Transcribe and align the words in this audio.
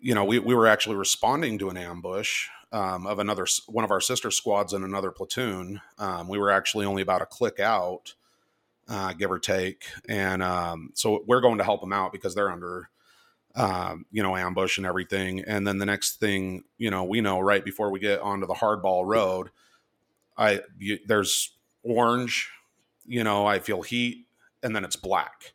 you 0.00 0.14
know, 0.14 0.24
we, 0.24 0.38
we 0.38 0.54
were 0.54 0.66
actually 0.66 0.96
responding 0.96 1.58
to 1.58 1.68
an 1.68 1.76
ambush 1.76 2.48
um, 2.72 3.06
of 3.06 3.18
another 3.18 3.46
one 3.66 3.84
of 3.84 3.90
our 3.90 4.00
sister 4.00 4.30
squads 4.30 4.72
in 4.72 4.84
another 4.84 5.10
platoon. 5.10 5.80
Um, 5.98 6.28
we 6.28 6.38
were 6.38 6.50
actually 6.50 6.86
only 6.86 7.02
about 7.02 7.22
a 7.22 7.26
click 7.26 7.60
out, 7.60 8.14
uh, 8.88 9.12
give 9.12 9.30
or 9.30 9.38
take, 9.38 9.84
and 10.08 10.42
um, 10.42 10.90
so 10.94 11.24
we're 11.26 11.40
going 11.40 11.58
to 11.58 11.64
help 11.64 11.80
them 11.80 11.92
out 11.92 12.12
because 12.12 12.34
they're 12.34 12.50
under, 12.50 12.90
um, 13.54 14.06
you 14.10 14.22
know, 14.22 14.36
ambush 14.36 14.78
and 14.78 14.86
everything. 14.86 15.40
And 15.40 15.66
then 15.66 15.78
the 15.78 15.86
next 15.86 16.20
thing, 16.20 16.64
you 16.78 16.90
know, 16.90 17.04
we 17.04 17.20
know 17.20 17.40
right 17.40 17.64
before 17.64 17.90
we 17.90 18.00
get 18.00 18.20
onto 18.20 18.46
the 18.46 18.54
hardball 18.54 19.04
road, 19.04 19.50
I 20.36 20.60
you, 20.78 20.98
there's 21.06 21.56
orange, 21.82 22.50
you 23.06 23.24
know, 23.24 23.46
I 23.46 23.58
feel 23.58 23.82
heat, 23.82 24.26
and 24.62 24.74
then 24.74 24.84
it's 24.84 24.96
black 24.96 25.52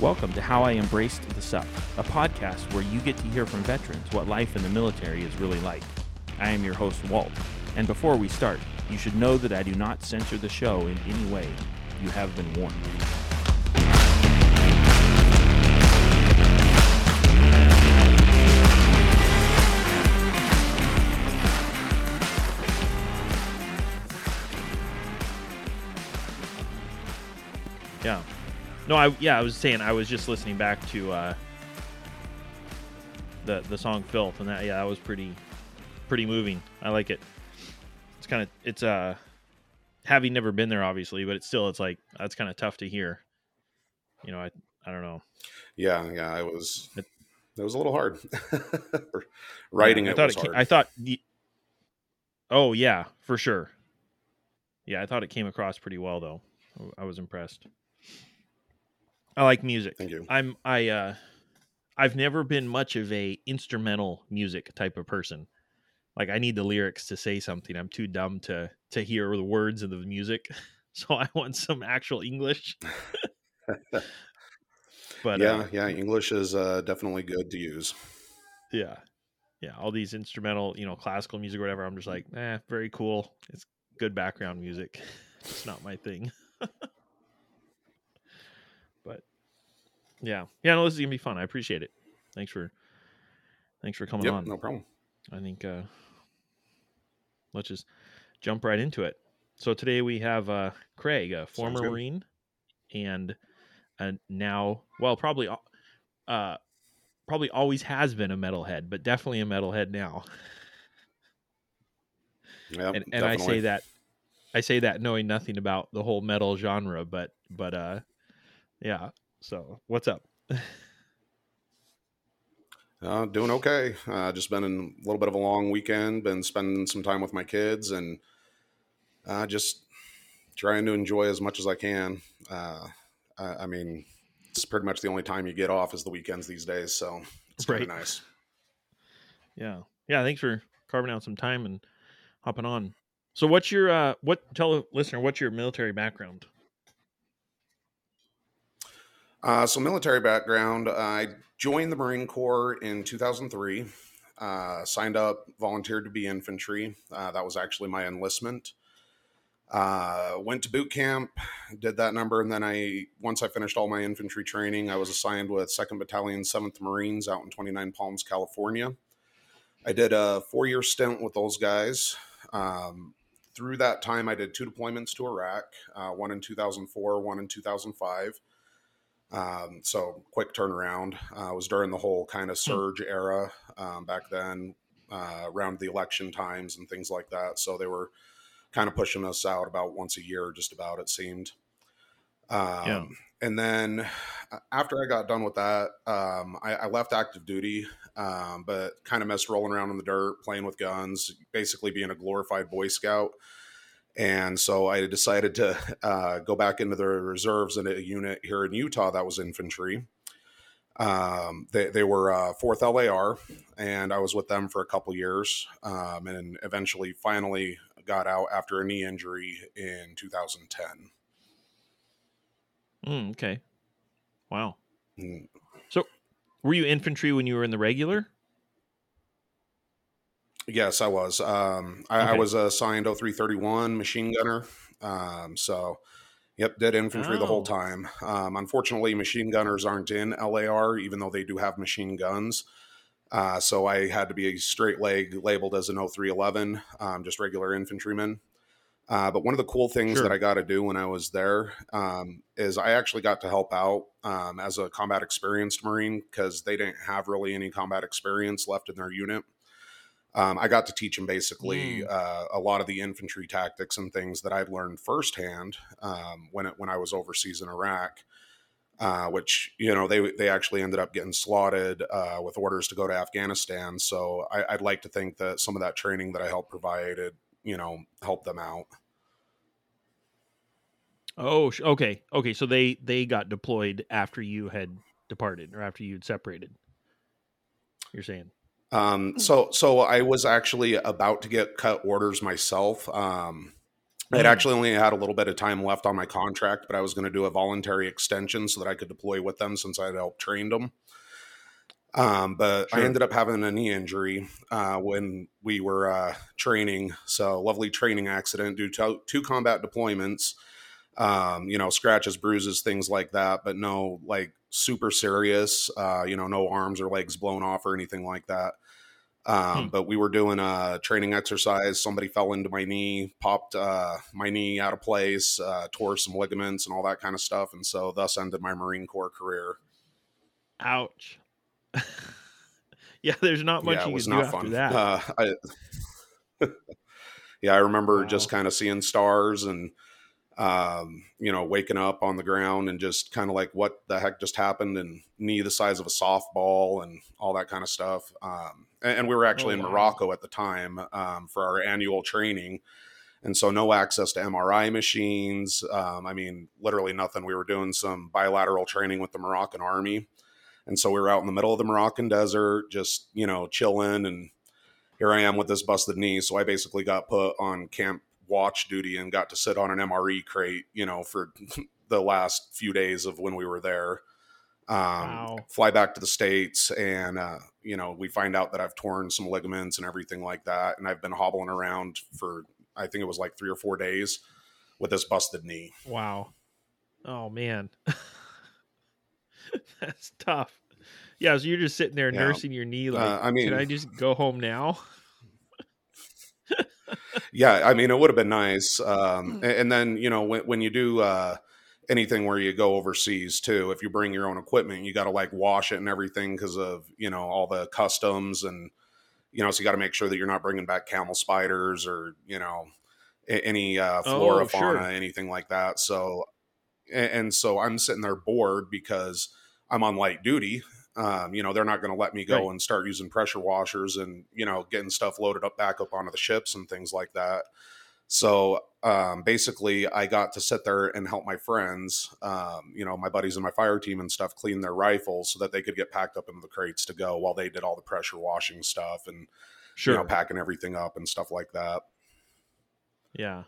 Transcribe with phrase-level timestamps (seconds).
[0.00, 1.66] Welcome to How I Embraced the Suck,
[1.98, 5.36] a podcast where you get to hear from veterans what life in the military is
[5.36, 5.82] really like.
[6.38, 7.30] I am your host, Walt,
[7.76, 8.58] and before we start,
[8.88, 11.46] you should know that I do not censor the show in any way.
[12.02, 12.74] You have been warned.
[28.02, 28.22] Yeah.
[28.90, 31.34] No, I yeah, I was saying I was just listening back to uh,
[33.44, 35.32] the the song "Filth" and that yeah, that was pretty
[36.08, 36.60] pretty moving.
[36.82, 37.20] I like it.
[38.18, 39.14] It's kind of it's uh
[40.04, 42.88] having never been there obviously, but it's still it's like that's kind of tough to
[42.88, 43.20] hear.
[44.24, 44.50] You know, I
[44.84, 45.22] I don't know.
[45.76, 47.04] Yeah, yeah, it was it,
[47.56, 48.18] it was a little hard.
[49.70, 51.20] Writing yeah, I it thought it came, I thought the,
[52.50, 53.70] Oh yeah, for sure.
[54.84, 56.40] Yeah, I thought it came across pretty well though.
[56.98, 57.68] I was impressed.
[59.40, 59.96] I like music.
[59.96, 60.26] Thank you.
[60.28, 61.14] I'm I uh
[61.96, 65.46] I've never been much of a instrumental music type of person.
[66.14, 67.74] Like I need the lyrics to say something.
[67.74, 70.48] I'm too dumb to to hear the words of the music.
[70.92, 72.76] So I want some actual English.
[75.22, 77.94] but yeah, uh, yeah, English is uh, definitely good to use.
[78.72, 78.96] Yeah,
[79.60, 79.70] yeah.
[79.78, 81.84] All these instrumental, you know, classical music or whatever.
[81.84, 83.32] I'm just like, eh, very cool.
[83.52, 83.66] It's
[84.00, 85.00] good background music.
[85.42, 86.32] It's not my thing.
[90.22, 90.74] Yeah, yeah.
[90.74, 91.38] No, this is gonna be fun.
[91.38, 91.90] I appreciate it.
[92.34, 92.72] Thanks for
[93.82, 94.44] thanks for coming yep, on.
[94.44, 94.84] No problem.
[95.32, 95.82] I think uh,
[97.52, 97.86] let's just
[98.40, 99.16] jump right into it.
[99.56, 102.24] So today we have uh, Craig, a former Marine,
[102.94, 103.36] and
[103.98, 105.48] uh, now, well, probably,
[106.26, 106.56] uh,
[107.28, 110.24] probably always has been a metalhead, but definitely a metalhead now.
[112.70, 113.82] Yeah, and, and I say that,
[114.54, 118.00] I say that knowing nothing about the whole metal genre, but but uh,
[118.80, 120.22] yeah, so, what's up?
[123.02, 123.94] uh, doing okay.
[124.06, 126.24] Uh, just been in a little bit of a long weekend.
[126.24, 128.18] Been spending some time with my kids and
[129.26, 129.82] uh, just
[130.56, 132.20] trying to enjoy as much as I can.
[132.50, 132.86] Uh,
[133.38, 134.04] I, I, mean,
[134.50, 136.94] it's pretty much the only time you get off is the weekends these days.
[136.94, 137.22] So
[137.54, 137.98] it's pretty right.
[137.98, 138.20] nice.
[139.56, 140.22] Yeah, yeah.
[140.22, 141.80] Thanks for carving out some time and
[142.42, 142.94] hopping on.
[143.34, 144.42] So, what's your uh, what?
[144.54, 146.46] Tell a listener what's your military background.
[149.42, 153.86] Uh, so, military background I joined the Marine Corps in 2003,
[154.38, 156.96] uh, signed up, volunteered to be infantry.
[157.10, 158.72] Uh, that was actually my enlistment.
[159.70, 161.30] Uh, went to boot camp,
[161.78, 165.08] did that number, and then I once I finished all my infantry training, I was
[165.08, 168.94] assigned with Second Battalion, Seventh Marines out in 29 Palms, California.
[169.86, 172.14] I did a four-year stint with those guys.
[172.52, 173.14] Um,
[173.54, 175.64] through that time, I did two deployments to Iraq,
[175.94, 178.40] uh, one in 2004, one in 2005.
[179.32, 181.14] Um, so quick turnaround.
[181.34, 182.70] Uh, was during the whole kind of hmm.
[182.70, 184.74] surge era um, back then,
[185.10, 187.58] uh, around the election times and things like that.
[187.58, 188.10] So they were
[188.72, 191.52] kind of pushing us out about once a year, just about it seemed.
[192.48, 193.04] Um, yeah.
[193.42, 194.06] And then
[194.52, 197.86] uh, after I got done with that, um, I, I, left active duty,
[198.16, 202.10] um, but kind of messed rolling around in the dirt, playing with guns, basically being
[202.10, 203.30] a glorified Boy Scout.
[204.16, 208.64] And so I decided to uh, go back into the reserves in a unit here
[208.64, 210.06] in Utah that was infantry.
[210.98, 213.38] Um, they, they were uh, 4th LAR,
[213.78, 218.48] and I was with them for a couple years um, and eventually finally got out
[218.52, 221.10] after a knee injury in 2010.
[223.06, 223.60] Mm, okay.
[224.50, 224.76] Wow.
[225.18, 225.48] Mm.
[225.88, 226.06] So
[226.62, 228.26] were you infantry when you were in the regular?
[230.72, 231.40] Yes, I was.
[231.40, 232.30] Um, I, okay.
[232.30, 234.64] I, was assigned 0331 machine gunner.
[235.02, 235.98] Um, so,
[236.56, 237.38] yep, did infantry oh.
[237.40, 237.64] the whole oh.
[237.64, 238.08] time.
[238.22, 242.64] Um, unfortunately, machine gunners aren't in LAR, even though they do have machine guns.
[243.32, 247.38] Uh, so I had to be a straight leg labeled as an 0311, um, just
[247.38, 248.40] regular infantryman.
[249.08, 250.22] Uh, but one of the cool things sure.
[250.22, 253.48] that I got to do when I was there um, is I actually got to
[253.48, 258.04] help out um, as a combat experienced Marine because they didn't have really any combat
[258.04, 259.42] experience left in their unit.
[260.34, 262.10] Um, I got to teach them basically Mm.
[262.10, 266.66] uh, a lot of the infantry tactics and things that I'd learned firsthand um, when
[266.66, 268.20] it, when I was overseas in Iraq.
[268.98, 272.94] Uh, which you know they they actually ended up getting slotted uh, with orders to
[272.94, 273.98] go to Afghanistan.
[273.98, 277.32] So I, I'd like to think that some of that training that I helped provided,
[277.64, 278.84] you know, helped them out.
[281.38, 282.52] Oh, okay, okay.
[282.52, 284.90] So they they got deployed after you had
[285.30, 286.74] departed or after you'd separated.
[288.12, 288.50] You're saying,
[288.92, 293.08] Um, so so I was actually about to get cut orders myself.
[293.08, 293.74] Um,
[294.32, 294.48] I'd Mm.
[294.48, 297.14] actually only had a little bit of time left on my contract, but I was
[297.14, 300.06] going to do a voluntary extension so that I could deploy with them since I
[300.06, 300.92] had helped train them.
[302.14, 307.12] Um, but I ended up having a knee injury uh, when we were uh, training.
[307.26, 310.54] So lovely training accident due to two combat deployments.
[311.16, 315.90] Um, you know, scratches, bruises, things like that, but no like super serious.
[315.96, 318.74] Uh, you know, no arms or legs blown off or anything like that.
[319.46, 319.88] Um, Hmm.
[319.88, 322.02] But we were doing a training exercise.
[322.02, 326.34] Somebody fell into my knee, popped uh, my knee out of place, uh, tore some
[326.34, 329.76] ligaments and all that kind of stuff, and so thus ended my Marine Corps career.
[330.78, 331.38] ouch.
[333.22, 334.70] yeah, there's not much yeah, you it was can do not after fun.
[334.72, 334.92] that.
[334.94, 335.20] Uh,
[336.60, 336.66] I,
[337.62, 339.90] yeah, I remember just kind of seeing stars and
[340.58, 344.20] um, you know waking up on the ground and just kind of like what the
[344.20, 347.88] heck just happened and knee the size of a softball and all that kind of
[347.88, 348.32] stuff.
[348.42, 349.90] Um, and, and we were actually Oh, in wow.
[349.90, 352.80] Morocco at the time um, for our annual training.
[353.42, 355.82] And so, no access to MRI machines.
[355.90, 357.46] Um, I mean, literally nothing.
[357.46, 360.26] We were doing some bilateral training with the Moroccan army.
[360.86, 363.66] And so, we were out in the middle of the Moroccan desert, just, you know,
[363.66, 364.26] chilling.
[364.26, 364.50] And
[365.18, 366.42] here I am with this busted knee.
[366.42, 368.20] So, I basically got put on camp
[368.50, 371.52] watch duty and got to sit on an MRE crate, you know, for
[372.08, 374.20] the last few days of when we were there.
[374.88, 375.56] Um, Wow.
[375.68, 379.30] Fly back to the States, and, uh, you know, we find out that I've torn
[379.30, 380.98] some ligaments and everything like that.
[380.98, 382.64] And I've been hobbling around for,
[382.96, 384.40] I think it was like three or four days
[384.98, 385.92] with this busted knee.
[386.04, 386.54] Wow.
[387.24, 387.90] Oh man.
[390.00, 390.72] That's tough.
[391.38, 392.40] Yeah, so you're just sitting there Yeah.
[392.40, 394.98] nursing your knee like Uh, I mean, can I just go home now?
[397.52, 399.00] Yeah, I mean, it would have been nice.
[399.00, 401.56] Um, a- and, then, you know, when, when you do uh,
[402.08, 405.30] anything where you go overseas too, if you bring your own equipment, you got to
[405.30, 408.90] like wash it and everything because of, you know, all the customs and,
[409.52, 412.06] you know, so you got to make sure that you're not bringing back camel spiders
[412.06, 412.86] or, you know,
[413.48, 415.10] any uh, flora, Oh, fauna, sure.
[415.10, 415.98] anything like that.
[415.98, 416.44] So,
[417.12, 419.48] a- and so I'm sitting there bored because
[419.90, 420.82] I'm on light duty.
[421.20, 422.70] Um, you know, they're not going to let me go Right.
[422.70, 426.30] and start using pressure washers and, you know, getting stuff loaded up back up onto
[426.30, 427.64] the ships and things like that.
[428.28, 433.16] So um, basically, I got to sit there and help my friends, um, you know,
[433.16, 435.96] my buddies and my fire team and stuff, clean their rifles so that they could
[435.96, 438.82] get packed up into the crates to go while they did all the pressure washing
[438.82, 439.48] stuff and,
[439.96, 440.14] Sure.
[440.14, 442.02] you know, packing everything up and stuff like that.
[443.32, 443.64] Yeah.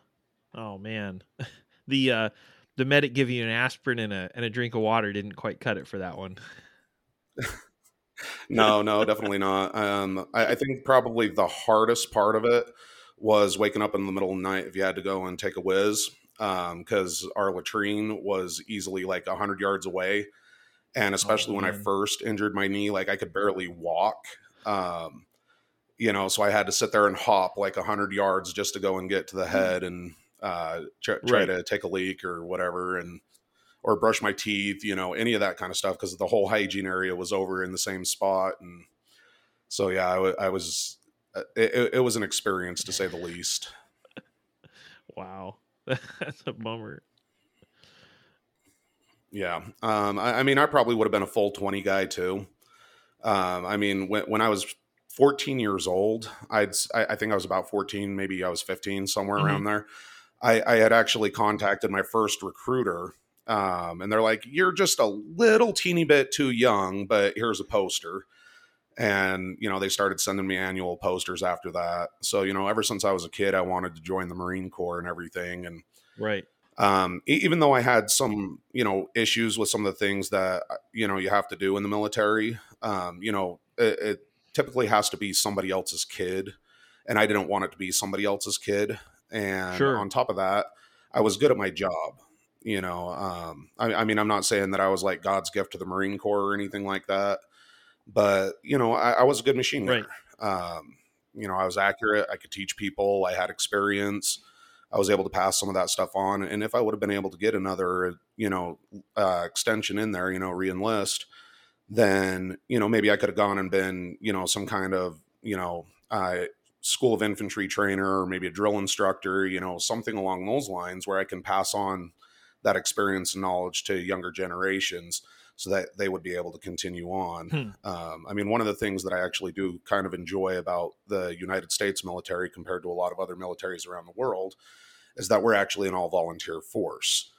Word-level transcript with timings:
Oh 0.55 0.79
man. 0.79 1.23
The 1.89 2.13
uh 2.13 2.31
the 2.77 2.85
medic 2.85 3.13
giving 3.13 3.35
you 3.35 3.43
an 3.43 3.51
aspirin 3.51 3.99
and 3.99 4.13
a 4.13 4.31
and 4.37 4.45
a 4.45 4.51
drink 4.51 4.77
of 4.77 4.83
water 4.83 5.13
didn't 5.13 5.33
quite 5.33 5.59
cut 5.59 5.77
it 5.79 5.89
for 5.89 5.99
that 5.99 6.17
one. 6.17 6.37
No, 8.49 8.83
no, 8.83 9.05
definitely 9.05 9.39
not. 9.39 9.75
Um, 9.75 10.27
I, 10.35 10.47
I 10.47 10.55
think 10.55 10.85
probably 10.85 11.29
the 11.29 11.47
hardest 11.49 12.13
part 12.13 12.37
of 12.37 12.45
it 12.45 12.67
was 13.19 13.59
waking 13.59 13.83
up 13.83 13.95
in 13.95 14.07
the 14.07 14.13
middle 14.13 14.31
of 14.31 14.37
the 14.37 14.43
night 14.43 14.67
if 14.67 14.77
you 14.77 14.83
had 14.83 14.97
to 14.97 15.03
go 15.03 15.27
and 15.27 15.39
take 15.39 15.57
a 15.57 15.61
whiz 15.61 16.11
because 16.39 17.29
our 17.37 17.53
latrine 17.53 18.23
was 18.23 18.63
easily 18.69 19.05
like 19.05 19.27
100 19.27 19.61
yards 19.61 19.87
away. 19.87 20.27
And 20.95 21.15
especially 21.15 21.55
when 21.57 21.65
I 21.65 21.73
first 21.73 22.23
injured 22.23 22.55
my 22.55 22.69
knee, 22.69 22.91
like 22.91 23.09
I 23.09 23.17
could 23.17 23.33
barely 23.33 23.69
walk. 23.69 24.25
Um, 24.67 25.27
you 25.99 26.13
know, 26.13 26.29
so 26.29 26.43
I 26.43 26.51
had 26.51 26.67
to 26.67 26.73
sit 26.73 26.93
there 26.93 27.07
and 27.07 27.17
hop 27.17 27.57
like 27.57 27.77
100 27.77 28.13
yards 28.13 28.53
just 28.53 28.75
to 28.75 28.81
go 28.81 28.99
and 28.99 29.09
get 29.09 29.29
to 29.29 29.37
the 29.37 29.47
head 29.47 29.83
and 29.85 30.15
uh, 30.43 30.83
try, 31.03 31.17
try 31.27 31.41
Right. 31.41 31.47
to 31.47 31.63
take 31.63 31.85
a 31.85 31.89
leak 31.89 32.25
or 32.25 32.45
whatever. 32.45 32.99
And 32.99 33.21
or 33.83 33.97
brush 33.99 34.23
my 34.23 34.33
teeth, 34.33 34.85
you 34.85 34.95
know, 34.95 35.13
any 35.15 35.35
of 35.35 35.41
that 35.41 35.57
kind 35.57 35.71
of 35.71 35.77
stuff 35.77 35.95
because 35.97 36.17
the 36.17 36.27
whole 36.27 36.49
hygiene 36.49 36.87
area 36.87 37.15
was 37.17 37.33
over 37.33 37.65
in 37.65 37.73
the 37.73 37.79
same 37.79 38.05
spot. 38.05 38.55
And 38.61 38.85
so, 39.69 39.89
yeah, 39.89 40.09
I, 40.39 40.49
was, 40.49 40.99
uh, 41.35 41.43
it, 41.57 41.75
it- 41.75 41.95
it 41.95 42.01
was 42.01 42.17
an 42.17 42.23
experience 42.23 42.85
to 42.85 42.93
say 42.93 43.07
the 43.07 43.17
least. 43.17 43.71
Wow. 45.17 45.57
That's 45.87 46.43
a 46.47 46.53
bummer. 46.53 47.03
Yeah. 49.31 49.63
Um, 49.83 50.19
I, 50.19 50.41
I 50.41 50.43
mean, 50.43 50.59
I 50.59 50.67
probably 50.67 50.95
would 50.95 51.07
have 51.07 51.13
been 51.13 51.23
a 51.23 51.27
full 51.27 51.51
20 51.53 51.81
guy 51.83 52.07
too. 52.07 52.47
Um, 53.25 53.65
I 53.67 53.77
mean, 53.77 54.09
when, 54.09 54.25
when 54.25 54.41
I 54.41 54.49
was 54.49 54.67
14 55.09 55.59
years 55.61 55.87
old, 55.87 56.31
I'd, 56.51 56.75
I, 56.95 57.07
I 57.11 57.17
think 57.17 57.33
I 57.33 57.35
was 57.35 57.45
about 57.45 57.71
14, 57.71 58.15
maybe 58.17 58.43
I 58.45 58.49
was 58.49 58.63
15, 58.63 59.07
somewhere 59.07 59.39
Mhm. 59.39 59.45
around 59.45 59.65
there. 59.65 59.87
I, 60.43 60.63
I 60.67 60.77
had 60.77 60.93
actually 60.93 61.31
contacted 61.31 61.91
my 61.91 62.03
first 62.03 62.43
recruiter. 62.43 63.15
Um, 63.47 64.01
and 64.01 64.13
they're 64.13 64.23
like, 64.23 64.45
you're 64.47 64.73
just 64.73 64.99
a 64.99 65.07
little 65.07 65.73
teeny 65.73 66.05
bit 66.05 66.33
too 66.33 66.51
young, 66.51 67.07
but 67.07 67.35
here's 67.37 67.61
a 67.61 67.65
poster. 67.65 68.27
And, 68.99 69.57
you 69.61 69.69
know, 69.69 69.79
they 69.79 69.89
started 69.89 70.21
sending 70.21 70.47
me 70.47 70.57
annual 70.57 70.97
posters 70.97 71.43
after 71.43 71.71
that. 71.73 72.11
So, 72.21 72.43
you 72.43 72.53
know, 72.53 72.69
ever 72.69 72.83
since 72.83 73.05
I 73.05 73.13
was 73.13 73.25
a 73.25 73.31
kid, 73.31 73.55
I 73.55 73.63
wanted 73.63 73.95
to 73.95 74.03
join 74.03 74.29
the 74.29 74.35
Marine 74.35 74.71
Corps 74.71 74.99
and 74.99 75.09
everything. 75.09 75.67
And, 75.67 75.83
Right. 76.19 76.45
um, 76.79 77.23
even 77.27 77.59
though 77.59 77.73
I 77.73 77.81
had 77.81 78.11
some, 78.11 78.61
you 78.73 78.85
know, 78.85 79.09
issues 79.15 79.59
with 79.59 79.71
some 79.71 79.85
of 79.87 79.93
the 79.93 79.99
things 79.99 80.29
that 80.29 80.63
uh, 80.71 80.77
you 80.93 81.09
know 81.09 81.17
you 81.17 81.31
have 81.31 81.49
to 81.49 81.57
do 81.57 81.77
in 81.77 81.83
the 81.83 81.89
military, 81.89 82.59
um, 82.83 83.19
you 83.23 83.33
know, 83.33 83.61
it, 83.79 83.99
it 83.99 84.27
typically 84.53 84.87
has 84.87 85.09
to 85.11 85.17
be 85.17 85.33
somebody 85.33 85.71
else's 85.71 86.05
kid, 86.05 86.51
and 87.07 87.19
I 87.19 87.27
didn't 87.27 87.49
want 87.49 87.65
it 87.65 87.73
to 87.73 87.79
be 87.79 87.91
somebody 87.91 88.25
else's 88.25 88.59
kid. 88.59 88.99
And 89.31 89.77
Sure. 89.77 89.97
on 89.99 90.11
top 90.11 90.29
of 90.29 90.37
that, 90.37 90.67
I 91.13 91.21
was 91.21 91.37
good 91.39 91.51
at 91.51 91.57
my 91.57 91.71
job. 91.71 92.21
You 92.65 92.81
know, 92.81 93.09
um, 93.11 93.71
I, 93.79 93.95
I 93.95 94.05
mean, 94.05 94.19
I'm 94.19 94.29
not 94.29 94.45
saying 94.45 94.71
that 94.71 94.81
I 94.81 94.89
was 94.89 95.03
like 95.03 95.23
God's 95.23 95.51
gift 95.51 95.73
to 95.73 95.79
the 95.79 95.85
Marine 95.87 96.19
Corps 96.19 96.41
or 96.43 96.55
anything 96.55 96.85
like 96.85 97.07
that, 97.09 97.41
but 98.07 98.53
you 98.63 98.79
know, 98.79 98.95
I, 98.95 99.13
I 99.13 99.23
was 99.25 99.41
a 99.41 99.43
good 99.43 99.57
machine 99.57 99.87
Right. 99.87 99.87
gunner. 99.87 100.09
Um, 100.41 100.97
you 101.35 101.49
know, 101.49 101.55
I 101.57 101.65
was 101.65 101.79
accurate. 101.79 102.27
I 102.33 102.37
could 102.37 102.51
teach 102.51 102.77
people. 102.77 103.25
I 103.27 103.35
had 103.35 103.51
experience. 103.51 104.41
I 104.93 104.99
was 104.99 105.11
able 105.11 105.25
to 105.25 105.31
pass 105.31 105.59
some 105.59 105.69
of 105.69 105.75
that 105.75 105.91
stuff 105.91 106.11
on. 106.15 106.43
And 106.43 106.63
if 106.63 106.75
I 106.75 106.81
would 106.81 106.93
have 106.95 107.01
been 107.01 107.11
able 107.11 107.31
to 107.31 107.39
get 107.39 107.55
another, 107.55 108.17
you 108.37 108.51
know, 108.51 108.79
uh, 109.17 109.45
extension 109.47 109.99
in 109.99 110.13
there, 110.13 110.31
you 110.31 110.39
know, 110.39 110.51
reenlist, 110.51 111.25
then, 111.89 112.59
you 112.69 112.79
know, 112.79 112.89
maybe 112.89 113.11
I 113.11 113.17
could 113.17 113.29
have 113.29 113.37
gone 113.37 113.59
and 113.59 113.71
been, 113.71 114.17
you 114.21 114.33
know, 114.33 114.47
some 114.47 114.67
kind 114.67 114.95
of, 114.95 115.21
you 115.43 115.57
know, 115.57 115.87
uh, 116.11 116.45
school 116.81 117.15
of 117.15 117.23
infantry 117.23 117.69
trainer 117.69 118.21
or 118.21 118.27
maybe 118.27 118.47
a 118.47 118.51
drill 118.51 118.79
instructor, 118.79 119.47
you 119.47 119.61
know, 119.61 119.79
something 119.79 120.17
along 120.17 120.47
those 120.47 120.69
lines 120.69 121.07
where 121.07 121.19
I 121.19 121.25
can 121.25 121.43
pass 121.43 121.75
on 121.75 122.13
that 122.63 122.77
experience 122.77 123.35
and 123.35 123.43
knowledge 123.43 123.85
to 123.85 123.97
younger 123.97 124.31
generations 124.31 125.23
so 125.57 125.71
that 125.71 125.97
they 125.97 126.09
would 126.09 126.23
be 126.23 126.35
able 126.35 126.53
to 126.53 126.59
continue 126.59 127.09
on. 127.09 127.49
Hmm. 127.51 127.89
Um, 127.89 128.27
I 128.29 128.33
mean, 128.33 128.49
one 128.49 128.61
of 128.61 128.67
the 128.67 128.75
things 128.75 129.05
that 129.05 129.13
I 129.13 129.21
actually 129.21 129.53
do 129.53 129.81
kind 129.85 130.07
of 130.07 130.15
enjoy 130.15 130.57
about 130.59 130.93
the 131.07 131.37
United 131.39 131.71
States 131.71 132.05
military 132.05 132.49
compared 132.49 132.83
to 132.83 132.91
a 132.91 132.95
lot 132.95 133.13
of 133.13 133.21
other 133.21 133.37
militaries 133.37 133.87
around 133.87 134.07
the 134.07 134.13
world 134.17 134.55
is 135.17 135.29
that 135.29 135.43
we're 135.43 135.55
actually 135.55 135.89
an 135.89 135.95
all 135.95 136.09
volunteer 136.09 136.61
force. 136.61 137.31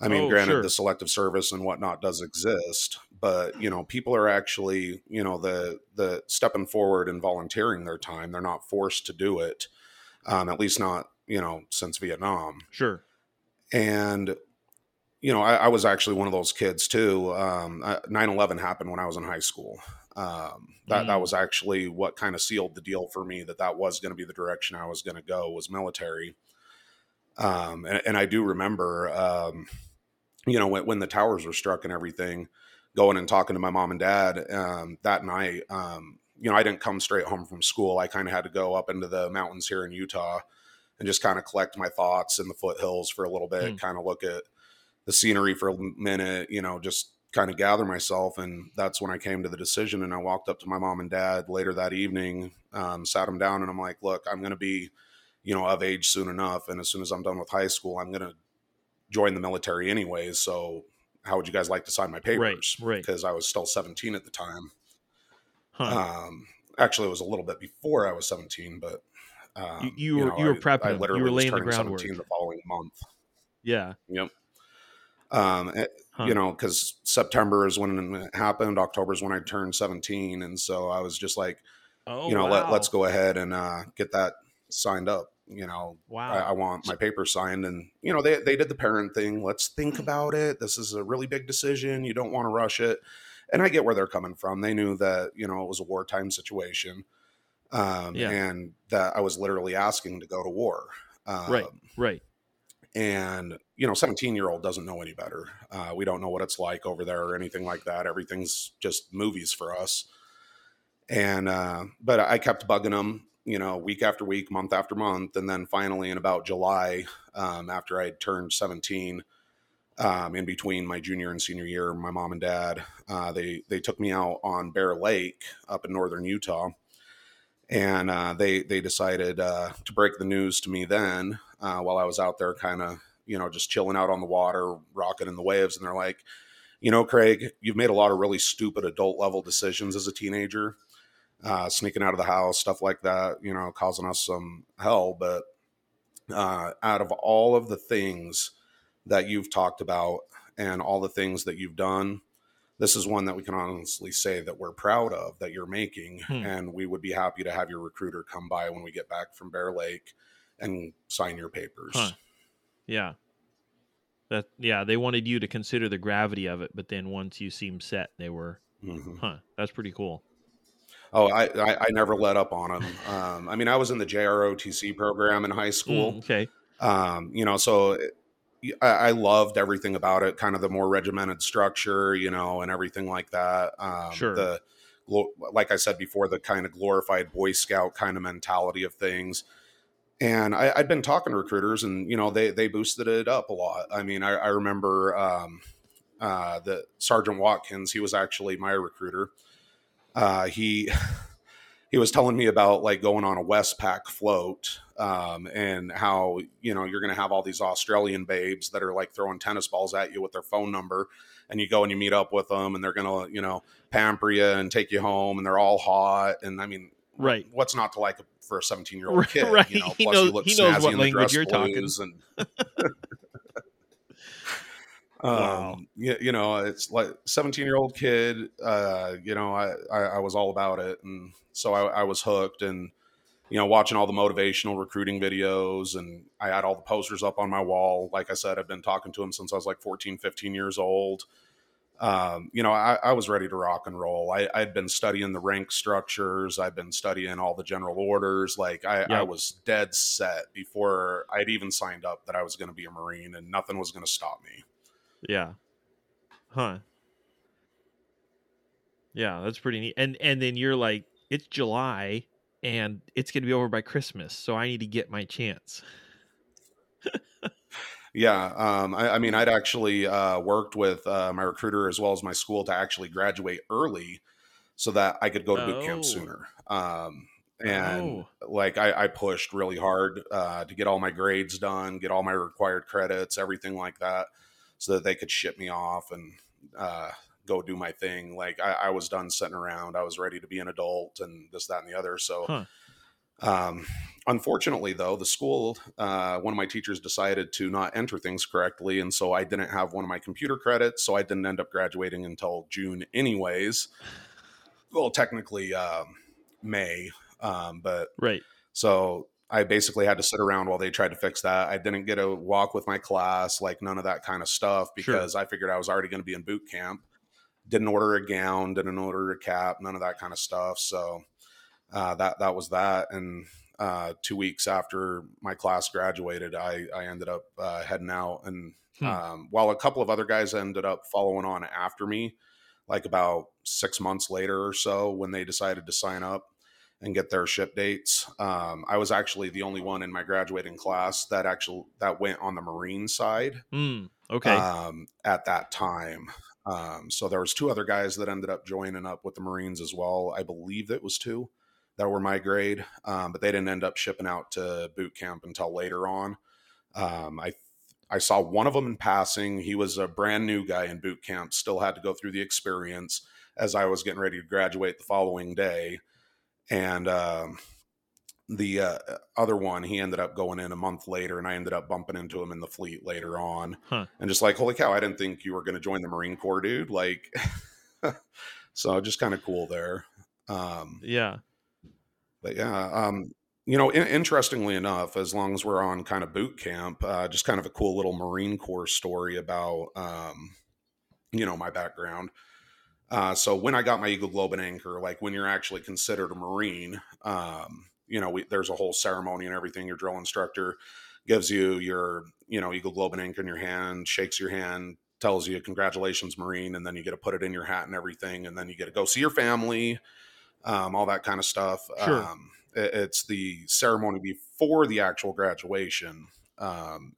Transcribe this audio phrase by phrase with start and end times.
[0.00, 0.62] I mean, oh, granted, sure.
[0.62, 5.38] the selective service and whatnot does exist, but you know, people are actually, you know,
[5.38, 8.32] the the stepping forward and volunteering their time.
[8.32, 9.66] They're not forced to do it,
[10.26, 12.62] um, at least not, you know, since Vietnam.
[12.70, 13.04] Sure.
[13.72, 14.36] And
[15.22, 17.32] you know, I, I, was actually one of those kids too.
[17.34, 19.78] Um, 9/11 happened when I was in high school.
[20.16, 21.06] Um, that mm.
[21.06, 24.10] that was actually what kind of sealed the deal for me that that was going
[24.10, 26.34] to be the direction I was going to go was military.
[27.38, 29.66] Um, and, and, I do remember, um,
[30.46, 32.48] you know, when, when, the towers were struck and everything,
[32.94, 35.62] going and talking to my mom and dad um, that night.
[35.70, 37.98] Um, you know, I didn't come straight home from school.
[37.98, 40.40] I kind of had to go up into the mountains here in Utah
[40.98, 43.80] and just kind of collect my thoughts in the foothills for a little bit, mm.
[43.80, 44.42] kind of look at
[45.04, 48.38] the scenery for a minute, you know, just kind of gather myself.
[48.38, 50.02] And that's when I came to the decision.
[50.02, 53.38] And I walked up to my mom and dad later that evening, um, sat them
[53.38, 54.90] down, and I'm like, look, I'm going to be,
[55.42, 56.68] you know, of age soon enough.
[56.68, 58.34] And as soon as I'm done with high school, I'm going to
[59.10, 60.38] join the military anyways.
[60.38, 60.84] So
[61.22, 62.76] how would you guys like to sign my papers?
[62.80, 62.94] Right.
[62.94, 63.02] right.
[63.02, 64.70] Because I was still 17 at the time.
[65.72, 66.24] Huh.
[66.26, 66.46] Um,
[66.78, 69.02] actually, it was a little bit before I was 17, but
[69.56, 70.86] um, you, you, were, you, know, you were prepping.
[70.86, 72.00] I, literally you were laying the groundwork.
[72.02, 72.94] the following month.
[73.62, 73.94] Yeah.
[74.08, 74.28] Yep.
[75.32, 76.24] Um, eh, huh.
[76.24, 78.78] You know, because September is when it happened.
[78.78, 81.58] October is when I turned 17, and so I was just like,
[82.06, 82.70] oh, you know, wow.
[82.70, 84.34] let, us go ahead and uh, get that
[84.70, 85.30] signed up.
[85.48, 86.32] You know, wow.
[86.32, 89.42] I, I, want my paper signed, and you know, they they did the parent thing.
[89.42, 90.60] Let's think about it.
[90.60, 92.04] This is a really big decision.
[92.04, 93.00] You don't want to rush it.
[93.52, 94.60] And I get where they're coming from.
[94.60, 97.04] They knew that you know it was a wartime situation,
[97.70, 98.30] um, yeah.
[98.30, 100.84] and that I was literally asking to go to war.
[101.26, 101.66] Um, right.
[101.96, 102.22] Right
[102.94, 106.42] and you know 17 year old doesn't know any better uh, we don't know what
[106.42, 110.06] it's like over there or anything like that everything's just movies for us.
[111.08, 115.36] And uh, but i kept bugging them you know week after week month after month
[115.36, 119.22] and then finally in about july um, after i had turned 17
[119.98, 123.80] um, in between my junior and senior year my mom and dad uh, they they
[123.80, 126.70] took me out on bear lake up in northern utah
[127.72, 131.96] and uh, they they decided uh, to break the news to me then uh, while
[131.96, 135.26] I was out there, kind of you know just chilling out on the water, rocking
[135.26, 136.18] in the waves, and they're like,
[136.82, 140.12] you know, Craig, you've made a lot of really stupid adult level decisions as a
[140.12, 140.76] teenager,
[141.42, 145.16] uh, sneaking out of the house, stuff like that, you know, causing us some hell.
[145.18, 145.44] But
[146.30, 148.50] uh, out of all of the things
[149.06, 150.20] that you've talked about
[150.58, 152.20] and all the things that you've done
[152.78, 156.20] this is one that we can honestly say that we're proud of that you're making
[156.26, 156.34] hmm.
[156.34, 159.34] and we would be happy to have your recruiter come by when we get back
[159.34, 160.12] from bear lake
[160.58, 162.10] and sign your papers huh.
[162.86, 163.12] yeah
[164.30, 167.50] that yeah they wanted you to consider the gravity of it but then once you
[167.50, 169.16] seemed set they were mm-hmm.
[169.18, 170.22] huh that's pretty cool
[171.14, 172.84] Oh, I, I, I never let up on them.
[173.06, 176.14] Um, I mean, I was in the JROTC program in high school.
[176.14, 176.48] Mm, okay.
[176.80, 177.98] Um, you know, so I,
[178.80, 183.08] I, loved everything about it, kind of the more regimented structure, you know, and everything
[183.08, 183.72] like that.
[183.78, 184.34] Um, sure.
[184.34, 184.60] The
[185.52, 189.44] like I said before, the kind of glorified Boy Scout kind of mentality of things.
[190.20, 193.50] And I, had been talking to recruiters, and you know, they they boosted it up
[193.50, 193.86] a lot.
[193.92, 195.60] I mean, I, I remember um,
[196.20, 197.92] uh, the Sergeant Watkins.
[197.92, 199.30] He was actually my recruiter.
[200.14, 200.88] Uh, he
[201.92, 206.74] he was telling me about like going on a Westpac float um, and how you
[206.74, 209.92] know you're going to have all these Australian babes that are like throwing tennis balls
[209.92, 211.08] at you with their phone number,
[211.50, 213.62] and you go and you meet up with them, and they're going to you know
[213.90, 217.46] pamper you and take you home, and they're all hot, and I mean, right?
[217.52, 219.44] What's not to like for a 17 year old kid?
[219.48, 219.70] Right.
[219.70, 221.76] You know, he knows, he knows what language you're talking.
[221.76, 222.14] And,
[225.22, 225.72] wow.
[225.72, 230.00] Um, you, you, know, it's like 17 year old kid, uh, you know, I, I,
[230.00, 230.98] I, was all about it.
[231.04, 232.90] And so I, I, was hooked and,
[233.48, 237.38] you know, watching all the motivational recruiting videos and I had all the posters up
[237.38, 238.10] on my wall.
[238.12, 240.78] Like I said, I've been talking to him since I was like 14, 15 years
[240.78, 241.24] old.
[242.00, 244.32] Um, you know, I, I, was ready to rock and roll.
[244.32, 246.58] I, had been studying the rank structures.
[246.58, 248.58] I'd been studying all the general orders.
[248.58, 249.10] Like I, yep.
[249.10, 252.86] I was dead set before I'd even signed up that I was going to be
[252.86, 254.64] a Marine and nothing was going to stop me.
[255.28, 255.52] Yeah.
[256.48, 256.78] Huh.
[259.14, 259.94] Yeah, that's pretty neat.
[259.96, 262.26] And and then you're like, it's July
[262.62, 265.82] and it's gonna be over by Christmas, so I need to get my chance.
[268.14, 272.12] yeah, um, I, I, mean, I'd actually uh, worked with uh, my recruiter as well
[272.12, 274.20] as my school to actually graduate early,
[274.76, 276.02] so that I could go to boot camp oh.
[276.02, 276.48] sooner.
[276.68, 277.28] Um,
[277.60, 278.28] and Oh.
[278.48, 282.22] like I, I pushed really hard uh, to get all my grades done, get all
[282.22, 284.26] my required credits, everything like that,
[284.82, 286.32] so that they could ship me off and
[286.76, 287.08] uh,
[287.46, 288.34] go do my thing.
[288.34, 289.96] Like I, I was done sitting around.
[289.96, 292.18] I was ready to be an adult and this, that, and the other.
[292.18, 292.46] So.
[292.48, 292.64] Huh.
[293.40, 293.86] Um,
[294.28, 299.00] unfortunately, though, the school, uh, one of my teachers decided to not enter things correctly.
[299.00, 301.02] And so I didn't have one of my computer credits.
[301.04, 303.88] So I didn't end up graduating until June, anyways.
[304.92, 306.14] Well, technically, um,
[306.62, 307.10] May.
[307.40, 308.42] Um, but Right.
[308.72, 311.68] so I basically had to sit around while they tried to fix that.
[311.68, 314.88] I didn't get a walk with my class, like none of that kind of stuff,
[314.98, 315.14] Sure.
[315.14, 317.02] because I figured I was already going to be in boot camp.
[317.68, 320.78] Didn't order a gown, didn't order a cap, none of that kind of stuff.
[320.78, 321.22] So
[321.92, 323.08] uh, that that was that.
[323.12, 323.46] And
[323.78, 328.40] uh, two weeks after my class graduated, I I ended up uh, heading out.
[328.44, 329.06] And Hmm.
[329.06, 332.36] um, while a couple of other guys ended up following on after me,
[332.88, 336.44] like about six months later or so, when they decided to sign up
[337.02, 338.30] and get their ship dates.
[338.38, 342.38] Um, I was actually the only one in my graduating class that actually that went
[342.40, 344.54] on the Marine side Mm, okay.
[344.56, 346.28] um, at that time.
[346.64, 349.80] Um, so there was two other guys that ended up joining up with the Marines
[349.80, 350.32] as well.
[350.36, 351.50] I believe it was two
[351.96, 355.44] that were my grade, um, but they didn't end up shipping out to boot camp
[355.44, 356.36] until later on.
[356.94, 357.52] Um, I
[358.08, 359.60] I saw one of them in passing.
[359.60, 362.42] He was a brand new guy in boot camp, still had to go through the
[362.42, 363.22] experience
[363.56, 365.98] as I was getting ready to graduate the following day.
[366.70, 367.58] And um,
[368.48, 368.98] the uh,
[369.36, 372.16] other one, he ended up going in a month later, and I ended up bumping
[372.16, 373.76] into him in the fleet later on.
[373.88, 374.06] Huh.
[374.20, 376.36] And just like, holy cow, I didn't think you were going to join the Marine
[376.36, 376.90] Corps, dude.
[376.90, 377.32] Like,
[378.74, 380.04] so just kind of cool there.
[380.48, 381.38] Um, yeah.
[382.42, 383.32] but yeah, um,
[383.64, 387.28] you know, in- interestingly enough, as long as we're on kind of boot camp, uh,
[387.28, 390.50] just kind of a cool little Marine Corps story about, um,
[391.30, 392.30] you know, my background.
[393.12, 396.32] Uh, so when I got my Eagle Globe and Anchor, like when you're actually considered
[396.32, 399.86] a Marine, um, you know, we, there's a whole ceremony and everything.
[399.86, 400.78] Your drill instructor
[401.28, 404.98] gives you your, you know, Eagle Globe and Anchor in your hand, shakes your hand,
[405.20, 407.96] tells you congratulations, Marine, and then you get to put it in your hat and
[407.96, 410.00] everything, and then you get to go see your family,
[410.64, 411.88] um, all that kind of stuff.
[412.04, 412.22] Sure.
[412.22, 416.28] Um, it- it's the ceremony before the actual graduation.
[416.58, 417.14] Um,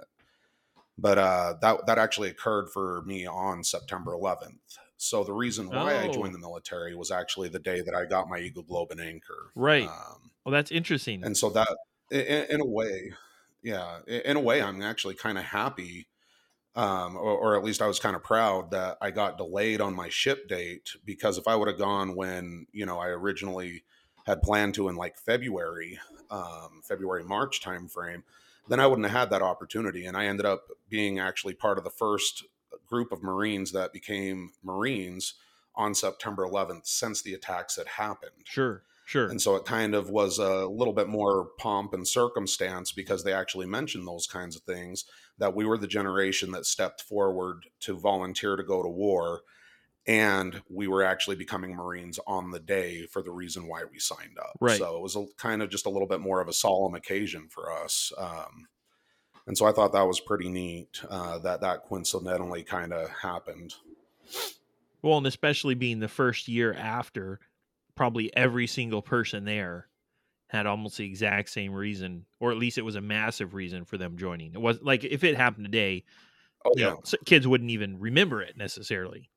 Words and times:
but 0.99 1.19
uh, 1.19 1.55
that 1.61 1.87
that 1.87 1.99
actually 1.99 2.31
occurred 2.31 2.71
for 2.71 3.03
me 3.05 3.27
on 3.27 3.65
September 3.65 4.13
11th. 4.13 4.79
So 4.97 5.25
the 5.25 5.33
reason 5.33 5.69
why 5.71 5.97
I 5.99 6.09
Oh. 6.09 6.13
joined 6.13 6.35
the 6.35 6.39
military 6.39 6.95
was 6.95 7.11
actually 7.11 7.49
the 7.49 7.59
day 7.59 7.81
that 7.83 7.95
I 7.95 8.05
got 8.07 8.29
my 8.29 8.39
Eagle 8.39 8.63
Globe 8.63 8.91
and 8.93 9.01
Anchor. 9.01 9.51
Right. 9.55 9.89
Um, 9.89 10.31
Well, 10.45 10.53
that's 10.53 10.71
interesting. 10.71 11.25
and 11.25 11.37
so 11.37 11.51
that, 11.51 11.77
in, 12.11 12.21
in 12.51 12.61
a 12.61 12.67
way, 12.67 13.13
yeah, 13.63 14.01
in 14.07 14.21
in 14.23 14.37
a 14.37 14.41
way, 14.41 14.63
I'm 14.63 14.83
actually 14.83 15.15
kind 15.15 15.39
of 15.39 15.45
happy, 15.45 16.07
um, 16.77 17.17
or, 17.17 17.33
or 17.39 17.57
at 17.57 17.65
least 17.65 17.83
I 17.83 17.87
was 17.87 17.99
kind 18.01 18.17
of 18.17 18.23
proud 18.23 18.71
that 18.73 18.99
I 19.01 19.11
got 19.11 19.39
delayed 19.39 19.81
on 19.81 19.95
my 19.95 20.09
ship 20.09 20.49
date 20.49 20.91
because 21.05 21.39
if 21.39 21.49
I 21.49 21.57
would 21.57 21.69
have 21.69 21.79
gone 21.79 22.15
when 22.17 22.67
you 22.73 22.87
know 22.87 22.99
I 22.99 23.09
originally 23.09 23.85
had 24.27 24.43
planned 24.43 24.75
to 24.75 24.89
in 24.89 24.97
like 24.97 25.17
February, 25.19 25.99
um, 26.31 26.83
February 26.85 27.25
March 27.25 27.61
timeframe, 27.63 28.23
then 28.69 28.81
I 28.81 28.87
wouldn't 28.87 29.07
have 29.09 29.19
had 29.19 29.31
that 29.31 29.43
opportunity, 29.43 30.07
and 30.07 30.17
I 30.17 30.27
ended 30.27 30.47
up 30.47 30.69
being 30.89 31.19
actually 31.19 31.55
part 31.55 31.79
of 31.79 31.85
the 31.85 31.91
first 31.91 32.45
group 32.95 33.11
of 33.11 33.25
Marines 33.25 33.73
that 33.73 33.93
became 33.93 34.53
Marines 34.63 35.35
on 35.75 35.97
September 35.97 36.47
11th 36.47 36.87
since 36.87 37.23
the 37.23 37.35
attacks 37.35 37.77
had 37.77 37.89
happened. 37.89 38.45
sure. 38.45 38.85
Sure. 39.07 39.29
And 39.29 39.39
so 39.39 39.55
it 39.57 39.67
kind 39.67 39.95
of 39.95 40.09
was 40.09 40.39
a 40.39 40.65
little 40.65 40.95
bit 40.95 41.09
more 41.09 41.49
pomp 41.59 41.93
and 41.93 42.09
circumstance 42.09 42.91
because 42.91 43.23
they 43.23 43.35
actually 43.35 43.67
mentioned 43.67 44.09
those 44.09 44.27
kinds 44.27 44.57
of 44.57 44.63
things 44.63 45.05
that 45.37 45.55
we 45.55 45.67
were 45.67 45.77
the 45.77 45.87
generation 45.87 46.53
that 46.53 46.65
stepped 46.65 47.03
forward 47.03 47.67
to 47.81 47.99
volunteer 47.99 48.57
to 48.57 48.63
go 48.63 48.83
to 48.83 48.89
war. 48.89 49.43
And 50.07 50.63
we 50.71 50.89
were 50.89 51.03
actually 51.03 51.37
becoming 51.37 51.77
Marines 51.77 52.19
on 52.27 52.51
the 52.51 52.61
day 52.61 53.05
for 53.05 53.21
the 53.21 53.31
reason 53.31 53.69
why 53.69 53.83
we 53.85 53.99
signed 53.99 54.39
up. 54.39 54.57
Right. 54.59 54.79
So 54.79 54.97
it 54.97 55.03
was 55.03 55.17
a, 55.17 55.27
kind 55.37 55.61
of 55.61 55.69
just 55.69 55.85
a 55.85 55.91
little 55.91 56.09
bit 56.09 56.21
more 56.21 56.41
of 56.41 56.49
a 56.49 56.55
solemn 56.55 56.95
occasion 56.95 57.49
for 57.51 57.71
us. 57.71 58.11
Um, 58.17 58.69
and 59.47 59.57
so 59.57 59.67
I 59.67 59.73
thought 59.73 59.93
that 59.93 60.07
was 60.07 60.21
pretty 60.21 60.49
neat 60.49 61.01
uh, 61.09 61.39
that 61.41 61.61
that 61.61 61.85
coincidentally 61.85 62.63
kind 62.63 62.93
of 62.93 63.09
happened. 63.11 63.75
Well, 65.03 65.19
and 65.19 65.27
especially 65.27 65.75
being 65.75 66.01
the 66.01 66.09
first 66.09 66.49
year 66.49 66.73
after, 66.73 67.41
probably 67.95 68.35
every 68.37 68.67
single 68.67 69.03
person 69.03 69.45
there 69.45 69.89
had 70.49 70.67
almost 70.67 70.97
the 70.97 71.05
exact 71.07 71.51
same 71.51 71.73
reason, 71.75 72.25
or 72.41 72.51
at 72.53 72.57
least 72.59 72.79
it 72.79 72.83
was 72.83 72.97
a 72.97 73.01
massive 73.01 73.55
reason 73.55 73.85
for 73.85 73.99
them 73.99 74.17
joining. 74.17 74.55
It 74.55 74.61
was 74.61 74.81
like 74.83 75.05
if 75.05 75.25
it 75.25 75.37
happened 75.37 75.67
today, 75.67 76.05
Oh, 76.67 76.73
you 76.77 76.85
know, 76.85 77.03
kids 77.27 77.47
wouldn't 77.47 77.71
even 77.71 78.01
remember 78.01 78.41
it 78.41 78.57
necessarily 78.57 79.29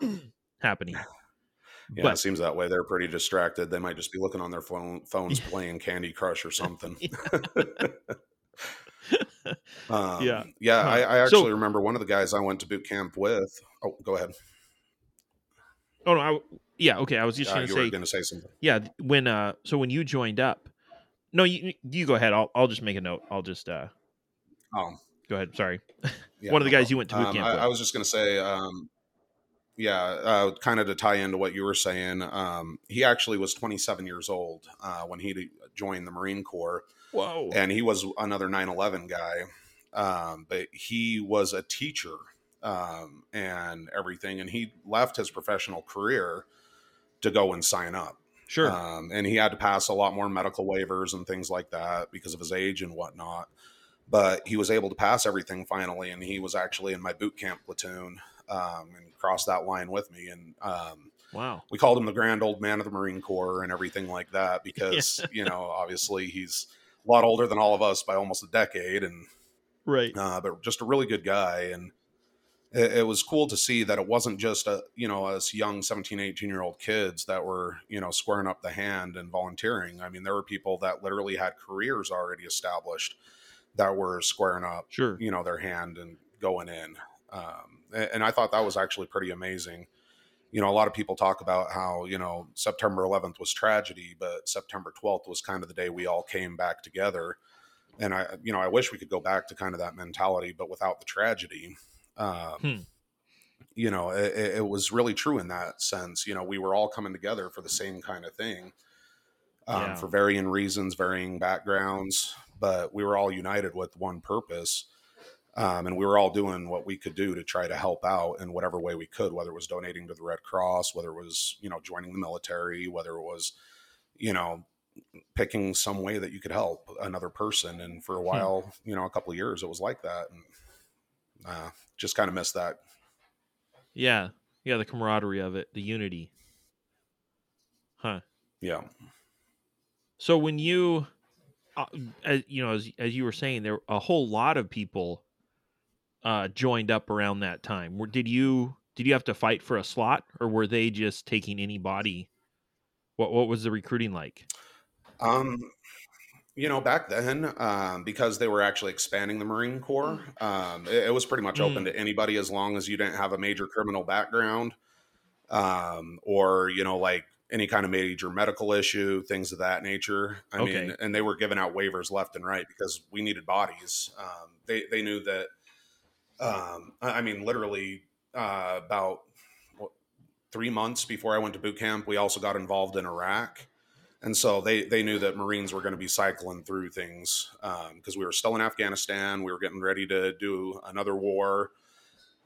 happening. 0.60 0.94
Yeah, 0.94 2.04
But- 2.04 2.12
it 2.12 2.18
seems 2.18 2.38
that 2.38 2.54
way. 2.54 2.68
They're 2.68 2.84
pretty 2.84 3.08
distracted. 3.08 3.70
They 3.72 3.80
might 3.80 3.96
just 3.96 4.12
be 4.12 4.20
looking 4.20 4.40
on 4.40 4.52
their 4.52 4.62
phone, 4.62 5.00
phones 5.04 5.40
playing 5.40 5.80
Candy 5.80 6.12
Crush 6.12 6.44
or 6.44 6.52
something. 6.52 6.96
um, 9.90 10.22
Yeah. 10.22 10.44
yeah. 10.60 10.82
Huh. 10.82 10.88
I, 10.88 10.96
I 10.98 11.28
So- 11.28 11.38
actually 11.38 11.52
remember 11.52 11.80
one 11.80 11.94
of 11.94 12.00
the 12.00 12.06
guys 12.06 12.34
I 12.34 12.40
went 12.40 12.60
to 12.60 12.66
boot 12.66 12.88
camp 12.88 13.16
with. 13.16 13.50
Oh, 13.84 13.96
go 14.02 14.16
ahead. 14.16 14.30
Oh 16.06 16.14
no, 16.14 16.20
I, 16.20 16.38
yeah, 16.78 16.98
okay. 17.00 17.18
I 17.18 17.24
was 17.24 17.36
just 17.36 17.50
Uh, 17.50 17.54
going 17.56 17.66
to 17.68 17.72
say, 17.74 17.90
going 17.90 18.02
to 18.02 18.06
say 18.06 18.22
something. 18.22 18.48
yeah, 18.60 18.78
when 19.00 19.26
uh, 19.26 19.52
so 19.64 19.76
when 19.76 19.90
you 19.90 20.02
joined 20.02 20.40
up, 20.40 20.68
no, 21.32 21.44
you 21.44 21.74
you 21.90 22.06
go 22.06 22.14
ahead. 22.14 22.32
I'll 22.32 22.50
I'll 22.54 22.68
just 22.68 22.82
make 22.82 22.96
a 22.96 23.00
note. 23.02 23.22
I'll 23.30 23.42
just 23.42 23.68
uh, 23.68 23.88
Oh, 24.74 24.94
go 25.28 25.36
ahead. 25.36 25.54
Sorry. 25.56 25.80
yeah, 26.40 26.52
One 26.52 26.62
of 26.62 26.64
the 26.64 26.70
guys 26.70 26.90
you 26.90 26.96
went 26.96 27.10
to 27.10 27.16
boot 27.16 27.26
Um, 27.26 27.34
camp 27.34 27.46
I, 27.46 27.52
with. 27.54 27.62
I 27.64 27.66
was 27.66 27.78
just 27.78 27.92
going 27.92 28.02
to 28.04 28.08
say, 28.08 28.38
um, 28.38 28.88
yeah, 29.76 30.00
uh, 30.02 30.54
kind 30.56 30.80
of 30.80 30.86
to 30.86 30.94
tie 30.94 31.16
into 31.16 31.36
what 31.36 31.54
you 31.54 31.64
were 31.64 31.74
saying. 31.74 32.22
Um, 32.22 32.78
he 32.88 33.04
actually 33.04 33.36
was 33.36 33.52
27 33.52 34.06
years 34.06 34.28
old 34.28 34.66
uh, 34.82 35.02
when 35.02 35.20
he 35.20 35.48
joined 35.74 36.06
the 36.06 36.10
Marine 36.12 36.44
Corps. 36.44 36.84
Whoa. 37.12 37.50
and 37.54 37.70
he 37.70 37.82
was 37.82 38.04
another 38.18 38.48
9-11 38.48 39.08
guy 39.08 39.44
um, 39.92 40.46
but 40.48 40.68
he 40.72 41.20
was 41.20 41.52
a 41.52 41.62
teacher 41.62 42.14
um, 42.62 43.24
and 43.32 43.88
everything 43.96 44.40
and 44.40 44.50
he 44.50 44.72
left 44.86 45.16
his 45.16 45.30
professional 45.30 45.82
career 45.82 46.44
to 47.22 47.30
go 47.30 47.52
and 47.52 47.64
sign 47.64 47.94
up 47.94 48.16
Sure. 48.46 48.70
um, 48.70 49.10
and 49.12 49.26
he 49.26 49.36
had 49.36 49.52
to 49.52 49.56
pass 49.56 49.88
a 49.88 49.94
lot 49.94 50.14
more 50.14 50.28
medical 50.28 50.66
waivers 50.66 51.14
and 51.14 51.26
things 51.26 51.50
like 51.50 51.70
that 51.70 52.10
because 52.10 52.34
of 52.34 52.40
his 52.40 52.52
age 52.52 52.82
and 52.82 52.92
whatnot 52.94 53.48
but 54.10 54.46
he 54.46 54.56
was 54.56 54.70
able 54.70 54.88
to 54.88 54.94
pass 54.94 55.24
everything 55.24 55.64
finally 55.64 56.10
and 56.10 56.22
he 56.22 56.38
was 56.40 56.54
actually 56.54 56.92
in 56.92 57.00
my 57.00 57.12
boot 57.12 57.36
camp 57.36 57.60
platoon 57.64 58.20
um, 58.48 58.88
and 58.96 59.14
crossed 59.16 59.46
that 59.46 59.64
line 59.64 59.90
with 59.90 60.10
me 60.10 60.28
and 60.28 60.54
um, 60.62 61.10
wow. 61.32 61.62
we 61.70 61.78
called 61.78 61.96
him 61.96 62.04
the 62.04 62.12
grand 62.12 62.42
old 62.42 62.60
man 62.60 62.80
of 62.80 62.84
the 62.84 62.90
Marine 62.90 63.22
Corps 63.22 63.62
and 63.62 63.72
everything 63.72 64.08
like 64.08 64.30
that 64.32 64.64
because 64.64 65.24
you 65.32 65.44
know 65.44 65.62
obviously 65.62 66.26
he's 66.26 66.66
a 67.06 67.10
lot 67.10 67.24
older 67.24 67.46
than 67.46 67.58
all 67.58 67.74
of 67.74 67.82
us 67.82 68.02
by 68.02 68.14
almost 68.14 68.42
a 68.42 68.48
decade 68.48 69.02
and 69.04 69.26
Right. 69.86 70.12
uh, 70.16 70.40
but 70.40 70.62
just 70.62 70.82
a 70.82 70.84
really 70.84 71.06
good 71.06 71.24
guy 71.24 71.70
and 71.72 71.92
it, 72.72 72.98
it, 72.98 73.06
was 73.06 73.22
cool 73.22 73.48
to 73.48 73.56
see 73.56 73.82
that 73.82 73.98
it 73.98 74.06
wasn't 74.06 74.38
just 74.38 74.66
a 74.66 74.84
you 74.94 75.08
know 75.08 75.24
us 75.24 75.52
young 75.52 75.82
17 75.82 76.20
18 76.20 76.48
year 76.48 76.62
old 76.62 76.78
kids 76.78 77.24
that 77.24 77.44
were 77.44 77.78
you 77.88 78.00
know 78.00 78.10
squaring 78.10 78.46
up 78.46 78.62
the 78.62 78.70
hand 78.70 79.16
and 79.16 79.30
volunteering. 79.30 80.00
I 80.00 80.08
mean 80.08 80.22
there 80.22 80.34
were 80.34 80.42
people 80.42 80.78
that 80.78 81.02
literally 81.02 81.36
had 81.36 81.54
careers 81.56 82.10
already 82.10 82.44
established 82.44 83.16
that 83.76 83.96
were 83.96 84.20
squaring 84.20 84.64
up 84.64 84.86
sure. 84.88 85.16
you 85.20 85.30
know 85.30 85.42
their 85.42 85.58
hand 85.58 85.98
and 85.98 86.16
going 86.40 86.68
in. 86.68 86.96
Um, 87.32 87.80
and, 87.94 88.10
and 88.14 88.24
i 88.24 88.30
thought 88.30 88.50
that 88.52 88.64
was 88.64 88.76
actually 88.76 89.06
pretty 89.06 89.30
amazing 89.30 89.86
you 90.52 90.60
know 90.60 90.68
a 90.68 90.72
lot 90.72 90.88
of 90.88 90.94
people 90.94 91.16
talk 91.16 91.40
about 91.40 91.70
how 91.72 92.04
you 92.04 92.18
know 92.18 92.46
september 92.54 93.02
11th 93.02 93.38
was 93.38 93.52
tragedy 93.52 94.14
but 94.18 94.48
september 94.48 94.92
12th 95.02 95.28
was 95.28 95.40
kind 95.40 95.62
of 95.62 95.68
the 95.68 95.74
day 95.74 95.88
we 95.88 96.06
all 96.06 96.22
came 96.22 96.56
back 96.56 96.82
together 96.82 97.36
and 97.98 98.14
i 98.14 98.26
you 98.42 98.52
know 98.52 98.60
i 98.60 98.68
wish 98.68 98.92
we 98.92 98.98
could 98.98 99.08
go 99.08 99.20
back 99.20 99.46
to 99.46 99.54
kind 99.54 99.74
of 99.74 99.80
that 99.80 99.96
mentality 99.96 100.54
but 100.56 100.70
without 100.70 101.00
the 101.00 101.06
tragedy 101.06 101.76
um, 102.16 102.58
hmm. 102.60 102.76
You 103.74 103.90
know, 103.90 104.10
it, 104.10 104.56
it, 104.56 104.68
was 104.68 104.92
really 104.92 105.14
true 105.14 105.38
in 105.38 105.48
that 105.48 105.80
sense. 105.80 106.26
You 106.26 106.34
know, 106.34 106.42
we 106.42 106.58
were 106.58 106.74
all 106.74 106.88
coming 106.88 107.12
together 107.12 107.48
for 107.48 107.62
the 107.62 107.68
same 107.68 108.02
kind 108.02 108.24
of 108.24 108.34
thing 108.34 108.72
um, 109.66 109.82
yeah. 109.82 109.94
for 109.94 110.08
varying 110.08 110.48
reasons, 110.48 110.94
varying 110.94 111.38
backgrounds, 111.38 112.34
but 112.58 112.92
we 112.92 113.04
were 113.04 113.16
all 113.16 113.30
united 113.30 113.74
with 113.74 113.96
one 113.96 114.20
purpose. 114.20 114.86
Um, 115.56 115.86
and 115.86 115.96
we 115.96 116.06
were 116.06 116.16
all 116.16 116.30
doing 116.30 116.68
what 116.68 116.86
we 116.86 116.96
could 116.96 117.16
do 117.16 117.34
to 117.34 117.42
try 117.42 117.66
to 117.66 117.74
help 117.74 118.04
out 118.04 118.36
in 118.40 118.52
whatever 118.52 118.78
way 118.78 118.94
we 118.94 119.06
could, 119.06 119.32
whether 119.32 119.50
it 119.50 119.54
was 119.54 119.66
donating 119.66 120.06
to 120.08 120.14
the 120.14 120.22
Red 120.22 120.42
Cross, 120.42 120.94
whether 120.94 121.10
it 121.10 121.14
was, 121.16 121.56
you 121.60 121.68
know, 121.68 121.80
joining 121.82 122.12
the 122.12 122.18
military, 122.18 122.86
whether 122.86 123.16
it 123.16 123.22
was, 123.22 123.52
you 124.16 124.32
know, 124.32 124.64
picking 125.34 125.74
some 125.74 126.02
way 126.02 126.18
that 126.18 126.32
you 126.32 126.40
could 126.40 126.52
help 126.52 126.88
another 127.02 127.28
person. 127.28 127.80
And 127.80 128.04
for 128.04 128.16
a 128.16 128.20
hmm. 128.20 128.26
while, 128.26 128.60
hmm. 128.60 128.90
you 128.90 128.94
know, 128.94 129.04
a 129.04 129.10
couple 129.10 129.32
of 129.32 129.36
years, 129.36 129.62
it 129.62 129.68
was 129.68 129.80
like 129.80 130.02
that. 130.02 130.26
And 130.30 130.42
uh, 131.46 131.70
just 131.96 132.16
kind 132.16 132.28
of 132.28 132.34
missed 132.34 132.54
that. 132.54 132.78
Yeah, 133.92 134.28
yeah, 134.64 134.76
the 134.76 134.84
camaraderie 134.84 135.40
of 135.40 135.56
it, 135.56 135.68
the 135.74 135.82
unity. 135.82 136.30
Huh. 137.96 138.20
Yeah. 138.60 138.82
So 140.18 140.38
when 140.38 140.58
you, 140.58 141.06
uh, 141.76 141.86
as, 142.24 142.42
you 142.46 142.62
know, 142.62 142.74
as 142.74 142.90
as 142.98 143.16
you 143.16 143.24
were 143.24 143.32
saying, 143.32 143.62
there 143.62 143.78
a 143.88 143.98
whole 143.98 144.28
lot 144.28 144.56
of 144.56 144.70
people 144.70 145.22
uh, 146.22 146.48
joined 146.48 146.90
up 146.90 147.10
around 147.10 147.40
that 147.40 147.62
time. 147.62 148.00
Did 148.10 148.28
you 148.28 148.76
did 148.96 149.06
you 149.06 149.12
have 149.12 149.24
to 149.24 149.34
fight 149.34 149.62
for 149.62 149.76
a 149.76 149.84
slot, 149.84 150.24
or 150.40 150.48
were 150.48 150.66
they 150.66 150.90
just 150.90 151.26
taking 151.26 151.60
anybody? 151.60 152.28
What 153.16 153.32
what 153.32 153.48
was 153.48 153.62
the 153.62 153.70
recruiting 153.70 154.12
like? 154.12 154.46
Um, 155.20 155.58
you 156.56 156.68
know, 156.68 156.80
back 156.80 157.08
then, 157.08 157.52
um, 157.58 158.04
because 158.04 158.38
they 158.38 158.48
were 158.48 158.62
actually 158.62 158.92
expanding 158.92 159.38
the 159.38 159.44
Marine 159.44 159.80
Corps, 159.80 160.20
um, 160.40 160.86
it, 160.86 161.06
it, 161.06 161.14
was 161.14 161.24
pretty 161.24 161.42
much 161.42 161.60
open 161.60 161.84
mm. 161.84 161.86
to 161.86 161.96
anybody 161.96 162.36
as 162.36 162.50
long 162.50 162.76
as 162.76 162.88
you 162.88 162.96
didn't 162.96 163.16
have 163.16 163.32
a 163.32 163.38
major 163.38 163.66
criminal 163.66 164.02
background, 164.02 164.74
um, 165.50 166.18
or 166.22 166.70
you 166.70 166.84
know, 166.84 166.98
like 166.98 167.24
any 167.52 167.66
kind 167.66 167.84
of 167.84 167.90
major 167.90 168.30
medical 168.30 168.72
issue, 168.72 169.22
things 169.22 169.52
of 169.52 169.58
that 169.58 169.82
nature. 169.82 170.38
I 170.52 170.58
okay. 170.58 170.86
mean, 170.88 170.96
and 171.00 171.14
they 171.14 171.22
were 171.22 171.36
giving 171.36 171.58
out 171.58 171.74
waivers 171.74 172.10
left 172.10 172.36
and 172.36 172.44
right 172.44 172.66
because 172.68 173.00
we 173.10 173.22
needed 173.22 173.46
bodies. 173.46 174.10
Um, 174.18 174.50
they 174.66 174.84
they 174.90 175.02
knew 175.02 175.22
that. 175.24 175.46
Um, 176.40 176.92
I 177.02 177.20
mean, 177.20 177.44
literally 177.44 178.02
uh, 178.34 178.80
about 178.84 179.22
what, 179.76 179.90
three 180.50 180.70
months 180.70 181.04
before 181.04 181.34
I 181.34 181.38
went 181.38 181.54
to 181.54 181.60
boot 181.60 181.78
camp, 181.78 182.06
we 182.06 182.16
also 182.16 182.40
got 182.40 182.56
involved 182.56 182.96
in 182.96 183.06
Iraq 183.06 183.66
and 184.22 184.36
so 184.36 184.60
they 184.60 184.84
they 184.84 185.02
knew 185.02 185.18
that 185.18 185.36
Marines 185.36 185.72
were 185.72 185.80
going 185.80 185.92
to 185.92 185.98
be 185.98 186.08
cycling 186.08 186.62
through 186.62 186.90
things 186.90 187.50
because 187.60 188.16
um, 188.16 188.18
we 188.18 188.24
were 188.24 188.32
still 188.32 188.54
in 188.54 188.60
Afghanistan. 188.60 189.42
We 189.42 189.52
were 189.52 189.58
getting 189.58 189.80
ready 189.80 190.06
to 190.08 190.34
do 190.34 190.78
another 190.86 191.16
war. 191.16 191.70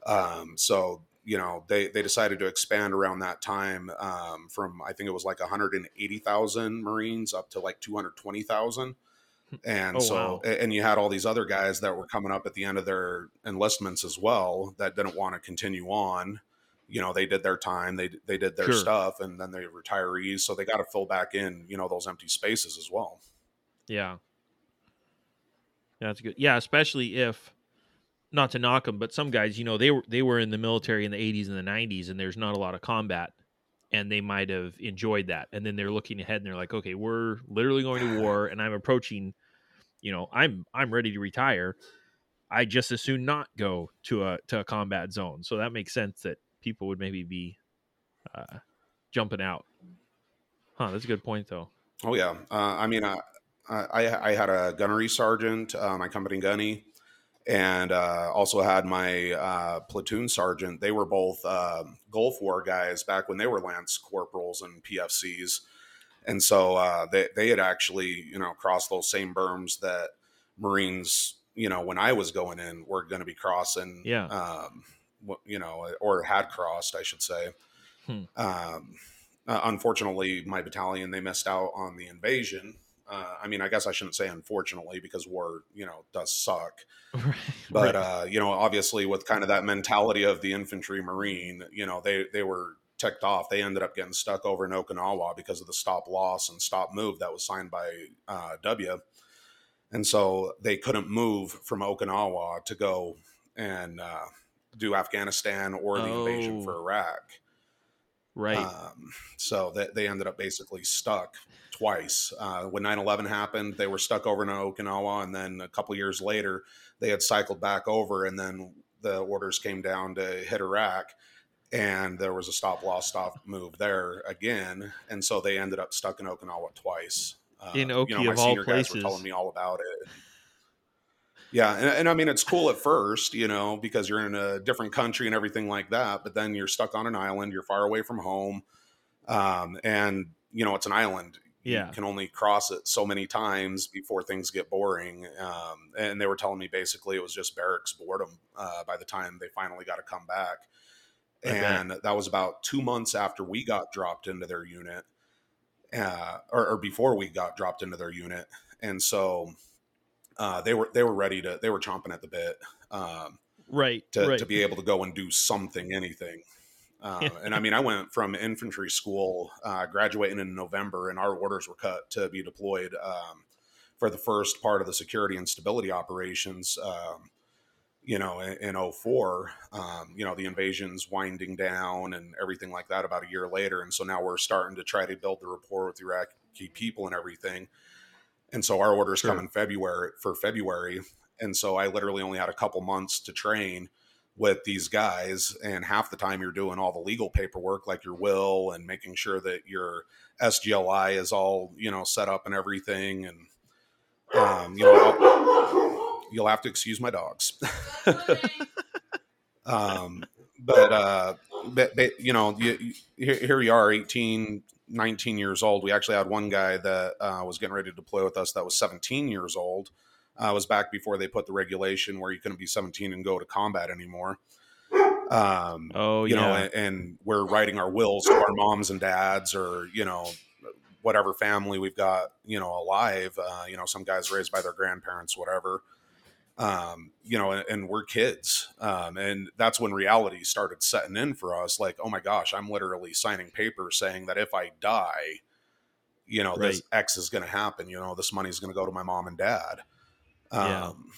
Um, 0.05 0.53
so 0.55 1.01
you 1.25 1.37
know 1.37 1.65
they 1.67 1.89
they 1.89 2.01
decided 2.01 2.39
to 2.39 2.45
expand 2.45 2.93
around 2.93 3.19
that 3.19 3.41
time 3.41 3.91
um, 3.99 4.47
from 4.49 4.81
I 4.85 4.93
think 4.93 5.09
it 5.09 5.13
was 5.13 5.25
like 5.25 5.41
180,000 5.41 6.83
Marines 6.83 7.33
up 7.33 7.49
to 7.51 7.59
like 7.59 7.81
220,000. 7.81 8.95
And 9.63 9.97
oh, 9.97 9.99
so 9.99 10.15
wow. 10.15 10.41
and 10.43 10.73
you 10.73 10.81
had 10.81 10.97
all 10.97 11.07
these 11.07 11.25
other 11.25 11.45
guys 11.45 11.79
that 11.81 11.95
were 11.95 12.07
coming 12.07 12.31
up 12.31 12.45
at 12.45 12.53
the 12.53 12.65
end 12.65 12.77
of 12.77 12.85
their 12.85 13.27
enlistments 13.45 14.03
as 14.03 14.17
well 14.17 14.75
that 14.77 14.95
didn't 14.95 15.15
want 15.15 15.33
to 15.33 15.39
continue 15.39 15.87
on 15.87 16.39
you 16.87 17.01
know 17.01 17.13
they 17.13 17.25
did 17.25 17.43
their 17.43 17.57
time 17.57 17.95
they 17.95 18.09
they 18.25 18.37
did 18.37 18.55
their 18.55 18.65
sure. 18.67 18.75
stuff 18.75 19.19
and 19.19 19.39
then 19.39 19.51
they're 19.51 19.69
retirees 19.69 20.41
so 20.41 20.53
they 20.53 20.65
got 20.65 20.77
to 20.77 20.85
fill 20.85 21.05
back 21.05 21.33
in 21.33 21.65
you 21.67 21.77
know 21.77 21.87
those 21.87 22.07
empty 22.07 22.27
spaces 22.27 22.77
as 22.77 22.89
well 22.91 23.19
yeah 23.87 24.17
yeah 26.01 26.07
that's 26.07 26.21
good 26.21 26.35
yeah 26.37 26.57
especially 26.57 27.15
if 27.17 27.53
not 28.31 28.51
to 28.51 28.59
knock 28.59 28.85
them 28.85 28.97
but 28.97 29.13
some 29.13 29.31
guys 29.31 29.57
you 29.57 29.63
know 29.63 29.77
they 29.77 29.91
were 29.91 30.03
they 30.07 30.21
were 30.21 30.39
in 30.39 30.49
the 30.49 30.57
military 30.57 31.05
in 31.05 31.11
the 31.11 31.17
80s 31.17 31.47
and 31.47 31.57
the 31.57 31.71
90s 31.71 32.09
and 32.09 32.19
there's 32.19 32.37
not 32.37 32.55
a 32.55 32.59
lot 32.59 32.75
of 32.75 32.81
combat 32.81 33.31
and 33.95 34.11
they 34.11 34.21
might 34.21 34.49
have 34.49 34.73
enjoyed 34.79 35.27
that. 35.27 35.47
And 35.51 35.65
then 35.65 35.75
they're 35.75 35.91
looking 35.91 36.19
ahead 36.19 36.37
and 36.37 36.45
they're 36.45 36.55
like 36.55 36.73
okay 36.73 36.93
we're 36.93 37.37
literally 37.47 37.83
going 37.83 38.01
to 38.01 38.19
war 38.21 38.47
and 38.47 38.61
i'm 38.61 38.73
approaching 38.73 39.33
you 40.01 40.11
know 40.11 40.27
i'm 40.31 40.65
i'm 40.73 40.93
ready 40.93 41.11
to 41.11 41.19
retire. 41.19 41.75
I 42.51 42.65
just 42.65 42.91
as 42.91 43.01
soon 43.01 43.25
not 43.25 43.49
go 43.57 43.91
to 44.03 44.23
a 44.23 44.37
to 44.47 44.59
a 44.59 44.63
combat 44.63 45.11
zone. 45.11 45.43
So 45.43 45.57
that 45.57 45.73
makes 45.73 45.93
sense 45.93 46.21
that 46.21 46.37
people 46.61 46.87
would 46.87 46.99
maybe 46.99 47.23
be 47.23 47.57
uh, 48.33 48.59
jumping 49.11 49.41
out. 49.41 49.65
Huh, 50.77 50.91
that's 50.91 51.05
a 51.05 51.07
good 51.07 51.23
point, 51.23 51.47
though. 51.47 51.69
Oh 52.03 52.13
yeah, 52.13 52.35
uh, 52.51 52.75
I 52.77 52.87
mean, 52.87 53.03
uh, 53.03 53.17
I 53.67 54.29
I 54.29 54.35
had 54.35 54.49
a 54.49 54.73
gunnery 54.77 55.07
sergeant, 55.07 55.73
uh, 55.73 55.97
my 55.97 56.07
company 56.07 56.39
gunny, 56.39 56.85
and 57.47 57.91
uh, 57.91 58.31
also 58.33 58.61
had 58.61 58.85
my 58.85 59.31
uh, 59.33 59.79
platoon 59.81 60.27
sergeant. 60.27 60.81
They 60.81 60.91
were 60.91 61.05
both 61.05 61.43
uh, 61.45 61.83
Gulf 62.11 62.35
War 62.41 62.61
guys 62.63 63.03
back 63.03 63.29
when 63.29 63.37
they 63.37 63.47
were 63.47 63.61
lance 63.61 63.97
corporals 63.97 64.61
and 64.61 64.83
PFCs, 64.83 65.61
and 66.25 66.41
so 66.41 66.75
uh, 66.75 67.05
they 67.11 67.29
they 67.35 67.49
had 67.49 67.59
actually 67.59 68.25
you 68.31 68.39
know 68.39 68.53
crossed 68.53 68.89
those 68.89 69.09
same 69.09 69.33
berms 69.33 69.79
that 69.79 70.09
Marines 70.57 71.35
you 71.53 71.69
know 71.69 71.81
when 71.81 71.97
I 71.97 72.13
was 72.13 72.31
going 72.31 72.59
in 72.59 72.85
were 72.87 73.03
going 73.03 73.19
to 73.21 73.25
be 73.25 73.35
crossing. 73.35 74.01
Yeah. 74.05 74.27
Um, 74.27 74.83
you 75.43 75.57
know, 75.57 75.87
or 76.01 76.21
had 76.21 76.49
crossed, 76.49 76.95
I 76.95 77.01
should 77.01 77.21
say. 77.21 77.47
Hmm. 78.05 78.23
Um, 78.37 78.93
uh, 79.47 79.61
unfortunately, 79.63 80.43
my 80.45 80.61
battalion 80.61 81.11
they 81.11 81.19
missed 81.19 81.47
out 81.47 81.71
on 81.75 81.97
the 81.97 82.07
invasion. 82.07 82.75
Uh, 83.07 83.35
I 83.41 83.47
mean, 83.47 83.61
I 83.61 83.67
guess 83.67 83.85
I 83.85 83.91
shouldn't 83.91 84.15
say 84.15 84.27
unfortunately 84.27 84.99
because 84.99 85.27
war, 85.27 85.61
you 85.73 85.85
know, 85.85 86.05
does 86.13 86.31
suck. 86.31 86.79
Right. 87.15 87.35
But 87.71 87.95
right. 87.95 87.95
Uh, 87.95 88.25
you 88.27 88.39
know, 88.41 88.51
obviously, 88.51 89.05
with 89.05 89.25
kind 89.25 89.41
of 89.41 89.47
that 89.47 89.63
mentality 89.63 90.23
of 90.23 90.41
the 90.41 90.51
infantry 90.51 91.01
marine, 91.01 91.63
you 91.71 91.85
know, 91.85 92.01
they 92.03 92.25
they 92.33 92.43
were 92.43 92.73
ticked 92.97 93.23
off. 93.23 93.49
They 93.49 93.61
ended 93.61 93.83
up 93.83 93.95
getting 93.95 94.11
stuck 94.11 94.45
over 94.45 94.65
in 94.65 94.71
Okinawa 94.71 95.35
because 95.35 95.61
of 95.61 95.67
the 95.67 95.73
stop 95.73 96.07
loss 96.07 96.49
and 96.49 96.61
stop 96.61 96.93
move 96.93 97.19
that 97.19 97.31
was 97.31 97.45
signed 97.45 97.71
by 97.71 97.89
uh, 98.27 98.57
W. 98.63 98.99
And 99.91 100.05
so 100.05 100.53
they 100.61 100.77
couldn't 100.77 101.09
move 101.09 101.51
from 101.63 101.79
Okinawa 101.79 102.65
to 102.65 102.75
go 102.75 103.17
and 103.55 104.01
uh, 104.01 104.25
do 104.77 104.95
Afghanistan 104.95 105.73
or 105.73 105.99
the 105.99 106.09
oh. 106.09 106.25
invasion 106.25 106.63
for 106.63 106.75
oh. 106.75 106.81
Iraq. 106.81 107.31
Right. 108.35 108.57
Um, 108.57 109.11
so 109.37 109.71
that 109.75 109.95
they 109.95 110.07
ended 110.07 110.27
up 110.27 110.37
basically 110.37 110.83
stuck 110.83 111.35
twice. 111.71 112.33
Uh, 112.37 112.63
when 112.65 112.83
9/11 112.83 113.27
happened, 113.27 113.75
they 113.77 113.87
were 113.87 113.97
stuck 113.97 114.27
over 114.27 114.43
in 114.43 114.49
Okinawa, 114.49 115.23
and 115.23 115.33
then 115.33 115.61
a 115.61 115.67
couple 115.67 115.95
years 115.95 116.21
later, 116.21 116.63
they 116.99 117.09
had 117.09 117.21
cycled 117.21 117.61
back 117.61 117.87
over, 117.87 118.25
and 118.25 118.37
then 118.37 118.73
the 119.01 119.19
orders 119.19 119.59
came 119.59 119.81
down 119.81 120.15
to 120.15 120.43
hit 120.43 120.59
Iraq, 120.61 121.11
and 121.71 122.19
there 122.19 122.33
was 122.33 122.47
a 122.47 122.53
stop 122.53 122.83
loss 122.83 123.07
stop 123.07 123.39
move 123.45 123.77
there 123.77 124.21
again, 124.27 124.93
and 125.09 125.23
so 125.23 125.39
they 125.39 125.57
ended 125.57 125.79
up 125.79 125.93
stuck 125.93 126.19
in 126.19 126.25
Okinawa 126.25 126.73
twice. 126.75 127.35
Uh, 127.59 127.71
in 127.73 127.89
Oki 127.89 128.13
you 128.13 128.17
know, 128.19 128.23
my 128.25 128.31
of 128.33 128.39
senior 128.39 128.59
all 128.59 128.65
places. 128.65 128.95
were 128.95 129.01
telling 129.01 129.23
me 129.23 129.31
all 129.31 129.49
about 129.49 129.79
it. 129.79 129.94
Yeah, 131.55 131.73
and, 131.77 131.85
and, 131.85 132.09
I 132.09 132.13
mean 132.13 132.27
it's 132.27 132.43
cool 132.43 132.69
at 132.69 132.75
first, 132.75 133.33
you 133.33 133.47
know, 133.47 133.77
because 133.77 134.09
you're 134.09 134.25
in 134.25 134.35
a 134.35 134.59
different 134.59 134.91
country 134.91 135.25
and 135.25 135.33
everything 135.33 135.69
like 135.69 135.89
that. 135.91 136.21
But 136.21 136.35
then 136.35 136.53
you're 136.53 136.67
stuck 136.67 136.93
on 136.95 137.07
an 137.07 137.15
island, 137.15 137.53
you're 137.53 137.63
far 137.63 137.85
away 137.85 138.01
from 138.01 138.17
home, 138.17 138.63
um, 139.29 139.79
and 139.81 140.25
you 140.51 140.65
know 140.65 140.75
it's 140.75 140.85
an 140.85 140.91
island. 140.91 141.39
Yeah, 141.63 141.87
you 141.87 141.93
can 141.93 142.03
only 142.03 142.27
cross 142.27 142.71
it 142.71 142.89
so 142.89 143.05
many 143.05 143.25
times 143.25 143.87
before 143.87 144.21
things 144.21 144.51
get 144.51 144.69
boring. 144.69 145.27
Um, 145.39 145.91
and 145.97 146.19
they 146.19 146.25
were 146.25 146.35
telling 146.35 146.59
me 146.59 146.67
basically 146.67 147.15
it 147.15 147.23
was 147.23 147.33
just 147.33 147.55
barracks 147.55 147.93
boredom 147.93 148.37
uh, 148.57 148.83
by 148.85 148.97
the 148.97 149.05
time 149.05 149.37
they 149.39 149.47
finally 149.47 149.85
got 149.85 149.95
to 149.95 150.03
come 150.03 150.27
back. 150.27 150.57
Okay. 151.45 151.57
And 151.57 151.91
that 152.03 152.15
was 152.17 152.27
about 152.27 152.63
two 152.63 152.81
months 152.81 153.15
after 153.15 153.45
we 153.45 153.63
got 153.63 153.93
dropped 153.93 154.27
into 154.27 154.45
their 154.45 154.65
unit, 154.65 155.05
uh, 155.97 156.39
or, 156.51 156.67
or 156.67 156.77
before 156.77 157.15
we 157.15 157.29
got 157.29 157.55
dropped 157.55 157.81
into 157.81 157.95
their 157.95 158.11
unit. 158.11 158.47
And 158.81 159.01
so 159.01 159.53
uh, 160.37 160.61
they 160.61 160.73
were 160.73 160.89
they 160.93 161.03
were 161.03 161.13
ready 161.13 161.41
to 161.41 161.59
they 161.61 161.69
were 161.69 161.79
chomping 161.79 162.13
at 162.13 162.21
the 162.21 162.27
bit 162.27 162.57
um, 162.91 163.37
right, 163.69 164.03
to, 164.11 164.27
right 164.27 164.39
to 164.39 164.45
be 164.45 164.61
able 164.61 164.75
to 164.75 164.83
go 164.83 165.03
and 165.03 165.13
do 165.13 165.29
something 165.31 165.93
anything 165.93 166.41
uh, 167.05 167.29
and 167.43 167.53
I 167.53 167.59
mean, 167.59 167.73
I 167.73 167.81
went 167.81 168.11
from 168.11 168.33
infantry 168.33 168.89
school, 168.89 169.51
uh, 169.63 169.85
graduating 169.85 170.39
in 170.39 170.55
November, 170.55 171.11
and 171.11 171.19
our 171.19 171.35
orders 171.35 171.67
were 171.67 171.75
cut 171.75 172.09
to 172.11 172.29
be 172.29 172.41
deployed 172.41 172.95
um, 173.03 173.43
for 173.99 174.09
the 174.09 174.17
first 174.17 174.59
part 174.59 174.81
of 174.81 174.87
the 174.87 174.93
security 174.93 175.37
and 175.37 175.47
stability 175.47 175.91
operations. 175.91 176.79
Um, 176.83 177.29
you 178.03 178.17
know, 178.17 178.39
in, 178.39 178.75
in 178.75 178.91
04, 178.91 179.51
um, 179.71 180.13
you 180.15 180.25
know, 180.25 180.33
the 180.33 180.45
invasion's 180.45 181.09
winding 181.09 181.55
down 181.55 182.13
and 182.13 182.33
everything 182.41 182.71
like 182.71 182.87
that 182.87 183.05
about 183.05 183.23
a 183.23 183.29
year 183.29 183.47
later. 183.47 183.81
And 183.81 183.93
so 183.93 184.03
now 184.03 184.23
we're 184.23 184.37
starting 184.37 184.75
to 184.77 184.83
try 184.83 185.05
to 185.05 185.15
build 185.15 185.39
the 185.41 185.47
rapport 185.47 185.87
with 185.87 186.01
Iraqi 186.01 186.69
people 186.73 187.05
and 187.05 187.15
everything. 187.15 187.67
And 188.55 188.63
so 188.63 188.79
our 188.79 188.93
orders 188.93 189.19
sure. 189.19 189.31
come 189.31 189.39
in 189.39 189.49
February 189.49 190.11
for 190.21 190.33
February. 190.33 191.01
And 191.41 191.55
so 191.55 191.75
I 191.75 191.87
literally 191.87 192.23
only 192.23 192.39
had 192.39 192.47
a 192.47 192.53
couple 192.53 192.79
months 192.79 193.19
to 193.23 193.33
train 193.33 193.89
with 194.37 194.63
these 194.63 194.87
guys. 194.87 195.53
And 195.61 195.83
half 195.83 196.09
the 196.09 196.15
time 196.15 196.41
you're 196.41 196.53
doing 196.53 196.79
all 196.79 196.93
the 196.93 196.99
legal 196.99 197.29
paperwork, 197.29 197.85
like 197.85 198.05
your 198.05 198.15
will 198.15 198.71
and 198.71 198.87
making 198.87 199.15
sure 199.15 199.41
that 199.41 199.67
your 199.67 200.03
SGLI 200.41 201.17
is 201.17 201.33
all, 201.33 201.73
you 201.75 201.91
know, 201.91 202.05
set 202.05 202.29
up 202.29 202.45
and 202.45 202.55
everything. 202.55 203.25
And, 203.25 203.39
um, 204.33 204.77
you 204.77 204.85
know, 204.85 206.21
you'll 206.31 206.47
have 206.47 206.61
to 206.61 206.69
excuse 206.69 207.01
my 207.01 207.09
dogs. 207.09 207.61
um, 209.65 210.23
but, 210.59 210.93
uh, 210.93 211.33
but, 211.67 211.93
but, 211.97 212.17
you 212.21 212.31
know, 212.31 212.57
you, 212.57 212.77
you, 212.79 212.93
here, 213.17 213.35
here 213.35 213.61
you 213.61 213.73
are, 213.73 213.91
18, 213.91 214.63
19 214.89 215.37
years 215.37 215.63
old. 215.63 215.83
We 215.83 215.91
actually 215.91 216.15
had 216.15 216.27
one 216.27 216.49
guy 216.49 216.77
that 216.77 217.13
uh, 217.19 217.43
was 217.45 217.57
getting 217.57 217.73
ready 217.73 217.89
to 217.89 217.95
deploy 217.95 218.23
with 218.23 218.37
us 218.37 218.51
that 218.53 218.65
was 218.65 218.77
17 218.77 219.27
years 219.27 219.55
old. 219.55 219.89
Uh, 220.37 220.51
was 220.53 220.65
back 220.65 220.91
before 220.91 221.17
they 221.17 221.29
put 221.29 221.45
the 221.45 221.53
regulation 221.53 222.19
where 222.19 222.31
you 222.31 222.39
couldn't 222.39 222.59
be 222.59 222.67
17 222.67 223.13
and 223.13 223.23
go 223.23 223.39
to 223.39 223.45
combat 223.45 223.89
anymore. 223.89 224.37
Um, 225.31 225.91
oh, 225.95 226.25
you 226.25 226.35
yeah. 226.35 226.41
know, 226.41 226.53
and, 226.53 226.73
and, 226.73 227.17
we're 227.23 227.45
writing 227.45 227.79
our 227.79 227.89
wills 227.89 228.25
to 228.25 228.33
our 228.33 228.45
moms 228.49 228.91
and 228.91 228.99
dads, 228.99 229.55
or 229.55 229.87
you 229.91 230.05
know, 230.05 230.29
whatever 231.01 231.33
family 231.33 231.79
we've 231.79 231.95
got, 231.95 232.31
you 232.45 232.59
know, 232.59 232.71
alive. 232.77 233.37
Uh, 233.37 233.63
you 233.67 233.75
know, 233.75 233.85
some 233.85 234.03
guys 234.03 234.29
raised 234.29 234.51
by 234.51 234.61
their 234.61 234.73
grandparents, 234.73 235.35
whatever 235.35 235.81
um, 236.57 237.11
you 237.23 237.37
know, 237.37 237.51
and, 237.51 237.65
and 237.69 237.89
we're 237.89 238.03
kids. 238.03 238.69
Um, 238.79 239.17
and 239.17 239.49
that's 239.57 239.79
when 239.79 239.93
reality 239.93 240.43
started 240.43 240.81
setting 240.81 241.17
in 241.17 241.33
for 241.33 241.61
us. 241.61 241.79
Like, 241.79 241.97
oh 242.03 242.09
my 242.09 242.19
gosh, 242.19 242.53
I'm 242.53 242.69
literally 242.69 243.13
signing 243.13 243.51
papers 243.51 243.97
saying 243.97 244.27
that 244.27 244.37
if 244.37 244.53
I 244.53 244.71
die, 244.79 245.39
you 246.25 246.43
know, 246.43 246.55
right. 246.55 246.71
this 246.71 246.81
X 246.91 247.17
is 247.17 247.29
going 247.29 247.43
to 247.43 247.49
happen. 247.49 247.89
You 247.89 247.99
know, 247.99 248.15
this 248.15 248.31
money 248.31 248.49
is 248.49 248.59
going 248.59 248.71
to 248.71 248.75
go 248.75 248.85
to 248.85 248.91
my 248.91 249.03
mom 249.03 249.27
and 249.27 249.37
dad. 249.37 249.81
Um, 250.51 251.11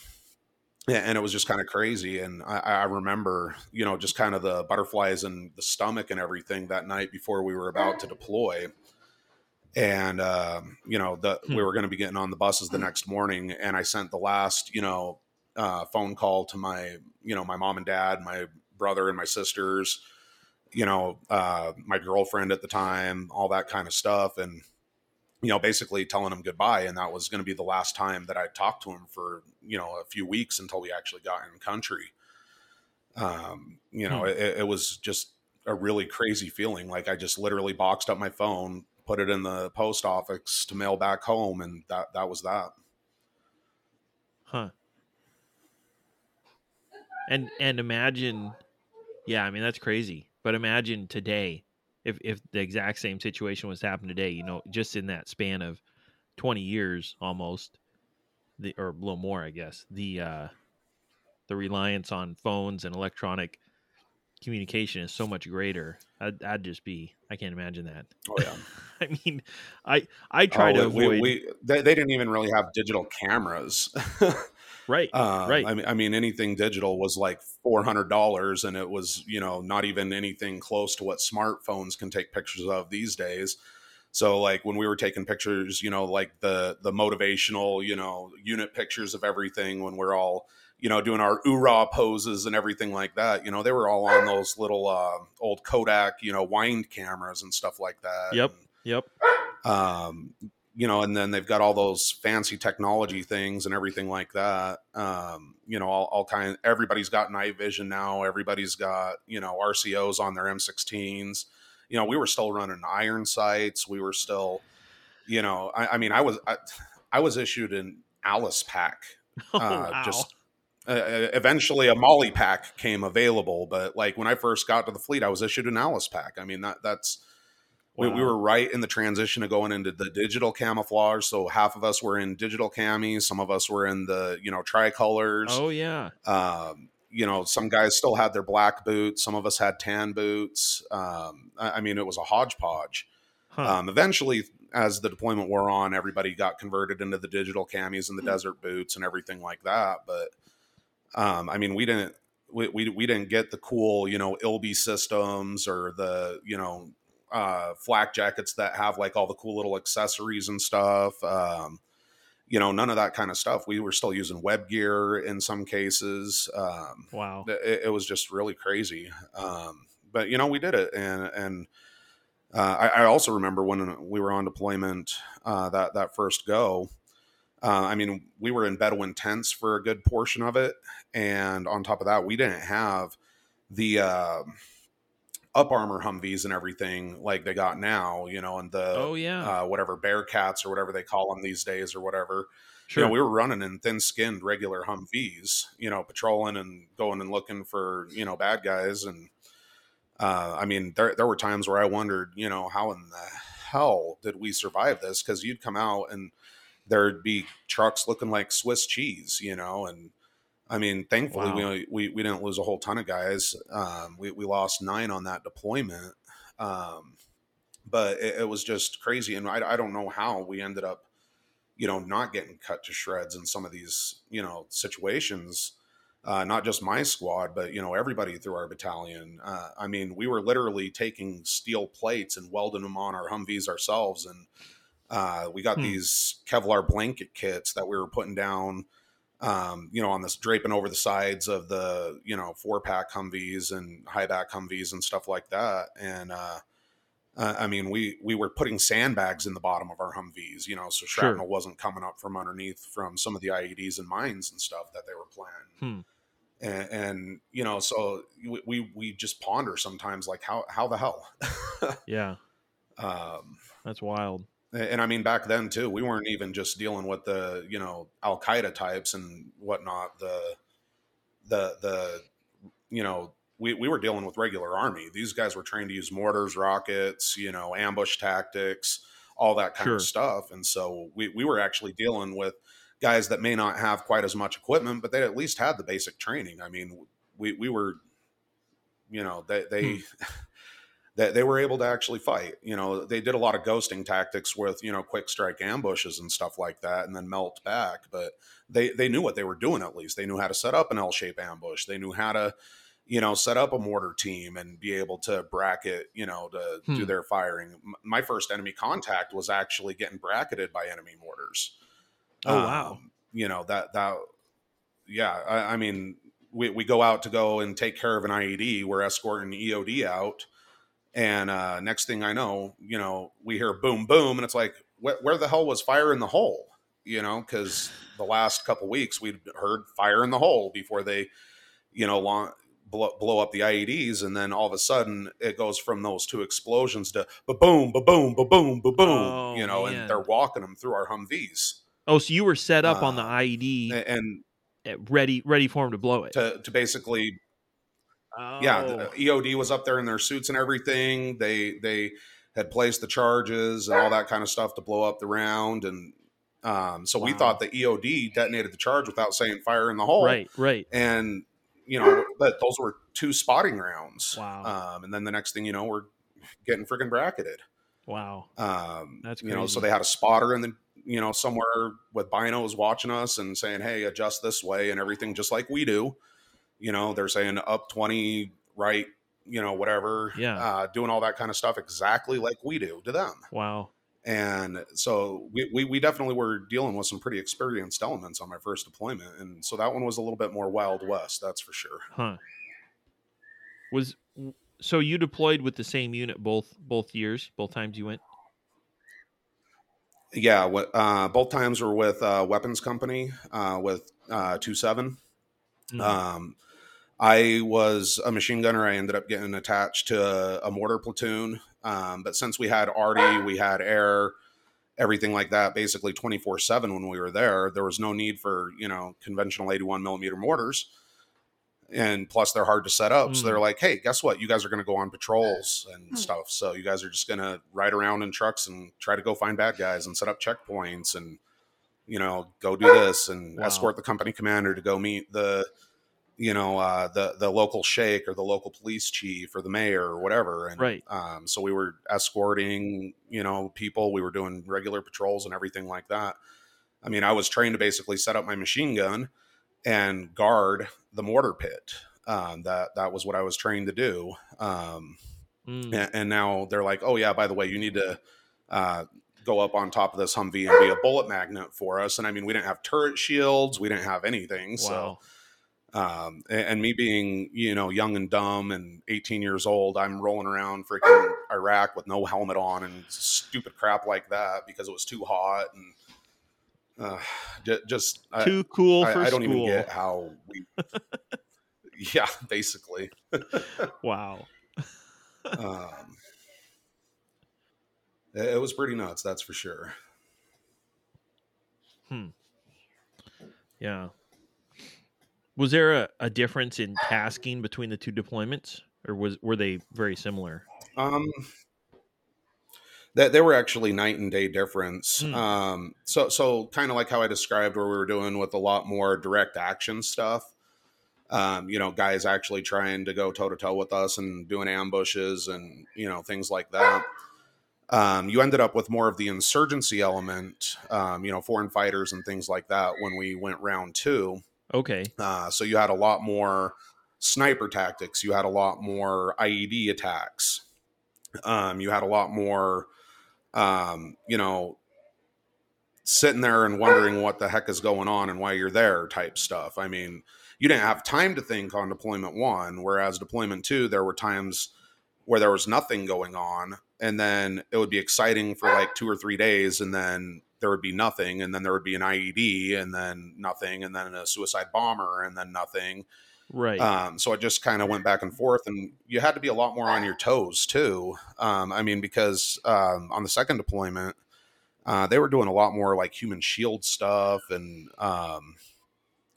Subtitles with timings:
[0.88, 1.00] yeah.
[1.00, 2.20] And it was just kind of crazy.
[2.20, 6.20] And I, I remember, you know, just kind of the butterflies in the stomach and
[6.20, 8.68] everything that night before we were about to deploy
[9.76, 11.56] and uh, you know the, hmm.
[11.56, 14.10] we were going to be getting on the buses the next morning and i sent
[14.12, 15.20] the last you know
[15.58, 18.46] uh, phone call to my you know my mom and dad, my
[18.78, 20.02] brother and my sisters,
[20.72, 24.62] you know uh, my girlfriend at the time, all that kind of stuff, and
[25.42, 26.82] you know basically telling him goodbye.
[26.82, 29.42] And that was going to be the last time that I talked to him for
[29.66, 32.12] you know a few weeks until we actually got in country.
[33.16, 34.28] Um, you know, hmm.
[34.28, 35.32] it, it was just
[35.66, 36.88] a really crazy feeling.
[36.88, 40.76] Like I just literally boxed up my phone, put it in the post office to
[40.76, 42.74] mail back home, and that that was that.
[44.44, 44.70] Huh
[47.30, 48.52] and and imagine
[49.26, 50.28] yeah i mean that's crazy.
[50.44, 51.64] But imagine today
[52.06, 55.62] if if the exact same situation was happening today you know just in that span
[55.62, 55.82] of
[56.38, 57.78] 20 years almost
[58.60, 60.48] the or a little more i guess the uh
[61.48, 63.60] the reliance on phones and electronic
[64.44, 65.98] communication is so much greater.
[66.22, 68.06] I'd, I'd just be i can't imagine that.
[68.30, 68.54] Oh yeah.
[69.02, 69.44] I mean
[69.86, 73.06] i i try oh, to avoid we, we, they, they didn't even really have digital
[73.06, 73.94] cameras
[74.88, 75.10] Right.
[75.14, 75.66] Uh, right.
[75.66, 79.40] I mean, I mean, anything digital was like four hundred dollars, and it was you
[79.40, 83.58] know not even anything close to what smartphones can take pictures of these days.
[84.12, 88.32] So like when we were taking pictures, you know, like the the motivational, you know,
[88.44, 90.48] unit pictures of everything when we're all
[90.80, 93.46] you know doing our oorah poses and everything like that.
[93.46, 97.44] You know, they were all on those little uh, old Kodak, you know, wind cameras
[97.44, 98.34] and stuff like that.
[98.34, 98.52] Yep.
[98.52, 99.06] And, yep.
[99.66, 100.34] Um,
[100.80, 104.78] you know, and then they've got all those fancy technology things and everything like that.
[104.94, 106.52] Um, you know, all, all kind.
[106.52, 108.22] Of, everybody's got night vision now.
[108.22, 111.46] Everybody's got you know RCOs on their M16s.
[111.90, 113.88] You know, we were still running iron sights.
[113.88, 114.62] We were still,
[115.26, 116.58] you know, I, I mean, I was I,
[117.12, 119.02] I, was issued an Alice pack.
[119.54, 120.02] Oh, uh, wow.
[120.04, 120.34] Just
[120.88, 124.92] uh, uh, eventually a MOLLE pack came available, but like when I first got to
[124.92, 126.38] the fleet, I was issued an Alice pack.
[126.40, 127.20] I mean that that's
[127.98, 128.10] Wow.
[128.10, 131.26] We, we, were right in the transition of going into the digital camouflage.
[131.26, 134.52] So half of us were in digital camis, some of us were in the you
[134.52, 135.48] know tricolors.
[135.50, 136.12] Oh yeah.
[136.26, 139.24] Um, you know, some guys still had their black boots.
[139.24, 140.84] Some of us had tan boots.
[140.92, 143.08] Um, I, I, mean, it was a hodgepodge.
[143.50, 143.78] Huh.
[143.78, 148.18] Um, eventually, as the deployment wore on, everybody got converted into the digital camis and
[148.18, 148.32] the mm-hmm.
[148.32, 150.00] desert boots and everything like that.
[150.06, 150.30] But
[151.16, 152.14] um, I mean, we didn't
[152.52, 156.90] we, we, we didn't get the cool, you know, ILBE systems or the, you know,
[157.32, 161.22] uh, flak jackets that have like all the cool little accessories and stuff.
[161.24, 161.80] Um,
[162.48, 163.68] you know, none of that kind of stuff.
[163.68, 166.50] We were still using web gear in some cases.
[166.56, 169.12] Um, wow, it, it, was just really crazy.
[169.36, 171.68] Um, but you know, we did it, and and
[172.54, 175.14] uh, I, I, also remember when we were on deployment
[175.46, 176.90] uh, that that first go.
[177.62, 180.76] Uh, I mean, we were in Bedouin tents for a good portion of it,
[181.14, 183.18] and on top of that, we didn't have
[183.70, 184.44] the uh,
[185.58, 189.62] up armor Humvees and everything like they got now, you know, and the oh yeah,
[189.62, 192.48] uh, whatever Bearcats or whatever they call them these days or whatever.
[192.86, 193.04] Sure.
[193.04, 197.20] You know, we were running in thin skinned regular Humvees, you know, patrolling and going
[197.20, 199.30] and looking for you know bad guys, and
[200.20, 203.26] uh, I mean, there there were times where I wondered, you know, how in the
[203.72, 205.24] hell did we survive this?
[205.24, 206.32] Because you'd come out and
[206.86, 210.12] there'd be trucks looking like Swiss cheese, you know, and
[210.70, 211.72] I mean, thankfully wow.
[211.72, 213.56] we, we we didn't lose a whole ton of guys.
[213.72, 216.14] Um, we we lost nine on that deployment,
[216.60, 217.14] um,
[217.90, 221.06] but it, it, was just crazy, and I, I don't know how we ended up,
[221.78, 225.74] you know, not getting cut to shreds in some of these you know situations.
[226.26, 229.40] uh, not just my squad, but you know everybody through our battalion.
[229.44, 233.70] Uh, I mean, we were literally taking steel plates and welding them on our Humvees
[233.70, 234.48] ourselves, and
[235.10, 235.84] uh, we got hmm.
[235.84, 238.86] these Kevlar blanket kits that we were putting down,
[239.42, 243.12] um, you know, on this draping over the sides of the you know four pack
[243.12, 246.60] Humvees and high back Humvees and stuff like that, and uh,
[247.38, 250.76] uh, I mean, we we were putting sandbags in the bottom of our Humvees, you
[250.76, 251.48] know, so shrapnel sure.
[251.48, 255.04] wasn't coming up from underneath from some of the IEDs and mines and stuff that
[255.06, 255.68] they were playing.
[255.80, 256.00] Hmm.
[256.60, 260.98] And, and, you know, so we, we, we just ponder sometimes like how how the
[260.98, 261.28] hell?
[262.08, 262.36] yeah,
[262.98, 264.44] um, that's wild.
[264.74, 268.08] And I mean, back then too, we weren't even just dealing with the you know
[268.22, 270.20] Al Qaeda types and whatnot.
[270.20, 270.42] The
[271.48, 272.22] the the
[272.90, 275.08] you know we, we were dealing with regular army.
[275.14, 279.00] These guys were trained to use mortars, rockets, you know, ambush tactics,
[279.36, 279.96] all that kind sure.
[279.96, 280.52] of stuff.
[280.52, 282.54] And so we, we were actually dealing with
[283.02, 285.84] guys that may not have quite as much equipment, but they at least had the
[285.84, 286.62] basic training.
[286.62, 287.06] I mean,
[287.38, 287.96] we, we were,
[289.10, 290.02] you know, they, they, hmm.
[291.18, 292.56] they, they were able to actually fight.
[292.62, 296.20] You know, they did a lot of ghosting tactics with, you know, quick strike ambushes
[296.20, 298.04] and stuff like that and then melt back.
[298.12, 298.34] But
[298.70, 300.16] they, they knew what they were doing at least.
[300.16, 301.86] They knew how to set up an L shape ambush.
[301.86, 302.54] They knew how to,
[303.08, 306.82] you know, set up a mortar team and be able to bracket, you know, to
[306.86, 306.96] hmm.
[306.96, 307.76] do their firing.
[308.04, 311.78] My first enemy contact was actually getting bracketed by enemy mortars.
[312.46, 313.00] Oh um, wow!
[313.34, 314.18] You know that that
[315.08, 315.40] yeah.
[315.48, 316.18] I, I, mean,
[316.52, 318.84] we we go out to go and take care of an IED.
[318.84, 320.46] We're escorting EOD out,
[321.18, 324.76] and uh, next thing I know, you know, we hear boom boom, and it's like,
[325.04, 326.68] wh- where the hell was fire in the hole?
[327.04, 331.28] You know, because the last couple weeks we'd heard fire in the hole before they,
[331.92, 332.52] you know, long,
[332.86, 336.28] blow, blow up the IEDs, and then all of a sudden it goes from those
[336.28, 339.08] two explosions to ba boom, ba boom, ba boom, ba boom.
[339.10, 339.96] Oh, you know, man.
[339.96, 341.80] and they're walking them through our Humvees.
[342.06, 344.44] Oh, so you were set up uh, on the uh, IED and,
[344.86, 347.40] and ready, ready for them to blow it to to basically.
[348.38, 348.60] Oh.
[348.62, 351.38] Yeah, the EOD was up there in their suits and everything.
[351.38, 352.14] They they
[352.56, 355.86] had placed the charges and all that kind of stuff to blow up the round,
[355.86, 356.14] and
[356.64, 357.26] um, so wow.
[357.26, 360.26] we thought the EOD detonated the charge without saying fire in the hole.
[360.26, 360.88] Right, right.
[360.92, 361.44] And
[361.86, 364.36] you know, but those were two spotting rounds.
[364.38, 364.96] Wow.
[364.96, 366.04] Um, and then the next thing you know, we're
[366.66, 367.62] getting freaking bracketed.
[368.06, 368.46] Wow.
[368.58, 369.54] Um, That's crazy.
[369.54, 373.12] you know, so they had a spotter and then you know somewhere with binos watching
[373.12, 376.16] us and saying, "Hey, adjust this way" and everything, just like we do.
[376.80, 379.08] You know, they're saying up twenty, right?
[379.46, 380.34] You know, whatever.
[380.38, 380.58] Yeah.
[380.58, 383.34] Uh, doing all that kind of stuff exactly like we do to them.
[383.52, 383.90] Wow.
[384.26, 388.58] And so we, we, we, definitely were dealing with some pretty experienced elements on my
[388.62, 389.40] first deployment.
[389.40, 392.00] And so that one was a little bit more Wild West, that's for sure.
[392.12, 392.36] Huh.
[393.94, 394.18] Was
[394.82, 398.20] so you deployed with the same unit both both years, both times you went?
[400.34, 405.18] Yeah, uh, both times were with uh, Weapons Company uh, with uh, two seven.
[405.94, 406.02] Mm-hmm.
[406.02, 406.56] Um,
[407.20, 408.86] I was a machine gunner.
[408.86, 411.62] I ended up getting attached to a, a mortar platoon.
[411.84, 414.34] Um, but since we had arty, we had air,
[414.98, 418.72] everything like that, basically 24 7 when we were there, there was no need for,
[418.78, 420.90] you know, conventional 81 millimeter mortars.
[421.90, 423.30] And plus, they're hard to set up.
[423.30, 423.36] Mm.
[423.38, 423.62] So they're mm.
[423.62, 424.42] like, hey, guess what?
[424.42, 426.18] You guys are going to go on patrols and mm.
[426.18, 426.50] stuff.
[426.50, 429.34] So you guys are just going to ride around in trucks and try to go
[429.34, 431.40] find bad guys and set up checkpoints and,
[432.06, 433.66] you know, go do this and wow.
[433.66, 435.66] escort the company commander to go meet the
[436.38, 440.04] you know uh, the the local sheikh or the local police chief or the mayor
[440.04, 440.68] or whatever.
[440.68, 441.04] And right.
[441.08, 444.14] um, so we were escorting you know people.
[444.14, 446.36] We were doing regular patrols and everything like that.
[447.04, 449.30] I mean i was trained to basically set up my machine gun
[449.86, 451.94] and guard the mortar pit
[452.28, 454.34] um, that that was what i was trained to do.
[454.60, 455.18] Um,
[455.68, 455.94] mm.
[455.94, 458.20] and, and, now they're like oh yeah by the way you need to
[458.70, 459.06] uh,
[459.46, 462.18] go up on top of this humvee and be a bullet magnet for us.
[462.18, 463.80] And i mean we didn't have turret shields.
[463.80, 464.76] We didn't have anything wow.
[464.76, 465.20] so
[465.94, 470.20] um, and, and, me being, you know, young and dumb and 18 years old, I'm
[470.20, 474.92] rolling around freaking Iraq with no helmet on and stupid crap like that because it
[474.92, 475.94] was too hot and
[477.00, 477.20] uh,
[477.88, 479.56] just too I, cool I, for I don't school.
[479.56, 480.66] even get how we.
[482.14, 483.10] yeah, basically.
[484.04, 484.46] wow.
[485.58, 486.18] um,
[488.34, 489.94] it was pretty nuts, that's for sure.
[492.10, 492.28] Hmm.
[493.80, 494.10] Yeah.
[495.58, 499.80] Was there a, a difference in tasking between the two deployments, or was were they
[499.92, 500.64] very similar?
[500.96, 501.26] Um,
[503.16, 505.22] that they were actually night and day difference.
[505.22, 505.34] Hmm.
[505.34, 508.60] Um, so so kind of like how I described where we were doing with a
[508.60, 510.44] lot more direct action stuff.
[511.32, 514.68] Um, you know, guys actually trying to go toe to toe with us and doing
[514.68, 517.04] ambushes and you know things like that.
[517.90, 522.14] Um, you ended up with more of the insurgency element, um, you know, foreign fighters
[522.14, 524.42] and things like that when we went round two
[524.74, 525.04] Okay.
[525.18, 526.74] Uh, so you had a lot more
[527.20, 528.24] sniper tactics.
[528.24, 530.66] You had a lot more IED attacks.
[531.44, 532.88] Um, you had a lot more,
[533.54, 534.78] um, you know,
[536.04, 539.38] sitting there and wondering what the heck is going on and why you're there type
[539.38, 539.78] stuff.
[539.78, 540.24] I mean,
[540.60, 544.70] you didn't have time to think on deployment one, whereas deployment two, there were times
[545.26, 549.08] where there was nothing going on, and then it would be exciting for like two
[549.08, 552.02] or three days, and then there would be nothing, and then there would be an
[552.02, 556.06] IED, and then nothing, and then a suicide bomber, and then nothing.
[556.52, 556.80] Right.
[556.80, 559.50] Um, so it just kind of went back and forth, and you had to be
[559.50, 561.16] a lot more on your toes too.
[561.38, 564.16] Um, I mean, because um, on the second deployment,
[564.86, 568.56] uh, they were doing a lot more like human shield stuff and um,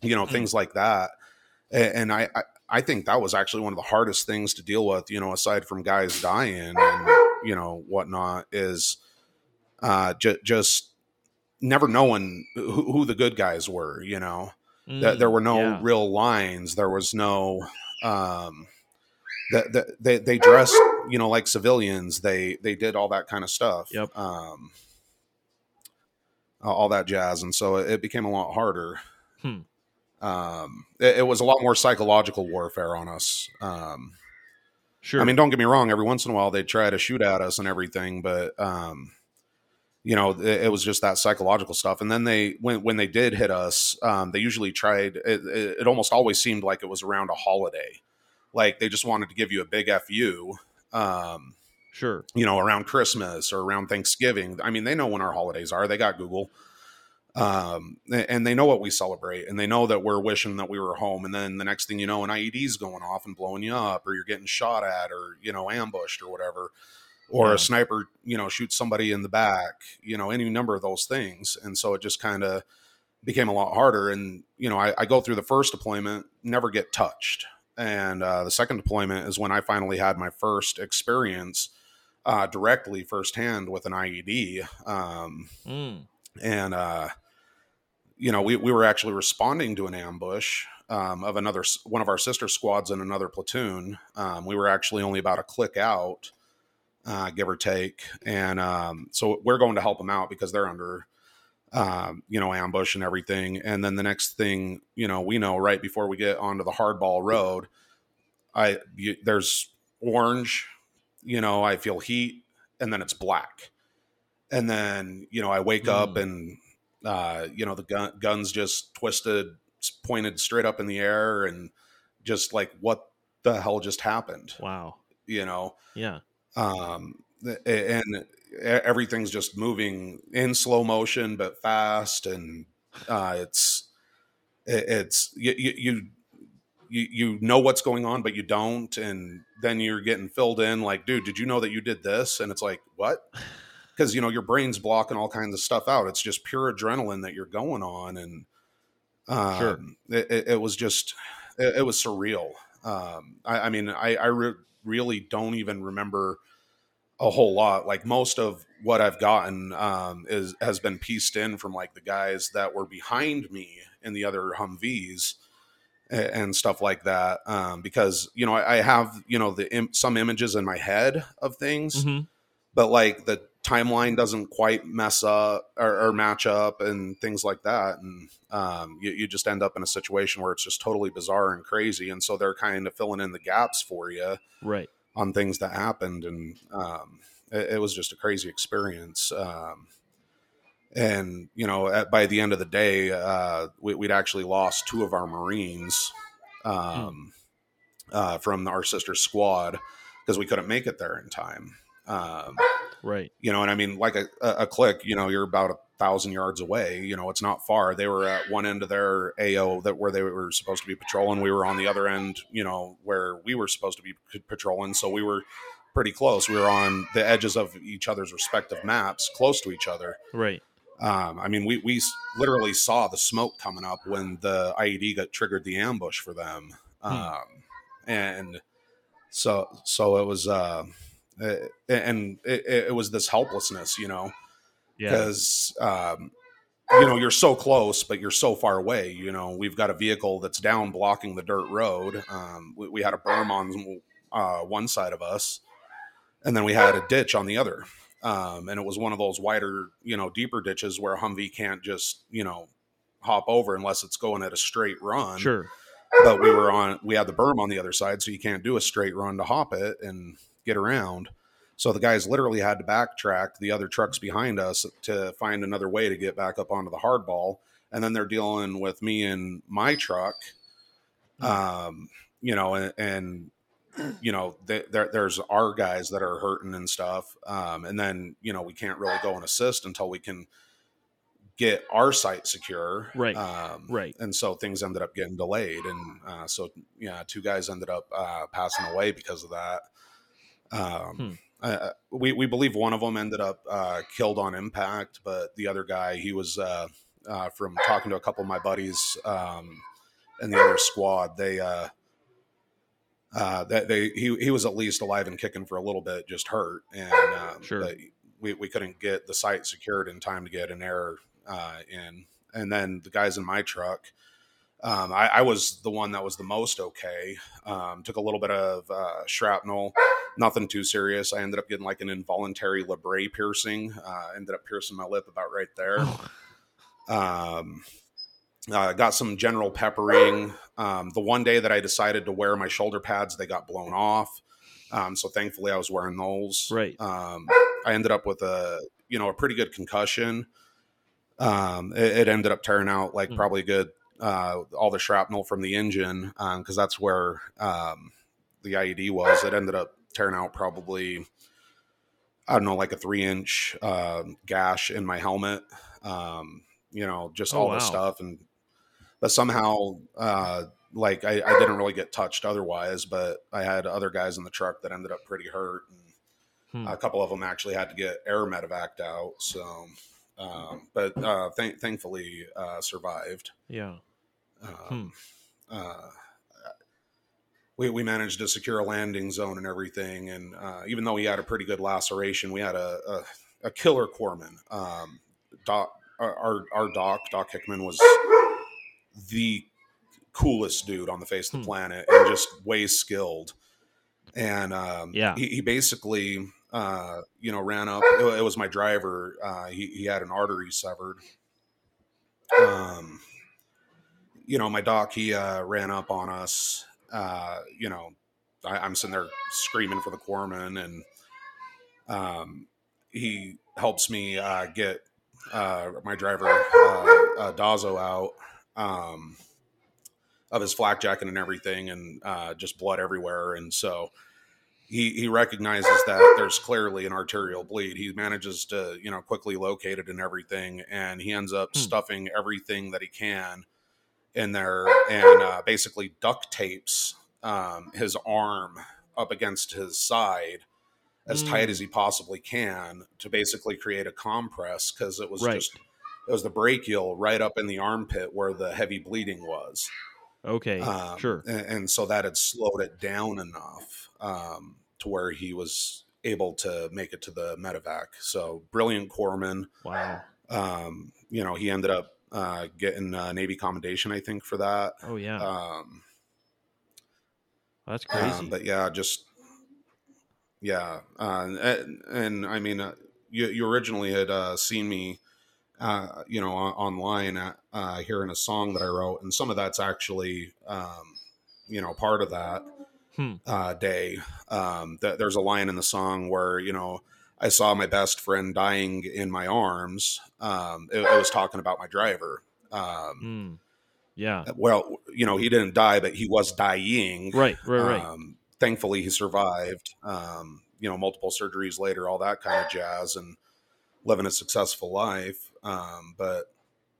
[0.00, 1.10] you know things like that.
[1.72, 4.62] And, and I, I I think that was actually one of the hardest things to
[4.62, 5.10] deal with.
[5.10, 7.08] You know, aside from guys dying and
[7.42, 8.98] you know whatnot, is
[9.82, 10.89] uh, j- just
[11.60, 14.02] never knowing who, who, the good guys were.
[14.02, 14.52] You know,
[14.88, 15.78] mm, there were no yeah.
[15.82, 16.74] real lines.
[16.74, 17.66] There was no.
[18.02, 18.66] Um,
[19.52, 20.76] that the, they they dressed
[21.08, 22.20] you know like civilians.
[22.20, 23.88] They they did all that kind of stuff.
[23.92, 24.16] Yep.
[24.16, 24.70] Um,
[26.62, 29.00] all that jazz, and so it became a lot harder.
[29.42, 29.60] Hmm.
[30.20, 33.48] Um, it, it, was a lot more psychological warfare on us.
[33.62, 34.12] Um,
[35.00, 35.22] sure.
[35.22, 35.90] I mean, don't get me wrong.
[35.90, 39.12] Every once in a while, they try to shoot at us and everything, but um,
[40.02, 42.00] you know, it, it, was just that psychological stuff.
[42.00, 45.16] And then they, when when they did hit us, um, they usually tried.
[45.16, 48.00] It, it, almost always seemed like it was around a holiday,
[48.54, 50.54] like they just wanted to give you a big fu.
[50.92, 51.54] Um,
[51.92, 52.24] Sure.
[52.34, 54.60] You know, around Christmas or around Thanksgiving.
[54.62, 55.88] I mean, they know when our holidays are.
[55.88, 56.50] They got Google.
[57.36, 60.80] Um, and they know what we celebrate and they know that we're wishing that we
[60.80, 61.24] were home.
[61.24, 64.04] And then the next thing you know, an IED's going off and blowing you up,
[64.04, 66.70] or you're getting shot at, or, you know, ambushed or whatever.
[67.30, 67.54] Or yeah.
[67.54, 71.04] a sniper, you know, shoots somebody in the back, you know, any number of those
[71.04, 71.56] things.
[71.62, 72.64] And so it just kind of
[73.22, 74.10] became a lot harder.
[74.10, 77.46] And, you know, I, I go through the first deployment, never get touched.
[77.78, 81.70] And uh, the second deployment is when I finally had my first experience
[82.26, 84.66] uh, directly firsthand with an IED.
[84.86, 86.02] Um, mm.
[86.42, 87.08] And, uh,
[88.16, 92.08] you know, we, we were actually responding to an ambush um, of another one of
[92.08, 93.98] our sister squads in another platoon.
[94.16, 96.32] Um, we were actually only about a click out,
[97.06, 100.68] uh, give or take, and um, so we're going to help them out because they're
[100.68, 101.06] under,
[101.72, 103.58] um, you know, ambush and everything.
[103.58, 106.72] And then the next thing, you know, we know right before we get onto the
[106.72, 107.68] hardball road,
[108.54, 109.68] I you, there's
[110.00, 110.68] orange
[111.22, 112.44] you know, I feel heat
[112.78, 113.70] and then it's black.
[114.50, 115.92] And then, you know, I wake mm.
[115.92, 116.58] up and,
[117.04, 119.48] uh, you know, the gun, gun's just twisted,
[120.04, 121.70] pointed straight up in the air and
[122.24, 123.10] just like, what
[123.42, 124.54] the hell just happened?
[124.58, 124.96] Wow.
[125.26, 125.76] You know?
[125.94, 126.20] Yeah.
[126.56, 127.14] Um,
[127.64, 128.24] and
[128.60, 132.26] everything's just moving in slow motion, but fast.
[132.26, 132.66] And,
[133.08, 133.88] uh, it's,
[134.66, 136.02] it's, you, you, you
[136.90, 141.06] you know what's going on but you don't and then you're getting filled in like
[141.06, 143.20] dude did you know that you did this and it's like what
[143.96, 147.22] because you know your brain's blocking all kinds of stuff out it's just pure adrenaline
[147.22, 148.44] that you're going on and
[149.28, 149.80] um, sure.
[150.08, 151.14] it, it, was just
[151.58, 152.50] it, it was surreal
[152.84, 154.54] um, I, I, mean i, I re-
[154.84, 156.38] really don't even remember
[157.18, 161.56] a whole lot like most of what i've gotten um, is has been pieced in
[161.56, 165.34] from like the guys that were behind me in the other humvees
[166.10, 169.92] and stuff like that um, because you know I, I, have you know the Im-
[169.92, 172.24] some images in my head of things mm-hmm.
[172.74, 177.62] but like the timeline doesn't quite mess up or, or match up and things like
[177.62, 177.98] that.
[177.98, 181.52] And um, you, you, just end up in a situation where it's just totally bizarre
[181.52, 182.10] and crazy.
[182.10, 184.88] And so they're kind of filling in the gaps for you right.
[185.14, 186.24] on things that happened.
[186.24, 187.20] And um,
[187.52, 189.30] it, it, was just a crazy experience.
[189.30, 189.88] Um,
[190.94, 194.88] and you know at, by the end of the day uh, we, would actually lost
[194.88, 196.12] two of our marines
[196.64, 196.70] hmm.
[196.70, 197.32] um,
[198.12, 199.78] uh, from our sister squad
[200.26, 201.76] because we couldn't make it there in time
[202.10, 202.56] um,
[203.02, 203.30] right.
[203.40, 206.32] you know and i mean like a, a, click you know you're about a thousand
[206.32, 207.94] yards away you know it's not far.
[207.94, 210.96] They were at one end of their ao that where they were supposed to be
[210.96, 211.42] patrolling.
[211.42, 214.14] We were on the other end you know where we were supposed to be
[214.48, 215.42] patrolling so we were
[215.94, 216.48] pretty close.
[216.48, 220.16] We were on the edges of each other's respective maps close to each other.
[220.32, 220.62] Right.
[221.00, 222.00] Um, I mean, we we
[222.36, 226.74] literally saw the smoke coming up when the IED got triggered the ambush for them,
[227.02, 227.12] hmm.
[227.12, 227.44] um,
[228.06, 228.60] and
[229.30, 230.84] so so it was, uh,
[231.40, 234.30] and it, it, was this helplessness, you know,
[234.98, 236.12] because yeah.
[236.12, 236.30] um,
[236.92, 239.12] you know you're so close, but you're so far away.
[239.12, 242.22] You know, we've got a vehicle that's down blocking the dirt road.
[242.28, 244.00] Um, we, we, had a berm on
[244.32, 245.60] uh, one side of us,
[246.44, 247.84] and then we had a ditch on the other
[248.22, 251.54] um, and it was one of those wider, you know, deeper ditches where a Humvee
[251.54, 252.68] can't just, you know,
[253.20, 255.38] hop over unless it's going at a straight run.
[255.38, 255.66] Sure.
[256.24, 258.62] But we were on, we had the berm on the other side, so you can't
[258.62, 260.36] do a straight run to hop it and
[260.70, 261.28] get around.
[261.76, 265.88] So the guys literally had to backtrack the other trucks behind us to find another
[265.88, 267.56] way to get back up onto the hardball.
[267.90, 270.36] And then they're dealing with me and my truck,
[271.40, 272.08] um,
[272.40, 273.50] you know, and, and
[274.20, 277.34] you know, there, there's our guys that are hurting and stuff.
[277.46, 280.46] Um, and then, you know, we can't really go and assist until we can
[281.56, 283.10] get our site secure.
[283.14, 283.36] Right.
[283.36, 284.14] Um, right.
[284.20, 285.84] And so things ended up getting delayed.
[285.84, 286.68] And uh, so,
[286.98, 289.80] yeah, two guys ended up uh, passing away because of that.
[290.72, 291.30] Um, hmm.
[291.62, 295.66] uh, we, we believe one of them ended up uh, killed on impact, but the
[295.66, 296.86] other guy, he was uh,
[297.28, 299.80] uh, from talking to a couple of my buddies um,
[300.40, 301.88] and the other squad, they, uh,
[303.64, 306.48] that they he he was at least alive and kicking for a little bit, just
[306.48, 307.88] hurt, and um, sure.
[308.40, 311.16] we we couldn't get the site secured in time to get an air
[311.46, 314.06] uh, in, and then the guys in my truck.
[314.82, 317.36] Um, I, I, was the one that was the most okay.
[317.66, 319.92] Um, took a little bit of uh, shrapnel,
[320.38, 321.34] nothing too serious.
[321.34, 323.92] I ended up getting like an involuntary labret piercing.
[323.92, 326.00] Uh, ended up piercing my lip about right there.
[327.08, 327.82] um,
[328.72, 330.54] uh, got some general peppering.
[330.78, 333.92] Um, the one day that I decided to wear my shoulder pads, they got blown
[333.92, 334.40] off.
[334.92, 336.68] Um, so thankfully, I was wearing those.
[336.70, 336.98] Right.
[337.00, 337.46] Um,
[337.84, 340.46] I ended up with a you know a pretty good concussion.
[341.38, 343.36] Um, it, it, ended up turning out like mm.
[343.36, 343.88] probably good.
[344.20, 348.12] Uh, all the shrapnel from the engine because um, that's where um,
[348.62, 349.42] the IED was.
[349.44, 351.26] It ended up tearing out probably
[352.46, 355.62] I don't know like a three inch uh, gash in my helmet.
[356.02, 356.62] Um,
[356.92, 357.74] you know, just oh, all wow.
[357.74, 358.38] the stuff and
[359.20, 364.10] but somehow uh, like I, I, didn't really get touched otherwise but i had other
[364.10, 365.82] guys in the truck that ended up pretty hurt
[366.72, 366.92] and hmm.
[366.92, 369.86] a couple of them actually had to get air medevaced out so
[370.38, 373.94] um, but uh, th- thankfully uh, survived yeah
[374.62, 375.06] um, hmm.
[375.74, 376.08] Uh,
[377.76, 381.24] we, we managed to secure a landing zone and everything and uh, even though he
[381.24, 383.22] had a pretty good laceration we had a, a,
[383.68, 385.20] a killer corpsman um,
[385.64, 387.98] doc, our, our doc doc hickman was
[389.30, 389.64] the
[390.32, 391.64] coolest dude on the face of the hmm.
[391.64, 393.52] planet and just way skilled.
[394.34, 398.02] And um, yeah, he, he basically, uh, you know, ran up.
[398.04, 399.36] It, it was my driver.
[399.42, 401.18] Uh, he, he had an artery severed.
[402.60, 403.20] Um,
[404.50, 406.84] you know, my doc, he uh, ran up on us.
[407.12, 408.10] Uh, you know,
[408.64, 411.04] I, am sitting there screaming for the corpsman, and
[412.08, 412.66] um,
[413.12, 415.02] he helps me uh, get
[415.52, 418.32] uh, my driver uh, uh, Dazo out
[418.74, 419.36] um,
[420.50, 423.54] of his flak jacket and everything, and uh, just blood everywhere.
[423.54, 424.10] And so
[424.88, 427.96] he he recognizes that there's clearly an arterial bleed.
[427.96, 431.78] He manages to you know quickly locate it and everything, and he ends up hmm.
[431.78, 433.64] stuffing everything that he can
[434.34, 438.76] in there, and uh, basically duct tapes um, his arm
[439.16, 440.60] up against his side
[441.26, 441.48] as mm.
[441.48, 445.54] tight as he possibly can to basically create a compress because it was right.
[445.54, 445.78] just
[446.28, 449.88] it was the brachial right up in the armpit where the heavy bleeding was.
[450.44, 451.42] Okay, um, sure.
[451.46, 456.54] And, and, so that had slowed it down enough um, to where he was able
[456.54, 458.06] to make it to the medevac.
[458.20, 459.64] So brilliant corpsman.
[459.84, 460.22] Wow.
[460.48, 464.94] Um, you know, he ended up uh, getting a Navy commendation, I think, for that.
[465.02, 465.38] Oh yeah.
[465.38, 466.02] Um,
[467.86, 468.46] That's um, crazy.
[468.48, 469.24] but yeah, just
[470.60, 472.92] yeah, uh, and, and, I mean, uh,
[473.30, 475.18] you, you originally had uh, seen me
[475.80, 479.56] uh, you know, online uh, uh, hearing a song that I wrote, and some of
[479.56, 481.16] that's actually, um,
[481.68, 482.62] you know, part of that
[483.16, 483.34] hmm.
[483.46, 484.18] uh, day.
[484.48, 487.00] Um, th- there's a line in the song where you know
[487.40, 490.20] I saw my best friend dying in my arms.
[490.40, 492.42] Um, it, it, was talking about my driver.
[492.70, 493.54] Um, hmm.
[494.14, 494.44] Yeah.
[494.54, 497.30] Well, you know, he didn't die, but he was dying.
[497.34, 497.56] Right.
[497.66, 497.80] Right.
[497.80, 498.04] Right.
[498.04, 499.94] Um, thankfully, he survived.
[500.02, 503.36] Um, you know, multiple surgeries later, all that kind of jazz, and
[504.04, 505.50] living a successful life.
[505.62, 506.44] Um, but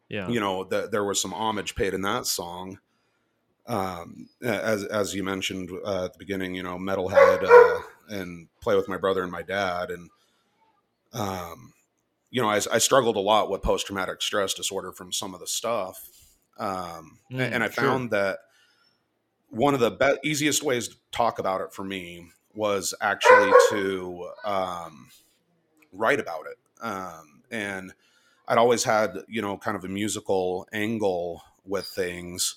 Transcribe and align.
yeah, 0.09 0.28
you 0.28 0.41
know, 0.41 0.64
the, 0.64 0.88
there 0.91 1.05
was 1.05 1.20
some 1.20 1.32
homage 1.32 1.74
paid 1.74 1.95
in 1.95 2.03
that 2.03 2.26
song. 2.26 2.78
Um, 3.66 4.28
as 4.43 4.84
as 4.84 5.14
you 5.14 5.22
mentioned 5.22 5.70
uh, 5.84 6.07
at 6.07 6.14
the 6.14 6.18
beginning, 6.18 6.55
you 6.55 6.62
know, 6.62 6.78
metalhead 6.78 7.45
uh, 7.45 7.82
and 8.09 8.49
play 8.61 8.76
with 8.76 8.88
my 8.88 8.97
brother 8.97 9.22
and 9.22 9.32
my 9.32 9.43
dad, 9.43 9.91
and 9.91 10.11
um, 11.13 11.73
you 12.31 12.41
know, 12.41 12.49
I, 12.49 12.61
I 12.73 12.79
struggled 12.79 13.17
a 13.17 13.21
lot 13.21 13.51
with 13.51 13.63
post 13.63 13.87
traumatic 13.87 14.23
stress 14.23 14.55
disorder 14.55 14.93
from 14.93 15.13
some 15.13 15.35
of 15.35 15.41
the 15.41 15.47
stuff, 15.47 16.09
um, 16.59 17.19
mm, 17.31 17.41
and 17.41 17.63
I 17.63 17.69
found 17.69 18.11
that 18.11 18.39
one 19.49 19.75
of 19.75 19.81
the 19.81 19.91
be- 19.91 20.29
easiest 20.29 20.63
ways 20.63 20.89
to 20.89 20.97
talk 21.11 21.39
about 21.39 21.61
it 21.61 21.73
for 21.73 21.85
me 21.85 22.31
was 22.55 22.95
actually 23.01 23.53
to 23.71 24.31
um, 24.45 25.09
write 25.93 26.21
about 26.21 26.47
it, 26.47 26.59
um, 26.83 27.43
and 27.51 27.93
I'd 28.47 28.59
always 28.59 28.83
had, 28.83 29.19
you 29.29 29.41
know, 29.43 29.57
kind 29.57 29.77
of 29.77 29.85
a 29.85 29.89
musical 29.89 30.67
angle 30.73 31.43
with 31.65 31.87
things. 31.87 32.57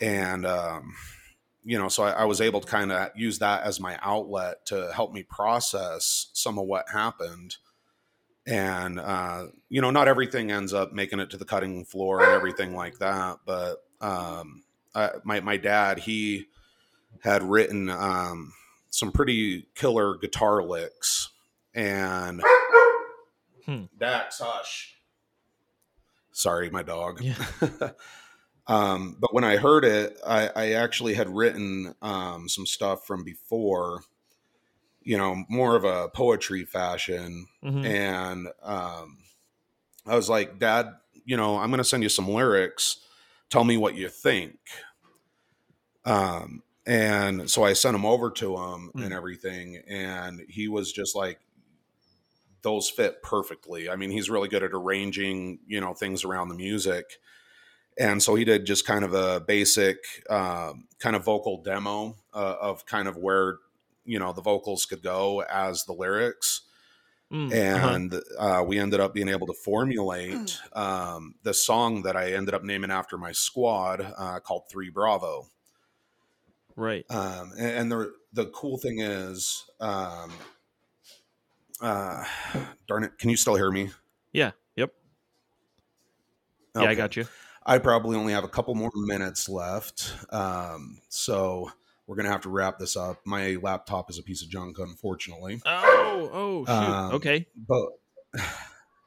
And, 0.00 0.46
um, 0.46 0.94
you 1.64 1.78
know, 1.78 1.88
so 1.88 2.02
I, 2.04 2.10
I 2.10 2.24
was 2.24 2.40
able 2.40 2.60
to 2.60 2.66
kind 2.66 2.92
of 2.92 3.10
use 3.16 3.38
that 3.38 3.62
as 3.64 3.80
my 3.80 3.98
outlet 4.02 4.66
to 4.66 4.92
help 4.94 5.12
me 5.12 5.22
process 5.22 6.28
some 6.34 6.58
of 6.58 6.66
what 6.66 6.88
happened. 6.90 7.56
and 8.46 9.00
uh, 9.00 9.46
you 9.70 9.80
know, 9.80 9.90
not 9.90 10.06
everything 10.08 10.50
ends 10.50 10.74
up 10.74 10.92
making 10.92 11.20
it 11.20 11.30
to 11.30 11.36
the 11.38 11.44
cutting 11.46 11.84
floor 11.84 12.22
and 12.22 12.32
everything 12.32 12.74
like 12.74 12.98
that. 12.98 13.38
But 13.46 13.82
um, 14.00 14.64
I, 14.94 15.10
my 15.24 15.40
my 15.40 15.56
dad, 15.56 15.98
he 16.00 16.46
had 17.22 17.42
written 17.42 17.88
um, 17.88 18.52
some 18.90 19.10
pretty 19.12 19.66
killer 19.74 20.16
guitar 20.18 20.62
licks, 20.62 21.30
and 21.74 22.42
Hmm. 23.64 23.84
Dax, 23.98 24.40
hush. 24.40 24.96
Sorry, 26.32 26.68
my 26.68 26.82
dog. 26.82 27.22
Yeah. 27.22 27.34
um, 28.66 29.16
but 29.20 29.34
when 29.34 29.44
I 29.44 29.56
heard 29.56 29.84
it, 29.84 30.18
I, 30.26 30.50
I 30.54 30.72
actually 30.72 31.14
had 31.14 31.28
written 31.28 31.94
um, 32.02 32.48
some 32.48 32.66
stuff 32.66 33.06
from 33.06 33.24
before, 33.24 34.02
you 35.02 35.18
know, 35.18 35.44
more 35.48 35.76
of 35.76 35.84
a 35.84 36.08
poetry 36.08 36.64
fashion. 36.64 37.46
Mhm. 37.62 37.84
And 37.84 38.48
um, 38.62 39.18
I 40.06 40.16
was 40.16 40.28
like, 40.30 40.58
Dad, 40.58 40.88
you 41.24 41.36
know, 41.36 41.58
I'm 41.58 41.70
going 41.70 41.78
to 41.78 41.84
send 41.84 42.02
you 42.02 42.08
some 42.08 42.28
lyrics. 42.28 42.98
Tell 43.50 43.64
me 43.64 43.76
what 43.76 43.94
you 43.96 44.08
think. 44.08 44.56
Um, 46.04 46.62
and 46.86 47.50
so 47.50 47.64
I 47.64 47.72
sent 47.72 47.94
them 47.94 48.04
over 48.04 48.30
to 48.30 48.56
him 48.56 48.90
Mm. 48.94 49.04
and 49.04 49.12
everything. 49.14 49.82
And 49.88 50.42
he 50.48 50.68
was 50.68 50.92
just 50.92 51.16
like, 51.16 51.40
those 52.62 52.88
fit 52.88 53.22
perfectly. 53.22 53.90
I 53.90 53.96
mean, 53.96 54.10
he's 54.10 54.30
really 54.30 54.48
good 54.48 54.62
at 54.62 54.72
arranging, 54.72 55.58
you 55.66 55.80
know, 55.82 55.92
things 55.92 56.24
around 56.24 56.48
the 56.48 56.54
music. 56.54 57.18
And 57.98 58.22
so 58.22 58.34
he 58.34 58.44
did 58.44 58.64
just 58.64 58.86
kind 58.86 59.04
of 59.04 59.14
a 59.14 59.40
basic 59.40 59.98
um, 60.28 60.88
kind 60.98 61.14
of 61.14 61.24
vocal 61.24 61.62
demo 61.62 62.16
uh, 62.32 62.56
of 62.60 62.84
kind 62.86 63.06
of 63.06 63.16
where, 63.16 63.58
you 64.04 64.18
know, 64.18 64.32
the 64.32 64.42
vocals 64.42 64.84
could 64.84 65.02
go 65.02 65.42
as 65.42 65.84
the 65.84 65.92
lyrics 65.92 66.62
Mm, 67.34 67.50
uh-huh. 67.50 67.88
and 67.88 68.22
uh, 68.38 68.64
we 68.64 68.78
ended 68.78 69.00
up 69.00 69.12
being 69.12 69.28
able 69.28 69.46
to 69.46 69.54
formulate 69.54 70.60
um, 70.72 71.34
the 71.42 71.52
song 71.52 72.02
that 72.02 72.16
I 72.16 72.32
ended 72.32 72.54
up 72.54 72.62
naming 72.62 72.92
after 72.92 73.18
my 73.18 73.32
squad 73.32 74.00
uh, 74.16 74.38
called 74.40 74.68
Three 74.70 74.90
Bravo. 74.90 75.48
right. 76.76 77.04
Um, 77.10 77.52
and, 77.58 77.70
and 77.70 77.92
the 77.92 78.12
the 78.34 78.46
cool 78.46 78.78
thing 78.78 79.00
is, 79.00 79.64
um, 79.80 80.32
uh, 81.80 82.24
darn 82.86 83.04
it, 83.04 83.18
can 83.18 83.30
you 83.30 83.36
still 83.36 83.56
hear 83.56 83.70
me? 83.70 83.90
Yeah. 84.32 84.52
Yep. 84.76 84.92
Yeah, 86.76 86.82
I 86.82 86.94
got 86.94 87.16
you. 87.16 87.26
I 87.66 87.78
probably 87.78 88.16
only 88.16 88.32
have 88.32 88.44
a 88.44 88.48
couple 88.48 88.74
more 88.74 88.90
minutes 88.94 89.48
left, 89.48 90.14
um, 90.30 90.98
so 91.08 91.70
we're 92.06 92.16
gonna 92.16 92.28
have 92.30 92.42
to 92.42 92.50
wrap 92.50 92.78
this 92.78 92.96
up. 92.96 93.20
My 93.24 93.56
laptop 93.62 94.10
is 94.10 94.18
a 94.18 94.22
piece 94.22 94.42
of 94.42 94.48
junk, 94.50 94.78
unfortunately. 94.78 95.62
Oh, 95.64 96.30
oh, 96.32 96.64
shoot. 96.66 96.72
Um, 96.72 97.14
okay. 97.14 97.46
but 97.66 97.88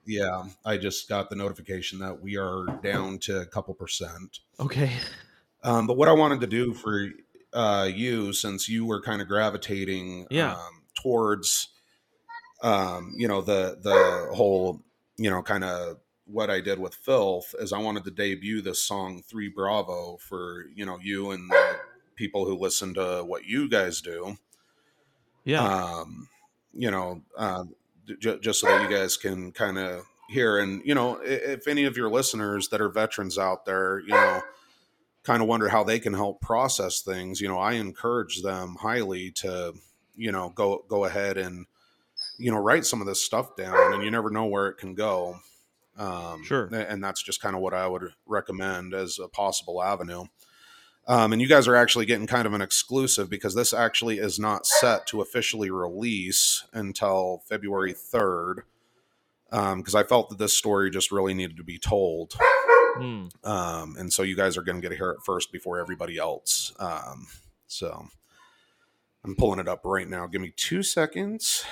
yeah, 0.06 0.44
I 0.66 0.78
just 0.78 1.08
got 1.08 1.30
the 1.30 1.36
notification 1.36 2.00
that 2.00 2.22
we 2.22 2.38
are 2.38 2.66
down 2.82 3.20
to 3.20 3.42
a 3.42 3.46
couple 3.46 3.74
percent. 3.76 4.40
Okay. 4.60 4.92
Um, 5.64 5.86
but 5.86 5.98
what 5.98 6.08
I 6.08 6.14
wanted 6.14 6.42
to 6.42 6.48
do 6.48 6.74
for 6.74 7.10
uh, 7.54 7.90
you, 7.94 8.34
since 8.34 8.68
you 8.70 8.86
were 8.86 9.02
kind 9.02 9.22
of 9.22 9.28
gravitating 9.28 10.28
Yeah. 10.30 10.54
um, 10.54 10.84
towards, 11.02 11.70
um, 12.64 13.14
you 13.18 13.28
know, 13.28 13.42
the 13.42 13.78
the 13.82 14.34
whole, 14.36 14.82
you 15.18 15.30
know, 15.30 15.42
kind 15.44 15.64
of 15.64 15.98
what 16.28 16.50
I 16.50 16.60
did 16.62 16.80
with 16.80 16.94
Filth, 16.96 17.56
is 17.60 17.74
I 17.74 17.80
wanted 17.80 18.04
to 18.06 18.12
debut 18.12 18.62
this 18.62 18.84
song 18.84 19.22
Three 19.22 19.50
Bravo 19.50 20.18
for 20.18 20.66
you 20.76 20.86
know 20.86 21.00
you 21.02 21.32
and 21.32 21.50
the 21.50 21.76
people 22.16 22.46
who 22.46 22.56
listen 22.58 22.94
to 22.96 23.24
what 23.26 23.46
you 23.46 23.70
guys 23.70 24.02
do 24.02 24.38
Yeah. 25.44 25.62
um, 25.64 26.28
you 26.74 26.92
know, 26.92 27.22
uh, 27.38 27.64
j- 28.20 28.40
just 28.40 28.60
so 28.60 28.68
that 28.68 28.82
you 28.82 28.96
guys 28.96 29.18
can 29.18 29.52
kind 29.52 29.78
of 29.78 30.04
hear. 30.30 30.58
And, 30.60 30.82
you 30.84 30.94
know, 30.94 31.20
if 31.24 31.68
any 31.68 31.86
of 31.86 31.96
your 31.96 32.10
listeners 32.10 32.68
that 32.70 32.82
are 32.82 32.90
veterans 32.90 33.38
out 33.38 33.66
there, 33.66 34.00
you 34.00 34.10
know, 34.10 34.42
kind 35.24 35.42
of 35.42 35.48
wonder 35.48 35.70
how 35.70 35.84
they 35.84 36.00
can 36.00 36.14
help 36.14 36.42
process 36.42 37.02
things, 37.02 37.40
you 37.40 37.48
know, 37.48 37.58
I 37.60 37.74
encourage 37.74 38.42
them 38.42 38.76
highly 38.80 39.32
to, 39.32 39.74
you 40.16 40.32
know, 40.32 40.50
go, 40.50 40.84
go 40.88 41.06
ahead 41.06 41.38
and, 41.38 41.66
you 42.38 42.52
know, 42.52 42.58
write 42.58 42.86
some 42.86 43.00
of 43.02 43.08
this 43.08 43.24
stuff 43.24 43.56
down 43.56 43.94
and 43.94 44.04
you 44.04 44.12
never 44.12 44.30
know 44.30 44.46
where 44.46 44.68
it 44.68 44.78
can 44.78 44.96
go. 44.96 45.40
Um, 45.98 46.44
Sure. 46.44 46.66
And 46.68 47.04
that's 47.04 47.24
just 47.24 47.42
kind 47.42 47.56
of 47.56 47.62
what 47.62 47.74
I 47.74 47.88
would 47.88 48.14
recommend 48.26 48.94
as 48.94 49.20
a 49.20 49.28
possible 49.28 49.82
avenue. 49.82 50.26
Um, 51.08 51.32
and 51.32 51.42
you 51.42 51.48
guys 51.48 51.68
are 51.68 51.76
actually 51.76 52.06
getting 52.06 52.28
kind 52.28 52.46
of 52.46 52.54
an 52.54 52.62
exclusive 52.62 53.30
because 53.30 53.56
this 53.56 53.74
actually 53.74 54.20
is 54.20 54.38
not 54.38 54.66
set 54.66 55.08
to 55.08 55.22
officially 55.22 55.72
release 55.72 56.66
until 56.74 57.44
February 57.48 57.94
3rd. 57.94 58.64
Because 59.50 59.96
I 59.96 60.04
felt 60.04 60.30
that 60.30 60.38
this 60.38 60.58
story 60.58 60.92
just 60.92 61.12
really 61.12 61.34
needed 61.34 61.56
to 61.58 61.64
be 61.64 61.80
told. 61.80 62.36
Mm. 62.98 63.30
Um, 63.46 63.96
and 63.98 64.12
so 64.12 64.24
you 64.24 64.36
guys 64.36 64.58
are 64.58 64.64
going 64.64 64.76
to 64.76 64.82
get 64.82 64.90
to 64.90 64.98
hear 64.98 65.12
it 65.12 65.24
first 65.24 65.52
before 65.52 65.80
everybody 65.80 66.18
else. 66.18 66.74
Um, 66.80 67.28
so 67.68 68.08
I'm 69.24 69.36
pulling 69.36 69.60
it 69.60 69.68
up 69.68 69.82
right 69.86 70.10
now. 70.10 70.28
Give 70.28 70.42
me 70.42 70.52
two 70.56 70.84
seconds. 70.84 71.64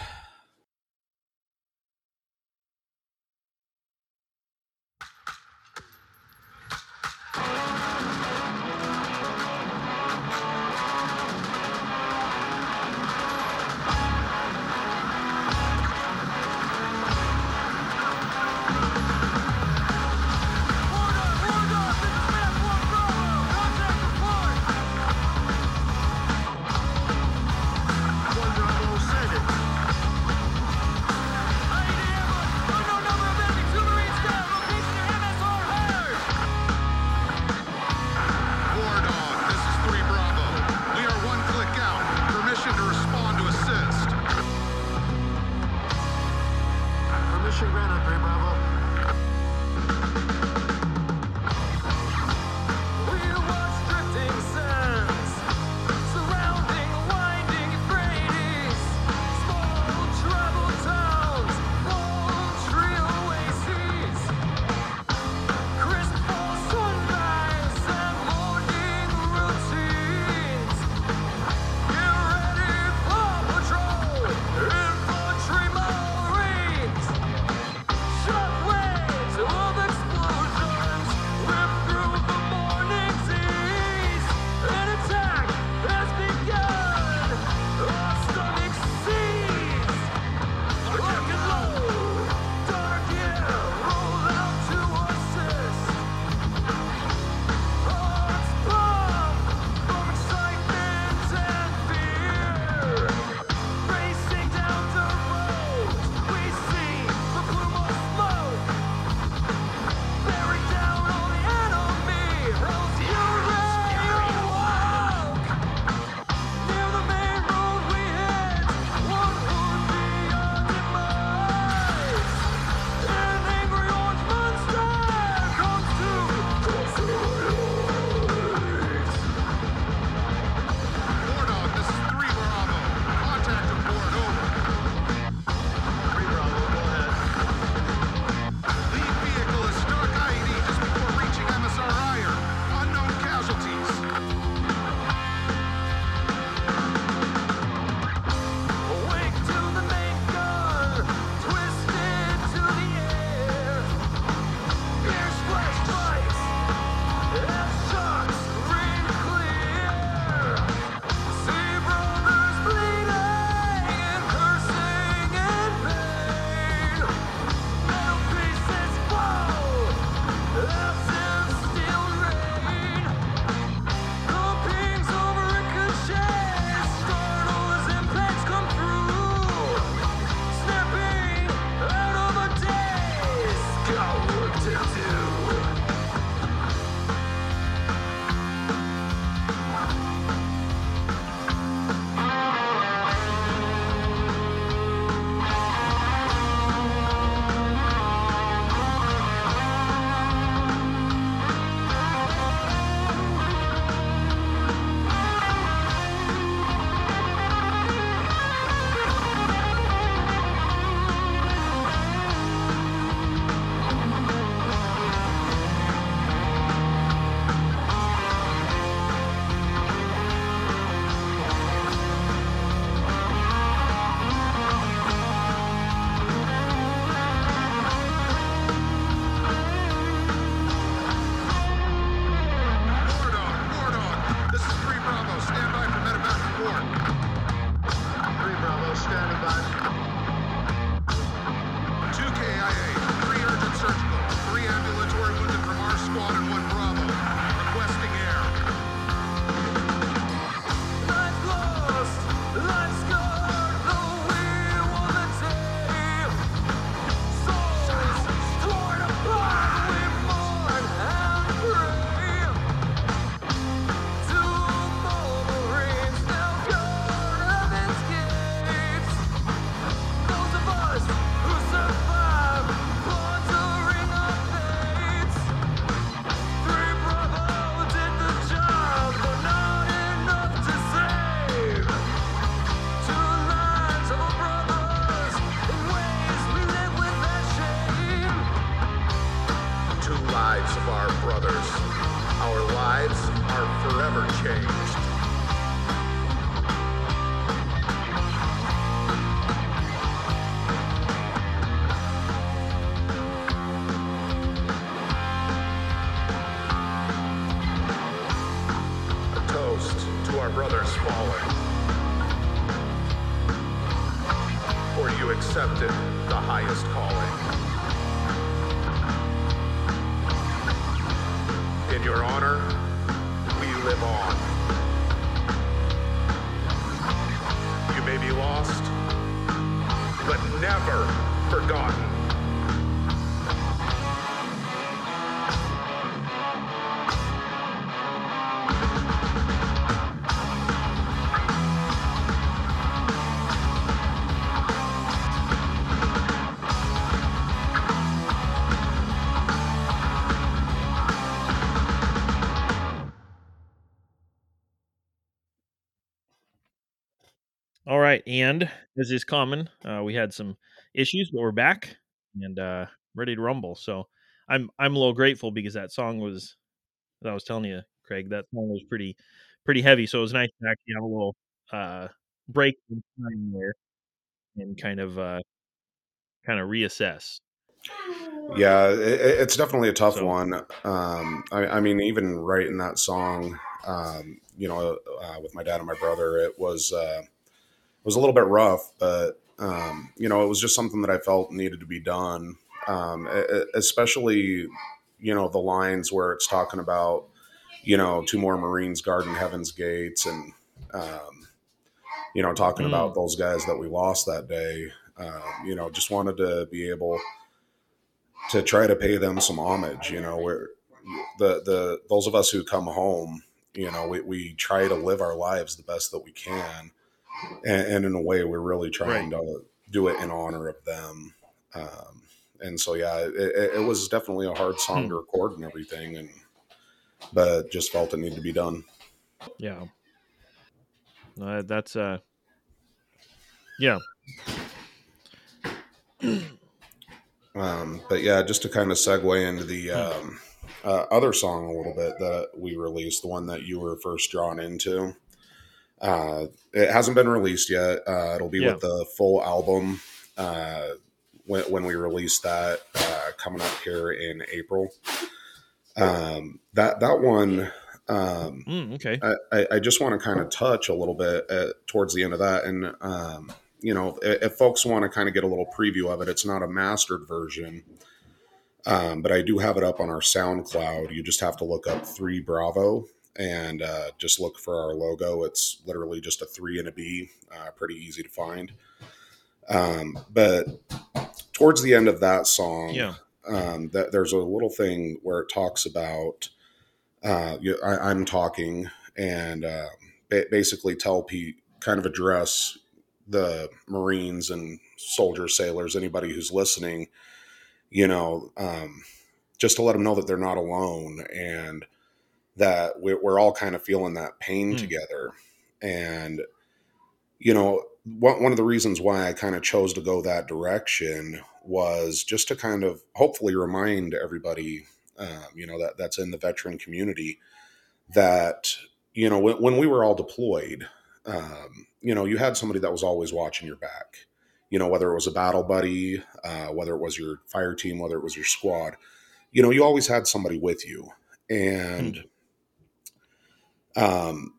And 358.28 358.70
as 359.00 359.12
is 359.12 359.24
common, 359.24 359.70
uh, 359.84 360.02
we 360.04 360.14
had 360.14 360.34
some 360.34 360.58
issues, 360.94 361.30
but 361.32 361.42
we're 361.42 361.52
back 361.52 361.96
and 362.42 362.58
uh, 362.60 362.86
ready 363.16 363.36
to 363.36 363.42
rumble. 363.42 363.76
So 363.76 364.08
I'm 364.50 364.70
I'm 364.80 364.96
a 364.96 365.00
little 365.00 365.14
grateful 365.14 365.52
because 365.52 365.74
that 365.74 365.92
song 365.92 366.20
was, 366.20 366.56
as 367.24 367.30
I 367.30 367.34
was 367.34 367.44
telling 367.44 367.66
you, 367.66 367.82
Craig, 368.06 368.30
that 368.30 368.46
song 368.54 368.70
was 368.70 368.84
pretty 368.90 369.16
pretty 369.66 369.82
heavy. 369.82 370.06
So 370.06 370.20
it 370.20 370.22
was 370.22 370.34
nice 370.34 370.50
to 370.62 370.70
actually 370.70 370.94
have 370.96 371.04
a 371.04 371.08
little 371.08 371.36
uh, 371.72 372.08
break 372.50 372.76
in 372.90 373.04
time 373.20 373.52
there 373.54 373.74
and 374.58 374.80
kind 374.80 375.00
of 375.00 375.18
uh, 375.20 375.42
kind 376.46 376.60
of 376.60 376.70
reassess. 376.70 377.40
Yeah, 378.56 378.90
it, 378.90 379.22
it's 379.22 379.56
definitely 379.58 379.90
a 379.90 379.94
tough 379.94 380.16
So- 380.16 380.26
one. 380.26 380.54
Um, 380.84 381.44
I, 381.52 381.66
I 381.68 381.80
mean, 381.80 382.00
even 382.00 382.36
writing 382.38 382.78
that 382.78 383.00
song, 383.00 383.60
um, 383.86 384.40
you 384.58 384.68
know, 384.68 384.98
uh, 385.22 385.38
with 385.42 385.54
my 385.56 385.64
dad 385.64 385.78
and 385.78 385.88
my 385.88 385.96
brother, 385.96 386.38
it 386.38 386.58
was 386.60 386.94
uh, 386.94 387.24
was 388.06 388.16
a 388.18 388.22
little 388.22 388.36
bit 388.36 388.46
rough, 388.48 388.92
but 389.00 389.42
um, 389.60 390.14
you 390.18 390.30
know, 390.30 390.44
it 390.44 390.48
was 390.50 390.62
just 390.62 390.76
something 390.76 391.02
that 391.04 391.12
I 391.12 391.20
felt 391.20 391.52
needed 391.52 391.82
to 391.82 391.88
be 391.88 392.02
done. 392.02 392.56
Um, 392.88 393.28
especially, 393.76 394.68
you 395.20 395.36
know, 395.36 395.50
the 395.50 395.60
lines 395.60 396.12
where 396.12 396.34
it's 396.34 396.48
talking 396.48 396.80
about, 396.82 397.26
you 397.84 397.98
know, 397.98 398.24
two 398.24 398.40
more 398.40 398.58
Marines 398.58 399.02
guarding 399.02 399.36
Heaven's 399.36 399.72
gates, 399.74 400.26
and 400.28 400.54
um, 400.94 401.48
you 402.36 402.44
know, 402.44 402.54
talking 402.54 402.86
Mm. 402.86 402.90
about 402.90 403.16
those 403.16 403.36
guys 403.36 403.66
that 403.66 403.78
we 403.78 403.88
lost 403.88 404.28
that 404.28 404.48
day. 404.50 404.90
Um, 405.18 405.44
you 405.66 405.76
know, 405.76 405.90
just 405.92 406.12
wanted 406.12 406.38
to 406.38 406.68
be 406.72 406.90
able 406.90 407.20
to 408.52 408.64
try 408.64 408.88
to 408.88 408.96
pay 408.96 409.18
them 409.18 409.40
some 409.42 409.60
homage. 409.60 410.12
You 410.12 410.22
know, 410.22 410.38
where 410.38 410.70
the 411.40 411.62
the 411.64 412.02
those 412.10 412.28
of 412.28 412.36
us 412.36 412.50
who 412.50 412.64
come 412.64 412.86
home, 412.86 413.44
you 413.76 413.92
know, 413.92 414.08
we, 414.08 414.22
we 414.22 414.54
try 414.56 414.88
to 414.88 414.96
live 414.96 415.22
our 415.22 415.36
lives 415.36 415.76
the 415.76 415.84
best 415.84 416.12
that 416.12 416.24
we 416.24 416.32
can, 416.32 416.92
and, 417.66 417.88
and 417.88 418.06
in 418.06 418.16
a 418.16 418.22
way, 418.22 418.44
we're 418.44 418.60
really 418.60 418.90
trying 418.90 419.30
to 419.32 419.66
do 419.92 420.08
it 420.08 420.20
in 420.22 420.32
honor 420.32 420.68
of 420.68 420.84
them. 420.86 421.34
Um, 421.74 422.22
and 422.62 422.80
so, 422.80 422.94
yeah, 422.94 423.18
it, 423.18 423.74
it, 423.76 423.84
was 423.84 424.08
definitely 424.08 424.48
a 424.48 424.54
hard 424.54 424.80
song 424.80 425.04
Hmm. 425.04 425.10
to 425.10 425.16
record 425.16 425.54
and 425.54 425.64
everything, 425.64 426.18
and 426.18 426.30
but 427.34 427.72
just 427.72 427.92
felt 427.92 428.14
it 428.14 428.18
needed 428.18 428.36
to 428.36 428.42
be 428.42 428.54
done. 428.54 428.84
Yeah, 429.58 429.84
uh, 431.42 431.64
that's 431.64 431.96
uh, 431.96 432.20
yeah, 433.80 434.00
Um, 437.56 438.02
but 438.10 438.22
yeah, 438.22 438.44
just 438.44 438.62
to 438.64 438.70
kind 438.70 438.92
of 438.92 438.98
segue 438.98 439.48
into 439.48 439.64
the 439.64 439.92
um, 439.92 440.40
uh, 440.84 441.06
other 441.10 441.32
song 441.32 441.66
a 441.66 441.72
little 441.72 441.94
bit 441.96 442.20
that 442.20 442.50
we 442.58 442.76
released, 442.76 443.22
the 443.22 443.30
one 443.30 443.48
that 443.48 443.64
you 443.64 443.80
were 443.80 443.96
first 443.98 444.30
drawn 444.30 444.60
into. 444.60 445.16
Uh, 446.02 446.48
it 446.74 446.90
hasn't 446.92 447.16
been 447.16 447.28
released 447.30 447.70
yet. 447.70 448.00
Uh, 448.08 448.34
it'll 448.36 448.50
be 448.50 448.60
Yeah. 448.60 448.74
with 448.74 448.82
the 448.82 449.06
full 449.18 449.42
album 449.44 450.02
uh, 450.38 450.90
when, 451.46 451.64
when 451.72 451.86
we 451.86 451.96
release 451.96 452.40
that 452.40 452.80
uh, 452.96 453.30
coming 453.38 453.62
up 453.62 453.74
here 453.84 454.12
in 454.12 454.44
April. 454.52 454.90
Um, 455.98 456.60
that 456.74 457.00
that 457.00 457.22
one, 457.22 457.72
um, 458.10 458.64
mm, 458.68 458.96
okay, 458.96 459.20
I, 459.52 459.68
I- 459.72 459.80
just 459.80 460.02
want 460.02 460.20
to 460.20 460.24
kind 460.24 460.40
of 460.40 460.50
touch 460.50 460.90
a 460.90 460.94
little 460.94 461.14
bit 461.16 461.50
at, 461.50 461.88
towards 461.88 462.14
the 462.14 462.24
end 462.24 462.34
of 462.34 462.40
that. 462.40 462.66
And, 462.66 462.94
um, 463.02 463.54
you 463.80 463.94
know, 463.94 464.20
if, 464.22 464.44
if 464.44 464.54
folks 464.56 464.86
want 464.86 465.04
to 465.04 465.10
kind 465.10 465.28
of 465.30 465.34
get 465.34 465.44
a 465.46 465.48
little 465.48 465.66
preview 465.78 466.10
of 466.12 466.22
it, 466.22 466.28
it's 466.28 466.46
not 466.46 466.62
a 466.62 466.68
mastered 466.68 467.26
version, 467.28 467.84
um, 468.86 469.22
but 469.22 469.32
I 469.32 469.42
do 469.42 469.60
have 469.60 469.78
it 469.78 469.84
up 469.84 470.00
on 470.02 470.10
our 470.10 470.20
SoundCloud. 470.20 471.14
You 471.14 471.24
just 471.24 471.40
have 471.40 471.56
to 471.58 471.64
look 471.64 471.88
up 471.88 472.06
3 472.06 472.42
Bravo 472.42 473.06
and 473.38 473.82
uh, 473.82 474.12
just 474.18 474.40
look 474.40 474.58
for 474.60 474.80
our 474.80 474.94
logo. 474.94 475.44
It's 475.44 475.82
literally 475.86 476.22
just 476.22 476.42
a 476.42 476.46
3 476.46 476.80
and 476.80 476.88
a 476.88 476.92
B, 476.92 477.30
uh, 477.52 477.72
pretty 477.72 477.96
easy 477.96 478.24
to 478.24 478.30
find. 478.30 478.72
Um, 479.68 480.18
but 480.32 480.66
towards 481.54 481.82
the 481.82 481.94
end 481.94 482.08
of 482.08 482.20
that 482.20 482.48
song, 482.48 482.94
yeah, 482.94 483.16
um, 483.48 483.90
that 483.90 484.12
there's 484.12 484.34
a 484.34 484.38
little 484.38 484.70
thing 484.70 485.20
where 485.24 485.40
it 485.40 485.50
talks 485.50 485.86
about 485.86 486.50
uh, 487.24 487.58
you, 487.60 487.78
I, 487.84 488.10
I'm 488.10 488.26
talking 488.26 488.90
and 489.18 489.66
uh, 489.66 489.88
ba- 490.30 490.46
basically 490.52 490.96
tell 490.96 491.24
Pete 491.24 491.58
kind 491.80 492.00
of 492.00 492.06
address 492.06 492.78
the 493.28 493.70
Marines 493.88 494.52
and 494.52 494.80
soldiers, 494.98 495.58
sailors, 495.58 495.96
anybody 495.96 496.32
who's 496.32 496.52
listening, 496.52 497.08
you 497.90 498.08
know, 498.08 498.52
um, 498.58 499.02
just 499.58 499.78
to 499.78 499.82
let 499.82 499.94
them 499.94 500.04
know 500.04 500.16
that 500.16 500.28
they're 500.28 500.38
not 500.38 500.58
alone 500.58 501.26
and 501.34 501.86
that 502.58 503.00
we're, 503.00 503.22
we're 503.22 503.40
all 503.40 503.54
kind 503.54 503.76
of 503.76 503.84
feeling 503.84 504.14
that 504.14 504.40
pain 504.40 504.72
Hmm. 504.72 504.76
together. 504.76 505.32
And, 505.82 506.42
you 507.40 507.54
know, 507.54 507.84
one, 508.06 508.42
one 508.44 508.52
of 508.52 508.58
the 508.58 508.64
reasons 508.64 509.02
why 509.02 509.28
I 509.28 509.34
kind 509.34 509.56
of 509.56 509.64
chose 509.64 509.94
to 509.94 510.02
go 510.02 510.22
that 510.22 510.48
direction 510.48 511.42
was 511.64 512.24
just 512.24 512.48
to 512.50 512.56
kind 512.56 512.84
of 512.84 513.04
hopefully 513.16 513.56
remind 513.56 514.14
everybody, 514.14 514.86
um, 515.18 515.48
you 515.56 515.66
know, 515.68 515.80
that 515.80 515.98
that's 515.98 516.18
in 516.18 516.32
the 516.32 516.38
veteran 516.38 516.78
community 516.78 517.40
that, 518.14 518.78
you 519.14 519.30
know, 519.30 519.40
when, 519.40 519.56
when 519.58 519.78
we 519.78 519.88
were 519.88 520.04
all 520.04 520.16
deployed, 520.16 520.88
um, 521.26 521.88
you 522.02 522.14
know, 522.14 522.26
you 522.26 522.38
had 522.38 522.56
somebody 522.56 522.80
that 522.80 522.92
was 522.92 523.04
always 523.04 523.34
watching 523.34 523.68
your 523.68 523.78
back, 523.78 524.28
you 524.70 524.78
know, 524.78 524.88
whether 524.88 525.12
it 525.12 525.16
was 525.16 525.28
a 525.28 525.32
battle 525.32 525.64
buddy, 525.64 526.24
uh, 526.44 526.68
whether 526.68 526.94
it 526.94 527.02
was 527.02 527.18
your 527.18 527.42
fire 527.48 527.74
team, 527.74 527.98
whether 527.98 528.18
it 528.18 528.24
was 528.24 528.36
your 528.36 528.46
squad, 528.46 528.96
you 529.52 529.64
know, 529.64 529.72
you 529.72 529.84
always 529.84 530.08
had 530.08 530.28
somebody 530.28 530.60
with 530.60 530.88
you. 530.88 531.10
And, 531.50 532.24
um, 533.96 534.54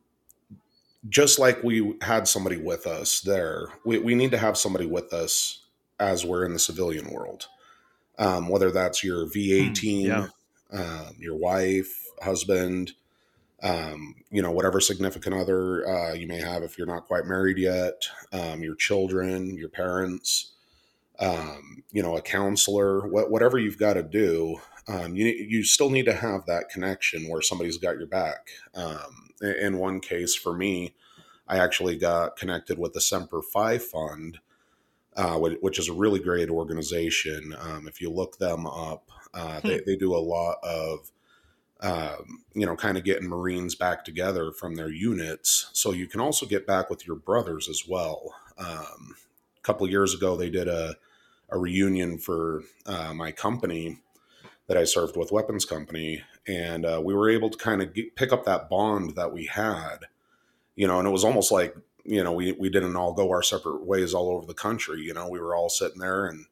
just 1.09 1.39
like 1.39 1.63
we 1.63 1.95
had 2.03 2.27
somebody 2.27 2.57
with 2.57 2.87
us 2.87 3.21
there, 3.21 3.69
we, 3.85 3.99
we 3.99 4.15
need 4.15 4.31
to 4.33 4.39
have 4.39 4.57
somebody 4.57 4.87
with 4.87 5.13
us 5.13 5.65
as 6.01 6.25
we're 6.25 6.45
in 6.45 6.53
the 6.53 6.59
civilian 6.59 7.11
world. 7.11 7.47
Um, 8.19 8.49
whether 8.49 8.71
that's 8.71 9.05
your 9.05 9.27
VA 9.27 9.67
Hmm, 9.67 9.73
team, 9.73 10.09
yeah. 10.09 10.27
um, 10.73 11.17
your 11.19 11.37
wife, 11.37 12.07
husband, 12.23 12.93
um, 13.63 14.17
you 14.31 14.43
know, 14.43 14.51
whatever 14.51 14.81
significant 14.81 15.35
other 15.35 15.87
uh, 15.89 16.13
you 16.15 16.27
may 16.27 16.39
have 16.39 16.63
if 16.63 16.79
you're 16.79 16.87
not 16.87 17.07
quite 17.07 17.27
married 17.27 17.59
yet, 17.59 18.07
um, 18.33 18.63
your 18.63 18.75
children, 18.75 19.57
your 19.57 19.69
parents, 19.69 20.53
um, 21.19 21.83
you 21.93 22.03
know, 22.03 22.17
a 22.17 22.23
counselor, 22.23 23.07
what, 23.09 23.31
whatever 23.31 23.59
you've 23.59 23.79
got 23.79 23.95
to 23.95 24.03
do, 24.03 24.61
um, 24.89 25.17
you, 25.17 25.27
you 25.27 25.65
still 25.65 25.91
need 25.91 26.05
to 26.05 26.13
have 26.13 26.47
that 26.47 26.69
connection 26.69 27.29
where 27.29 27.43
somebody's 27.43 27.79
got 27.79 27.99
your 27.99 28.07
back. 28.07 28.51
Um, 28.75 29.31
in 29.41 29.79
one 29.79 30.01
case, 30.01 30.35
for 30.35 30.57
me, 30.57 30.95
I 31.49 31.59
actually 31.59 31.97
got 31.97 32.37
connected 32.37 32.79
with 32.79 32.93
the 32.93 33.01
Semper 33.01 33.43
Fi 33.43 33.79
Fund, 33.79 34.39
uh, 35.17 35.39
which, 35.39 35.79
is 35.79 35.89
a 35.89 35.93
really 35.93 36.21
great 36.21 36.51
organization. 36.51 37.55
Um, 37.59 37.89
if 37.89 38.01
you 38.01 38.11
look 38.11 38.39
them 38.39 38.67
up, 38.67 39.11
uh, 39.35 39.61
they, 39.61 39.81
they 39.87 39.97
do 39.97 40.15
a 40.15 40.19
lot 40.19 40.59
of 40.63 41.11
um, 41.81 42.43
you 42.55 42.65
know, 42.65 42.75
kind 42.75 42.97
of 42.97 43.05
getting 43.05 43.29
Marines 43.29 43.75
back 43.75 44.05
together 44.05 44.51
from 44.51 44.77
their 44.77 44.89
units. 44.89 45.69
So 45.75 45.93
you 45.93 46.07
can 46.07 46.21
also 46.21 46.47
get 46.47 46.67
back 46.67 46.89
with 46.89 47.07
your 47.07 47.17
brothers 47.17 47.69
as 47.69 47.83
well. 47.87 48.35
Um, 48.57 49.15
a 49.59 49.61
couple 49.63 49.85
of 49.85 49.91
years 49.91 50.15
ago, 50.15 50.37
they 50.37 50.49
did 50.49 50.69
a, 50.69 50.97
a 51.51 51.59
reunion 51.59 52.19
for 52.19 52.63
uh, 52.87 53.13
my 53.13 53.31
company 53.31 53.99
that 54.67 54.77
I 54.77 54.85
served 54.85 55.17
with, 55.17 55.33
Weapons 55.33 55.65
Company, 55.65 56.23
and 56.47 56.85
uh, 56.85 57.01
we 57.05 57.15
were 57.15 57.31
able 57.31 57.51
to 57.51 57.59
kind 57.59 57.83
of 57.83 57.95
pick 58.17 58.33
up 58.33 58.45
that 58.45 58.69
bond 58.69 59.15
that 59.17 59.33
we 59.33 59.47
had, 59.47 59.99
you 60.75 60.87
know, 60.87 60.99
and 60.99 61.07
it 61.07 61.13
was 61.13 61.25
almost 61.25 61.53
like 61.53 61.77
you 62.05 62.23
know 62.23 62.33
we 62.33 62.53
we 62.53 62.69
didn't 62.69 62.97
all 62.97 63.13
go 63.13 63.31
our 63.31 63.43
separate 63.43 63.85
ways 63.85 64.15
all 64.15 64.31
over 64.31 64.47
the 64.47 64.55
country. 64.55 65.01
You 65.03 65.15
know, 65.15 65.29
we 65.29 65.41
were 65.41 65.55
all 65.55 65.69
sitting 65.69 66.01
there, 66.01 66.27
and 66.27 66.47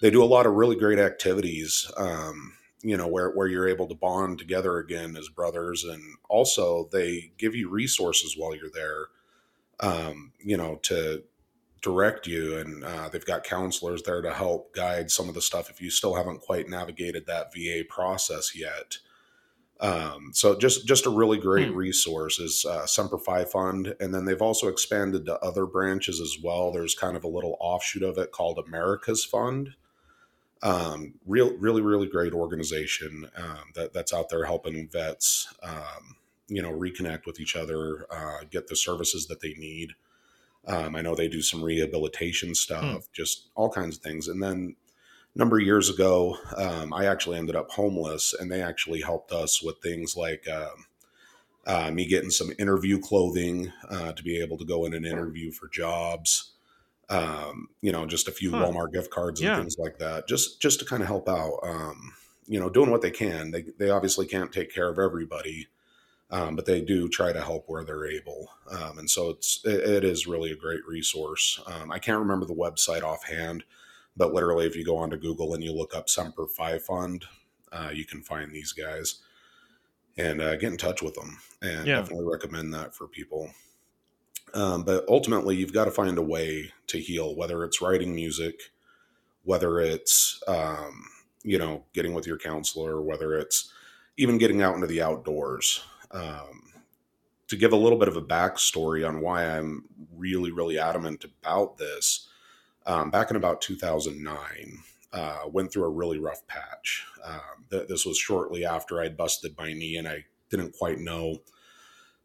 they 0.00 0.10
do 0.10 0.22
a 0.22 0.24
lot 0.24 0.46
of 0.46 0.54
really 0.54 0.76
great 0.76 0.98
activities. 0.98 1.90
Um, 1.96 2.56
you 2.82 2.96
know 2.96 3.08
where 3.08 3.30
where 3.30 3.48
you're 3.48 3.68
able 3.68 3.88
to 3.88 3.94
bond 3.94 4.38
together 4.38 4.78
again 4.78 5.16
as 5.16 5.28
brothers 5.28 5.82
and 5.82 6.02
also 6.28 6.88
they 6.92 7.32
give 7.36 7.54
you 7.54 7.68
resources 7.68 8.36
while 8.36 8.54
you're 8.54 8.70
there 8.70 9.06
um, 9.80 10.32
you 10.38 10.56
know 10.56 10.76
to 10.82 11.22
direct 11.82 12.26
you 12.26 12.56
and 12.56 12.84
uh, 12.84 13.08
they've 13.08 13.26
got 13.26 13.44
counselors 13.44 14.02
there 14.02 14.22
to 14.22 14.32
help 14.32 14.74
guide 14.74 15.10
some 15.10 15.28
of 15.28 15.34
the 15.34 15.42
stuff 15.42 15.70
if 15.70 15.80
you 15.80 15.90
still 15.90 16.14
haven't 16.14 16.40
quite 16.40 16.68
navigated 16.68 17.26
that 17.26 17.52
va 17.54 17.84
process 17.88 18.56
yet 18.56 18.98
um, 19.78 20.30
so 20.32 20.56
just 20.56 20.86
just 20.86 21.04
a 21.04 21.10
really 21.10 21.38
great 21.38 21.68
hmm. 21.68 21.76
resource 21.76 22.38
is 22.38 22.64
uh, 22.64 22.86
Semper 22.86 23.18
Fi 23.18 23.44
Fund, 23.44 23.94
and 24.00 24.14
then 24.14 24.24
they've 24.24 24.40
also 24.40 24.68
expanded 24.68 25.26
to 25.26 25.38
other 25.40 25.66
branches 25.66 26.18
as 26.18 26.38
well. 26.42 26.72
There's 26.72 26.94
kind 26.94 27.14
of 27.14 27.24
a 27.24 27.28
little 27.28 27.58
offshoot 27.60 28.02
of 28.02 28.16
it 28.16 28.32
called 28.32 28.58
America's 28.58 29.22
Fund, 29.22 29.74
um, 30.62 31.14
real, 31.26 31.56
really, 31.58 31.82
really 31.82 32.08
great 32.08 32.32
organization 32.32 33.28
um, 33.36 33.72
that, 33.74 33.92
that's 33.92 34.12
out 34.12 34.30
there 34.30 34.46
helping 34.46 34.88
vets, 34.88 35.52
um, 35.62 36.16
you 36.48 36.62
know, 36.62 36.72
reconnect 36.72 37.26
with 37.26 37.38
each 37.38 37.56
other, 37.56 38.06
uh, 38.10 38.44
get 38.50 38.68
the 38.68 38.76
services 38.76 39.26
that 39.26 39.40
they 39.40 39.54
need. 39.54 39.92
Um, 40.66 40.96
I 40.96 41.02
know 41.02 41.14
they 41.14 41.28
do 41.28 41.42
some 41.42 41.62
rehabilitation 41.62 42.54
stuff, 42.54 42.84
hmm. 42.84 42.96
just 43.12 43.48
all 43.54 43.70
kinds 43.70 43.96
of 43.96 44.02
things. 44.02 44.28
And 44.28 44.42
then 44.42 44.76
a 45.34 45.38
number 45.38 45.58
of 45.58 45.64
years 45.64 45.88
ago, 45.88 46.38
um, 46.56 46.92
I 46.92 47.06
actually 47.06 47.38
ended 47.38 47.56
up 47.56 47.70
homeless, 47.70 48.34
and 48.38 48.50
they 48.50 48.62
actually 48.62 49.00
helped 49.00 49.32
us 49.32 49.62
with 49.62 49.76
things 49.82 50.16
like 50.16 50.48
um, 50.48 50.86
uh, 51.66 51.90
me 51.90 52.06
getting 52.06 52.30
some 52.30 52.52
interview 52.58 52.98
clothing 52.98 53.72
uh, 53.88 54.12
to 54.12 54.22
be 54.22 54.40
able 54.40 54.58
to 54.58 54.64
go 54.64 54.84
in 54.86 54.94
and 54.94 55.06
interview 55.06 55.52
for 55.52 55.68
jobs 55.68 56.52
um, 57.08 57.68
you 57.82 57.92
know, 57.92 58.06
just 58.06 58.28
a 58.28 58.32
few 58.32 58.50
huh. 58.50 58.66
Walmart 58.66 58.92
gift 58.92 59.10
cards 59.10 59.40
and 59.40 59.48
yeah. 59.48 59.58
things 59.58 59.76
like 59.78 59.98
that, 59.98 60.26
just 60.26 60.60
just 60.60 60.80
to 60.80 60.84
kind 60.84 61.02
of 61.02 61.08
help 61.08 61.28
out. 61.28 61.58
Um, 61.62 62.12
you 62.48 62.60
know, 62.60 62.70
doing 62.70 62.90
what 62.90 63.02
they 63.02 63.10
can. 63.10 63.50
They 63.50 63.64
they 63.78 63.90
obviously 63.90 64.26
can't 64.26 64.52
take 64.52 64.72
care 64.72 64.88
of 64.88 64.98
everybody, 64.98 65.68
um, 66.30 66.56
but 66.56 66.66
they 66.66 66.80
do 66.80 67.08
try 67.08 67.32
to 67.32 67.40
help 67.40 67.64
where 67.66 67.84
they're 67.84 68.06
able. 68.06 68.50
Um, 68.70 68.98
and 68.98 69.10
so 69.10 69.30
it's 69.30 69.60
it, 69.64 69.80
it 69.80 70.04
is 70.04 70.26
really 70.26 70.50
a 70.52 70.56
great 70.56 70.86
resource. 70.86 71.60
Um, 71.66 71.92
I 71.92 71.98
can't 71.98 72.18
remember 72.18 72.46
the 72.46 72.54
website 72.54 73.02
offhand, 73.02 73.64
but 74.16 74.32
literally, 74.32 74.66
if 74.66 74.76
you 74.76 74.84
go 74.84 74.96
onto 74.96 75.16
Google 75.16 75.54
and 75.54 75.62
you 75.62 75.72
look 75.72 75.94
up 75.94 76.08
Semper 76.08 76.46
Fi 76.46 76.78
Fund, 76.78 77.24
uh, 77.72 77.90
you 77.92 78.04
can 78.04 78.22
find 78.22 78.52
these 78.52 78.72
guys 78.72 79.20
and 80.16 80.40
uh, 80.40 80.56
get 80.56 80.72
in 80.72 80.78
touch 80.78 81.02
with 81.02 81.14
them. 81.14 81.38
And 81.62 81.86
yeah. 81.86 81.96
definitely 81.96 82.26
recommend 82.26 82.72
that 82.74 82.94
for 82.94 83.06
people. 83.06 83.50
Um, 84.54 84.84
but 84.84 85.04
ultimately, 85.08 85.56
you've 85.56 85.72
got 85.72 85.84
to 85.84 85.90
find 85.90 86.16
a 86.18 86.22
way 86.22 86.72
to 86.86 86.98
heal, 86.98 87.36
whether 87.36 87.64
it's 87.64 87.82
writing 87.82 88.14
music, 88.14 88.70
whether 89.42 89.80
it's, 89.80 90.42
um, 90.48 91.04
you 91.42 91.58
know, 91.58 91.84
getting 91.92 92.14
with 92.14 92.26
your 92.26 92.38
counselor, 92.38 93.02
whether 93.02 93.34
it's 93.34 93.70
even 94.16 94.38
getting 94.38 94.62
out 94.62 94.74
into 94.74 94.86
the 94.86 95.02
outdoors. 95.02 95.84
Um, 96.10 96.62
to 97.48 97.56
give 97.56 97.72
a 97.72 97.76
little 97.76 97.98
bit 97.98 98.08
of 98.08 98.16
a 98.16 98.22
backstory 98.22 99.06
on 99.08 99.20
why 99.20 99.44
I'm 99.44 99.84
really, 100.16 100.50
really 100.50 100.78
adamant 100.78 101.24
about 101.24 101.78
this, 101.78 102.28
um, 102.86 103.10
back 103.10 103.30
in 103.30 103.36
about 103.36 103.60
2009, 103.60 104.78
uh, 105.12 105.42
went 105.48 105.72
through 105.72 105.84
a 105.84 105.90
really 105.90 106.18
rough 106.18 106.44
patch. 106.48 107.06
Um, 107.24 107.66
th- 107.70 107.86
this 107.88 108.04
was 108.04 108.18
shortly 108.18 108.64
after 108.64 109.00
I'd 109.00 109.16
busted 109.16 109.56
my 109.56 109.72
knee 109.72 109.96
and 109.96 110.08
I 110.08 110.24
didn't 110.50 110.76
quite 110.76 110.98
know 110.98 111.38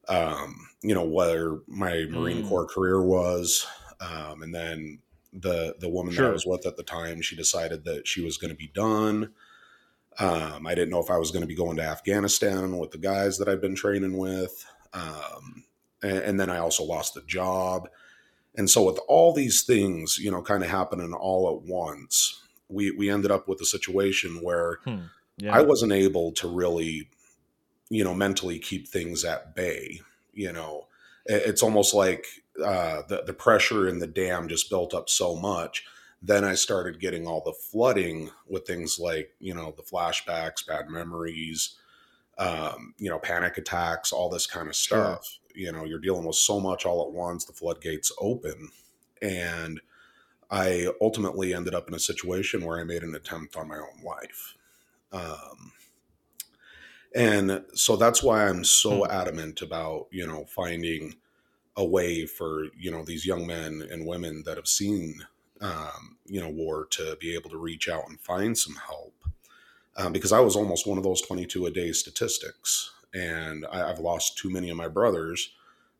um, 0.07 0.67
you 0.81 0.93
know, 0.93 1.05
whether 1.05 1.59
my 1.67 2.05
Marine 2.09 2.43
mm. 2.43 2.49
Corps 2.49 2.65
career 2.65 3.01
was. 3.01 3.65
Um, 3.99 4.41
and 4.43 4.53
then 4.53 4.99
the 5.33 5.75
the 5.79 5.89
woman 5.89 6.13
sure. 6.13 6.25
that 6.25 6.31
I 6.31 6.33
was 6.33 6.45
with 6.45 6.65
at 6.65 6.75
the 6.75 6.83
time, 6.83 7.21
she 7.21 7.35
decided 7.35 7.85
that 7.85 8.07
she 8.07 8.21
was 8.21 8.37
going 8.37 8.51
to 8.51 8.57
be 8.57 8.71
done. 8.73 9.31
Um, 10.19 10.67
I 10.67 10.75
didn't 10.75 10.89
know 10.89 10.99
if 10.99 11.09
I 11.09 11.17
was 11.17 11.31
going 11.31 11.41
to 11.41 11.47
be 11.47 11.55
going 11.55 11.77
to 11.77 11.83
Afghanistan 11.83 12.77
with 12.77 12.91
the 12.91 12.97
guys 12.97 13.37
that 13.37 13.47
I've 13.47 13.61
been 13.61 13.75
training 13.75 14.17
with. 14.17 14.65
Um, 14.93 15.63
and, 16.03 16.17
and, 16.17 16.39
then 16.39 16.49
I 16.49 16.57
also 16.57 16.83
lost 16.83 17.13
the 17.13 17.21
job. 17.21 17.87
And 18.55 18.69
so 18.69 18.83
with 18.83 18.99
all 19.07 19.33
these 19.33 19.63
things, 19.63 20.19
you 20.19 20.29
know, 20.29 20.41
kind 20.41 20.63
of 20.63 20.69
happening 20.69 21.13
all 21.13 21.55
at 21.55 21.61
once, 21.63 22.41
we 22.67 22.91
we 22.91 23.09
ended 23.09 23.31
up 23.31 23.47
with 23.47 23.61
a 23.61 23.65
situation 23.65 24.41
where 24.41 24.79
hmm. 24.83 24.99
yeah. 25.37 25.55
I 25.55 25.61
wasn't 25.61 25.93
able 25.93 26.33
to 26.33 26.47
really 26.47 27.09
you 27.91 28.03
know 28.03 28.15
mentally 28.15 28.57
keep 28.57 28.87
things 28.87 29.23
at 29.23 29.53
bay 29.53 30.01
you 30.33 30.51
know 30.51 30.87
it's 31.25 31.61
almost 31.61 31.93
like 31.93 32.25
uh, 32.63 33.03
the, 33.07 33.21
the 33.27 33.33
pressure 33.33 33.87
in 33.87 33.99
the 33.99 34.07
dam 34.07 34.47
just 34.47 34.69
built 34.69 34.93
up 34.93 35.07
so 35.07 35.35
much 35.35 35.85
then 36.21 36.43
i 36.43 36.53
started 36.53 36.99
getting 36.99 37.27
all 37.27 37.41
the 37.43 37.53
flooding 37.53 38.29
with 38.47 38.65
things 38.65 38.99
like 38.99 39.33
you 39.39 39.53
know 39.53 39.73
the 39.75 39.83
flashbacks 39.83 40.65
bad 40.65 40.89
memories 40.89 41.77
um, 42.37 42.93
you 42.97 43.09
know 43.09 43.19
panic 43.19 43.57
attacks 43.57 44.11
all 44.11 44.29
this 44.29 44.47
kind 44.47 44.67
of 44.67 44.75
stuff 44.75 45.39
sure. 45.53 45.61
you 45.61 45.71
know 45.71 45.83
you're 45.83 45.99
dealing 45.99 46.25
with 46.25 46.35
so 46.35 46.59
much 46.59 46.85
all 46.85 47.05
at 47.05 47.13
once 47.13 47.45
the 47.45 47.53
floodgates 47.53 48.11
open 48.19 48.69
and 49.21 49.79
i 50.49 50.87
ultimately 51.01 51.53
ended 51.53 51.75
up 51.75 51.87
in 51.87 51.93
a 51.93 51.99
situation 51.99 52.63
where 52.63 52.79
i 52.79 52.83
made 52.83 53.03
an 53.03 53.15
attempt 53.15 53.55
on 53.55 53.67
my 53.67 53.77
own 53.77 54.03
life 54.03 54.55
um, 55.11 55.71
and 57.13 57.63
so 57.73 57.95
that's 57.95 58.23
why 58.23 58.47
i'm 58.47 58.63
so 58.63 59.01
mm. 59.01 59.09
adamant 59.09 59.61
about 59.61 60.07
you 60.11 60.25
know 60.25 60.45
finding 60.45 61.15
a 61.77 61.85
way 61.85 62.25
for 62.25 62.65
you 62.77 62.91
know 62.91 63.03
these 63.03 63.25
young 63.25 63.45
men 63.45 63.85
and 63.91 64.05
women 64.05 64.43
that 64.45 64.57
have 64.57 64.67
seen 64.67 65.25
um, 65.61 66.17
you 66.25 66.39
know 66.39 66.49
war 66.49 66.85
to 66.91 67.17
be 67.19 67.35
able 67.35 67.49
to 67.49 67.57
reach 67.57 67.87
out 67.89 68.07
and 68.09 68.19
find 68.19 68.57
some 68.57 68.75
help 68.87 69.13
um, 69.97 70.11
because 70.11 70.31
i 70.31 70.39
was 70.39 70.55
almost 70.55 70.87
one 70.87 70.97
of 70.97 71.03
those 71.03 71.21
22 71.21 71.65
a 71.65 71.71
day 71.71 71.91
statistics 71.91 72.91
and 73.13 73.65
I, 73.71 73.89
i've 73.89 73.99
lost 73.99 74.37
too 74.37 74.49
many 74.49 74.69
of 74.69 74.77
my 74.77 74.87
brothers 74.87 75.51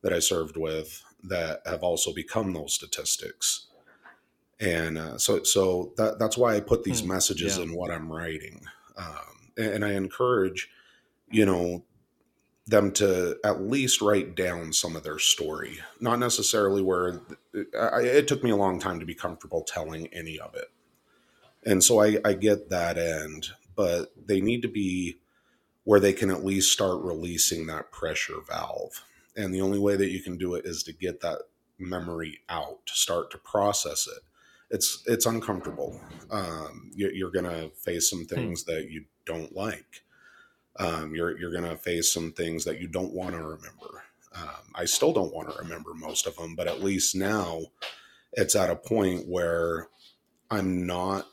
that 0.01 0.13
i 0.13 0.19
served 0.19 0.57
with 0.57 1.03
that 1.23 1.61
have 1.65 1.83
also 1.83 2.13
become 2.13 2.53
those 2.53 2.73
statistics 2.73 3.67
and 4.59 4.97
uh, 4.97 5.17
so 5.17 5.43
so 5.43 5.93
that, 5.97 6.19
that's 6.19 6.37
why 6.37 6.55
i 6.55 6.59
put 6.59 6.83
these 6.83 7.01
mm, 7.01 7.07
messages 7.07 7.57
yeah. 7.57 7.63
in 7.63 7.73
what 7.73 7.91
i'm 7.91 8.11
writing 8.11 8.61
um, 8.97 9.51
and, 9.57 9.73
and 9.73 9.85
i 9.85 9.93
encourage 9.93 10.69
you 11.31 11.45
know, 11.45 11.83
them 12.71 12.91
to 12.93 13.37
at 13.43 13.61
least 13.61 14.01
write 14.01 14.33
down 14.33 14.71
some 14.71 14.95
of 14.95 15.03
their 15.03 15.19
story. 15.19 15.79
Not 15.99 16.19
necessarily 16.19 16.81
where 16.81 17.21
it, 17.53 17.67
it 17.73 18.27
took 18.27 18.43
me 18.43 18.49
a 18.49 18.55
long 18.55 18.79
time 18.79 18.99
to 18.99 19.05
be 19.05 19.13
comfortable 19.13 19.61
telling 19.61 20.07
any 20.07 20.39
of 20.39 20.55
it. 20.55 20.71
And 21.63 21.83
so 21.83 22.01
I, 22.01 22.17
I 22.23 22.33
get 22.33 22.69
that 22.69 22.97
end, 22.97 23.49
but 23.75 24.13
they 24.25 24.39
need 24.39 24.61
to 24.61 24.69
be 24.69 25.17
where 25.83 25.99
they 25.99 26.13
can 26.13 26.31
at 26.31 26.45
least 26.45 26.71
start 26.71 27.03
releasing 27.03 27.67
that 27.67 27.91
pressure 27.91 28.37
valve. 28.47 29.03
And 29.35 29.53
the 29.53 29.61
only 29.61 29.79
way 29.79 29.97
that 29.97 30.09
you 30.09 30.21
can 30.21 30.37
do 30.37 30.55
it 30.55 30.65
is 30.65 30.81
to 30.83 30.93
get 30.93 31.21
that 31.21 31.39
memory 31.77 32.39
out, 32.47 32.85
to 32.85 32.93
start 32.93 33.31
to 33.31 33.37
process 33.37 34.07
it. 34.07 34.23
It's 34.69 35.03
it's 35.05 35.25
uncomfortable. 35.25 35.99
Um, 36.29 36.91
you, 36.95 37.11
you're 37.13 37.31
going 37.31 37.45
to 37.45 37.71
face 37.75 38.09
some 38.09 38.21
hmm. 38.21 38.33
things 38.33 38.63
that 38.63 38.89
you 38.89 39.03
don't 39.25 39.53
like 39.53 40.03
um, 40.77 41.13
you're 41.15 41.37
you're 41.37 41.51
going 41.51 41.69
to 41.69 41.75
face 41.75 42.11
some 42.11 42.31
things 42.31 42.63
that 42.65 42.79
you 42.79 42.87
don't 42.87 43.13
want 43.13 43.31
to 43.31 43.37
remember. 43.37 44.03
Um, 44.33 44.73
I 44.75 44.85
still 44.85 45.11
don't 45.11 45.33
want 45.33 45.51
to 45.51 45.59
remember 45.59 45.93
most 45.93 46.25
of 46.25 46.37
them, 46.37 46.55
but 46.55 46.67
at 46.67 46.81
least 46.81 47.15
now 47.15 47.61
it's 48.33 48.55
at 48.55 48.69
a 48.69 48.75
point 48.75 49.27
where 49.27 49.89
I'm 50.49 50.85
not, 50.85 51.27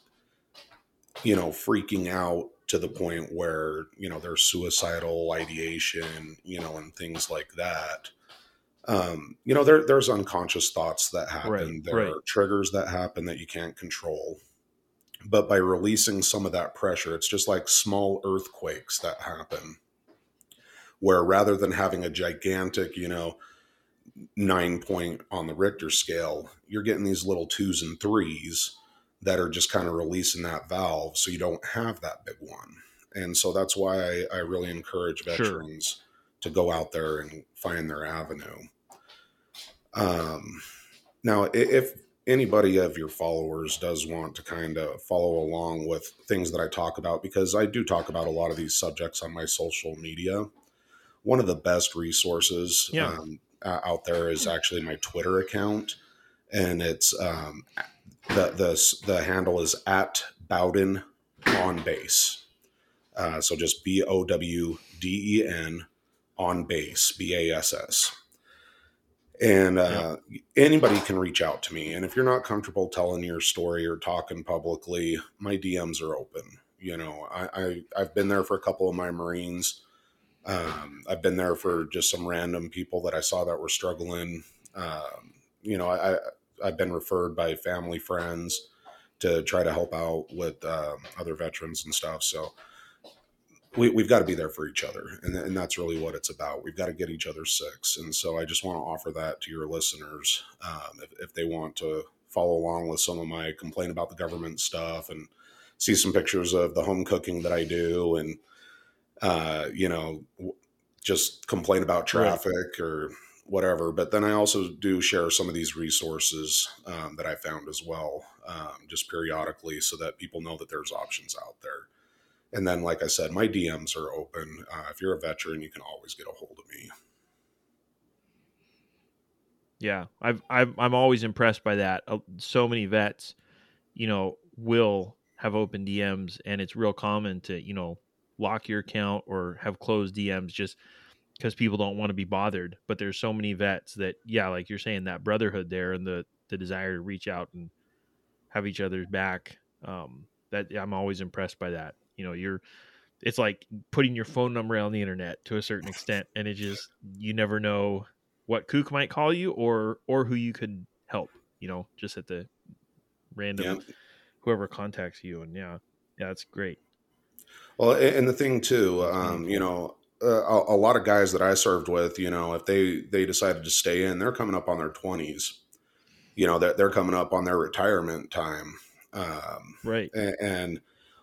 you 1.22 1.36
know, 1.36 1.48
freaking 1.48 2.08
out 2.08 2.48
to 2.66 2.78
the 2.78 2.88
point 2.88 3.32
where 3.32 3.86
you 3.96 4.08
know 4.08 4.18
there's 4.18 4.42
suicidal 4.42 5.32
ideation, 5.32 6.36
you 6.42 6.60
know, 6.60 6.76
and 6.76 6.94
things 6.94 7.30
like 7.30 7.52
that. 7.54 8.10
Um, 8.86 9.36
you 9.44 9.54
know, 9.54 9.64
there 9.64 9.86
there's 9.86 10.08
unconscious 10.08 10.70
thoughts 10.70 11.10
that 11.10 11.28
happen. 11.28 11.50
Right, 11.50 11.84
there 11.84 11.96
right. 11.96 12.08
are 12.08 12.20
triggers 12.26 12.70
that 12.72 12.88
happen 12.88 13.24
that 13.26 13.38
you 13.38 13.46
can't 13.46 13.76
control 13.76 14.40
but 15.24 15.48
by 15.48 15.56
releasing 15.56 16.22
some 16.22 16.46
of 16.46 16.52
that 16.52 16.74
pressure, 16.74 17.14
it's 17.14 17.28
just 17.28 17.48
like 17.48 17.68
small 17.68 18.20
earthquakes 18.24 18.98
that 19.00 19.22
happen, 19.22 19.76
where 21.00 21.22
rather 21.22 21.56
than 21.56 21.72
having 21.72 22.04
a 22.04 22.10
gigantic, 22.10 22.96
you 22.96 23.08
know, 23.08 23.36
nine 24.36 24.80
point 24.80 25.20
on 25.30 25.46
the 25.46 25.54
Richter 25.54 25.90
scale, 25.90 26.50
you're 26.66 26.82
getting 26.82 27.04
these 27.04 27.24
little 27.24 27.46
twos 27.46 27.82
and 27.82 28.00
threes 28.00 28.76
that 29.22 29.38
are 29.38 29.48
just 29.48 29.72
kind 29.72 29.88
of 29.88 29.94
releasing 29.94 30.42
that 30.42 30.68
valve 30.68 31.16
so 31.16 31.30
you 31.30 31.38
don't 31.38 31.64
have 31.66 32.00
that 32.00 32.24
big 32.24 32.36
one. 32.40 32.76
And 33.14 33.36
so 33.36 33.52
that's 33.52 33.76
why 33.76 34.00
I, 34.00 34.24
I 34.32 34.38
really 34.38 34.70
encourage 34.70 35.24
veterans 35.24 35.86
sure. 35.86 36.02
to 36.42 36.50
go 36.50 36.70
out 36.70 36.92
there 36.92 37.18
and 37.18 37.44
find 37.54 37.90
their 37.90 38.06
avenue. 38.06 38.68
Um, 39.94 40.62
now, 41.24 41.44
if 41.44 41.94
anybody 42.28 42.76
of 42.76 42.96
your 42.96 43.08
followers 43.08 43.76
does 43.78 44.06
want 44.06 44.34
to 44.36 44.42
kind 44.42 44.76
of 44.76 45.02
follow 45.02 45.38
along 45.40 45.88
with 45.88 46.06
things 46.28 46.52
that 46.52 46.60
I 46.60 46.68
talk 46.68 46.98
about, 46.98 47.22
because 47.22 47.54
I 47.56 47.66
do 47.66 47.82
talk 47.82 48.08
about 48.08 48.26
a 48.28 48.30
lot 48.30 48.50
of 48.50 48.56
these 48.56 48.74
subjects 48.74 49.22
on 49.22 49.32
my 49.32 49.46
social 49.46 49.96
media, 49.96 50.44
one 51.22 51.40
of 51.40 51.46
the 51.46 51.56
best 51.56 51.94
resources 51.96 52.90
Yeah. 52.92 53.08
um, 53.08 53.40
out 53.64 54.04
there 54.04 54.30
is 54.30 54.46
actually 54.46 54.82
my 54.82 54.96
Twitter 55.00 55.40
account, 55.40 55.96
and 56.52 56.80
it's 56.80 57.18
um, 57.18 57.64
the 58.28 58.50
the 58.56 58.94
the 59.06 59.22
handle 59.24 59.60
is 59.60 59.74
at 59.86 60.22
Bowden 60.48 61.02
on 61.46 61.82
bass. 61.82 62.44
Uh, 63.16 63.40
so 63.40 63.56
just 63.56 63.82
B 63.84 64.02
O 64.04 64.24
W 64.24 64.78
D 65.00 65.40
E 65.40 65.46
N 65.46 65.86
on 66.36 66.64
bass 66.64 67.10
B 67.12 67.34
A 67.34 67.56
S 67.56 67.72
S. 67.74 68.14
And 69.40 69.78
uh, 69.78 70.16
anybody 70.56 70.98
can 71.00 71.18
reach 71.18 71.42
out 71.42 71.62
to 71.64 71.74
me. 71.74 71.92
And 71.92 72.04
if 72.04 72.16
you're 72.16 72.24
not 72.24 72.44
comfortable 72.44 72.88
telling 72.88 73.22
your 73.22 73.40
story 73.40 73.86
or 73.86 73.96
talking 73.96 74.42
publicly, 74.42 75.16
my 75.38 75.56
DMs 75.56 76.02
are 76.02 76.16
open. 76.16 76.42
You 76.80 76.96
know, 76.96 77.28
I, 77.30 77.48
I 77.54 77.82
I've 77.96 78.14
been 78.14 78.28
there 78.28 78.44
for 78.44 78.56
a 78.56 78.60
couple 78.60 78.88
of 78.88 78.96
my 78.96 79.10
Marines. 79.10 79.82
Um, 80.44 81.02
I've 81.08 81.22
been 81.22 81.36
there 81.36 81.54
for 81.54 81.84
just 81.86 82.10
some 82.10 82.26
random 82.26 82.70
people 82.70 83.02
that 83.02 83.14
I 83.14 83.20
saw 83.20 83.44
that 83.44 83.60
were 83.60 83.68
struggling. 83.68 84.42
Um, 84.74 85.34
you 85.62 85.76
know, 85.76 85.88
I, 85.90 86.18
I've 86.64 86.76
been 86.78 86.92
referred 86.92 87.36
by 87.36 87.54
family 87.54 87.98
friends 87.98 88.68
to 89.20 89.42
try 89.42 89.62
to 89.62 89.72
help 89.72 89.92
out 89.94 90.26
with 90.32 90.64
uh, 90.64 90.94
other 91.18 91.34
veterans 91.34 91.84
and 91.84 91.94
stuff. 91.94 92.22
So 92.22 92.54
we, 93.78 93.90
we've 93.90 94.08
got 94.08 94.18
to 94.18 94.24
be 94.24 94.34
there 94.34 94.48
for 94.48 94.66
each 94.66 94.84
other, 94.84 95.18
and, 95.22 95.34
and 95.34 95.56
that's 95.56 95.78
really 95.78 95.98
what 95.98 96.14
it's 96.14 96.30
about. 96.30 96.64
We've 96.64 96.76
got 96.76 96.86
to 96.86 96.92
get 96.92 97.10
each 97.10 97.26
other 97.26 97.44
six, 97.44 97.96
and 97.96 98.14
so 98.14 98.38
I 98.38 98.44
just 98.44 98.64
want 98.64 98.76
to 98.76 98.82
offer 98.82 99.10
that 99.12 99.40
to 99.42 99.50
your 99.50 99.66
listeners 99.66 100.44
um, 100.60 101.00
if, 101.02 101.12
if 101.20 101.34
they 101.34 101.44
want 101.44 101.76
to 101.76 102.04
follow 102.28 102.52
along 102.52 102.88
with 102.88 103.00
some 103.00 103.18
of 103.18 103.26
my 103.26 103.52
complaint 103.58 103.90
about 103.90 104.10
the 104.10 104.14
government 104.14 104.60
stuff 104.60 105.08
and 105.08 105.28
see 105.78 105.94
some 105.94 106.12
pictures 106.12 106.52
of 106.52 106.74
the 106.74 106.82
home 106.82 107.04
cooking 107.04 107.42
that 107.42 107.52
I 107.52 107.64
do, 107.64 108.16
and 108.16 108.38
uh, 109.22 109.66
you 109.72 109.88
know, 109.88 110.24
w- 110.36 110.54
just 111.02 111.46
complain 111.46 111.82
about 111.82 112.06
traffic 112.06 112.78
or 112.80 113.10
whatever. 113.46 113.92
But 113.92 114.10
then 114.10 114.24
I 114.24 114.32
also 114.32 114.68
do 114.68 115.00
share 115.00 115.30
some 115.30 115.48
of 115.48 115.54
these 115.54 115.74
resources 115.74 116.68
um, 116.86 117.16
that 117.16 117.26
I 117.26 117.34
found 117.34 117.68
as 117.68 117.82
well, 117.82 118.24
um, 118.46 118.86
just 118.88 119.10
periodically, 119.10 119.80
so 119.80 119.96
that 119.96 120.18
people 120.18 120.40
know 120.40 120.56
that 120.58 120.68
there's 120.68 120.92
options 120.92 121.34
out 121.40 121.56
there. 121.62 121.88
And 122.52 122.66
then, 122.66 122.82
like 122.82 123.02
I 123.02 123.06
said, 123.08 123.32
my 123.32 123.46
DMs 123.48 123.96
are 123.96 124.12
open. 124.12 124.64
Uh, 124.72 124.86
if 124.90 125.00
you're 125.00 125.14
a 125.14 125.20
veteran, 125.20 125.62
you 125.62 125.70
can 125.70 125.82
always 125.82 126.14
get 126.14 126.26
a 126.26 126.32
hold 126.32 126.58
of 126.58 126.68
me. 126.70 126.90
Yeah, 129.80 130.06
I've, 130.20 130.42
I've 130.50 130.78
I'm 130.78 130.94
always 130.94 131.22
impressed 131.24 131.62
by 131.62 131.76
that. 131.76 132.02
Uh, 132.08 132.18
So 132.36 132.66
many 132.66 132.86
vets, 132.86 133.34
you 133.94 134.06
know, 134.08 134.38
will 134.56 135.16
have 135.36 135.54
open 135.54 135.86
DMs, 135.86 136.40
and 136.46 136.60
it's 136.60 136.76
real 136.76 136.92
common 136.94 137.40
to 137.42 137.60
you 137.60 137.74
know 137.74 137.98
lock 138.38 138.68
your 138.68 138.80
account 138.80 139.24
or 139.26 139.58
have 139.62 139.78
closed 139.80 140.16
DMs 140.16 140.48
just 140.48 140.76
because 141.38 141.54
people 141.54 141.78
don't 141.78 141.98
want 141.98 142.10
to 142.10 142.14
be 142.14 142.24
bothered. 142.24 142.76
But 142.88 142.98
there's 142.98 143.18
so 143.18 143.32
many 143.32 143.52
vets 143.54 143.94
that, 143.94 144.16
yeah, 144.26 144.48
like 144.48 144.68
you're 144.70 144.78
saying, 144.78 145.04
that 145.04 145.24
brotherhood 145.24 145.70
there 145.70 145.92
and 145.94 146.06
the 146.06 146.26
the 146.48 146.58
desire 146.58 146.94
to 146.96 147.00
reach 147.02 147.28
out 147.28 147.50
and 147.54 147.70
have 148.50 148.66
each 148.66 148.80
other's 148.80 149.06
back. 149.06 149.58
Um, 149.84 150.26
that 150.50 150.68
I'm 150.76 150.94
always 150.94 151.20
impressed 151.20 151.58
by 151.58 151.70
that. 151.70 151.96
You 152.18 152.26
know, 152.26 152.34
you're 152.34 152.62
it's 153.22 153.38
like 153.38 153.66
putting 153.92 154.16
your 154.16 154.26
phone 154.26 154.52
number 154.54 154.78
on 154.78 154.92
the 154.92 155.02
internet 155.02 155.44
to 155.46 155.56
a 155.56 155.62
certain 155.62 155.88
extent, 155.88 156.28
and 156.36 156.48
it 156.48 156.54
just 156.54 156.90
you 157.18 157.34
never 157.34 157.60
know 157.60 158.06
what 158.46 158.68
kook 158.68 158.92
might 158.92 159.10
call 159.10 159.32
you 159.32 159.52
or 159.52 160.00
or 160.08 160.24
who 160.26 160.36
you 160.36 160.52
could 160.52 160.86
help. 161.06 161.32
You 161.60 161.68
know, 161.68 161.88
just 161.96 162.18
at 162.18 162.26
the 162.28 162.48
random 163.34 163.78
Yeah. 163.78 163.94
whoever 164.40 164.68
contacts 164.68 165.24
you, 165.24 165.42
and 165.42 165.54
yeah, 165.56 165.78
yeah, 166.18 166.28
that's 166.28 166.44
great. 166.44 166.80
Well, 167.76 167.92
and 167.92 168.28
the 168.28 168.32
thing 168.32 168.60
too, 168.60 169.04
um, 169.04 169.48
you 169.48 169.58
know, 169.58 169.96
uh, 170.22 170.42
a, 170.42 170.74
a 170.74 170.76
lot 170.76 170.96
of 170.96 171.04
guys 171.04 171.32
that 171.32 171.42
I 171.42 171.54
served 171.54 171.88
with, 171.88 172.18
you 172.18 172.30
know, 172.30 172.54
if 172.54 172.66
they 172.66 173.02
they 173.02 173.24
decided 173.24 173.64
to 173.64 173.70
stay 173.70 174.04
in, 174.04 174.18
they're 174.18 174.32
coming 174.32 174.54
up 174.54 174.68
on 174.68 174.78
their 174.78 174.90
twenties. 174.90 175.60
You 176.36 176.46
know, 176.46 176.58
they're, 176.58 176.74
they're 176.74 176.90
coming 176.90 177.14
up 177.14 177.32
on 177.32 177.44
their 177.44 177.58
retirement 177.58 178.30
time. 178.30 178.76
Um, 179.12 179.78
Right. 179.84 180.10
A- 180.14 180.42
And 180.42 180.80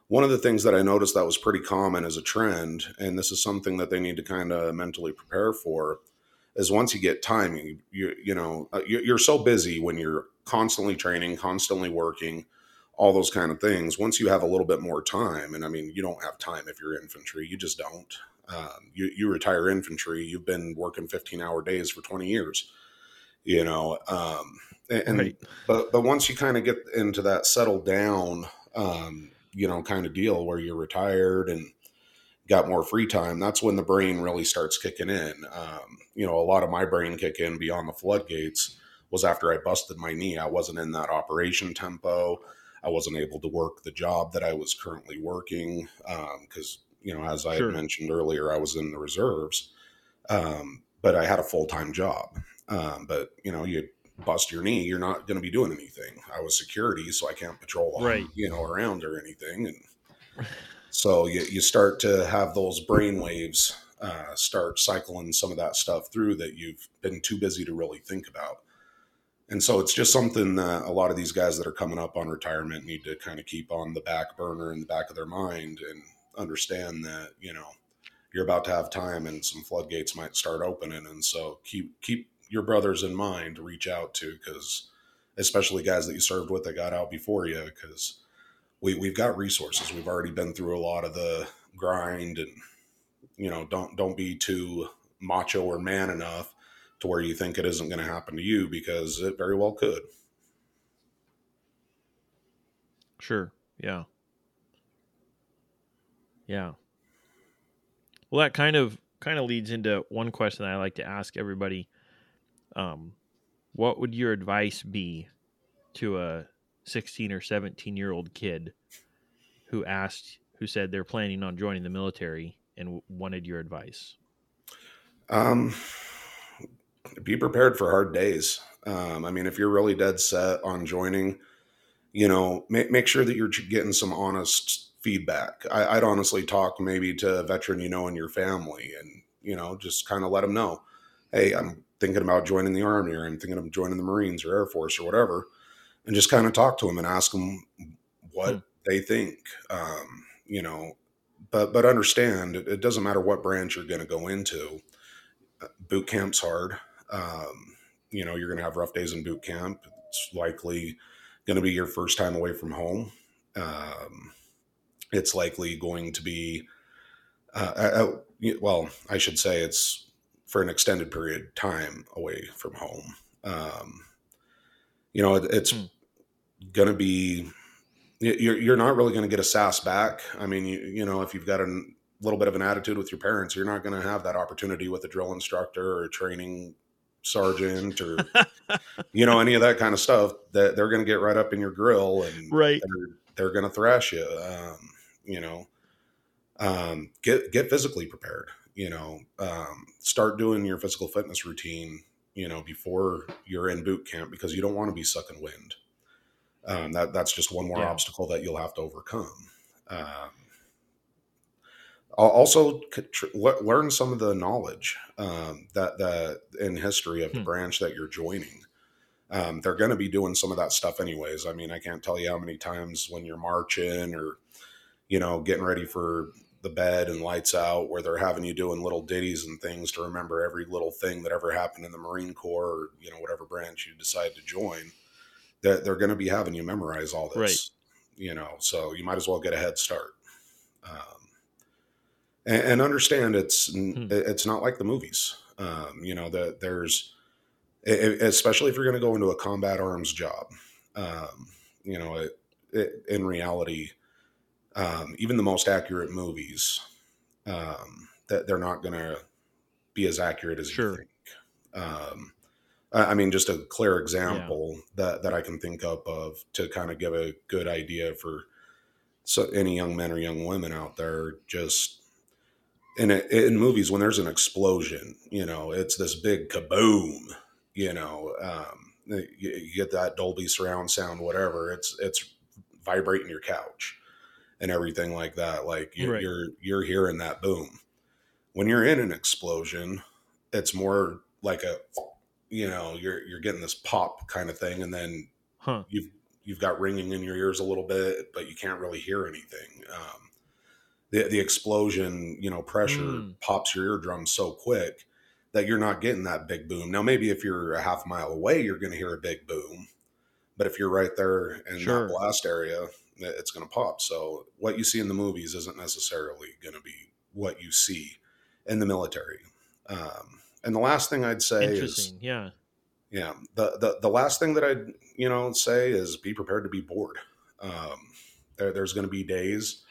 one 0.08 0.24
of 0.24 0.30
the 0.30 0.38
things 0.38 0.64
that 0.64 0.76
I 0.76 0.82
noticed 0.82 1.16
that 1.16 1.26
was 1.26 1.38
pretty 1.38 1.60
common 1.60 2.06
as 2.06 2.18
a 2.18 2.22
trend, 2.22 2.86
and 3.00 3.18
this 3.18 3.32
is 3.32 3.42
something 3.42 3.78
that 3.78 3.90
they 3.90 4.00
need 4.00 4.18
to 4.18 4.24
kind 4.24 4.52
of 4.52 4.74
mentally 4.76 5.12
prepare 5.12 5.52
for, 5.54 6.00
is 6.56 6.72
once 6.72 6.94
you 6.94 7.02
get 7.02 7.22
time, 7.22 7.56
you 7.58 7.80
you, 7.92 8.16
you 8.24 8.36
know 8.36 8.70
uh, 8.72 8.82
you- 8.86 9.02
you're 9.02 9.18
so 9.18 9.38
busy 9.40 9.80
when 9.80 9.98
you're 9.98 10.26
constantly 10.46 10.96
training, 10.96 11.36
constantly 11.38 11.90
working, 11.90 12.46
all 12.98 13.12
those 13.14 13.32
kind 13.32 13.52
of 13.52 13.60
things. 13.60 13.98
Once 13.98 14.20
you 14.20 14.30
have 14.30 14.44
a 14.44 14.48
little 14.48 14.68
bit 14.68 14.80
more 14.80 15.02
time, 15.02 15.56
and 15.56 15.66
I 15.66 15.70
mean, 15.70 15.92
you 15.96 16.02
don't 16.02 16.24
have 16.24 16.38
time 16.38 16.66
if 16.68 16.80
you're 16.80 17.00
infantry, 17.02 17.48
you 17.48 17.58
just 17.58 17.78
don't. 17.78 18.14
Um, 18.48 18.92
you 18.94 19.10
you 19.18 19.28
retire 19.28 19.70
infantry, 19.70 20.24
you've 20.24 20.46
been 20.46 20.76
working 20.78 21.08
15 21.08 21.42
hour 21.42 21.64
days 21.64 21.90
for 21.90 22.02
20 22.02 22.28
years, 22.28 22.72
you 23.44 23.64
know. 23.64 23.98
Um, 24.08 24.60
and, 24.90 25.18
right. 25.18 25.38
but 25.68 25.92
but 25.92 26.02
once 26.02 26.30
you 26.30 26.36
kind 26.36 26.58
of 26.58 26.64
get 26.64 26.78
into 26.96 27.24
that 27.24 27.48
settled 27.48 27.86
down 27.86 28.46
um 28.76 29.32
you 29.56 29.68
know 29.68 29.82
kind 29.84 30.06
of 30.06 30.14
deal 30.14 30.46
where 30.46 30.60
you're 30.60 30.76
retired 30.76 31.50
and 31.50 31.72
got 32.48 32.68
more 32.68 32.84
free 32.84 33.08
time 33.08 33.40
that's 33.40 33.64
when 33.64 33.76
the 33.76 33.84
brain 33.84 34.20
really 34.20 34.44
starts 34.44 34.78
kicking 34.78 35.10
in 35.10 35.34
um 35.54 35.98
you 36.16 36.26
know 36.26 36.38
a 36.38 36.42
lot 36.46 36.64
of 36.64 36.70
my 36.70 36.86
brain 36.86 37.18
kick 37.18 37.40
in 37.40 37.58
beyond 37.58 37.88
the 37.90 37.94
floodgates 37.94 38.78
was 39.12 39.24
after 39.24 39.54
i 39.54 39.58
busted 39.58 39.98
my 39.98 40.14
knee 40.14 40.38
i 40.38 40.46
wasn't 40.46 40.78
in 40.78 40.92
that 40.92 41.10
operation 41.10 41.74
tempo 41.74 42.38
i 42.84 42.90
wasn't 42.90 43.18
able 43.18 43.40
to 43.40 43.48
work 43.48 43.84
the 43.84 43.92
job 43.92 44.32
that 44.34 44.44
i 44.44 44.54
was 44.54 44.76
currently 44.76 45.20
working 45.20 45.88
because 46.42 46.80
you 47.02 47.14
know 47.14 47.24
as 47.24 47.46
i 47.46 47.58
Sure. 47.58 47.68
had 47.68 47.76
mentioned 47.76 48.12
earlier 48.12 48.52
i 48.54 48.58
was 48.58 48.76
in 48.76 48.92
the 48.92 48.98
reserves 49.00 49.74
um, 50.30 50.84
but 51.02 51.16
i 51.16 51.26
had 51.26 51.40
a 51.40 51.44
full-time 51.44 51.94
job 51.94 52.38
um, 52.70 53.06
but 53.08 53.30
you 53.44 53.52
know 53.52 53.64
you 53.64 53.88
bust 54.24 54.52
your 54.52 54.64
knee, 54.64 54.84
you're 54.84 55.00
not 55.00 55.28
going 55.28 55.36
to 55.36 55.42
be 55.42 55.52
doing 55.52 55.72
anything. 55.72 56.22
I 56.36 56.40
was 56.42 56.58
security, 56.58 57.12
so 57.12 57.30
I 57.30 57.34
can't 57.34 57.60
patrol, 57.60 57.98
Right. 58.02 58.26
you 58.34 58.50
know, 58.50 58.64
around 58.64 59.04
or 59.04 59.20
anything. 59.20 59.68
And 59.68 60.48
so 60.90 61.28
you, 61.28 61.42
you 61.42 61.62
start 61.62 62.00
to 62.02 62.26
have 62.28 62.54
those 62.54 62.80
brain 62.80 63.20
waves 63.20 63.76
uh, 64.02 64.36
start 64.36 64.78
cycling 64.78 65.32
some 65.34 65.52
of 65.52 65.58
that 65.58 65.76
stuff 65.76 66.12
through 66.12 66.36
that 66.36 66.58
you've 66.58 66.88
been 67.02 67.22
too 67.22 67.38
busy 67.40 67.66
to 67.66 67.74
really 67.74 68.00
think 68.00 68.28
about. 68.28 68.58
And 69.50 69.62
so 69.62 69.80
it's 69.80 69.94
just 69.94 70.12
something 70.12 70.56
that 70.56 70.84
a 70.84 70.92
lot 70.92 71.12
of 71.12 71.18
these 71.18 71.32
guys 71.32 71.58
that 71.58 71.68
are 71.68 71.72
coming 71.72 72.00
up 72.00 72.18
on 72.18 72.28
retirement 72.28 72.86
need 72.86 73.04
to 73.04 73.16
kind 73.16 73.40
of 73.40 73.46
keep 73.46 73.72
on 73.72 73.94
the 73.94 74.02
back 74.02 74.36
burner 74.38 74.74
in 74.74 74.80
the 74.80 74.86
back 74.86 75.10
of 75.10 75.16
their 75.16 75.26
mind 75.28 75.80
and 75.90 76.02
understand 76.38 77.06
that, 77.06 77.30
you 77.40 77.54
know, 77.54 77.68
you're 78.34 78.44
about 78.44 78.66
to 78.66 78.72
have 78.72 78.90
time 78.90 79.28
and 79.28 79.46
some 79.46 79.62
floodgates 79.62 80.16
might 80.16 80.36
start 80.36 80.62
opening. 80.62 81.06
And 81.06 81.24
so 81.24 81.60
keep, 81.64 82.00
keep, 82.02 82.28
your 82.50 82.62
brothers 82.62 83.04
in 83.04 83.16
mind 83.16 83.56
to 83.56 83.62
reach 83.62 83.88
out 83.88 84.14
to 84.14 84.34
because 84.34 84.90
especially 85.38 85.84
guys 85.84 86.08
that 86.08 86.14
you 86.14 86.20
served 86.20 86.50
with 86.50 86.64
that 86.64 86.76
got 86.76 86.94
out 86.94 87.12
before 87.12 87.48
you 87.48 87.64
because 87.66 88.20
we, 88.82 88.96
we've 88.96 89.16
got 89.16 89.38
resources 89.38 89.94
we've 89.94 90.08
already 90.08 90.32
been 90.32 90.54
through 90.54 90.78
a 90.78 90.80
lot 90.80 91.04
of 91.04 91.14
the 91.14 91.48
grind 91.76 92.38
and 92.38 92.52
you 93.38 93.50
know 93.50 93.66
don't 93.66 93.96
don't 93.98 94.18
be 94.18 94.36
too 94.36 94.88
macho 95.20 95.64
or 95.64 95.80
man 95.80 96.10
enough 96.10 96.54
to 97.00 97.08
where 97.08 97.22
you 97.22 97.34
think 97.34 97.58
it 97.58 97.66
isn't 97.66 97.90
going 97.90 98.00
to 98.00 98.06
happen 98.06 98.36
to 98.36 98.44
you 98.44 98.68
because 98.68 99.20
it 99.22 99.38
very 99.38 99.56
well 99.56 99.74
could 99.74 100.02
Sure. 103.26 103.52
Yeah. 103.82 104.04
Yeah. 106.46 106.74
Well, 108.30 108.44
that 108.44 108.54
kind 108.54 108.76
of 108.76 109.00
kind 109.20 109.40
of 109.40 109.46
leads 109.46 109.72
into 109.72 110.06
one 110.10 110.30
question 110.30 110.66
I 110.66 110.78
like 110.78 110.94
to 110.96 111.04
ask 111.04 111.36
everybody. 111.36 111.88
Um, 112.76 113.14
what 113.74 114.00
would 114.00 114.14
your 114.16 114.32
advice 114.32 114.84
be 114.84 115.28
to 115.96 116.20
a 116.20 116.46
16 116.86 117.32
or 117.32 117.42
17 117.42 117.98
year 117.98 118.12
old 118.12 118.34
kid 118.34 118.74
who 119.66 119.86
asked, 119.86 120.40
who 120.60 120.68
said 120.68 120.92
they're 120.92 121.04
planning 121.04 121.44
on 121.44 121.58
joining 121.58 121.84
the 121.84 121.90
military 121.90 122.58
and 122.78 123.02
wanted 123.10 123.46
your 123.46 123.60
advice? 123.60 124.16
um 125.30 125.74
be 127.24 127.38
prepared 127.38 127.78
for 127.78 127.90
hard 127.90 128.14
days 128.14 128.60
um 128.86 129.26
i 129.26 129.32
mean 129.32 129.46
if 129.46 129.58
you're 129.58 129.70
really 129.70 129.96
dead 129.96 130.20
set 130.20 130.64
on 130.64 130.86
joining 130.86 131.38
you 132.14 132.28
know 132.28 132.66
make, 132.70 132.92
make 132.92 133.08
sure 133.08 133.26
that 133.26 133.36
you're 133.36 133.48
getting 133.48 133.94
some 133.94 134.14
honest 134.14 134.92
feedback 135.02 135.64
I, 135.72 135.98
i'd 135.98 136.04
honestly 136.04 136.44
talk 136.44 136.80
maybe 136.80 137.14
to 137.16 137.40
a 137.40 137.44
veteran 137.44 137.80
you 137.80 137.90
know 137.90 138.08
in 138.08 138.16
your 138.16 138.30
family 138.30 138.92
and 139.00 139.22
you 139.42 139.56
know 139.56 139.78
just 139.78 140.08
kind 140.08 140.24
of 140.24 140.32
let 140.32 140.42
them 140.42 140.54
know 140.54 140.82
hey 141.32 141.54
i'm 141.54 141.84
thinking 142.06 142.24
about 142.24 142.46
joining 142.46 142.74
the 142.74 142.82
army 142.84 143.14
or 143.14 143.26
i'm 143.26 143.40
thinking 143.40 143.58
of 143.58 143.72
joining 143.72 143.98
the 143.98 144.04
marines 144.04 144.46
or 144.46 144.56
air 144.56 144.66
force 144.66 145.00
or 145.00 145.06
whatever 145.06 145.48
and 146.06 146.16
just 146.16 146.32
kind 146.32 146.48
of 146.48 146.54
talk 146.54 146.78
to 146.78 146.88
them 146.88 146.98
and 146.98 147.08
ask 147.08 147.32
them 147.32 147.66
what 148.32 148.56
Hmm. 148.56 148.60
they 148.86 149.00
think 149.00 149.40
um 149.70 150.26
you 150.46 150.62
know 150.62 150.94
but 151.52 151.74
but 151.74 151.86
understand 151.86 152.56
it, 152.56 152.68
it 152.68 152.82
doesn't 152.82 153.04
matter 153.04 153.22
what 153.22 153.44
branch 153.44 153.76
you're 153.76 153.86
going 153.86 154.02
to 154.02 154.08
go 154.08 154.28
into 154.28 154.82
boot 155.88 156.08
camp's 156.08 156.40
hard 156.40 156.78
um 157.12 157.76
you 158.12 158.26
know 158.26 158.36
you're 158.36 158.48
going 158.48 158.58
to 158.58 158.64
have 158.64 158.76
rough 158.76 158.94
days 158.94 159.14
in 159.14 159.24
boot 159.24 159.42
camp 159.44 159.86
It's 160.10 160.30
likely 160.34 160.98
going 161.46 161.56
to 161.56 161.62
be 161.62 161.72
your 161.72 161.86
first 161.88 162.18
time 162.18 162.36
away 162.36 162.54
from 162.54 162.72
home. 162.72 163.12
Um, 163.56 164.34
it's 165.14 165.36
likely 165.36 165.78
going 165.78 166.14
to 166.14 166.24
be, 166.24 166.68
uh, 167.54 167.74
uh, 167.78 168.12
well, 168.62 168.90
I 169.10 169.18
should 169.20 169.40
say 169.40 169.62
it's 169.62 170.05
for 170.56 170.62
an 170.62 170.70
extended 170.70 171.12
period 171.12 171.42
of 171.42 171.56
time 171.56 172.06
away 172.16 172.42
from 172.56 172.74
home. 172.76 173.14
Um, 173.44 174.06
you 175.12 175.22
know, 175.22 175.36
it, 175.36 175.54
it's 175.54 175.72
hmm. 175.72 175.88
going 176.72 176.88
to 176.88 176.94
be, 176.94 177.50
you're, 178.22 178.58
you're 178.58 178.78
not 178.78 178.96
really 178.96 179.12
going 179.12 179.24
to 179.24 179.28
get 179.28 179.42
a 179.42 179.44
sass 179.44 179.82
back. 179.82 180.22
I 180.40 180.46
mean, 180.46 180.66
you, 180.66 180.80
you 180.80 181.06
know, 181.06 181.22
if 181.22 181.34
you've 181.34 181.46
got 181.46 181.60
a 181.60 181.84
little 182.22 182.40
bit 182.40 182.48
of 182.48 182.56
an 182.56 182.62
attitude 182.62 182.98
with 182.98 183.12
your 183.12 183.20
parents, 183.20 183.54
you're 183.54 183.66
not 183.66 183.84
going 183.84 184.02
to 184.02 184.08
have 184.08 184.24
that 184.24 184.38
opportunity 184.38 184.88
with 184.88 185.04
a 185.04 185.10
drill 185.10 185.34
instructor 185.34 185.98
or 185.98 186.04
a 186.06 186.10
training 186.10 186.74
sergeant 187.22 188.00
or 188.00 188.18
you 189.12 189.26
know 189.26 189.40
any 189.42 189.56
of 189.56 189.62
that 189.62 189.78
kind 189.78 189.94
of 189.94 190.00
stuff 190.00 190.32
that 190.54 190.78
they're 190.78 190.90
going 190.90 191.02
to 191.02 191.06
get 191.06 191.20
right 191.20 191.38
up 191.38 191.54
in 191.54 191.60
your 191.60 191.72
grill 191.72 192.22
and 192.22 192.52
right 192.54 192.80
they're, 192.86 193.16
they're 193.36 193.52
going 193.52 193.64
to 193.64 193.70
thrash 193.70 194.14
you 194.14 194.28
um, 194.44 194.78
you 195.24 195.42
know 195.42 195.68
um, 196.60 197.10
get 197.24 197.52
get 197.52 197.68
physically 197.68 198.06
prepared 198.06 198.50
you 198.76 198.90
know 198.90 199.20
um, 199.40 199.86
start 200.00 200.38
doing 200.38 200.66
your 200.66 200.78
physical 200.78 201.08
fitness 201.08 201.46
routine 201.46 202.04
you 202.36 202.48
know 202.48 202.62
before 202.62 203.28
you're 203.46 203.70
in 203.70 203.84
boot 203.84 204.08
camp 204.10 204.30
because 204.30 204.54
you 204.54 204.62
don't 204.62 204.76
want 204.76 204.90
to 204.90 204.96
be 204.96 205.04
sucking 205.04 205.42
wind 205.42 205.76
um, 206.68 206.92
that 206.92 207.14
that's 207.14 207.34
just 207.34 207.54
one 207.54 207.68
more 207.68 207.80
yeah. 207.80 207.90
obstacle 207.90 208.28
that 208.28 208.44
you'll 208.44 208.58
have 208.58 208.74
to 208.74 208.82
overcome 208.82 209.50
um, 209.90 210.32
also 212.18 212.82
learn 213.34 213.92
some 213.92 214.14
of 214.14 214.20
the 214.20 214.34
knowledge 214.34 214.98
um, 215.18 215.68
that 215.74 215.98
that 215.98 216.42
in 216.60 216.78
history 216.78 217.24
of 217.24 217.32
the 217.34 217.40
hmm. 217.40 217.46
branch 217.46 217.80
that 217.80 217.94
you're 217.94 218.08
joining. 218.08 218.62
Um, 219.32 219.60
they're 219.62 219.76
going 219.76 219.90
to 219.90 219.96
be 219.96 220.08
doing 220.08 220.36
some 220.36 220.52
of 220.52 220.58
that 220.58 220.72
stuff 220.72 221.00
anyways. 221.00 221.48
I 221.48 221.54
mean, 221.54 221.72
I 221.72 221.80
can't 221.80 222.04
tell 222.04 222.20
you 222.20 222.30
how 222.30 222.38
many 222.38 222.58
times 222.58 223.08
when 223.10 223.26
you're 223.26 223.38
marching 223.38 224.14
or 224.14 224.38
you 225.10 225.20
know 225.20 225.42
getting 225.42 225.64
ready 225.64 225.86
for 225.86 226.30
the 226.66 226.70
bed 226.72 227.10
and 227.10 227.22
lights 227.22 227.54
out, 227.54 227.92
where 227.92 228.02
they're 228.02 228.18
having 228.18 228.44
you 228.44 228.54
doing 228.54 228.82
little 228.82 229.04
ditties 229.04 229.46
and 229.46 229.62
things 229.62 229.92
to 229.92 230.02
remember 230.02 230.44
every 230.44 230.66
little 230.66 230.90
thing 230.90 231.22
that 231.22 231.32
ever 231.32 231.52
happened 231.52 231.86
in 231.86 231.92
the 231.92 231.98
Marine 231.98 232.34
Corps 232.34 232.66
or 232.66 232.90
you 233.00 233.12
know 233.12 233.18
whatever 233.18 233.46
branch 233.46 233.86
you 233.88 233.94
decide 233.94 234.34
to 234.34 234.42
join. 234.42 234.92
That 235.62 235.84
they're 235.84 235.96
going 235.96 236.10
to 236.10 236.16
be 236.16 236.28
having 236.28 236.56
you 236.56 236.64
memorize 236.64 237.14
all 237.14 237.30
this, 237.30 237.38
right. 237.38 237.70
you 238.18 238.34
know. 238.34 238.56
So 238.58 238.94
you 238.94 239.04
might 239.04 239.18
as 239.18 239.28
well 239.28 239.40
get 239.40 239.54
a 239.54 239.58
head 239.58 239.78
start. 239.78 240.16
Um, 240.84 241.30
and, 242.48 242.62
and 242.64 242.82
understand 242.82 243.36
it's 243.36 243.72
hmm. 243.72 244.08
it's 244.10 244.48
not 244.48 244.64
like 244.64 244.80
the 244.80 244.84
movies. 244.84 245.36
Um, 245.60 246.00
you 246.02 246.16
know 246.16 246.30
that 246.30 246.60
there's 246.60 247.14
especially 247.86 248.72
if 248.72 248.76
you're 248.76 248.86
going 248.86 249.00
to 249.00 249.08
go 249.08 249.14
into 249.14 249.30
a 249.30 249.36
combat 249.36 249.80
arms 249.80 250.12
job. 250.12 250.48
Um, 250.96 251.48
you 251.84 252.00
know, 252.00 252.16
it, 252.16 252.40
it, 252.74 253.04
in 253.08 253.24
reality, 253.24 253.92
um, 254.76 255.16
even 255.18 255.38
the 255.38 255.44
most 255.44 255.68
accurate 255.68 256.12
movies, 256.12 256.82
um, 257.46 258.10
that 258.28 258.48
they're 258.48 258.58
not 258.58 258.82
going 258.82 258.94
to 258.94 259.20
be 259.94 260.08
as 260.08 260.20
accurate 260.20 260.60
as 260.60 260.70
sure. 260.70 260.92
you 260.92 260.98
think. 260.98 261.10
Um, 261.74 262.32
I 262.94 263.14
mean, 263.14 263.32
just 263.32 263.50
a 263.50 263.58
clear 263.58 264.00
example 264.00 264.72
yeah. 264.74 264.82
that 264.96 265.24
that 265.24 265.34
I 265.34 265.42
can 265.42 265.60
think 265.60 265.84
up 265.84 266.08
of 266.08 266.46
to 266.54 266.70
kind 266.70 266.92
of 266.92 266.98
give 266.98 267.14
a 267.14 267.34
good 267.48 267.68
idea 267.68 268.14
for 268.14 268.44
so 269.26 269.50
any 269.50 269.76
young 269.76 269.96
men 269.96 270.12
or 270.12 270.18
young 270.18 270.46
women 270.46 270.72
out 270.72 270.96
there. 270.96 271.36
Just 271.46 272.02
in 272.98 273.12
in 273.12 273.58
movies 273.58 273.92
when 273.92 274.00
there's 274.00 274.20
an 274.20 274.28
explosion, 274.28 275.16
you 275.30 275.46
know, 275.46 275.72
it's 275.72 275.98
this 275.98 276.16
big 276.16 276.48
kaboom. 276.48 277.20
You 277.74 277.94
know, 277.94 278.34
um, 278.42 278.94
you, 279.08 279.28
you, 279.38 279.76
get 279.76 279.92
that 279.92 280.16
Dolby 280.16 280.48
surround 280.48 280.90
sound, 280.90 281.20
whatever. 281.20 281.74
It's 281.74 281.98
it's 282.00 282.34
vibrating 282.86 283.30
your 283.30 283.42
couch 283.42 283.98
and 284.60 284.72
everything 284.72 285.14
like 285.14 285.36
that. 285.36 285.66
Like 285.66 285.98
you, 285.98 286.14
right. 286.14 286.22
you're 286.22 286.48
you're 286.62 286.84
hearing 286.84 287.18
that 287.20 287.42
boom. 287.42 287.80
When 288.54 288.68
you're 288.68 288.86
in 288.86 289.00
an 289.00 289.12
explosion, 289.12 290.02
it's 290.54 290.74
more 290.74 291.22
like 291.42 291.64
a 291.64 291.78
you 292.50 292.68
know 292.68 292.96
you're 293.00 293.24
you're 293.24 293.40
getting 293.40 293.62
this 293.62 293.76
pop 293.76 294.28
kind 294.28 294.50
of 294.50 294.58
thing, 294.58 294.82
and 294.82 294.94
then 294.94 295.28
huh. 295.58 295.84
you've 295.90 296.10
you've 296.44 296.60
got 296.60 296.80
ringing 296.80 297.12
in 297.12 297.24
your 297.24 297.36
ears 297.36 297.60
a 297.60 297.64
little 297.64 297.86
bit, 297.86 298.32
but 298.34 298.48
you 298.48 298.56
can't 298.56 298.80
really 298.80 299.00
hear 299.00 299.28
anything. 299.28 299.84
Um, 299.94 300.30
the, 301.12 301.24
the 301.24 301.40
explosion, 301.40 302.38
you 302.40 302.50
know, 302.50 302.62
pressure 302.62 303.02
mm. 303.02 303.40
pops 303.42 303.76
your 303.76 303.86
eardrum 303.86 304.26
so 304.26 304.52
quick 304.52 305.06
that 305.54 305.66
you're 305.66 305.80
not 305.80 306.02
getting 306.02 306.24
that 306.26 306.48
big 306.48 306.68
boom. 306.68 306.92
Now, 306.92 307.02
maybe 307.02 307.30
if 307.30 307.44
you're 307.44 307.74
a 307.74 307.82
half 307.82 308.06
mile 308.06 308.32
away, 308.32 308.62
you're 308.62 308.78
going 308.78 308.92
to 308.92 308.98
hear 308.98 309.14
a 309.14 309.20
big 309.20 309.48
boom, 309.48 309.88
but 310.58 310.68
if 310.68 310.78
you're 310.78 310.90
right 310.90 311.16
there 311.16 311.62
in 311.70 311.80
sure. 311.80 312.08
that 312.08 312.14
blast 312.14 312.46
area, 312.46 312.88
it's 313.18 313.52
going 313.52 313.66
to 313.66 313.74
pop. 313.74 314.02
So 314.02 314.46
what 314.58 314.78
you 314.78 314.84
see 314.84 315.00
in 315.00 315.08
the 315.08 315.14
movies 315.14 315.54
isn't 315.56 315.78
necessarily 315.78 316.50
going 316.62 316.76
to 316.76 316.82
be 316.82 317.14
what 317.34 317.62
you 317.62 317.72
see 317.72 318.18
in 318.66 318.80
the 318.80 318.86
military. 318.86 319.40
Um, 319.88 320.42
and 320.64 320.76
the 320.76 320.80
last 320.80 321.10
thing 321.10 321.24
I'd 321.24 321.42
say 321.42 321.66
is, 321.66 322.14
yeah, 322.20 322.50
yeah. 323.12 323.34
The, 323.56 323.78
the 323.80 323.98
the 324.02 324.10
last 324.10 324.40
thing 324.40 324.56
that 324.56 324.64
I'd 324.64 324.94
you 325.16 325.30
know 325.30 325.52
say 325.52 325.92
is 325.92 326.18
be 326.18 326.34
prepared 326.34 326.64
to 326.64 326.70
be 326.70 326.82
bored. 326.82 327.18
Um, 327.62 328.10
there, 328.58 328.74
there's 328.74 328.94
going 328.94 329.06
to 329.06 329.12
be 329.12 329.24
days 329.24 329.84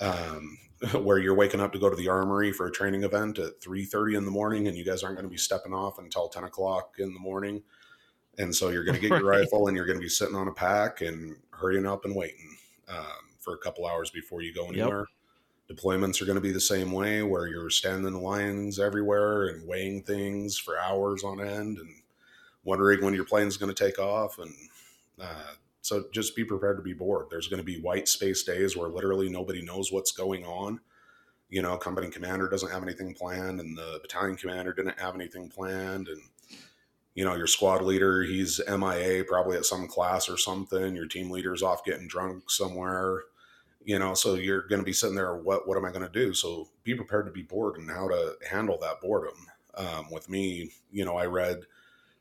um, 0.00 0.58
where 1.02 1.18
you're 1.18 1.34
waking 1.34 1.60
up 1.60 1.72
to 1.72 1.78
go 1.78 1.90
to 1.90 1.96
the 1.96 2.08
armory 2.08 2.52
for 2.52 2.66
a 2.66 2.72
training 2.72 3.02
event 3.02 3.38
at 3.38 3.60
3.30 3.60 4.16
in 4.16 4.24
the 4.24 4.30
morning 4.30 4.68
and 4.68 4.76
you 4.76 4.84
guys 4.84 5.02
aren't 5.02 5.16
going 5.16 5.26
to 5.26 5.30
be 5.30 5.36
stepping 5.36 5.74
off 5.74 5.98
until 5.98 6.28
10 6.28 6.44
o'clock 6.44 6.96
in 6.98 7.12
the 7.12 7.20
morning 7.20 7.62
and 8.38 8.54
so 8.54 8.70
you're 8.70 8.84
going 8.84 8.94
to 9.00 9.00
get 9.00 9.10
right. 9.10 9.20
your 9.20 9.30
rifle 9.30 9.68
and 9.68 9.76
you're 9.76 9.86
going 9.86 9.98
to 9.98 10.02
be 10.02 10.08
sitting 10.08 10.34
on 10.34 10.48
a 10.48 10.52
pack 10.52 11.00
and 11.00 11.36
hurrying 11.50 11.86
up 11.86 12.04
and 12.04 12.14
waiting 12.14 12.56
um, 12.88 13.04
for 13.38 13.54
a 13.54 13.58
couple 13.58 13.86
hours 13.86 14.10
before 14.10 14.42
you 14.42 14.54
go 14.54 14.68
anywhere 14.68 15.06
yep. 15.68 15.78
deployments 15.78 16.22
are 16.22 16.26
going 16.26 16.36
to 16.36 16.40
be 16.40 16.52
the 16.52 16.60
same 16.60 16.92
way 16.92 17.22
where 17.22 17.46
you're 17.46 17.70
standing 17.70 18.06
in 18.06 18.22
lines 18.22 18.78
everywhere 18.78 19.48
and 19.48 19.66
weighing 19.66 20.02
things 20.02 20.58
for 20.58 20.78
hours 20.78 21.24
on 21.24 21.40
end 21.40 21.78
and 21.78 21.90
wondering 22.64 23.04
when 23.04 23.14
your 23.14 23.24
plane's 23.24 23.56
going 23.56 23.72
to 23.72 23.84
take 23.84 23.98
off 23.98 24.38
and 24.38 24.54
uh, 25.20 25.52
so 25.88 26.04
just 26.12 26.36
be 26.36 26.44
prepared 26.44 26.76
to 26.76 26.82
be 26.82 26.92
bored. 26.92 27.26
There's 27.30 27.48
going 27.48 27.60
to 27.60 27.64
be 27.64 27.80
white 27.80 28.08
space 28.08 28.42
days 28.42 28.76
where 28.76 28.88
literally 28.88 29.30
nobody 29.30 29.62
knows 29.62 29.90
what's 29.90 30.12
going 30.12 30.44
on. 30.44 30.80
You 31.48 31.62
know, 31.62 31.78
company 31.78 32.10
commander 32.10 32.48
doesn't 32.48 32.70
have 32.70 32.82
anything 32.82 33.14
planned, 33.14 33.58
and 33.58 33.76
the 33.76 33.98
battalion 34.02 34.36
commander 34.36 34.74
didn't 34.74 35.00
have 35.00 35.14
anything 35.14 35.48
planned, 35.48 36.08
and 36.08 36.20
you 37.18 37.24
know 37.24 37.34
your 37.34 37.48
squad 37.48 37.82
leader 37.82 38.22
he's 38.22 38.60
MIA 38.68 39.24
probably 39.24 39.56
at 39.56 39.64
some 39.64 39.88
class 39.88 40.28
or 40.28 40.36
something. 40.36 40.94
Your 40.94 41.08
team 41.08 41.32
leader's 41.32 41.64
off 41.64 41.84
getting 41.84 42.06
drunk 42.06 42.48
somewhere. 42.48 43.24
You 43.84 43.98
know, 43.98 44.14
so 44.14 44.34
you're 44.34 44.68
going 44.68 44.78
to 44.80 44.86
be 44.86 44.92
sitting 44.92 45.16
there. 45.16 45.34
What 45.34 45.66
what 45.66 45.76
am 45.76 45.84
I 45.84 45.90
going 45.90 46.06
to 46.06 46.08
do? 46.08 46.32
So 46.32 46.68
be 46.84 46.94
prepared 46.94 47.26
to 47.26 47.32
be 47.32 47.42
bored 47.42 47.76
and 47.76 47.90
how 47.90 48.06
to 48.06 48.36
handle 48.48 48.78
that 48.82 49.00
boredom. 49.00 49.34
Um, 49.74 50.08
with 50.12 50.28
me, 50.28 50.70
you 50.92 51.04
know, 51.04 51.16
I 51.16 51.26
read 51.26 51.62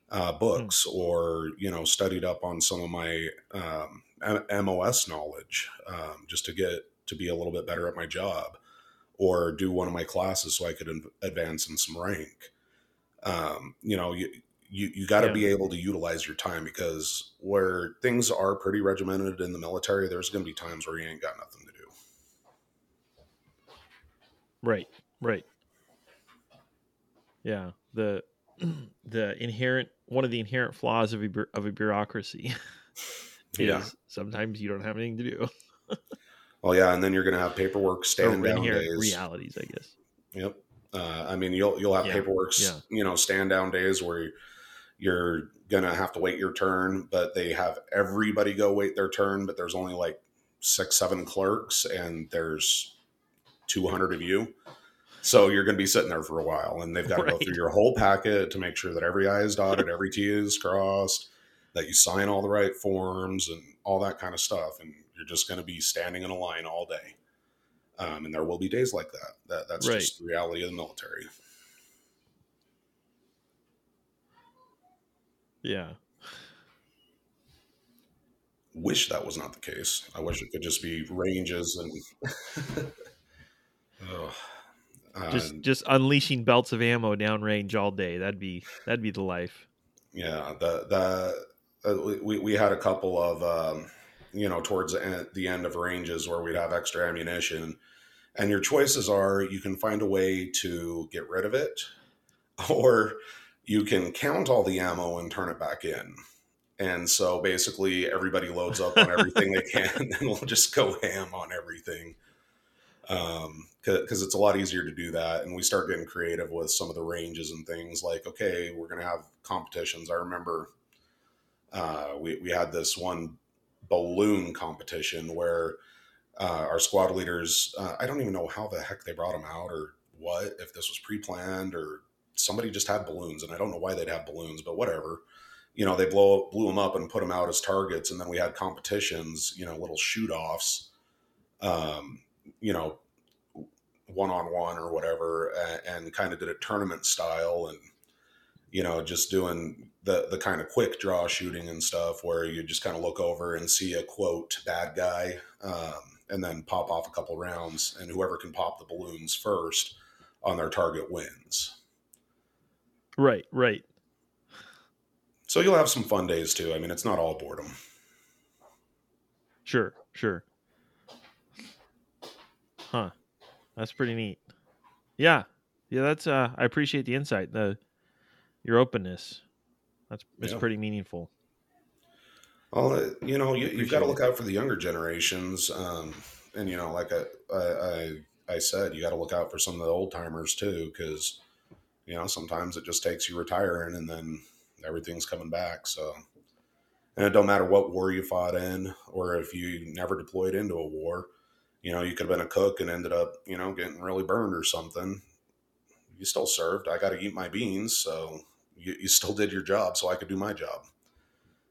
uh, 0.10 0.32
hmm. 0.32 0.40
books 0.40 0.88
mm. 0.88 0.96
or 0.96 1.52
you 1.60 1.70
know 1.70 1.84
studied 1.84 2.26
up 2.26 2.44
on 2.44 2.60
some 2.60 2.82
of 2.82 2.90
my 2.90 3.28
um, 3.52 4.02
MOS 4.66 5.08
knowledge 5.08 5.70
um, 5.86 6.26
just 6.28 6.44
to 6.46 6.54
get 6.54 6.90
to 7.06 7.16
be 7.16 7.28
a 7.28 7.36
little 7.36 7.54
bit 7.54 7.68
better 7.68 7.88
at 7.88 7.96
my 7.96 8.08
job 8.08 8.58
or 9.20 9.52
do 9.52 9.72
one 9.72 9.86
of 9.88 9.94
my 9.94 10.04
classes 10.04 10.56
so 10.56 10.66
I 10.66 10.74
could 10.74 10.90
advance 11.22 11.70
in 11.70 11.78
some 11.78 12.02
rank. 12.02 12.52
Um, 13.22 13.76
you 13.84 13.98
know, 13.98 14.14
you 14.14 14.30
you, 14.70 14.92
you 14.94 15.08
got 15.08 15.22
to 15.22 15.28
yeah. 15.28 15.34
be 15.34 15.46
able 15.48 15.70
to 15.70 15.76
utilize 15.76 16.28
your 16.28 16.36
time 16.36 16.64
because 16.64 17.32
where 17.40 17.96
things 18.02 18.30
are 18.30 18.56
pretty 18.56 18.82
regimented 18.82 19.40
in 19.40 19.54
the 19.54 19.60
military, 19.60 20.08
there's 20.08 20.30
going 20.30 20.44
to 20.44 20.50
be 20.50 20.54
times 20.54 20.88
where 20.88 21.00
you 21.00 21.08
ain't 21.08 21.22
got 21.22 21.38
nothing 21.38 21.66
to 21.66 21.72
do. 21.72 21.86
Right. 24.62 24.88
Right. 25.22 25.46
Yeah. 27.44 27.72
The 27.94 28.24
the 29.06 29.42
inherent 29.42 29.90
one 30.08 30.26
of 30.26 30.32
the 30.32 30.40
inherent 30.40 30.76
flaws 30.76 31.14
of 31.14 31.24
a 31.24 31.30
of 31.54 31.66
a 31.66 31.72
bureaucracy 31.72 32.54
is 33.60 33.68
yeah. 33.68 33.84
sometimes 34.08 34.62
you 34.62 34.70
don't 34.70 34.84
have 34.84 34.98
anything 34.98 35.18
to 35.18 35.24
do. 35.24 35.48
well, 36.62 36.76
yeah, 36.76 36.94
and 36.94 37.04
then 37.04 37.14
you're 37.14 37.24
going 37.24 37.36
to 37.36 37.40
have 37.40 37.56
paperwork 37.56 38.04
stand 38.04 38.44
down 38.44 38.64
days. 38.64 38.98
Realities, 38.98 39.58
I 39.60 39.66
guess. 39.66 39.96
Yep. 40.34 40.56
Uh, 40.94 41.26
I 41.28 41.36
mean, 41.36 41.54
you'll 41.54 41.80
you'll 41.80 41.96
have 41.96 42.08
yeah. 42.08 42.14
paperwork, 42.14 42.52
yeah. 42.60 42.80
you 42.90 43.04
know, 43.04 43.16
stand 43.16 43.50
down 43.50 43.72
days 43.72 44.02
where 44.02 44.32
you're 45.00 45.50
gonna 45.70 45.94
have 45.94 46.12
to 46.14 46.20
wait 46.20 46.40
your 46.40 46.54
turn, 46.54 47.08
but 47.12 47.34
they 47.36 47.54
have 47.54 47.80
everybody 47.92 48.54
go 48.54 48.74
wait 48.74 48.96
their 48.96 49.10
turn, 49.10 49.46
but 49.46 49.58
there's 49.58 49.76
only 49.76 49.94
like 49.94 50.20
six, 50.60 50.96
seven 50.98 51.26
clerks, 51.26 51.86
and 51.86 52.30
there's 52.32 52.98
200 53.68 54.14
of 54.14 54.22
you. 54.22 54.54
So 55.22 55.50
you're 55.50 55.64
going 55.64 55.76
to 55.76 55.82
be 55.82 55.88
sitting 55.88 56.10
there 56.10 56.24
for 56.24 56.40
a 56.40 56.44
while, 56.44 56.82
and 56.82 56.96
they've 56.96 57.08
got 57.08 57.18
to 57.18 57.24
right. 57.24 57.32
go 57.32 57.38
through 57.38 57.56
your 57.56 57.70
whole 57.70 57.94
packet 57.94 58.50
to 58.52 58.60
make 58.60 58.78
sure 58.78 58.94
that 58.94 59.04
every 59.04 59.28
I 59.28 59.42
is 59.42 59.56
dotted, 59.56 59.90
every 59.90 60.10
T 60.10 60.30
is 60.30 60.58
crossed, 60.58 61.30
that 61.74 61.88
you 61.88 61.94
sign 61.94 62.30
all 62.30 62.42
the 62.42 62.50
right 62.50 62.76
forms, 62.76 63.50
and 63.50 63.62
all 63.84 64.00
that 64.00 64.20
kind 64.20 64.34
of 64.34 64.40
stuff. 64.40 64.80
And 64.80 64.94
you're 65.16 65.26
just 65.26 65.48
going 65.48 65.60
to 65.60 65.66
be 65.66 65.80
standing 65.80 66.24
in 66.24 66.30
a 66.30 66.36
line 66.36 66.66
all 66.66 66.86
day. 66.86 67.16
Um, 68.00 68.26
and 68.26 68.34
there 68.34 68.44
will 68.44 68.60
be 68.60 68.70
days 68.70 68.94
like 68.94 69.12
that. 69.12 69.34
That 69.48 69.68
that's 69.68 69.88
right. 69.88 70.00
just 70.00 70.20
the 70.20 70.26
reality 70.26 70.64
of 70.64 70.70
the 70.70 70.76
military. 70.76 71.26
Yeah. 75.62 75.90
wish 78.74 79.10
that 79.10 79.26
was 79.26 79.38
not 79.38 79.54
the 79.54 79.60
case. 79.60 80.10
I 80.16 80.22
wish 80.22 80.42
it 80.42 80.52
could 80.52 80.62
just 80.62 80.82
be 80.82 81.06
ranges 81.10 81.78
and 81.82 82.92
oh, 84.12 84.34
just 85.32 85.54
uh, 85.54 85.58
just 85.62 85.84
unleashing 85.88 86.44
belts 86.44 86.72
of 86.72 86.82
ammo 86.82 87.16
downrange 87.16 87.76
all 87.76 87.92
day. 87.92 88.18
That'd 88.18 88.40
be 88.40 88.64
that'd 88.86 89.02
be 89.02 89.12
the 89.12 89.24
life. 89.24 89.68
Yeah, 90.14 90.54
the 90.60 90.86
the 91.84 91.90
uh, 91.90 92.18
we 92.24 92.40
we 92.40 92.54
had 92.54 92.72
a 92.72 92.78
couple 92.78 93.22
of 93.22 93.44
um, 93.44 93.88
you 94.34 94.50
know 94.50 94.62
towards 94.62 94.94
the 94.94 95.06
end, 95.06 95.28
the 95.34 95.48
end 95.48 95.66
of 95.66 95.76
ranges 95.76 96.28
where 96.28 96.42
we'd 96.42 96.56
have 96.56 96.74
extra 96.74 97.08
ammunition, 97.08 97.78
and 98.36 98.50
your 98.50 98.60
choices 98.60 99.10
are 99.10 99.42
you 99.42 99.60
can 99.60 99.76
find 99.76 100.02
a 100.02 100.08
way 100.08 100.50
to 100.62 101.10
get 101.12 101.28
rid 101.30 101.46
of 101.46 101.54
it, 101.54 101.80
or 102.70 103.16
you 103.68 103.84
can 103.84 104.12
count 104.14 104.50
all 104.50 104.64
the 104.64 104.80
ammo 104.80 105.20
and 105.20 105.30
turn 105.30 105.50
it 105.50 105.60
back 105.60 105.84
in. 105.86 106.16
And 106.80 107.10
so 107.10 107.42
basically, 107.42 108.10
everybody 108.10 108.48
loads 108.50 108.80
up 108.80 108.98
on 108.98 109.12
everything 109.12 109.52
they 109.52 109.62
can, 109.74 109.90
and 110.20 110.22
we'll 110.22 110.38
just 110.38 110.74
go 110.74 110.98
ham 111.02 111.34
on 111.34 111.50
everything. 111.52 112.16
Um, 113.10 113.68
Because 113.84 114.22
it's 114.22 114.36
a 114.36 114.38
lot 114.38 114.58
easier 114.58 114.84
to 114.84 114.92
do 114.92 115.12
that. 115.12 115.44
And 115.44 115.56
we 115.56 115.62
start 115.64 115.90
getting 115.90 116.06
creative 116.06 116.50
with 116.52 116.72
some 116.72 116.90
of 116.90 116.96
the 116.96 117.02
ranges 117.02 117.52
and 117.52 117.66
things 117.66 118.04
like, 118.04 118.28
okay, 118.28 118.74
we're 118.76 118.88
going 118.88 119.02
to 119.02 119.08
have 119.08 119.26
competitions. 119.44 120.10
I 120.12 120.16
remember 120.16 120.70
uh, 121.74 122.14
we, 122.20 122.40
we 122.42 122.50
had 122.50 122.72
this 122.72 122.98
one 122.98 123.38
balloon 123.90 124.54
competition 124.54 125.34
where 125.36 125.76
uh, 126.40 126.68
our 126.70 126.80
squad 126.80 127.12
leaders, 127.16 127.74
uh, 127.80 127.96
I 128.00 128.06
don't 128.06 128.22
even 128.22 128.34
know 128.34 128.48
how 128.48 128.68
the 128.68 128.82
heck 128.82 129.04
they 129.04 129.14
brought 129.14 129.34
them 129.34 129.46
out 129.46 129.72
or 129.72 129.96
what, 130.20 130.54
if 130.60 130.74
this 130.74 130.90
was 130.90 131.00
pre 131.00 131.18
planned 131.18 131.74
or 131.74 132.02
somebody 132.38 132.72
just 132.72 132.88
had 132.88 133.06
balloons. 133.06 133.44
And 133.44 133.52
I 133.52 133.58
don't 133.58 133.72
know 133.72 133.78
why 133.78 133.94
they'd 133.94 134.10
have 134.10 134.26
balloons, 134.26 134.62
but 134.62 134.78
whatever 134.78 135.20
you 135.78 135.86
know, 135.86 135.96
they 135.96 136.08
blow 136.08 136.50
blew 136.52 136.66
them 136.66 136.80
up 136.80 136.96
and 136.96 137.10
put 137.10 137.22
them 137.22 137.32
out 137.32 137.48
as 137.48 137.62
targets, 137.62 138.10
and 138.10 138.20
then 138.20 138.28
we 138.28 138.38
had 138.38 138.56
competitions, 138.56 139.54
you 139.56 139.64
know, 139.64 139.78
little 139.78 139.96
shoot 139.96 140.32
offs, 140.32 140.90
um, 141.62 142.20
you 142.60 142.74
know, 142.74 142.98
one 144.08 144.32
on 144.32 144.52
one 144.52 144.78
or 144.78 144.92
whatever, 144.92 145.54
and, 145.86 146.06
and 146.06 146.14
kind 146.14 146.34
of 146.34 146.40
did 146.40 146.50
a 146.50 146.56
tournament 146.56 147.06
style, 147.06 147.68
and 147.70 147.78
you 148.72 148.82
know, 148.82 149.04
just 149.04 149.30
doing 149.30 149.92
the 150.04 150.28
the 150.32 150.38
kind 150.40 150.62
of 150.62 150.70
quick 150.70 151.00
draw 151.00 151.28
shooting 151.28 151.70
and 151.70 151.84
stuff, 151.84 152.24
where 152.24 152.44
you 152.44 152.64
just 152.64 152.84
kind 152.84 152.96
of 152.96 153.04
look 153.04 153.20
over 153.20 153.56
and 153.56 153.70
see 153.70 153.94
a 153.94 154.02
quote 154.02 154.58
bad 154.66 154.96
guy, 154.96 155.36
um, 155.64 156.18
and 156.32 156.44
then 156.44 156.64
pop 156.64 156.90
off 156.90 157.08
a 157.08 157.12
couple 157.12 157.38
rounds, 157.38 157.96
and 158.02 158.10
whoever 158.10 158.36
can 158.36 158.52
pop 158.52 158.80
the 158.80 158.86
balloons 158.86 159.36
first 159.36 159.94
on 160.42 160.58
their 160.58 160.70
target 160.70 161.12
wins. 161.12 161.77
Right, 163.18 163.46
right. 163.52 163.84
So 165.48 165.62
you'll 165.62 165.76
have 165.76 165.90
some 165.90 166.04
fun 166.04 166.28
days 166.28 166.54
too. 166.54 166.74
I 166.74 166.80
mean, 166.80 166.92
it's 166.92 167.06
not 167.06 167.20
all 167.20 167.36
boredom. 167.38 167.72
Sure, 169.64 169.94
sure. 170.14 170.44
Huh. 172.92 173.10
That's 173.76 173.92
pretty 173.92 174.14
neat. 174.14 174.40
Yeah. 175.18 175.44
Yeah, 175.90 176.02
that's 176.02 176.28
uh 176.28 176.52
I 176.58 176.66
appreciate 176.66 177.06
the 177.06 177.16
insight, 177.16 177.54
the 177.54 177.78
your 178.64 178.78
openness. 178.78 179.42
That's 180.10 180.24
it's 180.42 180.54
yeah. 180.54 180.60
pretty 180.60 180.78
meaningful. 180.78 181.32
Well, 182.72 182.94
uh, 182.94 183.10
you 183.22 183.38
know, 183.38 183.54
you, 183.54 183.80
have 183.80 183.90
got 183.90 184.00
to 184.00 184.06
look 184.06 184.20
out 184.20 184.36
for 184.36 184.44
the 184.44 184.52
younger 184.52 184.76
generations, 184.76 185.72
um, 185.72 186.14
and 186.54 186.70
you 186.70 186.76
know, 186.76 186.92
like 186.92 187.12
I, 187.14 187.24
I, 187.56 188.12
I 188.50 188.60
said, 188.60 188.94
you 188.94 189.02
got 189.02 189.12
to 189.12 189.16
look 189.16 189.32
out 189.32 189.50
for 189.50 189.58
some 189.58 189.76
of 189.76 189.80
the 189.80 189.92
old 189.92 190.12
timers 190.12 190.54
too, 190.54 190.92
because 190.92 191.40
you 192.08 192.16
know 192.16 192.26
sometimes 192.26 192.78
it 192.78 192.86
just 192.86 193.04
takes 193.04 193.30
you 193.30 193.38
retiring, 193.38 193.96
and 193.96 194.10
then 194.10 194.42
everything's 194.88 195.26
coming 195.26 195.50
back. 195.50 195.86
So, 195.86 196.16
and 197.16 197.26
it 197.26 197.32
don't 197.32 197.46
matter 197.46 197.66
what 197.66 197.92
war 197.92 198.12
you 198.12 198.24
fought 198.24 198.56
in, 198.56 198.96
or 199.12 199.36
if 199.36 199.54
you 199.54 199.94
never 199.94 200.18
deployed 200.18 200.56
into 200.56 200.76
a 200.76 200.88
war. 200.88 201.28
You 201.84 201.92
know, 201.92 202.02
you 202.02 202.16
could 202.16 202.28
have 202.28 202.38
been 202.38 202.46
a 202.46 202.50
cook 202.50 202.80
and 202.80 202.90
ended 202.90 203.14
up, 203.14 203.36
you 203.46 203.58
know, 203.58 203.72
getting 203.74 204.02
really 204.02 204.24
burned 204.24 204.56
or 204.56 204.64
something. 204.64 205.22
You 206.18 206.26
still 206.26 206.48
served. 206.48 206.88
I 206.88 206.98
got 206.98 207.10
to 207.10 207.20
eat 207.20 207.34
my 207.34 207.48
beans, 207.48 207.96
so 207.96 208.42
you, 208.76 208.96
you, 209.00 209.08
still 209.08 209.34
did 209.34 209.52
your 209.52 209.62
job, 209.62 209.96
so 209.96 210.10
I 210.10 210.16
could 210.16 210.28
do 210.28 210.36
my 210.36 210.54
job. 210.54 210.86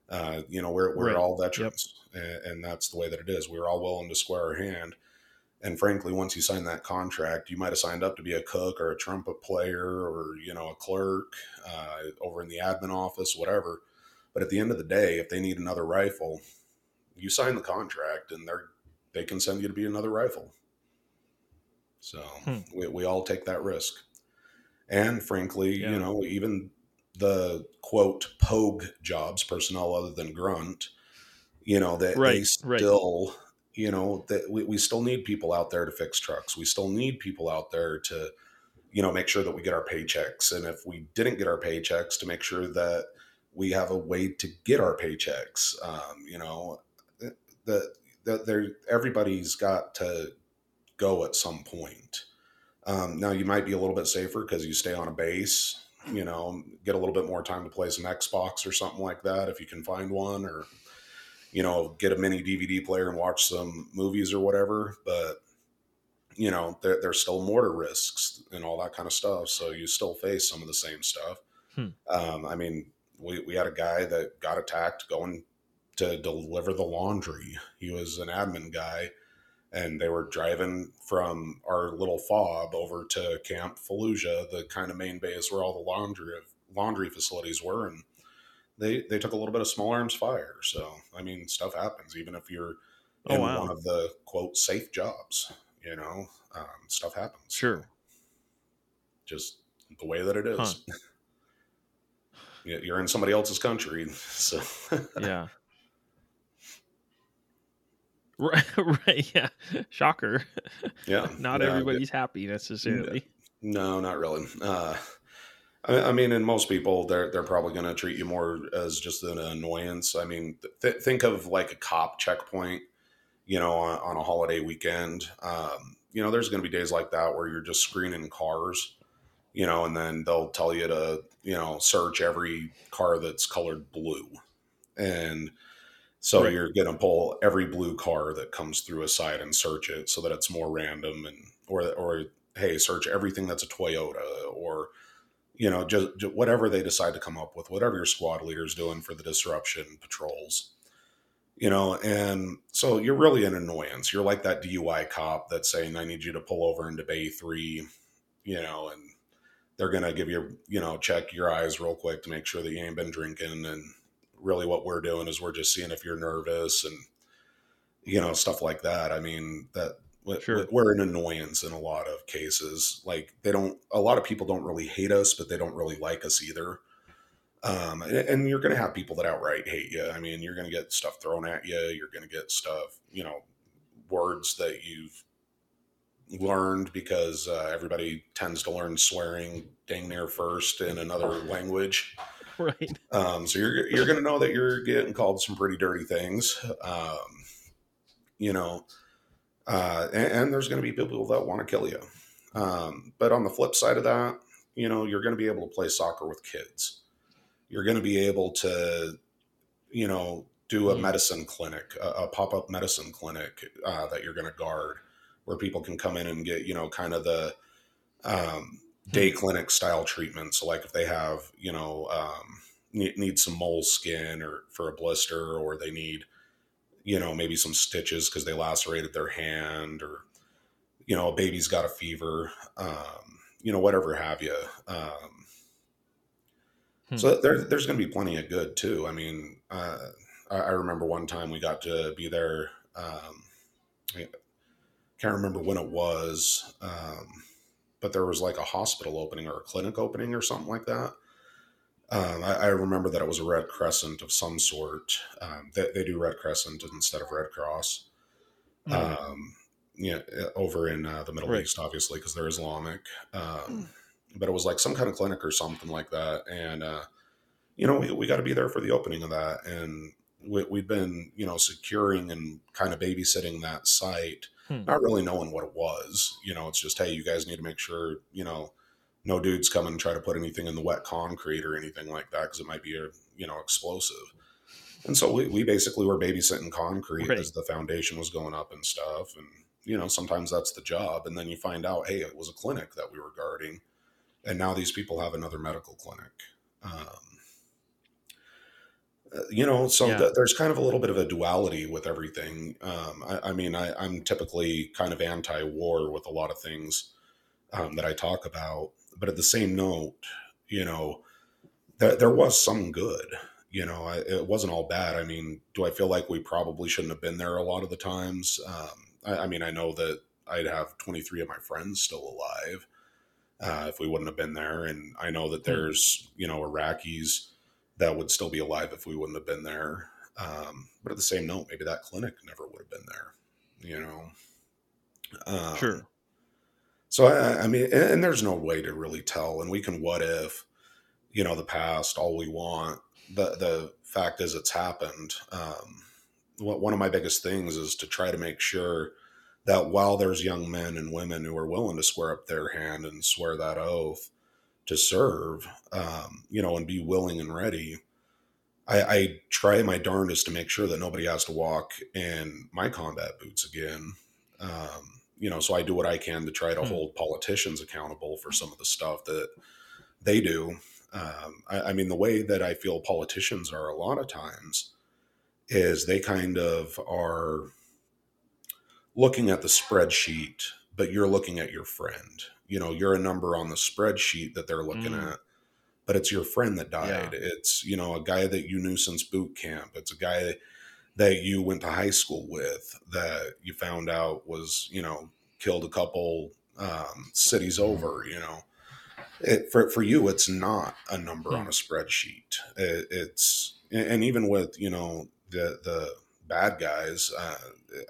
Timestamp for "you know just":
145.57-146.19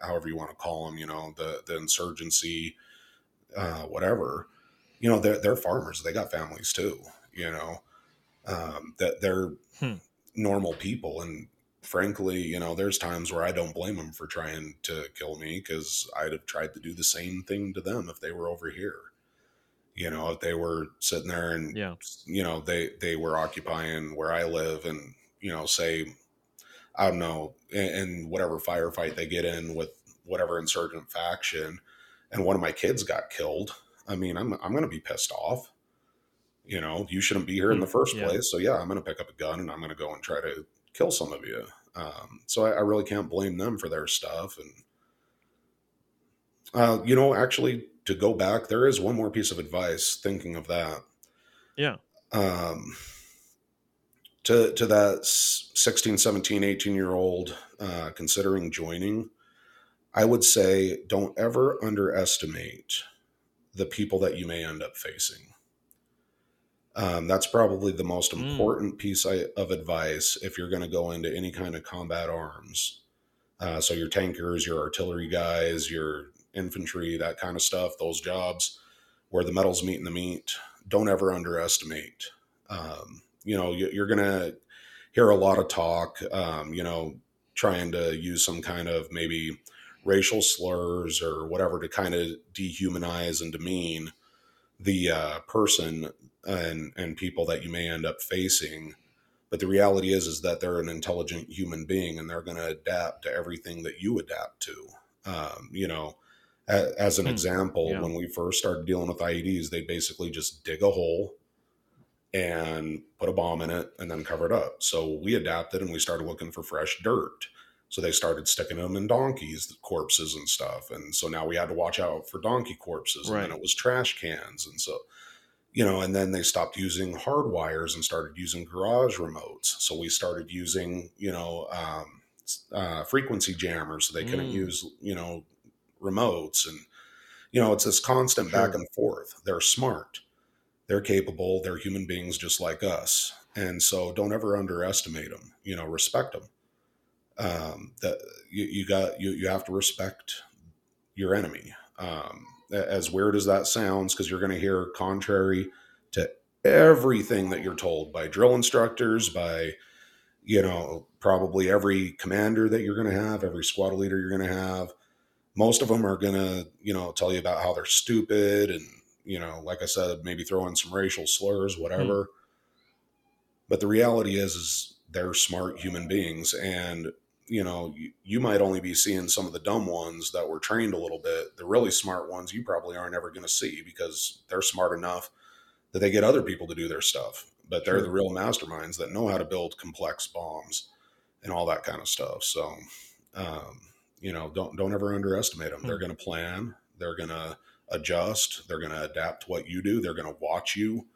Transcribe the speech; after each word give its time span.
however 0.02 0.28
you 0.28 0.36
want 0.36 0.50
to 0.50 0.56
call 0.56 0.86
them 0.86 0.98
you 0.98 1.06
know 1.06 1.34
the 1.36 1.62
the 1.66 1.76
insurgency 1.76 2.76
uh, 3.56 3.82
whatever 3.82 4.48
you 5.00 5.08
know 5.08 5.18
they're, 5.18 5.38
they're 5.38 5.56
farmers. 5.56 6.02
They 6.02 6.12
got 6.12 6.30
families 6.30 6.72
too 6.72 7.00
you 7.36 7.52
know? 7.52 7.82
Um, 8.46 8.94
that 8.98 9.20
they're 9.20 9.52
hmm. 9.78 9.94
normal 10.34 10.72
people 10.74 11.22
and 11.22 11.48
frankly, 11.86 12.40
you 12.40 12.58
know, 12.58 12.74
there's 12.74 12.98
times 12.98 13.32
where 13.32 13.44
I 13.44 13.52
don't 13.52 13.74
blame 13.74 13.96
them 13.96 14.12
for 14.12 14.26
trying 14.26 14.74
to 14.82 15.04
kill 15.14 15.38
me 15.38 15.60
because 15.60 16.10
I'd 16.16 16.32
have 16.32 16.46
tried 16.46 16.74
to 16.74 16.80
do 16.80 16.92
the 16.92 17.04
same 17.04 17.42
thing 17.42 17.72
to 17.74 17.80
them 17.80 18.08
if 18.10 18.20
they 18.20 18.32
were 18.32 18.48
over 18.48 18.70
here. 18.70 18.96
You 19.94 20.10
know, 20.10 20.30
if 20.30 20.40
they 20.40 20.52
were 20.52 20.88
sitting 20.98 21.28
there 21.28 21.52
and 21.52 21.74
yeah. 21.74 21.94
you 22.26 22.42
know 22.42 22.60
they 22.60 22.90
they 23.00 23.16
were 23.16 23.38
occupying 23.38 24.14
where 24.14 24.30
I 24.32 24.44
live, 24.44 24.84
and 24.84 25.14
you 25.40 25.50
know, 25.50 25.64
say 25.64 26.14
I 26.94 27.08
don't 27.08 27.18
know, 27.18 27.54
in, 27.70 27.86
in 27.86 28.28
whatever 28.30 28.58
firefight 28.58 29.14
they 29.14 29.26
get 29.26 29.46
in 29.46 29.74
with 29.74 29.90
whatever 30.24 30.58
insurgent 30.58 31.10
faction, 31.10 31.80
and 32.30 32.44
one 32.44 32.56
of 32.56 32.62
my 32.62 32.72
kids 32.72 33.04
got 33.04 33.30
killed. 33.30 33.74
I 34.06 34.16
mean, 34.16 34.36
I'm 34.36 34.52
I'm 34.62 34.72
going 34.72 34.82
to 34.82 34.88
be 34.88 35.00
pissed 35.00 35.32
off. 35.32 35.72
You 36.66 36.80
know, 36.80 37.06
you 37.08 37.20
shouldn't 37.20 37.46
be 37.46 37.54
here 37.54 37.70
in 37.70 37.80
the 37.80 37.86
hmm, 37.86 37.92
first 37.92 38.16
yeah. 38.16 38.26
place. 38.26 38.50
So 38.50 38.58
yeah, 38.58 38.76
I'm 38.76 38.88
going 38.88 39.00
to 39.00 39.04
pick 39.04 39.20
up 39.20 39.30
a 39.30 39.34
gun 39.34 39.60
and 39.60 39.70
I'm 39.70 39.78
going 39.78 39.90
to 39.90 39.96
go 39.96 40.12
and 40.12 40.22
try 40.22 40.40
to 40.40 40.66
kill 40.96 41.10
some 41.10 41.32
of 41.32 41.44
you. 41.44 41.64
Um, 41.94 42.40
so 42.46 42.66
I, 42.66 42.72
I, 42.72 42.80
really 42.80 43.04
can't 43.04 43.30
blame 43.30 43.56
them 43.56 43.78
for 43.78 43.88
their 43.88 44.06
stuff. 44.06 44.58
And, 44.58 44.72
uh, 46.74 47.02
you 47.04 47.16
know, 47.16 47.34
actually, 47.34 47.86
to 48.04 48.14
go 48.14 48.34
back, 48.34 48.68
there 48.68 48.86
is 48.86 49.00
one 49.00 49.16
more 49.16 49.30
piece 49.30 49.50
of 49.50 49.58
advice 49.58 50.18
thinking 50.22 50.56
of 50.56 50.66
that. 50.66 51.00
Yeah. 51.76 51.96
Um, 52.32 52.94
to 54.46 54.72
to 54.74 54.86
that 54.86 55.26
16 55.26 56.18
17 56.18 56.62
18 56.62 56.94
year 56.94 57.12
old 57.12 57.56
uh, 57.80 58.10
considering 58.14 58.70
joining 58.70 59.28
i 60.14 60.24
would 60.24 60.44
say 60.44 60.98
don't 61.08 61.36
ever 61.36 61.84
underestimate 61.84 63.02
the 63.74 63.84
people 63.84 64.20
that 64.20 64.38
you 64.38 64.46
may 64.46 64.64
end 64.64 64.82
up 64.84 64.96
facing 64.96 65.48
um, 66.96 67.28
that's 67.28 67.46
probably 67.48 67.92
the 67.92 68.04
most 68.04 68.32
Mm. 68.32 68.40
important 68.42 68.98
piece 68.98 69.26
I, 69.26 69.46
of 69.56 69.70
advice 69.72 70.38
if 70.42 70.58
you're 70.58 70.70
going 70.70 70.82
to 70.82 70.88
go 70.88 71.12
into 71.12 71.34
any 71.34 71.52
kind 71.52 71.76
of 71.76 71.84
combat 71.84 72.30
arms. 72.30 73.02
Uh, 73.60 73.80
so 73.80 73.94
your 73.94 74.08
tankers 74.08 74.66
your 74.66 74.80
artillery 74.80 75.28
guys 75.28 75.90
your 75.90 76.26
infantry 76.54 77.16
that 77.18 77.38
kind 77.38 77.56
of 77.56 77.62
stuff 77.62 77.92
those 77.98 78.20
jobs 78.20 78.78
where 79.30 79.44
the 79.44 79.52
metals 79.52 79.84
meet 79.84 79.98
in 79.98 80.04
the 80.04 80.10
meat 80.10 80.52
don't 80.88 81.08
ever 81.08 81.32
underestimate. 81.32 82.24
Um, 82.70 83.22
you 83.44 83.56
know 83.56 83.72
you, 83.72 83.90
you're 83.92 84.06
gonna 84.06 84.52
hear 85.12 85.30
a 85.30 85.36
lot 85.36 85.58
of 85.58 85.68
talk 85.68 86.18
um, 86.32 86.74
you 86.74 86.82
know 86.84 87.16
trying 87.54 87.92
to 87.92 88.16
use 88.16 88.44
some 88.44 88.62
kind 88.62 88.88
of 88.88 89.12
maybe 89.12 89.58
racial 90.04 90.42
slurs 90.42 91.22
or 91.22 91.46
whatever 91.46 91.80
to 91.80 91.88
kind 91.88 92.14
of 92.14 92.28
dehumanize 92.54 93.42
and 93.42 93.52
demean 93.52 94.12
the 94.80 95.10
uh, 95.10 95.40
person 95.48 96.10
and 96.46 96.92
and 96.96 97.16
people 97.16 97.44
that 97.46 97.62
you 97.64 97.70
may 97.70 97.88
end 97.88 98.06
up 98.06 98.20
facing 98.22 98.94
but 99.50 99.60
the 99.60 99.66
reality 99.66 100.12
is 100.12 100.26
is 100.26 100.40
that 100.42 100.60
they're 100.60 100.80
an 100.80 100.88
intelligent 100.88 101.48
human 101.50 101.84
being 101.84 102.18
and 102.18 102.28
they're 102.28 102.42
going 102.42 102.56
to 102.56 102.66
adapt 102.68 103.22
to 103.22 103.32
everything 103.32 103.82
that 103.82 104.00
you 104.00 104.18
adapt 104.18 104.60
to 104.60 104.88
um, 105.24 105.68
you 105.72 105.86
know 105.88 106.16
a- 106.68 106.92
as 107.00 107.18
an 107.18 107.26
Hmm. 107.26 107.32
example 107.32 107.90
Yeah. 107.90 108.00
when 108.00 108.14
we 108.14 108.26
first 108.28 108.58
started 108.58 108.86
dealing 108.86 109.08
with 109.08 109.18
ieds 109.18 109.70
they 109.70 109.82
basically 109.82 110.30
just 110.30 110.64
dig 110.64 110.82
a 110.82 110.90
hole 110.90 111.34
and 112.34 113.02
put 113.18 113.28
a 113.28 113.32
bomb 113.32 113.62
in 113.62 113.70
it 113.70 113.90
and 113.98 114.10
then 114.10 114.24
cover 114.24 114.46
it 114.46 114.52
up 114.52 114.82
so 114.82 115.14
we 115.22 115.34
adapted 115.34 115.80
and 115.80 115.90
we 115.92 115.98
started 115.98 116.26
looking 116.26 116.50
for 116.52 116.62
fresh 116.62 116.98
dirt 117.02 117.46
so 117.88 118.00
they 118.00 118.10
started 118.10 118.48
sticking 118.48 118.76
them 118.78 118.96
in 118.96 119.06
donkeys 119.06 119.72
corpses 119.82 120.34
and 120.34 120.48
stuff 120.48 120.90
and 120.90 121.14
so 121.14 121.28
now 121.28 121.46
we 121.46 121.56
had 121.56 121.68
to 121.68 121.74
watch 121.74 121.98
out 122.00 122.28
for 122.28 122.40
donkey 122.40 122.74
corpses 122.74 123.26
and 123.28 123.36
Right. 123.36 123.42
then 123.48 123.56
it 123.56 123.62
was 123.62 123.74
trash 123.74 124.20
cans 124.20 124.66
and 124.66 124.80
so 124.80 124.98
you 125.76 125.84
know 125.86 126.02
and 126.02 126.16
then 126.16 126.32
they 126.32 126.42
stopped 126.42 126.78
using 126.78 127.16
hard 127.16 127.52
wires 127.52 127.94
and 127.96 128.04
started 128.04 128.38
using 128.38 128.66
garage 128.66 129.18
remotes. 129.18 129.66
So 129.80 129.98
we 129.98 130.10
started 130.10 130.52
using 130.52 131.12
you 131.18 131.32
know 131.32 131.68
um, 131.72 132.22
uh, 132.72 133.04
frequency 133.04 133.54
jammers 133.54 134.08
so 134.08 134.14
they 134.18 134.24
couldn't 134.26 134.48
Mm. 134.48 134.52
use 134.52 134.86
you 135.00 135.14
know 135.16 135.44
remotes 136.02 136.68
and 136.68 136.80
you 137.52 137.60
know 137.60 137.72
it's 137.72 137.84
this 137.84 138.00
constant 138.00 138.52
back 138.52 138.74
and 138.74 138.88
forth. 138.94 139.42
They're 139.44 139.60
smart. 139.62 140.20
They're 140.88 141.02
capable. 141.02 141.62
They're 141.62 141.78
human 141.78 142.06
beings 142.06 142.38
just 142.38 142.60
like 142.60 142.82
us. 142.82 143.34
And 143.56 143.82
so 143.82 144.12
don't 144.12 144.32
ever 144.34 144.56
underestimate 144.56 145.30
them 145.30 145.54
you 145.64 145.76
know 145.76 145.86
respect 145.86 146.32
them 146.34 146.48
um, 147.38 147.94
that 148.02 148.18
you, 148.50 148.64
you 148.64 148.86
got 148.86 149.20
you, 149.20 149.30
you 149.30 149.48
have 149.48 149.64
to 149.66 149.72
respect 149.72 150.42
your 151.16 151.34
enemy. 151.34 151.74
Um, 151.98 152.46
as 152.72 153.10
weird 153.10 153.36
as 153.36 153.46
that 153.46 153.66
sounds 153.66 154.14
because 154.14 154.30
you're 154.30 154.40
going 154.40 154.52
to 154.52 154.58
hear 154.58 154.86
contrary 154.96 155.70
to 156.12 156.30
everything 156.64 157.50
that 157.50 157.62
you're 157.62 157.74
told 157.74 158.12
by 158.12 158.26
drill 158.26 158.54
instructors 158.54 159.28
by 159.28 159.72
you 160.44 160.62
know 160.62 161.06
probably 161.20 161.70
every 161.70 162.12
commander 162.12 162.68
that 162.68 162.82
you're 162.82 162.96
going 162.96 163.08
to 163.08 163.22
have 163.22 163.44
every 163.44 163.64
squad 163.64 163.92
leader 163.94 164.18
you're 164.18 164.36
going 164.36 164.48
to 164.48 164.54
have. 164.54 164.92
Most 165.56 165.80
of 165.80 165.88
them 165.88 166.04
are 166.04 166.16
going 166.16 166.34
to 166.34 166.68
you 166.80 166.94
know 166.94 167.12
tell 167.12 167.32
you 167.32 167.38
about 167.38 167.62
how 167.62 167.72
they're 167.72 167.84
stupid 167.84 168.70
and 168.70 168.84
you 169.24 169.40
know 169.40 169.60
like 169.64 169.82
i 169.82 169.86
said 169.86 170.18
maybe 170.22 170.44
throw 170.44 170.66
in 170.68 170.76
some 170.76 170.94
racial 170.94 171.26
slurs 171.26 171.78
whatever. 171.78 172.22
Hmm. 172.22 172.30
But 173.68 173.80
the 173.80 173.88
reality 173.88 174.36
is 174.36 174.54
is 174.54 174.94
they're 175.10 175.34
smart 175.34 175.80
human 175.80 176.08
beings 176.08 176.54
and 176.54 177.12
you 177.48 177.64
know 177.64 177.92
you, 177.96 178.12
you 178.24 178.40
might 178.40 178.60
only 178.60 178.80
be 178.80 178.94
seeing 178.94 179.28
some 179.28 179.46
of 179.46 179.52
the 179.52 179.58
dumb 179.60 179.86
ones 179.86 180.32
that 180.32 180.48
were 180.48 180.58
trained 180.60 180.94
a 180.94 180.98
little 180.98 181.18
bit. 181.18 181.56
The 181.56 181.66
really 181.66 181.90
smart 181.90 182.30
ones 182.30 182.52
you 182.52 182.64
probably 182.64 182.96
aren't 182.96 183.14
ever 183.16 183.30
going 183.30 183.42
to 183.44 183.48
see 183.48 183.82
because 183.82 184.42
they're 184.48 184.62
smart 184.62 184.96
enough 184.98 185.30
that 185.92 186.00
they 186.00 186.10
get 186.10 186.24
other 186.24 186.42
people 186.42 186.66
to 186.68 186.74
do 186.74 186.88
their 186.88 187.00
stuff. 187.00 187.46
But 187.68 187.84
they're 187.84 187.98
Sure. 187.98 188.02
the 188.02 188.10
real 188.10 188.30
masterminds 188.30 188.98
that 188.98 189.12
know 189.12 189.28
how 189.28 189.38
to 189.38 189.44
build 189.44 189.78
complex 189.78 190.26
bombs 190.26 190.88
and 191.42 191.52
all 191.52 191.66
that 191.66 191.84
kind 191.84 192.00
of 192.00 192.08
stuff. 192.08 192.44
So 192.44 192.76
um, 193.34 193.80
you 194.20 194.32
know 194.32 194.50
don't 194.54 194.76
don't 194.76 194.94
ever 194.94 195.14
underestimate 195.14 195.70
them 195.70 195.82
they're 195.84 195.96
Hmm. 195.96 196.04
going 196.04 196.16
to 196.16 196.24
plan 196.24 196.74
they're 196.98 197.16
going 197.16 197.28
to 197.28 197.56
adjust 197.90 198.66
they're 198.68 198.80
going 198.80 198.90
to 198.92 199.04
adapt 199.10 199.42
to 199.44 199.48
what 199.50 199.68
you 199.68 199.82
do 199.82 200.00
they're 200.00 200.14
going 200.14 200.32
to 200.32 200.40
watch 200.40 200.74
you 200.76 201.06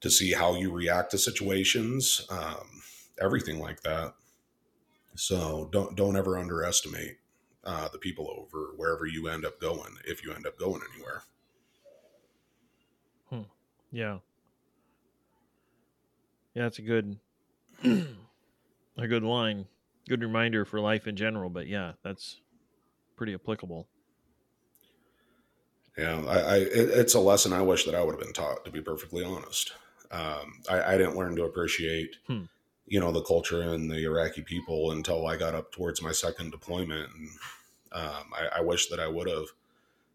to 0.00 0.10
see 0.10 0.32
how 0.32 0.54
you 0.54 0.70
react 0.72 1.10
to 1.12 1.18
situations 1.18 2.26
um, 2.30 2.82
everything 3.20 3.58
like 3.58 3.82
that 3.82 4.14
so 5.16 5.68
don't 5.72 5.96
don't 5.96 6.16
ever 6.16 6.38
underestimate 6.38 7.16
uh, 7.64 7.88
the 7.88 7.98
people 7.98 8.28
over 8.30 8.72
wherever 8.76 9.06
you 9.06 9.28
end 9.28 9.44
up 9.44 9.60
going 9.60 9.96
if 10.06 10.24
you 10.24 10.32
end 10.32 10.46
up 10.46 10.58
going 10.58 10.80
anywhere 10.94 11.22
Yeah. 13.96 14.18
Yeah, 16.54 16.62
that's 16.64 16.78
a 16.78 16.82
good 16.82 17.18
a 17.84 19.08
good 19.08 19.22
line. 19.22 19.66
Good 20.08 20.22
reminder 20.22 20.64
for 20.64 20.80
life 20.80 21.06
in 21.06 21.16
general, 21.16 21.50
but 21.50 21.66
yeah, 21.66 21.92
that's 22.02 22.40
pretty 23.16 23.34
applicable. 23.34 23.88
Yeah, 25.98 26.22
I, 26.26 26.38
I 26.38 26.56
it, 26.56 26.90
it's 26.90 27.14
a 27.14 27.20
lesson 27.20 27.52
I 27.52 27.62
wish 27.62 27.84
that 27.84 27.94
I 27.94 28.02
would 28.02 28.12
have 28.12 28.20
been 28.20 28.32
taught. 28.32 28.64
To 28.64 28.70
be 28.70 28.80
perfectly 28.80 29.24
honest, 29.24 29.72
um, 30.10 30.62
I, 30.70 30.94
I 30.94 30.98
didn't 30.98 31.16
learn 31.16 31.36
to 31.36 31.44
appreciate, 31.44 32.16
Hmm. 32.26 32.44
You 32.86 33.00
know, 33.00 33.10
the 33.12 33.22
culture 33.22 33.62
and 33.62 33.90
the 33.90 34.04
Iraqi 34.04 34.42
people 34.42 34.92
until 34.92 35.26
I 35.26 35.36
got 35.36 35.54
up 35.54 35.72
towards 35.72 36.02
my 36.02 36.12
second 36.12 36.52
deployment. 36.52 37.08
And 37.14 37.28
um, 37.92 38.32
I, 38.32 38.58
I 38.58 38.60
wish 38.60 38.88
that 38.88 39.00
I 39.00 39.08
would 39.08 39.28
have, 39.28 39.46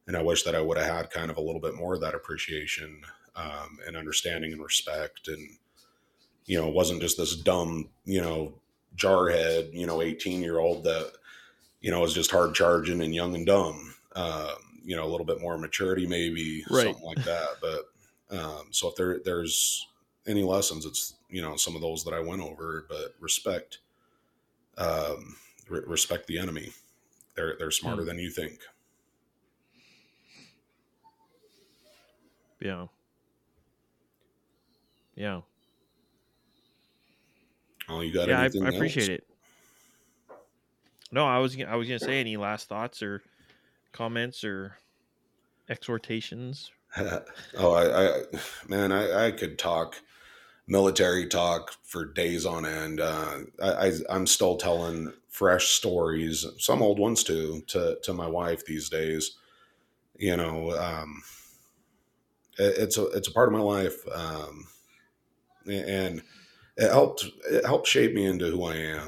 and 0.07 0.15
I 0.15 0.21
wish 0.21 0.43
that 0.43 0.55
I 0.55 0.61
would 0.61 0.77
have 0.77 0.87
had 0.87 1.09
kind 1.11 1.29
of 1.29 1.37
a 1.37 1.41
little 1.41 1.61
bit 1.61 1.75
more 1.75 1.93
of 1.93 2.01
that 2.01 2.15
appreciation 2.15 3.01
um, 3.35 3.79
and 3.85 3.97
understanding 3.97 4.53
and 4.53 4.61
respect. 4.63 5.27
And 5.27 5.57
you 6.45 6.59
know, 6.59 6.67
it 6.67 6.73
wasn't 6.73 7.01
just 7.01 7.17
this 7.17 7.35
dumb, 7.35 7.89
you 8.05 8.21
know, 8.21 8.53
jarhead, 8.95 9.73
you 9.73 9.85
know, 9.85 10.01
eighteen 10.01 10.41
year 10.41 10.59
old 10.59 10.83
that 10.85 11.13
you 11.81 11.91
know 11.91 12.01
was 12.01 12.13
just 12.13 12.31
hard 12.31 12.55
charging 12.55 13.01
and 13.01 13.13
young 13.15 13.35
and 13.35 13.45
dumb. 13.45 13.95
Um, 14.15 14.81
you 14.83 14.95
know, 14.95 15.05
a 15.05 15.09
little 15.11 15.25
bit 15.25 15.39
more 15.39 15.57
maturity, 15.57 16.07
maybe 16.07 16.63
Right. 16.69 16.85
something 16.85 17.05
like 17.05 17.23
that. 17.23 17.47
But 17.61 18.37
um, 18.37 18.67
so 18.71 18.89
if 18.89 18.95
there 18.95 19.19
there's 19.23 19.87
any 20.27 20.43
lessons, 20.43 20.85
it's 20.85 21.15
you 21.31 21.41
know 21.41 21.55
some 21.55 21.75
of 21.75 21.81
those 21.81 22.03
that 22.03 22.13
I 22.13 22.19
went 22.19 22.41
over. 22.41 22.85
But 22.87 23.15
respect, 23.19 23.79
um, 24.77 25.37
re- 25.69 25.81
respect 25.85 26.27
the 26.27 26.37
enemy. 26.37 26.71
They're 27.35 27.55
they're 27.57 27.71
smarter 27.71 28.03
Hmm. 28.03 28.07
than 28.07 28.19
you 28.19 28.29
think. 28.29 28.59
Yeah. 32.59 32.87
Yeah. 35.15 35.41
Oh, 37.89 38.01
you 38.01 38.13
got 38.13 38.29
yeah, 38.29 38.39
I, 38.41 38.49
I 38.65 38.69
appreciate 38.69 39.09
it. 39.09 39.27
No, 41.11 41.25
I 41.25 41.39
was 41.39 41.59
I 41.61 41.75
was 41.75 41.87
gonna 41.87 41.99
say 41.99 42.19
any 42.19 42.37
last 42.37 42.69
thoughts 42.69 43.01
or 43.01 43.21
comments 43.91 44.43
or 44.43 44.77
exhortations. 45.69 46.71
oh, 46.97 47.73
I, 47.73 48.17
I 48.19 48.39
man, 48.67 48.91
I, 48.91 49.27
I 49.27 49.31
could 49.31 49.57
talk 49.57 50.01
military 50.67 51.27
talk 51.27 51.73
for 51.83 52.05
days 52.05 52.45
on 52.45 52.65
end. 52.65 52.99
Uh, 52.99 53.39
I, 53.61 53.87
I, 53.87 53.91
I'm 54.09 54.27
still 54.27 54.57
telling 54.57 55.13
fresh 55.29 55.67
stories, 55.69 56.45
some 56.57 56.81
old 56.81 56.99
ones 56.99 57.23
too, 57.23 57.63
to 57.67 57.97
to 58.03 58.13
my 58.13 58.27
wife 58.27 58.65
these 58.65 58.89
days. 58.89 59.37
You 60.17 60.37
know, 60.37 60.71
um, 60.77 61.23
it, 62.57 62.75
it's 62.77 62.97
a 62.97 63.07
it's 63.07 63.27
a 63.27 63.33
part 63.33 63.49
of 63.49 63.53
my 63.53 63.63
life, 63.63 63.97
um, 64.13 64.67
and 65.65 66.21
it 66.77 66.89
helped 66.89 67.25
it 67.49 67.65
helped 67.65 67.87
shape 67.87 68.13
me 68.13 68.25
into 68.25 68.47
who 68.47 68.65
I 68.65 68.75
am. 68.75 69.07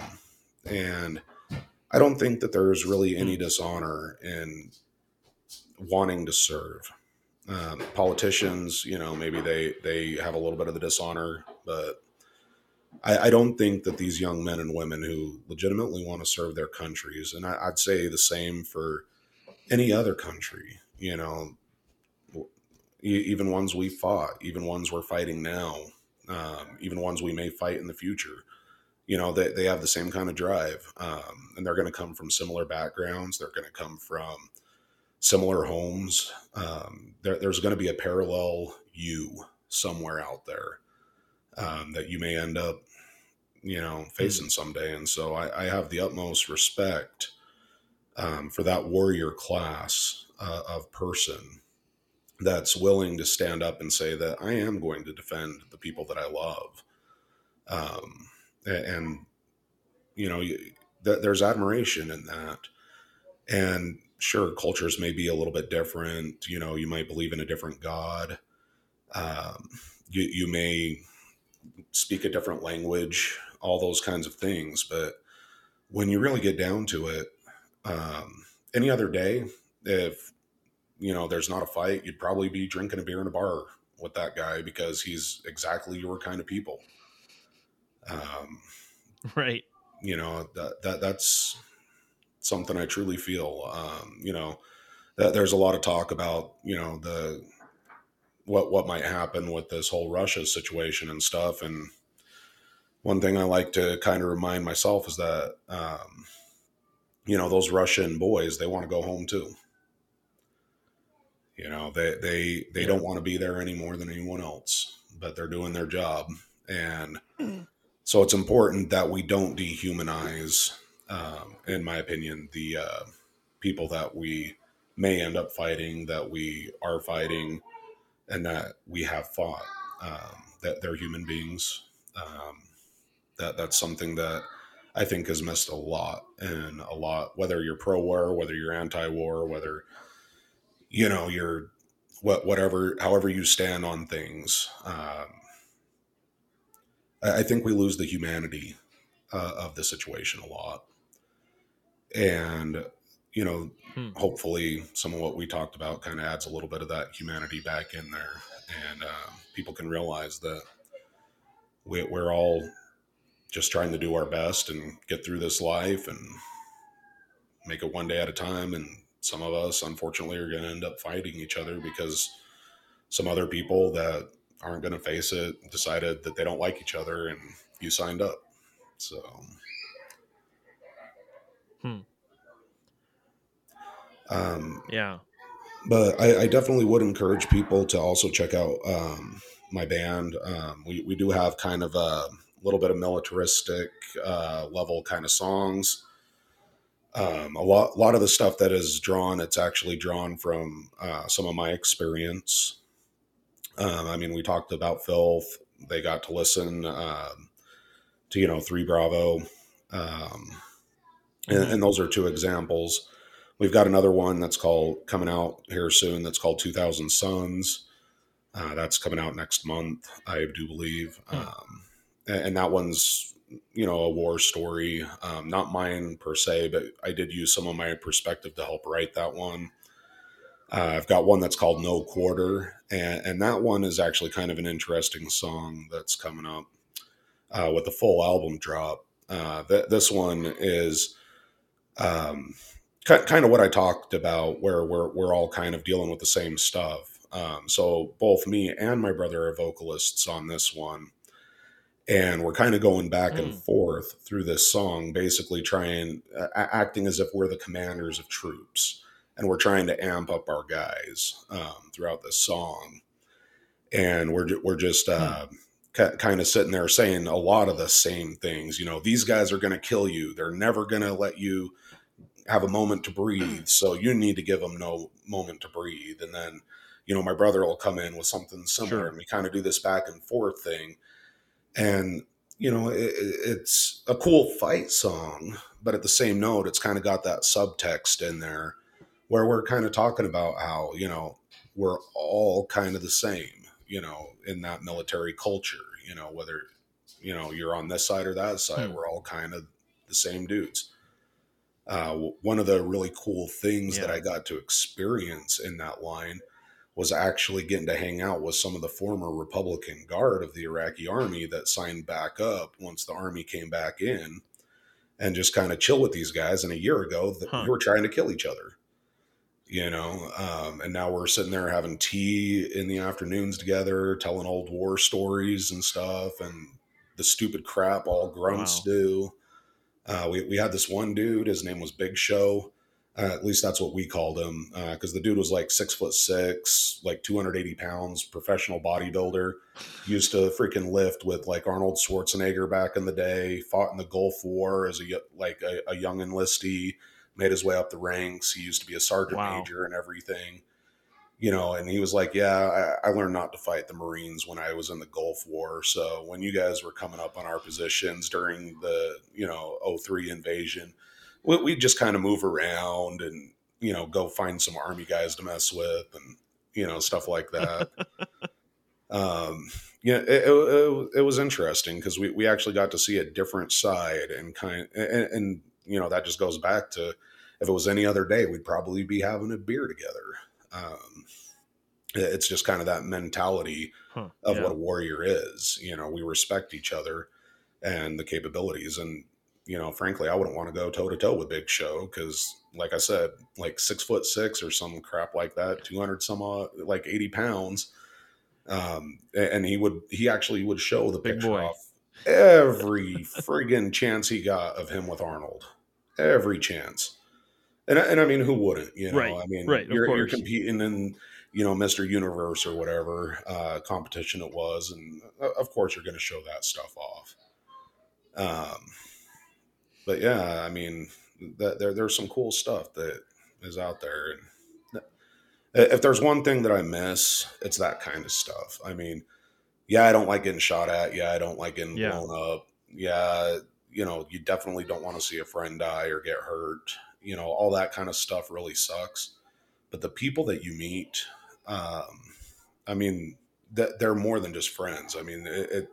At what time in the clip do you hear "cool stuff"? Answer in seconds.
422.27-422.93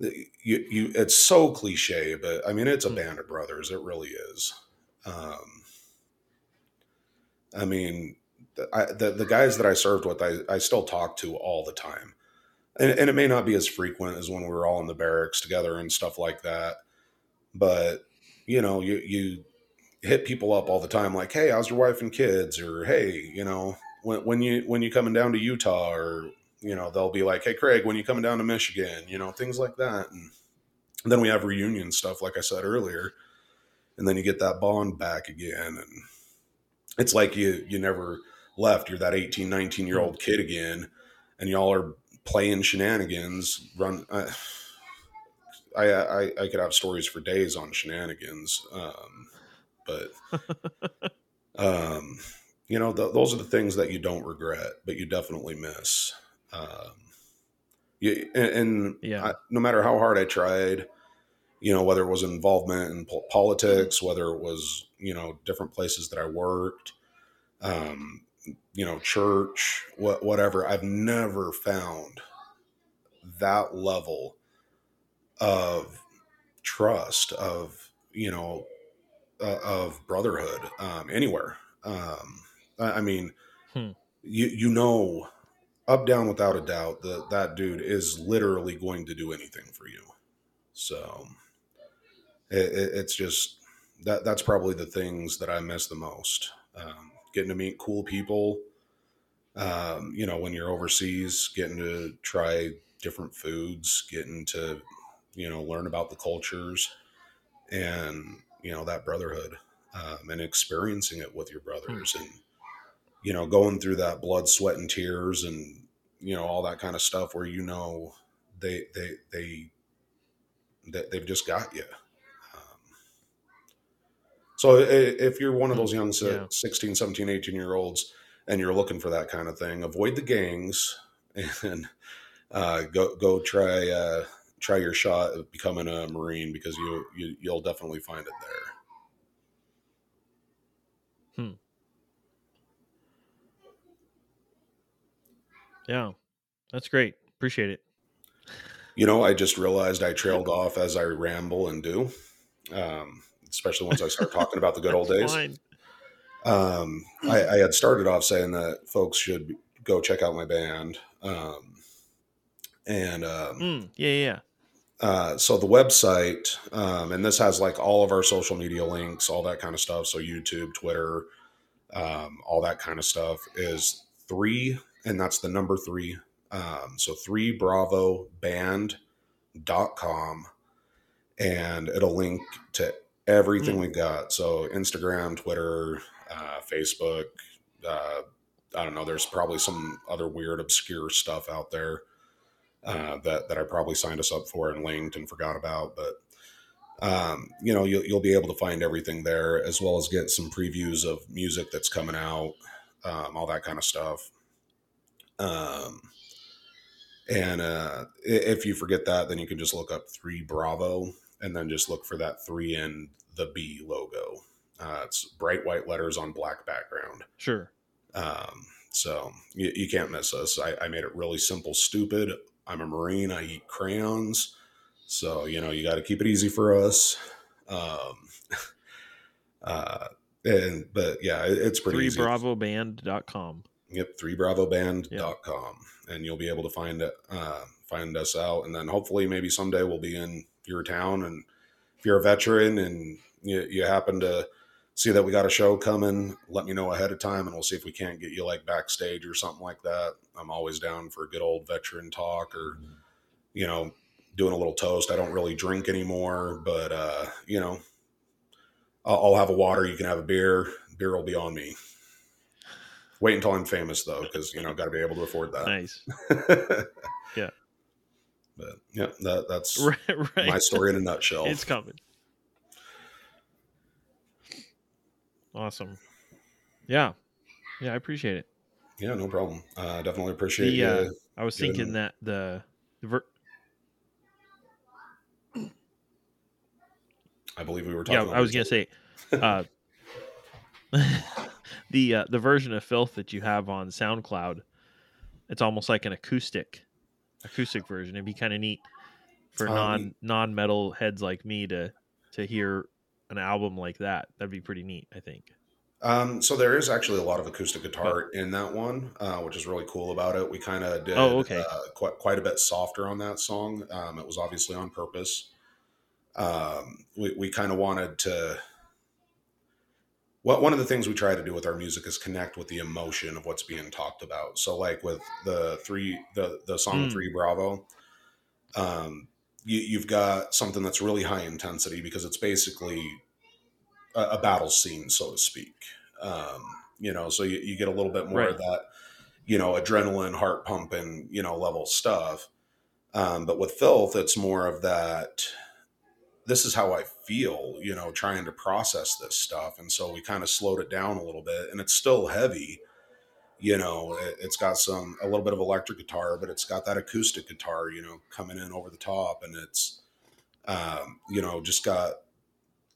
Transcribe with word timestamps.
it, 0.00 0.28
you, 0.42 0.64
you, 0.68 0.92
it's 0.94 1.14
so 1.14 1.50
cliche, 1.50 2.16
but 2.16 2.46
I 2.46 2.52
mean, 2.52 2.66
it's 2.66 2.84
a 2.84 2.90
mm. 2.90 2.96
band 2.96 3.18
of 3.18 3.28
brothers. 3.28 3.70
It 3.70 3.80
really 3.80 4.08
is. 4.08 4.52
Um, 5.04 5.62
I 7.56 7.64
mean, 7.64 8.16
I, 8.72 8.86
the, 8.86 9.12
the 9.12 9.26
guys 9.26 9.56
that 9.58 9.66
I 9.66 9.74
served 9.74 10.06
with, 10.06 10.22
I, 10.22 10.38
I 10.48 10.58
still 10.58 10.84
talk 10.84 11.16
to 11.18 11.36
all 11.36 11.64
the 11.64 11.72
time. 11.72 12.14
And, 12.78 12.90
and 12.98 13.10
it 13.10 13.14
may 13.14 13.26
not 13.26 13.44
be 13.44 13.54
as 13.54 13.68
frequent 13.68 14.16
as 14.16 14.30
when 14.30 14.42
we 14.42 14.48
were 14.48 14.66
all 14.66 14.80
in 14.80 14.86
the 14.86 14.94
barracks 14.94 15.40
together 15.40 15.78
and 15.78 15.92
stuff 15.92 16.18
like 16.18 16.42
that. 16.42 16.76
But, 17.54 18.04
you 18.46 18.62
know, 18.62 18.80
you, 18.80 19.00
you 19.04 19.44
hit 20.02 20.24
people 20.24 20.52
up 20.52 20.68
all 20.68 20.80
the 20.80 20.88
time 20.88 21.14
like, 21.14 21.32
hey, 21.32 21.50
how's 21.50 21.70
your 21.70 21.78
wife 21.78 22.00
and 22.00 22.12
kids? 22.12 22.60
Or, 22.60 22.84
hey, 22.84 23.30
you 23.34 23.44
know, 23.44 23.76
when, 24.02 24.24
when 24.24 24.42
you 24.42 24.62
when 24.66 24.82
you 24.82 24.90
coming 24.90 25.12
down 25.12 25.32
to 25.32 25.38
Utah? 25.38 25.92
or 25.92 26.30
you 26.60 26.76
know 26.76 26.90
they'll 26.90 27.10
be 27.10 27.24
like 27.24 27.42
hey 27.42 27.54
Craig 27.54 27.84
when 27.84 27.96
you 27.96 28.04
coming 28.04 28.22
down 28.22 28.38
to 28.38 28.44
Michigan? 28.44 29.04
you 29.08 29.18
know 29.18 29.32
things 29.32 29.58
like 29.58 29.76
that 29.76 30.10
and 30.12 30.30
then 31.04 31.20
we 31.20 31.28
have 31.28 31.44
reunion 31.44 31.90
stuff 31.90 32.22
like 32.22 32.38
I 32.38 32.40
said 32.40 32.64
earlier 32.64 33.14
and 33.98 34.06
then 34.06 34.16
you 34.16 34.22
get 34.22 34.38
that 34.38 34.60
bond 34.60 34.98
back 34.98 35.28
again 35.28 35.76
and 35.78 36.02
it's 36.98 37.14
like 37.14 37.36
you 37.36 37.64
you 37.68 37.78
never 37.78 38.18
left. 38.56 38.88
You're 38.88 38.98
that 38.98 39.14
18 39.14 39.48
19 39.48 39.86
year 39.86 40.00
old 40.00 40.20
kid 40.20 40.40
again 40.40 40.88
and 41.38 41.48
y'all 41.48 41.72
are 41.72 41.94
playing 42.24 42.62
shenanigans 42.62 43.68
run 43.76 44.06
I, 45.76 45.90
I, 45.90 46.22
I 46.40 46.48
could 46.48 46.60
have 46.60 46.74
stories 46.74 47.08
for 47.08 47.20
days 47.20 47.56
on 47.56 47.72
shenanigans 47.72 48.64
um, 48.72 49.28
but 49.86 51.12
um 51.58 52.18
you 52.72 52.78
know, 52.78 52.90
the, 52.90 53.12
those 53.12 53.34
are 53.34 53.36
the 53.36 53.44
things 53.44 53.76
that 53.76 53.90
you 53.90 53.98
don't 53.98 54.24
regret, 54.24 54.72
but 54.86 54.96
you 54.96 55.04
definitely 55.04 55.54
miss. 55.54 56.14
Um, 56.54 56.94
you, 58.00 58.30
and, 58.34 58.48
and 58.48 58.96
yeah. 59.02 59.26
I, 59.26 59.34
no 59.50 59.60
matter 59.60 59.82
how 59.82 59.98
hard 59.98 60.16
I 60.16 60.24
tried, 60.24 60.86
you 61.60 61.74
know, 61.74 61.82
whether 61.82 62.02
it 62.02 62.10
was 62.10 62.22
involvement 62.22 62.90
in 62.92 63.04
po- 63.04 63.24
politics, 63.30 64.02
whether 64.02 64.28
it 64.28 64.40
was, 64.40 64.86
you 64.98 65.12
know, 65.12 65.38
different 65.44 65.74
places 65.74 66.08
that 66.08 66.18
I 66.18 66.24
worked, 66.24 66.92
um, 67.60 68.22
you 68.72 68.86
know, 68.86 68.98
church, 69.00 69.84
what, 69.98 70.24
whatever, 70.24 70.66
I've 70.66 70.82
never 70.82 71.52
found 71.52 72.22
that 73.38 73.74
level 73.74 74.36
of 75.42 76.02
trust, 76.62 77.32
of, 77.32 77.90
you 78.12 78.30
know, 78.30 78.64
uh, 79.42 79.58
of 79.64 80.00
brotherhood 80.06 80.60
um, 80.78 81.10
anywhere. 81.10 81.56
Um, 81.84 82.42
I 82.78 83.00
mean, 83.00 83.32
hmm. 83.74 83.90
you 84.22 84.46
you 84.46 84.70
know, 84.70 85.28
up 85.88 86.06
down 86.06 86.28
without 86.28 86.56
a 86.56 86.60
doubt 86.60 87.02
that 87.02 87.28
that 87.30 87.54
dude 87.56 87.80
is 87.80 88.18
literally 88.18 88.76
going 88.76 89.04
to 89.06 89.14
do 89.14 89.32
anything 89.32 89.64
for 89.72 89.88
you. 89.88 90.02
So 90.72 91.26
it, 92.50 92.72
it, 92.72 92.90
it's 92.94 93.14
just 93.14 93.56
that 94.04 94.24
that's 94.24 94.42
probably 94.42 94.74
the 94.74 94.86
things 94.86 95.38
that 95.38 95.50
I 95.50 95.60
miss 95.60 95.86
the 95.86 95.94
most. 95.94 96.50
Um, 96.76 97.12
getting 97.34 97.50
to 97.50 97.54
meet 97.54 97.78
cool 97.78 98.02
people. 98.02 98.58
Um, 99.54 100.12
you 100.14 100.26
know, 100.26 100.38
when 100.38 100.52
you're 100.52 100.70
overseas, 100.70 101.50
getting 101.54 101.76
to 101.76 102.14
try 102.22 102.70
different 103.02 103.34
foods, 103.34 104.04
getting 104.10 104.46
to 104.46 104.80
you 105.34 105.48
know 105.48 105.62
learn 105.62 105.86
about 105.86 106.10
the 106.10 106.16
cultures, 106.16 106.90
and 107.70 108.38
you 108.62 108.72
know 108.72 108.84
that 108.84 109.04
brotherhood. 109.04 109.56
Um, 109.94 110.30
and 110.30 110.40
experiencing 110.40 111.18
it 111.18 111.34
with 111.34 111.50
your 111.50 111.60
brothers 111.60 112.12
hmm. 112.12 112.22
and 112.22 112.30
you 113.22 113.32
know, 113.32 113.46
going 113.46 113.78
through 113.78 113.96
that 113.96 114.20
blood, 114.20 114.48
sweat, 114.48 114.76
and 114.76 114.90
tears, 114.90 115.44
and 115.44 115.82
you 116.20 116.34
know 116.34 116.44
all 116.44 116.62
that 116.62 116.78
kind 116.78 116.94
of 116.94 117.02
stuff, 117.02 117.34
where 117.34 117.46
you 117.46 117.62
know 117.62 118.14
they 118.60 118.86
they 118.94 119.10
they 119.32 119.70
that 120.88 121.10
they've 121.10 121.26
just 121.26 121.46
got 121.46 121.72
you. 121.74 121.84
Um, 122.54 122.78
so 124.56 124.76
if 124.78 125.40
you're 125.40 125.52
one 125.52 125.70
of 125.70 125.76
those 125.76 125.92
young 125.92 126.12
yeah. 126.20 126.46
16, 126.50 126.96
17, 126.96 127.28
18 127.28 127.54
year 127.54 127.74
olds 127.74 128.12
and 128.48 128.60
you're 128.60 128.74
looking 128.74 128.98
for 128.98 129.10
that 129.10 129.28
kind 129.28 129.46
of 129.46 129.56
thing, 129.56 129.84
avoid 129.84 130.16
the 130.16 130.22
gangs 130.22 130.98
and 131.62 131.88
uh, 132.50 132.82
go 132.82 133.14
go 133.14 133.38
try 133.38 133.88
uh, 133.88 134.24
try 134.62 134.76
your 134.76 134.94
shot 134.94 135.36
at 135.36 135.50
becoming 135.50 135.88
a 135.88 136.06
marine 136.08 136.52
because 136.52 136.76
you, 136.78 137.04
you 137.16 137.36
you'll 137.40 137.60
definitely 137.60 137.98
find 137.98 138.20
it 138.20 138.32
there. 141.36 141.44
Hmm. 141.44 141.52
Yeah, 145.88 146.12
that's 146.72 146.88
great. 146.88 147.14
Appreciate 147.36 147.70
it. 147.70 147.82
You 148.94 149.06
know, 149.06 149.24
I 149.24 149.34
just 149.34 149.58
realized 149.58 150.02
I 150.02 150.12
trailed 150.12 150.48
off 150.48 150.78
as 150.78 150.96
I 150.96 151.02
ramble 151.02 151.68
and 151.68 151.82
do, 151.82 152.10
um, 152.72 153.22
especially 153.48 153.88
once 153.88 154.00
I 154.00 154.08
start 154.08 154.32
talking 154.32 154.58
about 154.58 154.74
the 154.74 154.80
good 154.80 154.94
old 154.94 155.08
days. 155.18 155.58
Um, 156.44 157.04
I, 157.24 157.46
I, 157.46 157.56
had 157.58 157.72
started 157.72 158.08
off 158.08 158.24
saying 158.24 158.50
that 158.50 158.80
folks 158.88 159.16
should 159.16 159.54
go 159.84 160.00
check 160.00 160.22
out 160.22 160.34
my 160.34 160.44
band. 160.44 160.98
Um, 161.22 161.74
and 162.84 163.24
um, 163.24 163.60
mm, 163.60 163.88
yeah, 163.94 164.08
yeah. 164.10 164.38
Uh, 165.02 165.36
so 165.36 165.58
the 165.58 165.66
website, 165.66 166.56
um, 166.72 167.10
and 167.10 167.24
this 167.24 167.36
has 167.38 167.60
like 167.60 167.78
all 167.80 168.04
of 168.04 168.12
our 168.12 168.22
social 168.22 168.56
media 168.56 168.84
links, 168.84 169.28
all 169.28 169.42
that 169.42 169.58
kind 169.58 169.74
of 169.74 169.80
stuff. 169.80 170.06
So 170.06 170.18
YouTube, 170.18 170.72
Twitter, 170.74 171.24
um, 171.92 172.38
all 172.46 172.62
that 172.62 172.78
kind 172.78 173.00
of 173.00 173.04
stuff 173.04 173.40
is 173.56 174.04
three 174.28 174.78
and 175.04 175.20
that's 175.20 175.38
the 175.38 175.48
number 175.48 175.76
three. 175.76 176.16
Um, 176.50 176.94
so 176.96 177.14
three 177.14 177.52
bravo 177.52 178.28
band.com 178.40 178.96
and 181.38 181.88
it'll 181.88 182.14
link 182.14 182.40
to 182.74 182.94
everything 183.26 183.78
we've 183.78 183.94
got. 183.94 184.32
So 184.32 184.68
Instagram, 184.68 185.36
Twitter, 185.36 186.00
uh, 186.30 186.60
Facebook. 186.70 187.24
Uh, 187.86 188.22
I 188.76 188.84
don't 188.84 188.94
know. 188.94 189.04
There's 189.04 189.26
probably 189.26 189.58
some 189.58 190.00
other 190.08 190.28
weird, 190.28 190.60
obscure 190.60 191.10
stuff 191.10 191.48
out 191.50 191.70
there 191.70 192.02
uh, 192.84 193.18
that 193.18 193.48
that 193.48 193.58
I 193.58 193.62
probably 193.62 193.94
signed 193.94 194.20
us 194.20 194.32
up 194.32 194.48
for 194.48 194.70
and 194.70 194.84
linked 194.84 195.16
and 195.16 195.28
forgot 195.28 195.56
about. 195.56 195.96
But 195.96 196.14
um, 197.02 197.50
you 197.60 197.72
know, 197.72 197.84
you'll, 197.84 198.04
you'll 198.04 198.20
be 198.20 198.34
able 198.34 198.48
to 198.48 198.58
find 198.58 198.82
everything 198.82 199.24
there, 199.24 199.62
as 199.64 199.80
well 199.80 199.98
as 199.98 200.08
get 200.08 200.30
some 200.30 200.50
previews 200.50 201.04
of 201.04 201.18
music 201.28 201.70
that's 201.72 201.88
coming 201.88 202.14
out, 202.14 202.54
um, 203.04 203.36
all 203.36 203.46
that 203.46 203.64
kind 203.64 203.78
of 203.78 203.84
stuff. 203.84 204.30
Um, 205.38 206.00
and 207.28 207.60
uh, 207.60 208.04
if 208.24 208.64
you 208.64 208.74
forget 208.74 209.04
that, 209.06 209.28
then 209.28 209.38
you 209.38 209.46
can 209.46 209.58
just 209.58 209.74
look 209.74 209.90
up 209.92 210.08
three 210.10 210.42
Bravo 210.42 211.12
and 211.40 211.56
then 211.56 211.68
just 211.68 211.88
look 211.88 212.04
for 212.04 212.16
that 212.18 212.44
three 212.46 212.74
and 212.74 213.08
the 213.36 213.50
B 213.54 213.80
logo. 213.84 214.42
Uh, 214.78 215.02
it's 215.04 215.24
bright 215.24 215.64
white 215.64 215.88
letters 215.88 216.16
on 216.16 216.32
black 216.32 216.66
background. 216.66 217.22
Sure. 217.36 217.70
Um, 218.14 218.66
so 218.90 219.32
you, 219.54 219.72
you, 219.74 219.88
can't 219.88 220.10
miss 220.10 220.34
us. 220.34 220.58
I, 220.58 220.74
I, 220.84 220.88
made 220.88 221.04
it 221.04 221.14
really 221.14 221.38
simple, 221.38 221.72
stupid. 221.72 222.30
I'm 222.66 222.80
a 222.80 222.86
Marine. 222.86 223.30
I 223.30 223.44
eat 223.44 223.66
crayons. 223.66 224.54
So, 225.06 225.44
you 225.44 225.60
know, 225.60 225.70
you 225.70 225.82
got 225.82 225.96
to 225.96 226.02
keep 226.02 226.20
it 226.20 226.26
easy 226.26 226.48
for 226.48 226.74
us. 226.74 227.16
Um, 227.68 228.28
uh, 229.62 230.08
and, 230.44 230.86
but 230.92 231.18
yeah, 231.22 231.44
it, 231.44 231.58
it's 231.58 231.80
pretty 231.80 232.08
3bravoband.com. 232.08 233.64
Yep. 233.90 234.18
3bravoband.com. 234.18 235.10
Yep. 235.10 236.14
And 236.14 236.24
you'll 236.24 236.36
be 236.36 236.48
able 236.48 236.62
to 236.62 236.70
find 236.70 237.02
uh, 237.02 237.60
find 237.88 238.16
us 238.16 238.34
out. 238.34 238.64
And 238.64 238.74
then 238.74 238.88
hopefully 238.88 239.26
maybe 239.26 239.48
someday 239.48 239.82
we'll 239.82 239.98
be 239.98 240.16
in 240.16 240.44
your 240.64 240.82
town. 240.82 241.24
And 241.24 241.44
if 241.98 242.06
you're 242.06 242.18
a 242.18 242.22
veteran 242.22 242.78
and 242.78 243.18
you, 243.42 243.62
you 243.68 243.84
happen 243.84 244.20
to, 244.20 244.48
see 244.94 245.10
that 245.10 245.22
we 245.22 245.32
got 245.32 245.46
a 245.46 245.50
show 245.50 245.76
coming, 245.76 246.36
let 246.48 246.66
me 246.66 246.72
know 246.72 246.92
ahead 246.92 247.12
of 247.12 247.18
time 247.18 247.46
and 247.46 247.52
we'll 247.52 247.62
see 247.62 247.76
if 247.76 247.84
we 247.84 247.92
can't 247.92 248.20
get 248.20 248.30
you 248.30 248.44
like 248.44 248.66
backstage 248.66 249.26
or 249.26 249.34
something 249.34 249.62
like 249.62 249.82
that. 249.82 250.14
I'm 250.38 250.50
always 250.50 250.78
down 250.78 251.10
for 251.10 251.24
a 251.24 251.28
good 251.28 251.42
old 251.42 251.66
veteran 251.66 252.10
talk 252.10 252.54
or, 252.54 252.78
you 253.54 253.66
know, 253.66 253.92
doing 254.36 254.52
a 254.52 254.56
little 254.56 254.74
toast. 254.74 255.10
I 255.10 255.16
don't 255.16 255.32
really 255.32 255.54
drink 255.54 255.88
anymore, 255.88 256.60
but, 256.64 256.92
uh, 256.92 257.26
you 257.46 257.60
know, 257.60 257.80
I'll, 259.04 259.24
I'll 259.24 259.36
have 259.36 259.50
a 259.50 259.54
water. 259.54 259.86
You 259.86 259.96
can 259.96 260.06
have 260.06 260.18
a 260.18 260.22
beer. 260.22 260.68
Beer 260.98 261.16
will 261.16 261.24
be 261.24 261.34
on 261.34 261.54
me. 261.54 261.74
Wait 263.20 263.34
until 263.34 263.54
I'm 263.54 263.64
famous 263.64 264.04
though, 264.04 264.22
because, 264.22 264.52
you 264.52 264.62
know, 264.62 264.74
got 264.74 264.86
to 264.86 264.90
be 264.90 265.00
able 265.00 265.16
to 265.16 265.22
afford 265.22 265.52
that. 265.52 265.66
Nice. 265.66 266.02
yeah. 267.36 267.50
But 268.56 268.78
yeah, 268.92 269.06
that, 269.20 269.46
that's 269.48 269.78
right, 270.08 270.36
right. 270.36 270.48
my 270.48 270.58
story 270.58 270.90
in 270.90 270.96
a 270.96 271.00
nutshell. 271.00 271.46
It's 271.46 271.64
coming. 271.64 271.94
Awesome. 275.54 275.98
Yeah. 276.86 277.12
Yeah, 277.80 277.92
I 277.92 277.96
appreciate 277.96 278.36
it. 278.36 278.46
Yeah, 278.98 279.14
no 279.14 279.28
problem. 279.28 279.62
Uh, 279.76 280.02
definitely 280.02 280.32
appreciate 280.32 280.70
the, 280.70 280.84
uh, 280.84 281.10
I 281.36 281.44
was 281.44 281.56
thinking 281.56 281.92
that 281.92 282.14
the, 282.22 282.62
the 283.00 283.06
ver- 283.08 283.24
I 287.56 287.64
believe 287.64 287.86
we 287.86 287.94
were 287.94 288.04
talking. 288.04 288.28
Yeah, 288.28 288.34
I 288.34 288.40
was 288.40 288.52
gonna 288.52 288.64
say, 288.64 288.88
uh, 289.32 289.64
the 291.90 292.14
uh, 292.14 292.24
the 292.28 292.38
version 292.38 292.72
of 292.72 292.84
Filth 292.84 293.14
that 293.16 293.32
you 293.32 293.40
have 293.40 293.68
on 293.68 293.88
SoundCloud, 293.88 294.62
it's 295.48 295.62
almost 295.62 295.88
like 295.88 296.04
an 296.04 296.12
acoustic, 296.12 296.82
acoustic 297.44 297.86
version. 297.86 298.16
It'd 298.16 298.24
be 298.24 298.34
kind 298.34 298.52
of 298.54 298.60
neat 298.60 298.80
for 299.50 299.68
um, 299.68 299.74
non 299.76 300.14
non 300.22 300.54
metal 300.54 300.92
heads 300.92 301.20
like 301.22 301.44
me 301.44 301.66
to 301.66 301.92
to 302.32 302.46
hear 302.46 302.86
an 303.32 303.38
album 303.38 303.76
like 303.76 303.98
that. 303.98 304.28
That'd 304.38 304.50
be 304.50 304.60
pretty 304.60 304.82
neat, 304.82 305.08
I 305.14 305.20
think. 305.20 305.52
Um, 306.02 306.42
so 306.42 306.56
there 306.56 306.76
is 306.76 306.90
actually 306.90 307.20
a 307.20 307.24
lot 307.24 307.38
of 307.38 307.46
acoustic 307.46 307.82
guitar 307.82 308.30
oh. 308.34 308.38
in 308.38 308.50
that 308.50 308.72
one, 308.72 309.12
uh, 309.20 309.36
which 309.36 309.56
is 309.56 309.66
really 309.66 309.84
cool 309.88 310.10
about 310.10 310.34
it. 310.34 310.50
We 310.50 310.58
kind 310.58 310.82
of 310.82 311.04
did 311.04 311.16
oh, 311.16 311.38
okay. 311.38 311.58
uh, 311.58 311.80
quite, 311.94 312.18
quite 312.18 312.38
a 312.38 312.42
bit 312.42 312.58
softer 312.58 313.08
on 313.08 313.18
that 313.18 313.38
song. 313.38 313.84
Um, 313.90 314.18
it 314.18 314.26
was 314.26 314.36
obviously 314.36 314.74
on 314.74 314.90
purpose. 314.90 315.50
Um, 316.34 317.04
we, 317.16 317.34
we 317.38 317.50
kind 317.50 317.70
of 317.70 317.78
wanted 317.78 318.18
to. 318.20 318.58
What 320.42 320.60
one 320.60 320.72
of 320.72 320.80
the 320.80 320.84
things 320.84 321.06
we 321.06 321.14
try 321.14 321.36
to 321.36 321.44
do 321.44 321.54
with 321.54 321.66
our 321.66 321.76
music 321.76 322.04
is 322.04 322.18
connect 322.18 322.56
with 322.56 322.66
the 322.66 322.78
emotion 322.78 323.36
of 323.36 323.46
what's 323.46 323.62
being 323.62 323.92
talked 323.92 324.24
about. 324.24 324.58
So, 324.58 324.76
like 324.76 325.04
with 325.04 325.20
the 325.44 325.78
three, 325.84 326.18
the 326.34 326.58
the 326.66 326.78
song 326.78 327.06
mm. 327.06 327.12
Three 327.12 327.30
Bravo, 327.32 327.86
um, 328.74 329.28
you, 329.64 329.80
you've 329.80 330.06
got 330.06 330.54
something 330.54 330.82
that's 330.82 331.02
really 331.02 331.22
high 331.22 331.42
intensity 331.42 332.00
because 332.00 332.24
it's 332.24 332.36
basically 332.36 333.02
a, 334.14 334.22
a 334.22 334.38
battle 334.40 334.70
scene, 334.70 335.08
so 335.08 335.32
to 335.32 335.38
speak. 335.38 335.74
Um, 336.20 336.62
you 336.98 337.12
know, 337.12 337.28
so 337.30 337.42
you, 337.42 337.58
you, 337.58 337.76
get 337.76 337.88
a 337.88 337.92
little 337.92 338.12
bit 338.12 338.28
more 338.28 338.40
right. 338.40 338.50
of 338.50 338.58
that, 338.58 338.82
you 339.44 339.58
know, 339.58 339.72
adrenaline, 339.72 340.34
heart 340.34 340.64
pumping, 340.64 341.28
you 341.30 341.42
know, 341.42 341.56
level 341.56 341.84
stuff. 341.84 342.48
Um, 343.12 343.44
but 343.44 343.58
with 343.58 343.72
filth, 343.72 344.14
it's 344.14 344.36
more 344.36 344.66
of 344.66 344.82
that. 344.82 345.42
This 346.46 346.64
is 346.64 346.74
how 346.74 346.92
I 346.92 347.04
feel, 347.26 347.74
you 347.82 347.94
know, 347.94 348.10
trying 348.10 348.44
to 348.44 348.52
process 348.52 349.16
this 349.16 349.36
stuff, 349.36 349.78
and 349.78 349.90
so 349.90 350.12
we 350.12 350.20
kind 350.20 350.42
of 350.42 350.50
slowed 350.50 350.80
it 350.80 350.90
down 350.90 351.16
a 351.16 351.22
little 351.22 351.42
bit, 351.42 351.70
and 351.70 351.80
it's 351.80 351.92
still 351.92 352.28
heavy, 352.28 352.80
you 353.62 353.78
know 353.78 354.18
it, 354.20 354.42
has 354.42 354.56
got 354.56 354.76
some 354.76 355.16
a 355.22 355.24
little 355.24 355.44
bit 355.44 355.52
of 355.52 355.60
electric 355.60 355.96
guitar 355.96 356.36
but 356.36 356.50
it's 356.50 356.64
got 356.64 356.84
that 356.84 356.96
acoustic 356.96 357.48
guitar 357.48 357.90
you 357.90 358.02
know 358.02 358.20
coming 358.28 358.58
in 358.58 358.72
over 358.72 358.90
the 358.90 358.96
top 358.96 359.42
and 359.44 359.54
it's 359.56 360.02
um, 360.66 361.20
you 361.30 361.40
know 361.40 361.60
just 361.60 361.84
got 361.84 362.10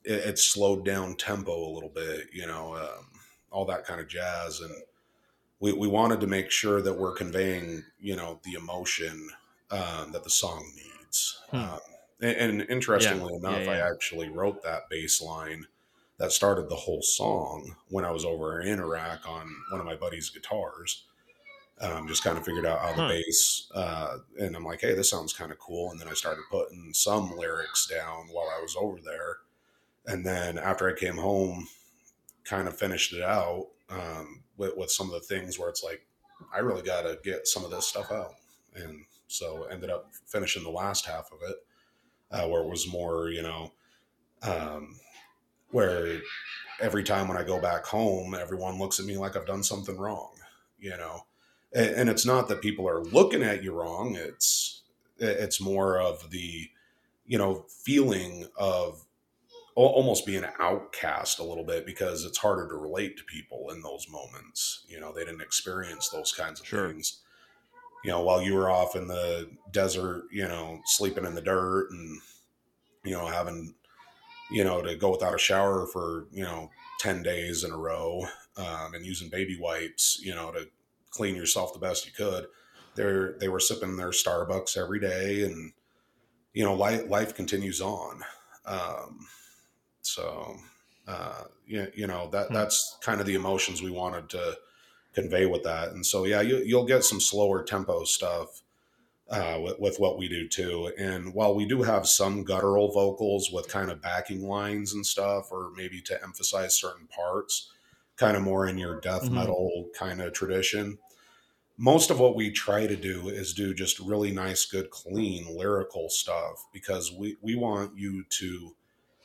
it, 0.05 0.25
it's 0.27 0.45
slowed 0.45 0.85
down 0.85 1.15
tempo 1.15 1.53
a 1.53 1.73
little 1.73 1.89
bit 1.89 2.27
you 2.33 2.47
know 2.47 2.75
um, 2.75 3.07
all 3.51 3.65
that 3.65 3.87
kind 3.87 4.01
of 4.01 4.09
jazz 4.09 4.61
and 4.61 4.75
we, 5.61 5.73
we 5.73 5.89
wanted 5.89 6.21
to 6.21 6.27
make 6.27 6.51
sure 6.51 6.83
that 6.83 6.99
we're 6.99 7.15
conveying 7.15 7.85
you 8.01 8.17
know 8.17 8.41
the 8.43 8.55
emotion 8.55 9.31
um, 9.71 10.11
that 10.13 10.25
the 10.25 10.31
song 10.31 10.65
needs 10.75 11.41
hmm. 11.51 11.57
Um, 11.57 11.79
and, 12.21 12.61
and, 12.61 12.71
interestingly 12.71 13.35
yeah. 13.35 13.51
enough 13.51 13.67
yeah, 13.67 13.77
yeah. 13.77 13.85
i 13.85 13.91
actually 13.91 14.31
wrote 14.31 14.63
that 14.65 14.89
bass 14.91 15.23
line 15.23 15.67
that 16.19 16.33
started 16.33 16.69
the 16.69 16.77
whole 16.77 17.03
song 17.03 17.77
when 17.89 18.05
I 18.05 18.11
was 18.11 18.25
over 18.25 18.61
in 18.61 18.81
Iraq 18.81 19.29
on 19.29 19.55
one 19.71 19.81
of 19.81 19.87
my 19.87 19.97
buddy's 19.97 20.31
guitars. 20.31 21.05
Um, 21.79 22.09
just 22.09 22.25
kind 22.25 22.39
of 22.39 22.45
figured 22.45 22.65
out 22.65 22.81
how 22.81 22.95
the 22.95 23.03
huh. 23.03 23.09
bass, 23.09 23.71
uh, 23.75 24.17
and 24.41 24.57
I'm 24.57 24.65
like, 24.65 24.81
hey, 24.81 24.95
this 24.95 25.11
sounds 25.11 25.35
kind 25.35 25.53
of 25.53 25.59
cool. 25.59 25.91
And 25.91 26.01
then 26.01 26.09
I 26.09 26.15
started 26.15 26.45
putting 26.51 26.95
some 26.95 27.37
lyrics 27.37 27.87
down 27.87 28.29
while 28.33 28.49
I 28.49 28.63
was 28.63 28.75
over 28.81 28.99
there. 29.05 29.37
And 30.07 30.25
then 30.25 30.57
after 30.57 30.89
I 30.89 30.99
came 30.99 31.19
home, 31.19 31.69
kind 32.45 32.67
of 32.67 32.79
finished 32.79 33.13
it 33.13 33.23
out 33.23 33.67
um, 33.91 34.43
with, 34.57 34.75
with 34.77 34.91
some 34.91 35.09
of 35.09 35.13
the 35.13 35.21
things 35.21 35.59
where 35.59 35.69
it's 35.69 35.85
like, 35.85 36.07
I 36.55 36.61
really 36.61 36.83
got 36.83 37.03
to 37.03 37.19
get 37.23 37.47
some 37.47 37.65
of 37.65 37.71
this 37.71 37.87
stuff 37.87 38.11
out. 38.11 38.33
And 38.75 39.05
so 39.27 39.65
ended 39.65 39.91
up 39.91 40.11
finishing 40.27 40.63
the 40.63 40.71
last 40.71 41.05
half 41.05 41.31
of 41.31 41.39
it, 41.47 41.57
uh, 42.31 42.49
where 42.49 42.63
it 42.63 42.71
was 42.71 42.91
more, 42.91 43.29
you 43.29 43.43
know, 43.43 43.73
um, 44.43 44.97
where 45.71 46.21
every 46.81 47.05
time 47.05 47.29
when 47.29 47.37
I 47.37 47.43
go 47.43 47.61
back 47.61 47.85
home, 47.85 48.35
everyone 48.35 48.79
looks 48.79 49.01
at 49.01 49.07
me 49.07 49.17
like 49.17 49.37
I've 49.37 49.47
done 49.47 49.63
something 49.63 49.97
wrong, 49.97 50.33
you 50.79 50.91
know. 50.91 51.27
And, 51.75 51.91
and 51.91 52.11
it's 52.11 52.27
not 52.27 52.49
that 52.49 52.63
people 52.63 52.89
are 52.89 53.03
looking 53.03 53.43
at 53.43 53.63
you 53.63 53.73
wrong. 53.73 54.17
It's 54.17 54.83
it's 55.19 55.61
more 55.61 55.99
of 55.99 56.31
the 56.31 56.69
you 57.27 57.39
know 57.39 57.65
feeling 57.69 58.47
of 58.57 59.03
almost 59.75 60.25
being 60.25 60.43
an 60.43 60.53
outcast 60.59 61.39
a 61.39 61.45
little 61.45 61.65
bit 61.65 61.85
because 61.85 62.25
it's 62.25 62.39
harder 62.39 62.67
to 62.67 62.75
relate 62.77 63.19
to 63.19 63.25
people 63.25 63.71
in 63.71 63.83
those 63.83 64.09
moments. 64.09 64.87
You 64.89 64.99
know, 65.01 65.13
they 65.13 65.23
didn't 65.23 65.43
experience 65.43 66.09
those 66.09 66.33
kinds 66.33 66.61
of 66.61 66.67
sure. 66.67 66.89
things. 66.89 67.19
You 68.03 68.11
know, 68.11 68.23
while 68.23 68.41
you 68.41 68.55
were 68.55 68.71
off 68.71 68.97
in 68.97 69.07
the 69.07 69.51
desert, 69.73 70.25
you 70.33 70.49
know, 70.49 70.81
sleeping 70.87 71.27
in 71.27 71.35
the 71.35 71.43
dirt 71.43 71.91
and 71.91 72.21
you 73.05 73.13
know 73.13 73.27
having 73.27 73.75
you 74.51 74.65
know, 74.65 74.83
to 74.83 74.95
go 74.97 75.11
without 75.11 75.35
a 75.35 75.39
shower 75.39 75.87
for, 75.87 76.27
you 76.33 76.45
know, 76.45 76.71
10 77.01 77.23
days 77.23 77.65
in 77.65 77.73
a 77.73 77.77
row 77.77 78.27
um, 78.57 78.95
and 78.95 79.05
using 79.05 79.29
baby 79.29 79.59
wipes, 79.61 80.21
you 80.23 80.35
know, 80.35 80.53
to 80.53 80.69
clean 81.11 81.35
yourself 81.35 81.73
the 81.73 81.79
best 81.79 82.07
you 82.07 82.13
could. 82.13 82.47
They're, 82.95 83.37
they 83.39 83.49
were 83.49 83.61
sipping 83.61 83.97
their 83.97 84.11
Starbucks 84.11 84.77
every 84.77 85.01
day 85.01 85.43
and, 85.43 85.73
you 86.55 86.65
know, 86.65 86.75
life, 86.75 87.03
life 87.09 87.35
continues 87.35 87.81
on. 87.81 88.23
Um, 88.65 89.27
so, 90.03 90.57
uh, 91.07 91.45
you, 91.67 91.89
you 91.95 92.07
know, 92.07 92.31
that, 92.31 92.49
hmm. 92.49 92.55
that's 92.55 92.97
kind 93.03 93.21
of 93.21 93.27
the 93.27 93.35
emotions 93.35 93.83
we 93.83 93.91
wanted 93.91 94.29
to 94.31 94.57
convey 95.13 95.47
with 95.47 95.65
that. 95.65 95.91
And 95.91 96.05
so, 96.05 96.25
yeah, 96.25 96.41
you, 96.41 96.59
you'll 96.59 96.87
get 96.87 97.05
some 97.05 97.21
slower 97.21 97.63
tempo 97.63 98.05
stuff 98.05 98.63
uh, 99.31 99.59
with, 99.61 99.81
with, 99.81 99.97
what 99.99 100.19
we 100.19 100.29
do 100.29 100.49
too. 100.49 100.93
And 100.99 101.35
while 101.35 101.55
we 101.55 101.67
do 101.67 101.83
have 101.83 102.07
some 102.07 102.45
guttural 102.45 102.93
vocals 102.93 103.51
with 103.51 103.69
kind 103.69 103.91
of 103.91 104.01
backing 104.01 104.47
lines 104.47 104.95
and 104.95 105.05
stuff, 105.05 105.51
or 105.51 105.73
maybe 105.77 106.01
to 106.03 106.23
emphasize 106.23 106.79
certain 106.79 107.09
parts, 107.09 107.73
kind 108.17 108.37
of 108.37 108.45
more 108.45 108.69
in 108.69 108.79
your 108.79 109.01
death 109.01 109.25
mm-hmm. 109.25 109.35
metal 109.35 109.89
kind 109.99 110.21
of 110.21 110.33
tradition, 110.33 110.99
most 111.77 112.11
of 112.11 112.21
what 112.21 112.37
we 112.37 112.53
try 112.53 112.87
to 112.87 112.97
do 112.97 113.29
is 113.29 113.53
do 113.53 113.75
just 113.75 113.99
really 113.99 114.31
nice, 114.31 114.65
good, 114.65 114.91
clean 114.91 115.57
lyrical 115.57 116.09
stuff 116.09 116.65
because 116.73 117.13
we, 117.13 117.37
we 117.43 117.57
want 117.57 117.97
you 117.97 118.25
to 118.31 118.76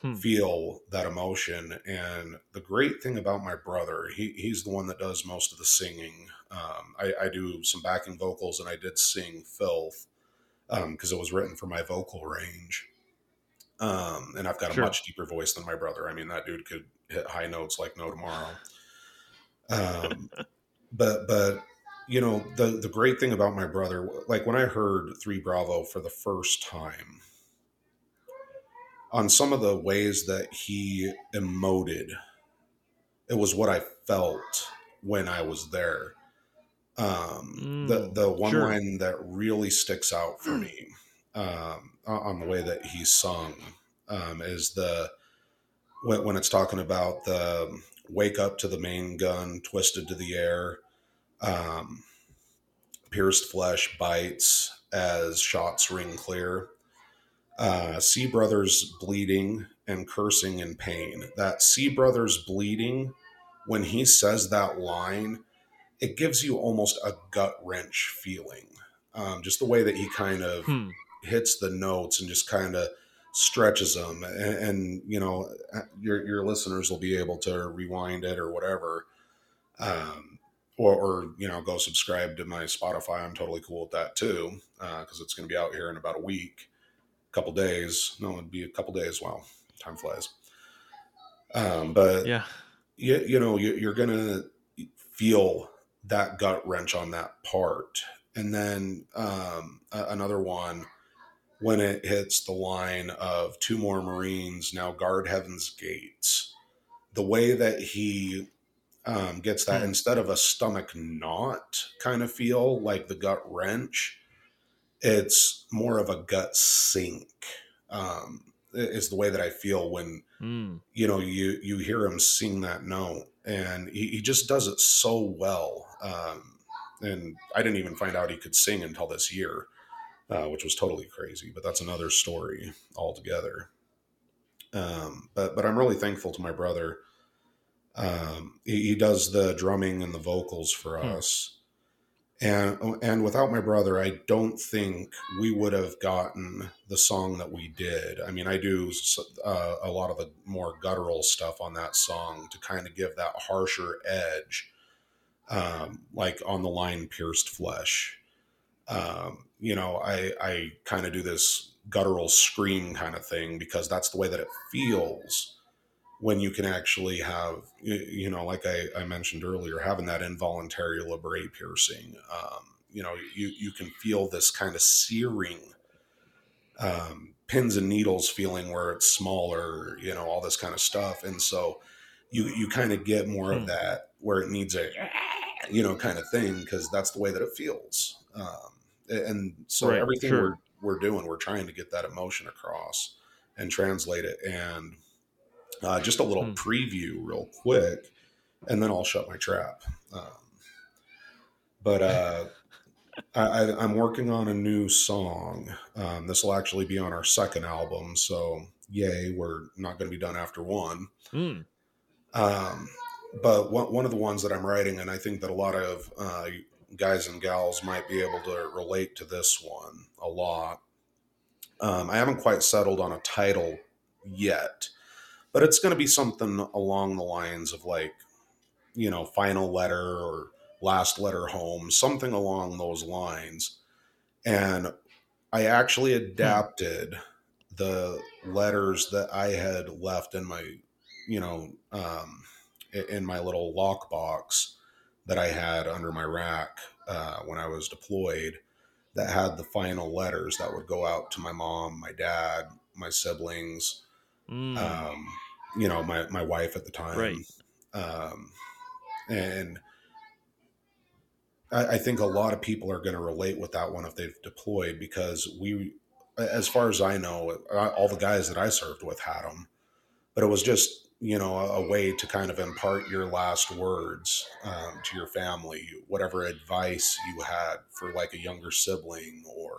hmm. 0.02 0.14
feel 0.14 0.80
that 0.90 1.06
emotion. 1.06 1.78
And 1.86 2.36
the 2.52 2.60
great 2.60 3.02
thing 3.02 3.18
about 3.18 3.44
my 3.44 3.54
brother, 3.54 4.08
he, 4.14 4.34
he's 4.36 4.64
the 4.64 4.70
one 4.70 4.86
that 4.88 4.98
does 4.98 5.24
most 5.24 5.52
of 5.52 5.58
the 5.58 5.64
singing. 5.64 6.28
Um, 6.50 6.94
I, 6.98 7.12
I, 7.22 7.28
do 7.30 7.64
some 7.64 7.80
backing 7.80 8.18
vocals 8.18 8.60
and 8.60 8.68
I 8.68 8.76
did 8.76 8.98
sing 8.98 9.42
Filth 9.46 10.06
because 10.68 11.12
um, 11.12 11.16
it 11.16 11.18
was 11.18 11.32
written 11.32 11.56
for 11.56 11.64
my 11.66 11.80
vocal 11.80 12.26
range. 12.26 12.88
Um, 13.80 14.34
and 14.36 14.46
I've 14.46 14.58
got 14.58 14.74
sure. 14.74 14.84
a 14.84 14.86
much 14.86 15.02
deeper 15.04 15.24
voice 15.24 15.54
than 15.54 15.64
my 15.64 15.74
brother. 15.74 16.10
I 16.10 16.14
mean, 16.14 16.28
that 16.28 16.44
dude 16.44 16.66
could 16.66 16.84
hit 17.08 17.26
high 17.26 17.46
notes 17.46 17.78
like 17.78 17.96
no 17.96 18.10
tomorrow. 18.10 18.50
Um, 19.70 20.28
but, 20.92 21.26
but, 21.26 21.64
you 22.06 22.20
know, 22.20 22.44
the, 22.56 22.66
the 22.66 22.88
great 22.88 23.18
thing 23.18 23.32
about 23.32 23.56
my 23.56 23.66
brother, 23.66 24.08
like 24.28 24.46
when 24.46 24.56
I 24.56 24.66
heard 24.66 25.14
Three 25.22 25.40
Bravo 25.40 25.84
for 25.84 26.00
the 26.00 26.10
first 26.10 26.62
time, 26.68 27.20
on 29.12 29.28
some 29.28 29.52
of 29.52 29.60
the 29.60 29.76
ways 29.76 30.26
that 30.26 30.52
he 30.52 31.12
emoted. 31.34 32.10
It 33.28 33.36
was 33.38 33.54
what 33.54 33.68
I 33.68 33.82
felt 34.06 34.68
when 35.02 35.28
I 35.28 35.42
was 35.42 35.70
there. 35.70 36.14
Um, 36.98 37.56
mm, 37.58 37.88
the 37.88 38.10
the 38.12 38.30
one 38.30 38.50
sure. 38.50 38.68
line 38.68 38.98
that 38.98 39.16
really 39.20 39.70
sticks 39.70 40.12
out 40.12 40.42
for 40.42 40.50
me 40.50 40.88
um, 41.34 41.92
on 42.06 42.40
the 42.40 42.46
way 42.46 42.62
that 42.62 42.84
he 42.84 43.04
sung 43.04 43.54
um, 44.08 44.42
is 44.42 44.72
the 44.74 45.10
when, 46.04 46.22
when, 46.24 46.36
it's 46.36 46.50
talking 46.50 46.80
about 46.80 47.24
the 47.24 47.80
wake 48.10 48.38
up 48.38 48.58
to 48.58 48.68
the 48.68 48.78
main 48.78 49.16
gun, 49.16 49.60
twisted 49.62 50.06
to 50.08 50.14
the 50.14 50.34
air, 50.34 50.80
um, 51.40 52.02
pierced 53.10 53.50
flesh 53.50 53.96
bites 53.98 54.80
as 54.92 55.40
shots 55.40 55.90
ring 55.90 56.14
clear 56.16 56.68
uh, 57.58 58.00
see 58.00 58.26
brothers 58.26 58.94
bleeding 59.00 59.66
and 59.86 60.08
cursing 60.08 60.58
in 60.60 60.74
pain. 60.74 61.24
That 61.36 61.62
see 61.62 61.88
brothers 61.88 62.44
bleeding, 62.46 63.12
when 63.66 63.84
he 63.84 64.04
says 64.04 64.50
that 64.50 64.78
line, 64.78 65.40
it 66.00 66.16
gives 66.16 66.42
you 66.42 66.56
almost 66.56 66.98
a 67.04 67.12
gut 67.30 67.56
wrench 67.62 68.12
feeling. 68.22 68.66
Um, 69.14 69.42
just 69.42 69.58
the 69.58 69.66
way 69.66 69.82
that 69.82 69.96
he 69.96 70.08
kind 70.08 70.42
of 70.42 70.64
hmm. 70.64 70.88
hits 71.22 71.58
the 71.58 71.70
notes 71.70 72.20
and 72.20 72.28
just 72.28 72.48
kind 72.48 72.74
of 72.74 72.88
stretches 73.34 73.94
them, 73.94 74.24
and, 74.24 74.54
and, 74.54 75.02
you 75.06 75.20
know, 75.20 75.48
uh, 75.74 75.80
your 76.00 76.26
your 76.26 76.44
listeners 76.44 76.90
will 76.90 76.98
be 76.98 77.16
able 77.16 77.38
to 77.38 77.68
rewind 77.68 78.24
it 78.24 78.38
or 78.38 78.50
whatever. 78.50 79.06
Um, 79.78 80.38
or, 80.78 80.94
or, 80.94 81.34
you 81.36 81.46
know, 81.46 81.60
go 81.60 81.76
subscribe 81.76 82.36
to 82.38 82.44
my 82.44 82.64
Spotify. 82.64 83.22
I'm 83.22 83.34
totally 83.34 83.60
cool 83.60 83.82
with 83.82 83.90
that 83.92 84.16
too, 84.16 84.60
Uh, 84.80 85.00
because 85.00 85.20
uh, 85.20 85.24
it's 85.24 85.34
going 85.34 85.48
to 85.48 85.52
be 85.52 85.56
out 85.56 85.74
here 85.74 85.90
in 85.90 85.96
about 85.96 86.16
a 86.16 86.22
week 86.22 86.70
couple 87.32 87.52
days. 87.52 88.16
No, 88.20 88.32
it'd 88.34 88.50
be 88.50 88.64
a 88.64 88.68
couple 88.68 88.92
days. 88.92 89.20
Wow, 89.20 89.42
time 89.80 89.96
flies. 89.96 90.28
Um, 91.54 91.92
but 91.92 92.26
yeah, 92.26 92.44
you, 92.96 93.22
you 93.26 93.40
know, 93.40 93.58
you, 93.58 93.74
you're 93.74 93.94
gonna 93.94 94.42
feel 94.96 95.70
that 96.04 96.38
gut 96.38 96.66
wrench 96.66 96.94
on 96.94 97.10
that 97.10 97.42
part, 97.44 98.02
and 98.36 98.54
then 98.54 99.04
um, 99.14 99.80
another 99.92 100.38
one 100.38 100.84
when 101.60 101.78
it 101.78 102.04
hits 102.04 102.44
the 102.44 102.52
line 102.52 103.10
of 103.10 103.58
two 103.60 103.78
more 103.78 104.02
Marines 104.02 104.74
now 104.74 104.92
guard 104.92 105.28
heaven's 105.28 105.70
gates. 105.70 106.54
The 107.14 107.22
way 107.22 107.52
that 107.52 107.78
he 107.80 108.48
um, 109.06 109.40
gets 109.40 109.64
that 109.66 109.80
hmm. 109.80 109.88
instead 109.88 110.18
of 110.18 110.28
a 110.28 110.36
stomach 110.36 110.94
knot 110.94 111.84
kind 112.00 112.22
of 112.22 112.32
feel, 112.32 112.80
like 112.80 113.08
the 113.08 113.14
gut 113.14 113.42
wrench, 113.50 114.18
it's 115.02 115.66
more 115.70 115.98
of 115.98 116.08
a 116.08 116.22
gut 116.22 116.56
sink. 116.56 117.28
Um, 117.90 118.52
is 118.74 119.10
the 119.10 119.16
way 119.16 119.28
that 119.28 119.40
I 119.40 119.50
feel 119.50 119.90
when 119.90 120.22
mm. 120.40 120.80
you 120.94 121.06
know 121.06 121.18
you 121.18 121.58
you 121.62 121.78
hear 121.78 122.06
him 122.06 122.18
sing 122.18 122.62
that 122.62 122.84
note, 122.84 123.26
and 123.44 123.88
he, 123.90 124.08
he 124.08 124.22
just 124.22 124.48
does 124.48 124.66
it 124.66 124.80
so 124.80 125.20
well. 125.20 125.86
Um, 126.02 126.58
and 127.02 127.36
I 127.54 127.62
didn't 127.62 127.78
even 127.78 127.96
find 127.96 128.16
out 128.16 128.30
he 128.30 128.36
could 128.36 128.54
sing 128.54 128.82
until 128.82 129.06
this 129.06 129.34
year, 129.34 129.66
uh, 130.30 130.44
which 130.44 130.64
was 130.64 130.74
totally 130.74 131.06
crazy. 131.06 131.50
But 131.54 131.64
that's 131.64 131.80
another 131.80 132.08
story 132.08 132.72
altogether. 132.96 133.70
Um, 134.72 135.28
but 135.34 135.54
but 135.54 135.66
I'm 135.66 135.78
really 135.78 135.96
thankful 135.96 136.32
to 136.32 136.42
my 136.42 136.52
brother. 136.52 136.98
Um, 137.94 138.60
he, 138.64 138.84
he, 138.88 138.94
does 138.94 139.32
the 139.32 139.52
drumming 139.52 140.02
and 140.02 140.14
the 140.14 140.18
vocals 140.18 140.72
for 140.72 140.98
hmm. 140.98 141.08
us 141.08 141.58
and 142.42 142.98
and 143.02 143.22
without 143.22 143.52
my 143.52 143.60
brother 143.60 144.00
i 144.00 144.18
don't 144.26 144.60
think 144.60 145.12
we 145.40 145.52
would 145.52 145.72
have 145.72 145.98
gotten 146.00 146.68
the 146.88 146.96
song 146.98 147.38
that 147.38 147.50
we 147.50 147.68
did. 147.68 148.20
I 148.20 148.30
mean 148.30 148.46
i 148.46 148.58
do 148.58 148.92
uh, 149.44 149.76
a 149.82 149.90
lot 149.90 150.10
of 150.10 150.18
the 150.18 150.30
more 150.44 150.74
guttural 150.82 151.22
stuff 151.22 151.60
on 151.60 151.72
that 151.74 151.96
song 151.96 152.48
to 152.50 152.58
kind 152.58 152.86
of 152.86 152.94
give 152.96 153.16
that 153.16 153.34
harsher 153.36 153.98
edge 154.06 154.70
um, 155.48 156.02
like 156.14 156.40
on 156.46 156.62
the 156.62 156.68
line 156.68 157.08
pierced 157.08 157.48
flesh. 157.48 158.18
Um, 158.88 159.44
you 159.60 159.76
know 159.76 159.98
i 160.04 160.32
i 160.40 160.72
kind 160.84 161.06
of 161.06 161.12
do 161.12 161.22
this 161.22 161.72
guttural 161.88 162.28
scream 162.28 162.94
kind 162.94 163.14
of 163.14 163.24
thing 163.24 163.58
because 163.58 163.88
that's 163.88 164.10
the 164.10 164.18
way 164.18 164.28
that 164.28 164.40
it 164.40 164.48
feels 164.70 165.54
when 166.22 166.38
you 166.38 166.52
can 166.52 166.64
actually 166.64 167.18
have 167.18 167.56
you 167.82 168.30
know 168.30 168.44
like 168.44 168.64
I, 168.64 168.84
I 168.96 169.04
mentioned 169.04 169.42
earlier 169.42 169.80
having 169.80 170.06
that 170.06 170.22
involuntary 170.22 171.00
labret 171.00 171.52
piercing 171.52 172.14
um, 172.32 172.76
you 172.92 173.02
know 173.02 173.14
you 173.34 173.48
you 173.58 173.72
can 173.72 173.88
feel 173.88 174.28
this 174.28 174.50
kind 174.50 174.76
of 174.76 174.80
searing 174.80 175.58
um, 176.78 177.34
pins 177.48 177.76
and 177.76 177.88
needles 177.88 178.28
feeling 178.28 178.70
where 178.70 178.92
it's 178.92 179.12
smaller 179.12 179.98
you 180.00 180.14
know 180.14 180.24
all 180.24 180.40
this 180.40 180.56
kind 180.56 180.72
of 180.72 180.80
stuff 180.80 181.24
and 181.24 181.42
so 181.42 181.80
you 182.30 182.44
you 182.44 182.68
kind 182.68 182.92
of 182.92 183.04
get 183.04 183.26
more 183.26 183.52
hmm. 183.52 183.58
of 183.58 183.66
that 183.66 184.10
where 184.20 184.40
it 184.40 184.48
needs 184.48 184.76
a 184.76 184.90
you 185.70 185.82
know 185.82 185.96
kind 185.96 186.18
of 186.20 186.24
thing 186.30 186.60
because 186.60 186.88
that's 186.90 187.10
the 187.10 187.18
way 187.18 187.32
that 187.32 187.42
it 187.42 187.50
feels 187.56 188.18
um, 188.36 188.70
and 189.08 189.54
so 189.66 189.88
right, 189.88 189.98
everything 189.98 190.30
sure. 190.30 190.56
we're 190.80 190.94
we're 190.94 190.98
doing 191.00 191.26
we're 191.26 191.36
trying 191.36 191.66
to 191.66 191.72
get 191.72 191.90
that 191.90 192.04
emotion 192.04 192.46
across 192.46 193.16
and 193.56 193.72
translate 193.72 194.24
it 194.24 194.38
and 194.48 194.94
uh, 195.82 196.00
just 196.00 196.20
a 196.20 196.24
little 196.24 196.44
hmm. 196.44 196.52
preview, 196.52 197.16
real 197.18 197.48
quick, 197.52 198.10
and 198.68 198.82
then 198.82 198.90
I'll 198.90 199.04
shut 199.04 199.28
my 199.28 199.36
trap. 199.36 199.82
Um, 200.12 200.22
but 201.82 202.02
uh, 202.02 202.44
I, 203.34 203.84
am 203.84 203.94
working 203.94 204.30
on 204.30 204.48
a 204.48 204.54
new 204.54 204.88
song. 204.88 205.72
Um, 205.96 206.26
this 206.26 206.44
will 206.44 206.54
actually 206.54 206.84
be 206.84 206.98
on 206.98 207.12
our 207.12 207.24
second 207.24 207.64
album, 207.64 208.16
so 208.16 208.66
yay! 208.88 209.34
We're 209.36 209.62
not 209.76 209.98
going 209.98 210.10
to 210.10 210.16
be 210.16 210.20
done 210.20 210.36
after 210.36 210.62
one. 210.62 211.08
Hmm. 211.30 211.60
Um, 212.34 212.88
but 213.42 213.72
one, 213.72 213.92
one 213.92 214.04
of 214.04 214.10
the 214.10 214.16
ones 214.16 214.42
that 214.42 214.52
I'm 214.52 214.64
writing, 214.64 215.00
and 215.00 215.10
I 215.10 215.16
think 215.16 215.40
that 215.40 215.50
a 215.50 215.54
lot 215.54 215.74
of 215.74 216.12
uh, 216.18 216.48
guys 216.96 217.26
and 217.26 217.40
gals 217.40 217.82
might 217.82 218.08
be 218.08 218.20
able 218.20 218.40
to 218.42 218.70
relate 218.74 219.16
to 219.16 219.24
this 219.24 219.62
one 219.62 220.06
a 220.20 220.28
lot. 220.28 220.80
Um, 221.80 222.10
I 222.10 222.16
haven't 222.16 222.40
quite 222.40 222.62
settled 222.62 223.00
on 223.00 223.12
a 223.12 223.18
title 223.20 223.78
yet 224.24 224.88
but 225.52 225.62
it's 225.62 225.78
going 225.78 225.92
to 225.92 225.98
be 225.98 226.06
something 226.06 226.58
along 226.74 227.16
the 227.16 227.22
lines 227.22 227.72
of 227.72 227.84
like 227.84 228.14
you 228.94 229.10
know 229.10 229.24
final 229.24 229.72
letter 229.72 230.18
or 230.18 230.48
last 230.80 231.18
letter 231.18 231.46
home 231.46 231.90
something 231.90 232.32
along 232.32 232.76
those 232.76 233.04
lines 233.04 233.78
and 234.44 234.92
i 235.52 235.64
actually 235.64 236.16
hmm. 236.16 236.24
adapted 236.24 237.14
the 237.76 238.20
letters 238.46 239.10
that 239.10 239.32
i 239.32 239.48
had 239.48 239.88
left 240.00 240.34
in 240.34 240.44
my 240.44 240.62
you 241.28 241.40
know 241.40 241.70
um, 241.92 242.42
in 243.08 243.24
my 243.24 243.38
little 243.38 243.72
lockbox 243.74 244.74
that 245.26 245.38
i 245.38 245.46
had 245.46 245.86
under 245.86 246.12
my 246.12 246.24
rack 246.24 246.78
uh, 247.08 247.38
when 247.46 247.58
i 247.58 247.66
was 247.66 247.88
deployed 247.88 248.54
that 249.14 249.30
had 249.30 249.56
the 249.56 249.64
final 249.64 250.14
letters 250.14 250.56
that 250.56 250.72
would 250.72 250.86
go 250.86 251.06
out 251.06 251.30
to 251.30 251.40
my 251.40 251.52
mom 251.52 251.98
my 252.00 252.12
dad 252.12 252.66
my 252.94 253.08
siblings 253.08 254.02
mm. 254.50 254.76
um, 254.76 255.26
you 255.76 255.88
know, 255.88 256.02
my, 256.02 256.26
my 256.28 256.42
wife 256.42 256.76
at 256.76 256.84
the 256.84 256.90
time. 256.90 257.18
Right. 257.18 257.36
Um, 257.94 258.50
and 259.28 259.78
I, 261.70 261.86
I 261.86 261.98
think 261.98 262.20
a 262.20 262.26
lot 262.26 262.52
of 262.52 262.60
people 262.60 262.90
are 262.90 262.98
going 262.98 263.14
to 263.14 263.20
relate 263.20 263.58
with 263.58 263.72
that 263.72 263.92
one 263.92 264.04
if 264.04 264.14
they've 264.14 264.34
deployed 264.42 264.98
because 264.98 265.56
we, 265.60 265.94
as 266.38 266.68
far 266.68 266.88
as 266.88 267.00
I 267.00 267.18
know, 267.18 267.58
all 267.96 268.08
the 268.08 268.16
guys 268.16 268.48
that 268.48 268.58
I 268.58 268.68
served 268.68 269.02
with 269.02 269.20
had 269.20 269.42
them, 269.42 269.68
but 270.34 270.44
it 270.44 270.48
was 270.48 270.62
just, 270.62 271.08
you 271.20 271.38
know, 271.38 271.56
a, 271.56 271.82
a 271.82 271.88
way 271.88 272.12
to 272.12 272.26
kind 272.26 272.50
of 272.50 272.58
impart 272.58 273.08
your 273.08 273.26
last 273.26 273.70
words 273.70 274.46
um, 274.64 275.00
to 275.04 275.16
your 275.16 275.28
family, 275.28 275.86
whatever 276.08 276.44
advice 276.44 277.16
you 277.28 277.42
had 277.42 277.76
for 277.90 278.12
like 278.12 278.34
a 278.34 278.40
younger 278.40 278.70
sibling 278.70 279.44
or, 279.56 279.76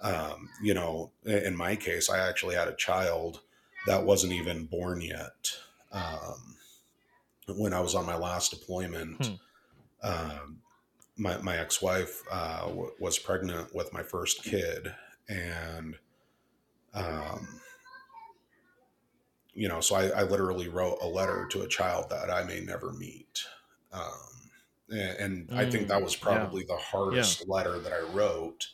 um, 0.00 0.48
you 0.62 0.74
know, 0.74 1.10
in 1.24 1.56
my 1.56 1.76
case, 1.76 2.08
I 2.08 2.26
actually 2.26 2.54
had 2.54 2.68
a 2.68 2.76
child 2.76 3.40
that 3.86 4.04
wasn't 4.04 4.32
even 4.32 4.66
born 4.66 5.00
yet. 5.00 5.52
Um, 5.92 6.56
when 7.48 7.72
I 7.72 7.80
was 7.80 7.94
on 7.94 8.04
my 8.04 8.16
last 8.16 8.50
deployment, 8.50 9.24
hmm. 9.26 10.08
um, 10.08 10.58
my, 11.16 11.38
my 11.38 11.56
ex-wife 11.56 12.22
uh, 12.30 12.66
w- 12.66 12.92
was 13.00 13.18
pregnant 13.18 13.74
with 13.74 13.92
my 13.92 14.02
first 14.02 14.44
kid 14.44 14.92
and 15.28 15.96
um, 16.94 17.60
you 19.54 19.68
know, 19.68 19.80
so 19.80 19.96
I, 19.96 20.08
I, 20.08 20.22
literally 20.22 20.68
wrote 20.68 20.98
a 21.02 21.06
letter 21.06 21.46
to 21.50 21.62
a 21.62 21.68
child 21.68 22.10
that 22.10 22.30
I 22.30 22.44
may 22.44 22.60
never 22.60 22.92
meet. 22.92 23.42
Um, 23.92 24.50
and, 24.90 25.18
and 25.18 25.48
mm, 25.48 25.56
I 25.56 25.68
think 25.68 25.88
that 25.88 26.00
was 26.00 26.16
mm, 26.16 26.20
probably 26.20 26.62
yeah. 26.62 26.76
the 26.76 26.80
hardest 26.80 27.40
yeah. 27.40 27.52
letter 27.52 27.78
that 27.80 27.92
I 27.92 28.00
wrote 28.12 28.68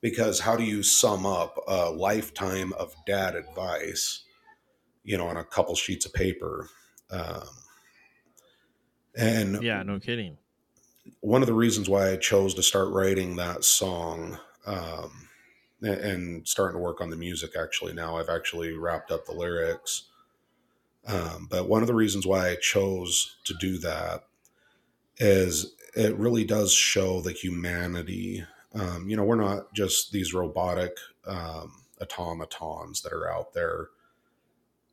because 0.00 0.40
how 0.40 0.56
do 0.56 0.64
you 0.64 0.82
sum 0.82 1.26
up 1.26 1.58
a 1.68 1.90
lifetime 1.90 2.72
of 2.74 2.94
dad 3.06 3.34
advice, 3.34 4.24
you 5.04 5.18
know, 5.18 5.26
on 5.26 5.36
a 5.36 5.44
couple 5.44 5.74
sheets 5.74 6.06
of 6.06 6.12
paper? 6.12 6.68
Um, 7.10 7.48
and 9.16 9.62
yeah, 9.62 9.82
no 9.82 9.98
kidding. 9.98 10.38
One 11.20 11.42
of 11.42 11.48
the 11.48 11.54
reasons 11.54 11.88
why 11.88 12.10
I 12.10 12.16
chose 12.16 12.54
to 12.54 12.62
start 12.62 12.92
writing 12.92 13.36
that 13.36 13.64
song 13.64 14.38
um, 14.66 15.28
and 15.82 16.46
starting 16.46 16.76
to 16.76 16.82
work 16.82 17.00
on 17.00 17.10
the 17.10 17.16
music 17.16 17.52
actually 17.60 17.92
now, 17.92 18.16
I've 18.16 18.28
actually 18.28 18.72
wrapped 18.74 19.10
up 19.10 19.26
the 19.26 19.32
lyrics. 19.32 20.04
Um, 21.06 21.48
but 21.50 21.68
one 21.68 21.82
of 21.82 21.88
the 21.88 21.94
reasons 21.94 22.26
why 22.26 22.50
I 22.50 22.56
chose 22.56 23.36
to 23.44 23.54
do 23.54 23.78
that 23.78 24.24
is 25.16 25.74
it 25.96 26.16
really 26.16 26.44
does 26.44 26.72
show 26.72 27.20
the 27.20 27.32
humanity. 27.32 28.44
Um, 28.74 29.08
you 29.08 29.16
know, 29.16 29.24
we're 29.24 29.36
not 29.36 29.72
just 29.74 30.12
these 30.12 30.32
robotic 30.32 30.96
um, 31.26 31.84
automatons 32.00 33.02
that 33.02 33.12
are 33.12 33.30
out 33.30 33.52
there. 33.52 33.88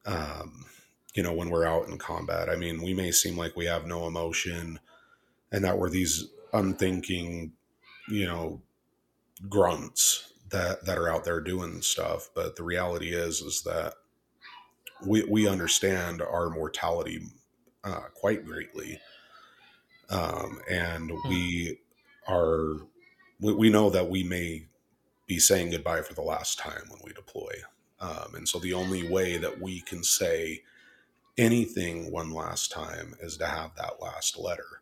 Um, 0.06 0.66
you 1.14 1.24
know, 1.24 1.34
when 1.34 1.50
we're 1.50 1.66
out 1.66 1.88
in 1.88 1.98
combat, 1.98 2.50
I 2.50 2.56
mean, 2.56 2.82
we 2.82 2.94
may 2.94 3.12
seem 3.12 3.38
like 3.38 3.56
we 3.56 3.66
have 3.66 3.86
no 3.86 4.08
emotion, 4.08 4.80
and 5.52 5.64
that 5.64 5.78
we're 5.78 5.90
these 5.90 6.26
unthinking, 6.54 7.54
you 8.08 8.26
know, 8.26 8.62
grunts 9.50 10.34
that 10.50 10.86
that 10.86 10.98
are 10.98 11.10
out 11.10 11.24
there 11.24 11.42
doing 11.42 11.82
stuff. 11.82 12.30
But 12.34 12.56
the 12.56 12.64
reality 12.64 13.14
is, 13.14 13.42
is 13.42 13.62
that 13.64 13.96
we 15.06 15.24
we 15.24 15.48
understand 15.48 16.22
our 16.22 16.50
mortality 16.50 17.22
uh, 17.84 18.08
quite 18.14 18.46
greatly, 18.46 19.00
um, 20.10 20.60
and 20.70 21.12
hmm. 21.12 21.30
we 21.30 21.80
are 22.28 22.78
we, 23.40 23.54
we 23.54 23.70
know 23.70 23.90
that 23.90 24.10
we 24.10 24.24
may 24.24 24.68
be 25.26 25.40
saying 25.40 25.72
goodbye 25.72 26.02
for 26.02 26.14
the 26.14 26.22
last 26.22 26.58
time 26.58 26.84
when 26.90 27.00
we 27.04 27.14
deploy. 27.14 27.52
Um, 28.00 28.36
and 28.36 28.48
so 28.48 28.60
the 28.60 28.74
only 28.74 29.08
way 29.08 29.38
that 29.38 29.60
we 29.60 29.82
can 29.82 30.04
say 30.04 30.64
anything 31.38 32.12
one 32.12 32.32
last 32.32 32.72
time 32.72 33.16
is 33.22 33.38
to 33.38 33.46
have 33.46 33.76
that 33.76 34.02
last 34.02 34.38
letter. 34.38 34.82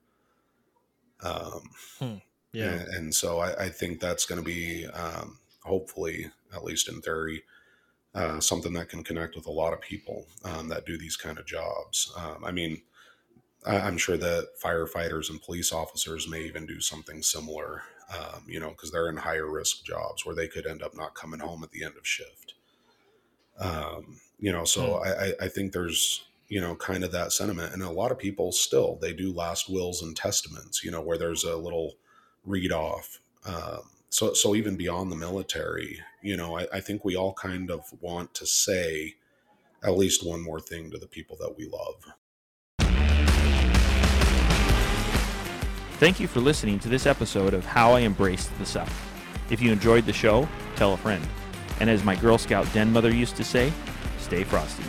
Um, 1.22 1.61
hmm. 1.99 2.15
Yeah. 2.53 2.72
And, 2.72 2.88
and, 2.94 3.15
so 3.15 3.40
I, 3.40 3.65
I 3.65 3.69
think 3.69 3.99
that's 3.99 4.26
going 4.26 4.41
to 4.41 4.45
be, 4.45 4.86
um, 4.88 5.40
hopefully, 5.64 6.27
at 6.53 6.64
least 6.64 6.88
in 6.88 7.02
theory, 7.02 7.44
uh, 8.14 8.40
something 8.40 8.73
that 8.73 8.88
can 8.90 9.03
connect 9.03 9.36
with 9.36 9.45
a 9.45 9.52
lot 9.52 9.73
of 9.73 9.82
people 9.82 10.26
um, 10.45 10.69
that 10.69 10.86
do 10.86 10.98
these 10.98 11.18
kind 11.18 11.38
of 11.38 11.45
jobs. 11.45 12.14
Um, 12.18 12.45
I 12.45 12.52
mean, 12.52 12.82
I, 13.65 13.88
am 13.88 13.98
sure 13.98 14.15
that 14.18 14.49
firefighters 14.64 15.30
and 15.30 15.41
police 15.41 15.73
officers 15.73 16.30
may 16.30 16.44
even 16.44 16.65
do 16.65 16.80
something 16.80 17.22
similar, 17.22 17.84
um, 18.14 18.44
you 18.48 18.60
know, 18.60 18.69
because 18.69 18.91
they're 18.91 19.10
in 19.10 19.18
higher 19.18 19.49
risk 19.49 19.84
jobs 19.84 20.26
where 20.26 20.36
they 20.36 20.48
could 20.48 20.65
end 20.65 20.84
up 20.84 20.95
not 20.95 21.15
coming 21.15 21.40
home 21.40 21.64
at 21.64 21.72
the 21.72 21.84
end 21.84 21.95
of 21.98 22.07
shift. 22.07 22.53
Um, 23.60 24.19
you 24.40 24.52
know, 24.52 24.65
so 24.65 24.98
hmm. 24.98 25.07
I, 25.07 25.45
I 25.45 25.48
think 25.48 25.72
there's 25.72 26.26
you 26.48 26.61
know, 26.61 26.76
kind 26.76 27.03
of 27.03 27.11
that 27.11 27.32
sentiment. 27.32 27.73
And 27.73 27.82
a 27.82 27.90
lot 27.90 28.11
of 28.11 28.19
people 28.19 28.52
still 28.52 28.98
they 29.02 29.14
do 29.14 29.34
last 29.34 29.69
wills 29.69 30.02
and 30.02 30.15
testaments, 30.15 30.84
you 30.84 30.91
know, 30.91 31.02
where 31.02 31.18
there's 31.18 31.44
a 31.44 31.56
little 31.56 31.95
read 32.45 32.72
off. 32.72 33.19
Um, 33.45 33.82
so 34.10 34.34
so 34.34 34.56
even 34.56 34.76
beyond 34.76 35.11
the 35.11 35.15
military, 35.15 35.99
you 36.22 36.38
know, 36.38 36.57
I, 36.57 36.68
I 36.73 36.80
think 36.80 37.03
we 37.03 37.15
all 37.15 37.34
kind 37.34 37.72
of 37.72 37.84
want 37.99 38.34
to 38.36 38.45
say 38.45 39.15
at 39.84 39.98
least 39.98 40.26
one 40.26 40.41
more 40.41 40.60
thing 40.60 40.91
to 40.91 40.98
the 40.98 41.07
people 41.07 41.38
that 41.40 41.56
we 41.57 41.68
love. 41.68 42.06
Thank 45.98 46.20
you 46.20 46.28
for 46.28 46.42
listening 46.42 46.78
to 46.80 46.90
this 46.90 47.06
episode 47.06 47.54
of 47.54 47.66
How 47.66 47.94
I 47.94 48.02
Embraced 48.02 48.52
the 48.60 48.66
Suck. 48.66 48.90
If 49.50 49.62
you 49.62 49.72
enjoyed 49.72 50.06
the 50.06 50.12
show, 50.12 50.46
tell 50.76 50.92
a 50.92 50.98
friend. 50.98 51.26
And 51.80 51.90
as 51.90 52.04
my 52.04 52.18
Girl 52.18 52.38
Scout 52.38 52.68
den 52.74 52.92
mother 52.92 53.14
used 53.14 53.38
to 53.38 53.46
say, 53.46 53.72
stay 54.18 54.44
frosty. 54.44 54.84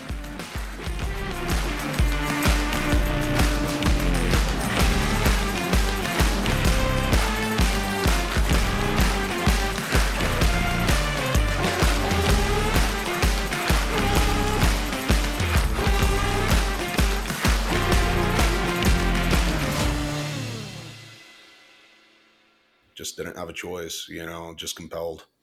Didn't 23.17 23.37
have 23.37 23.49
a 23.49 23.53
choice, 23.53 24.07
you 24.09 24.25
know, 24.25 24.55
just 24.57 24.77
compelled. 24.77 25.27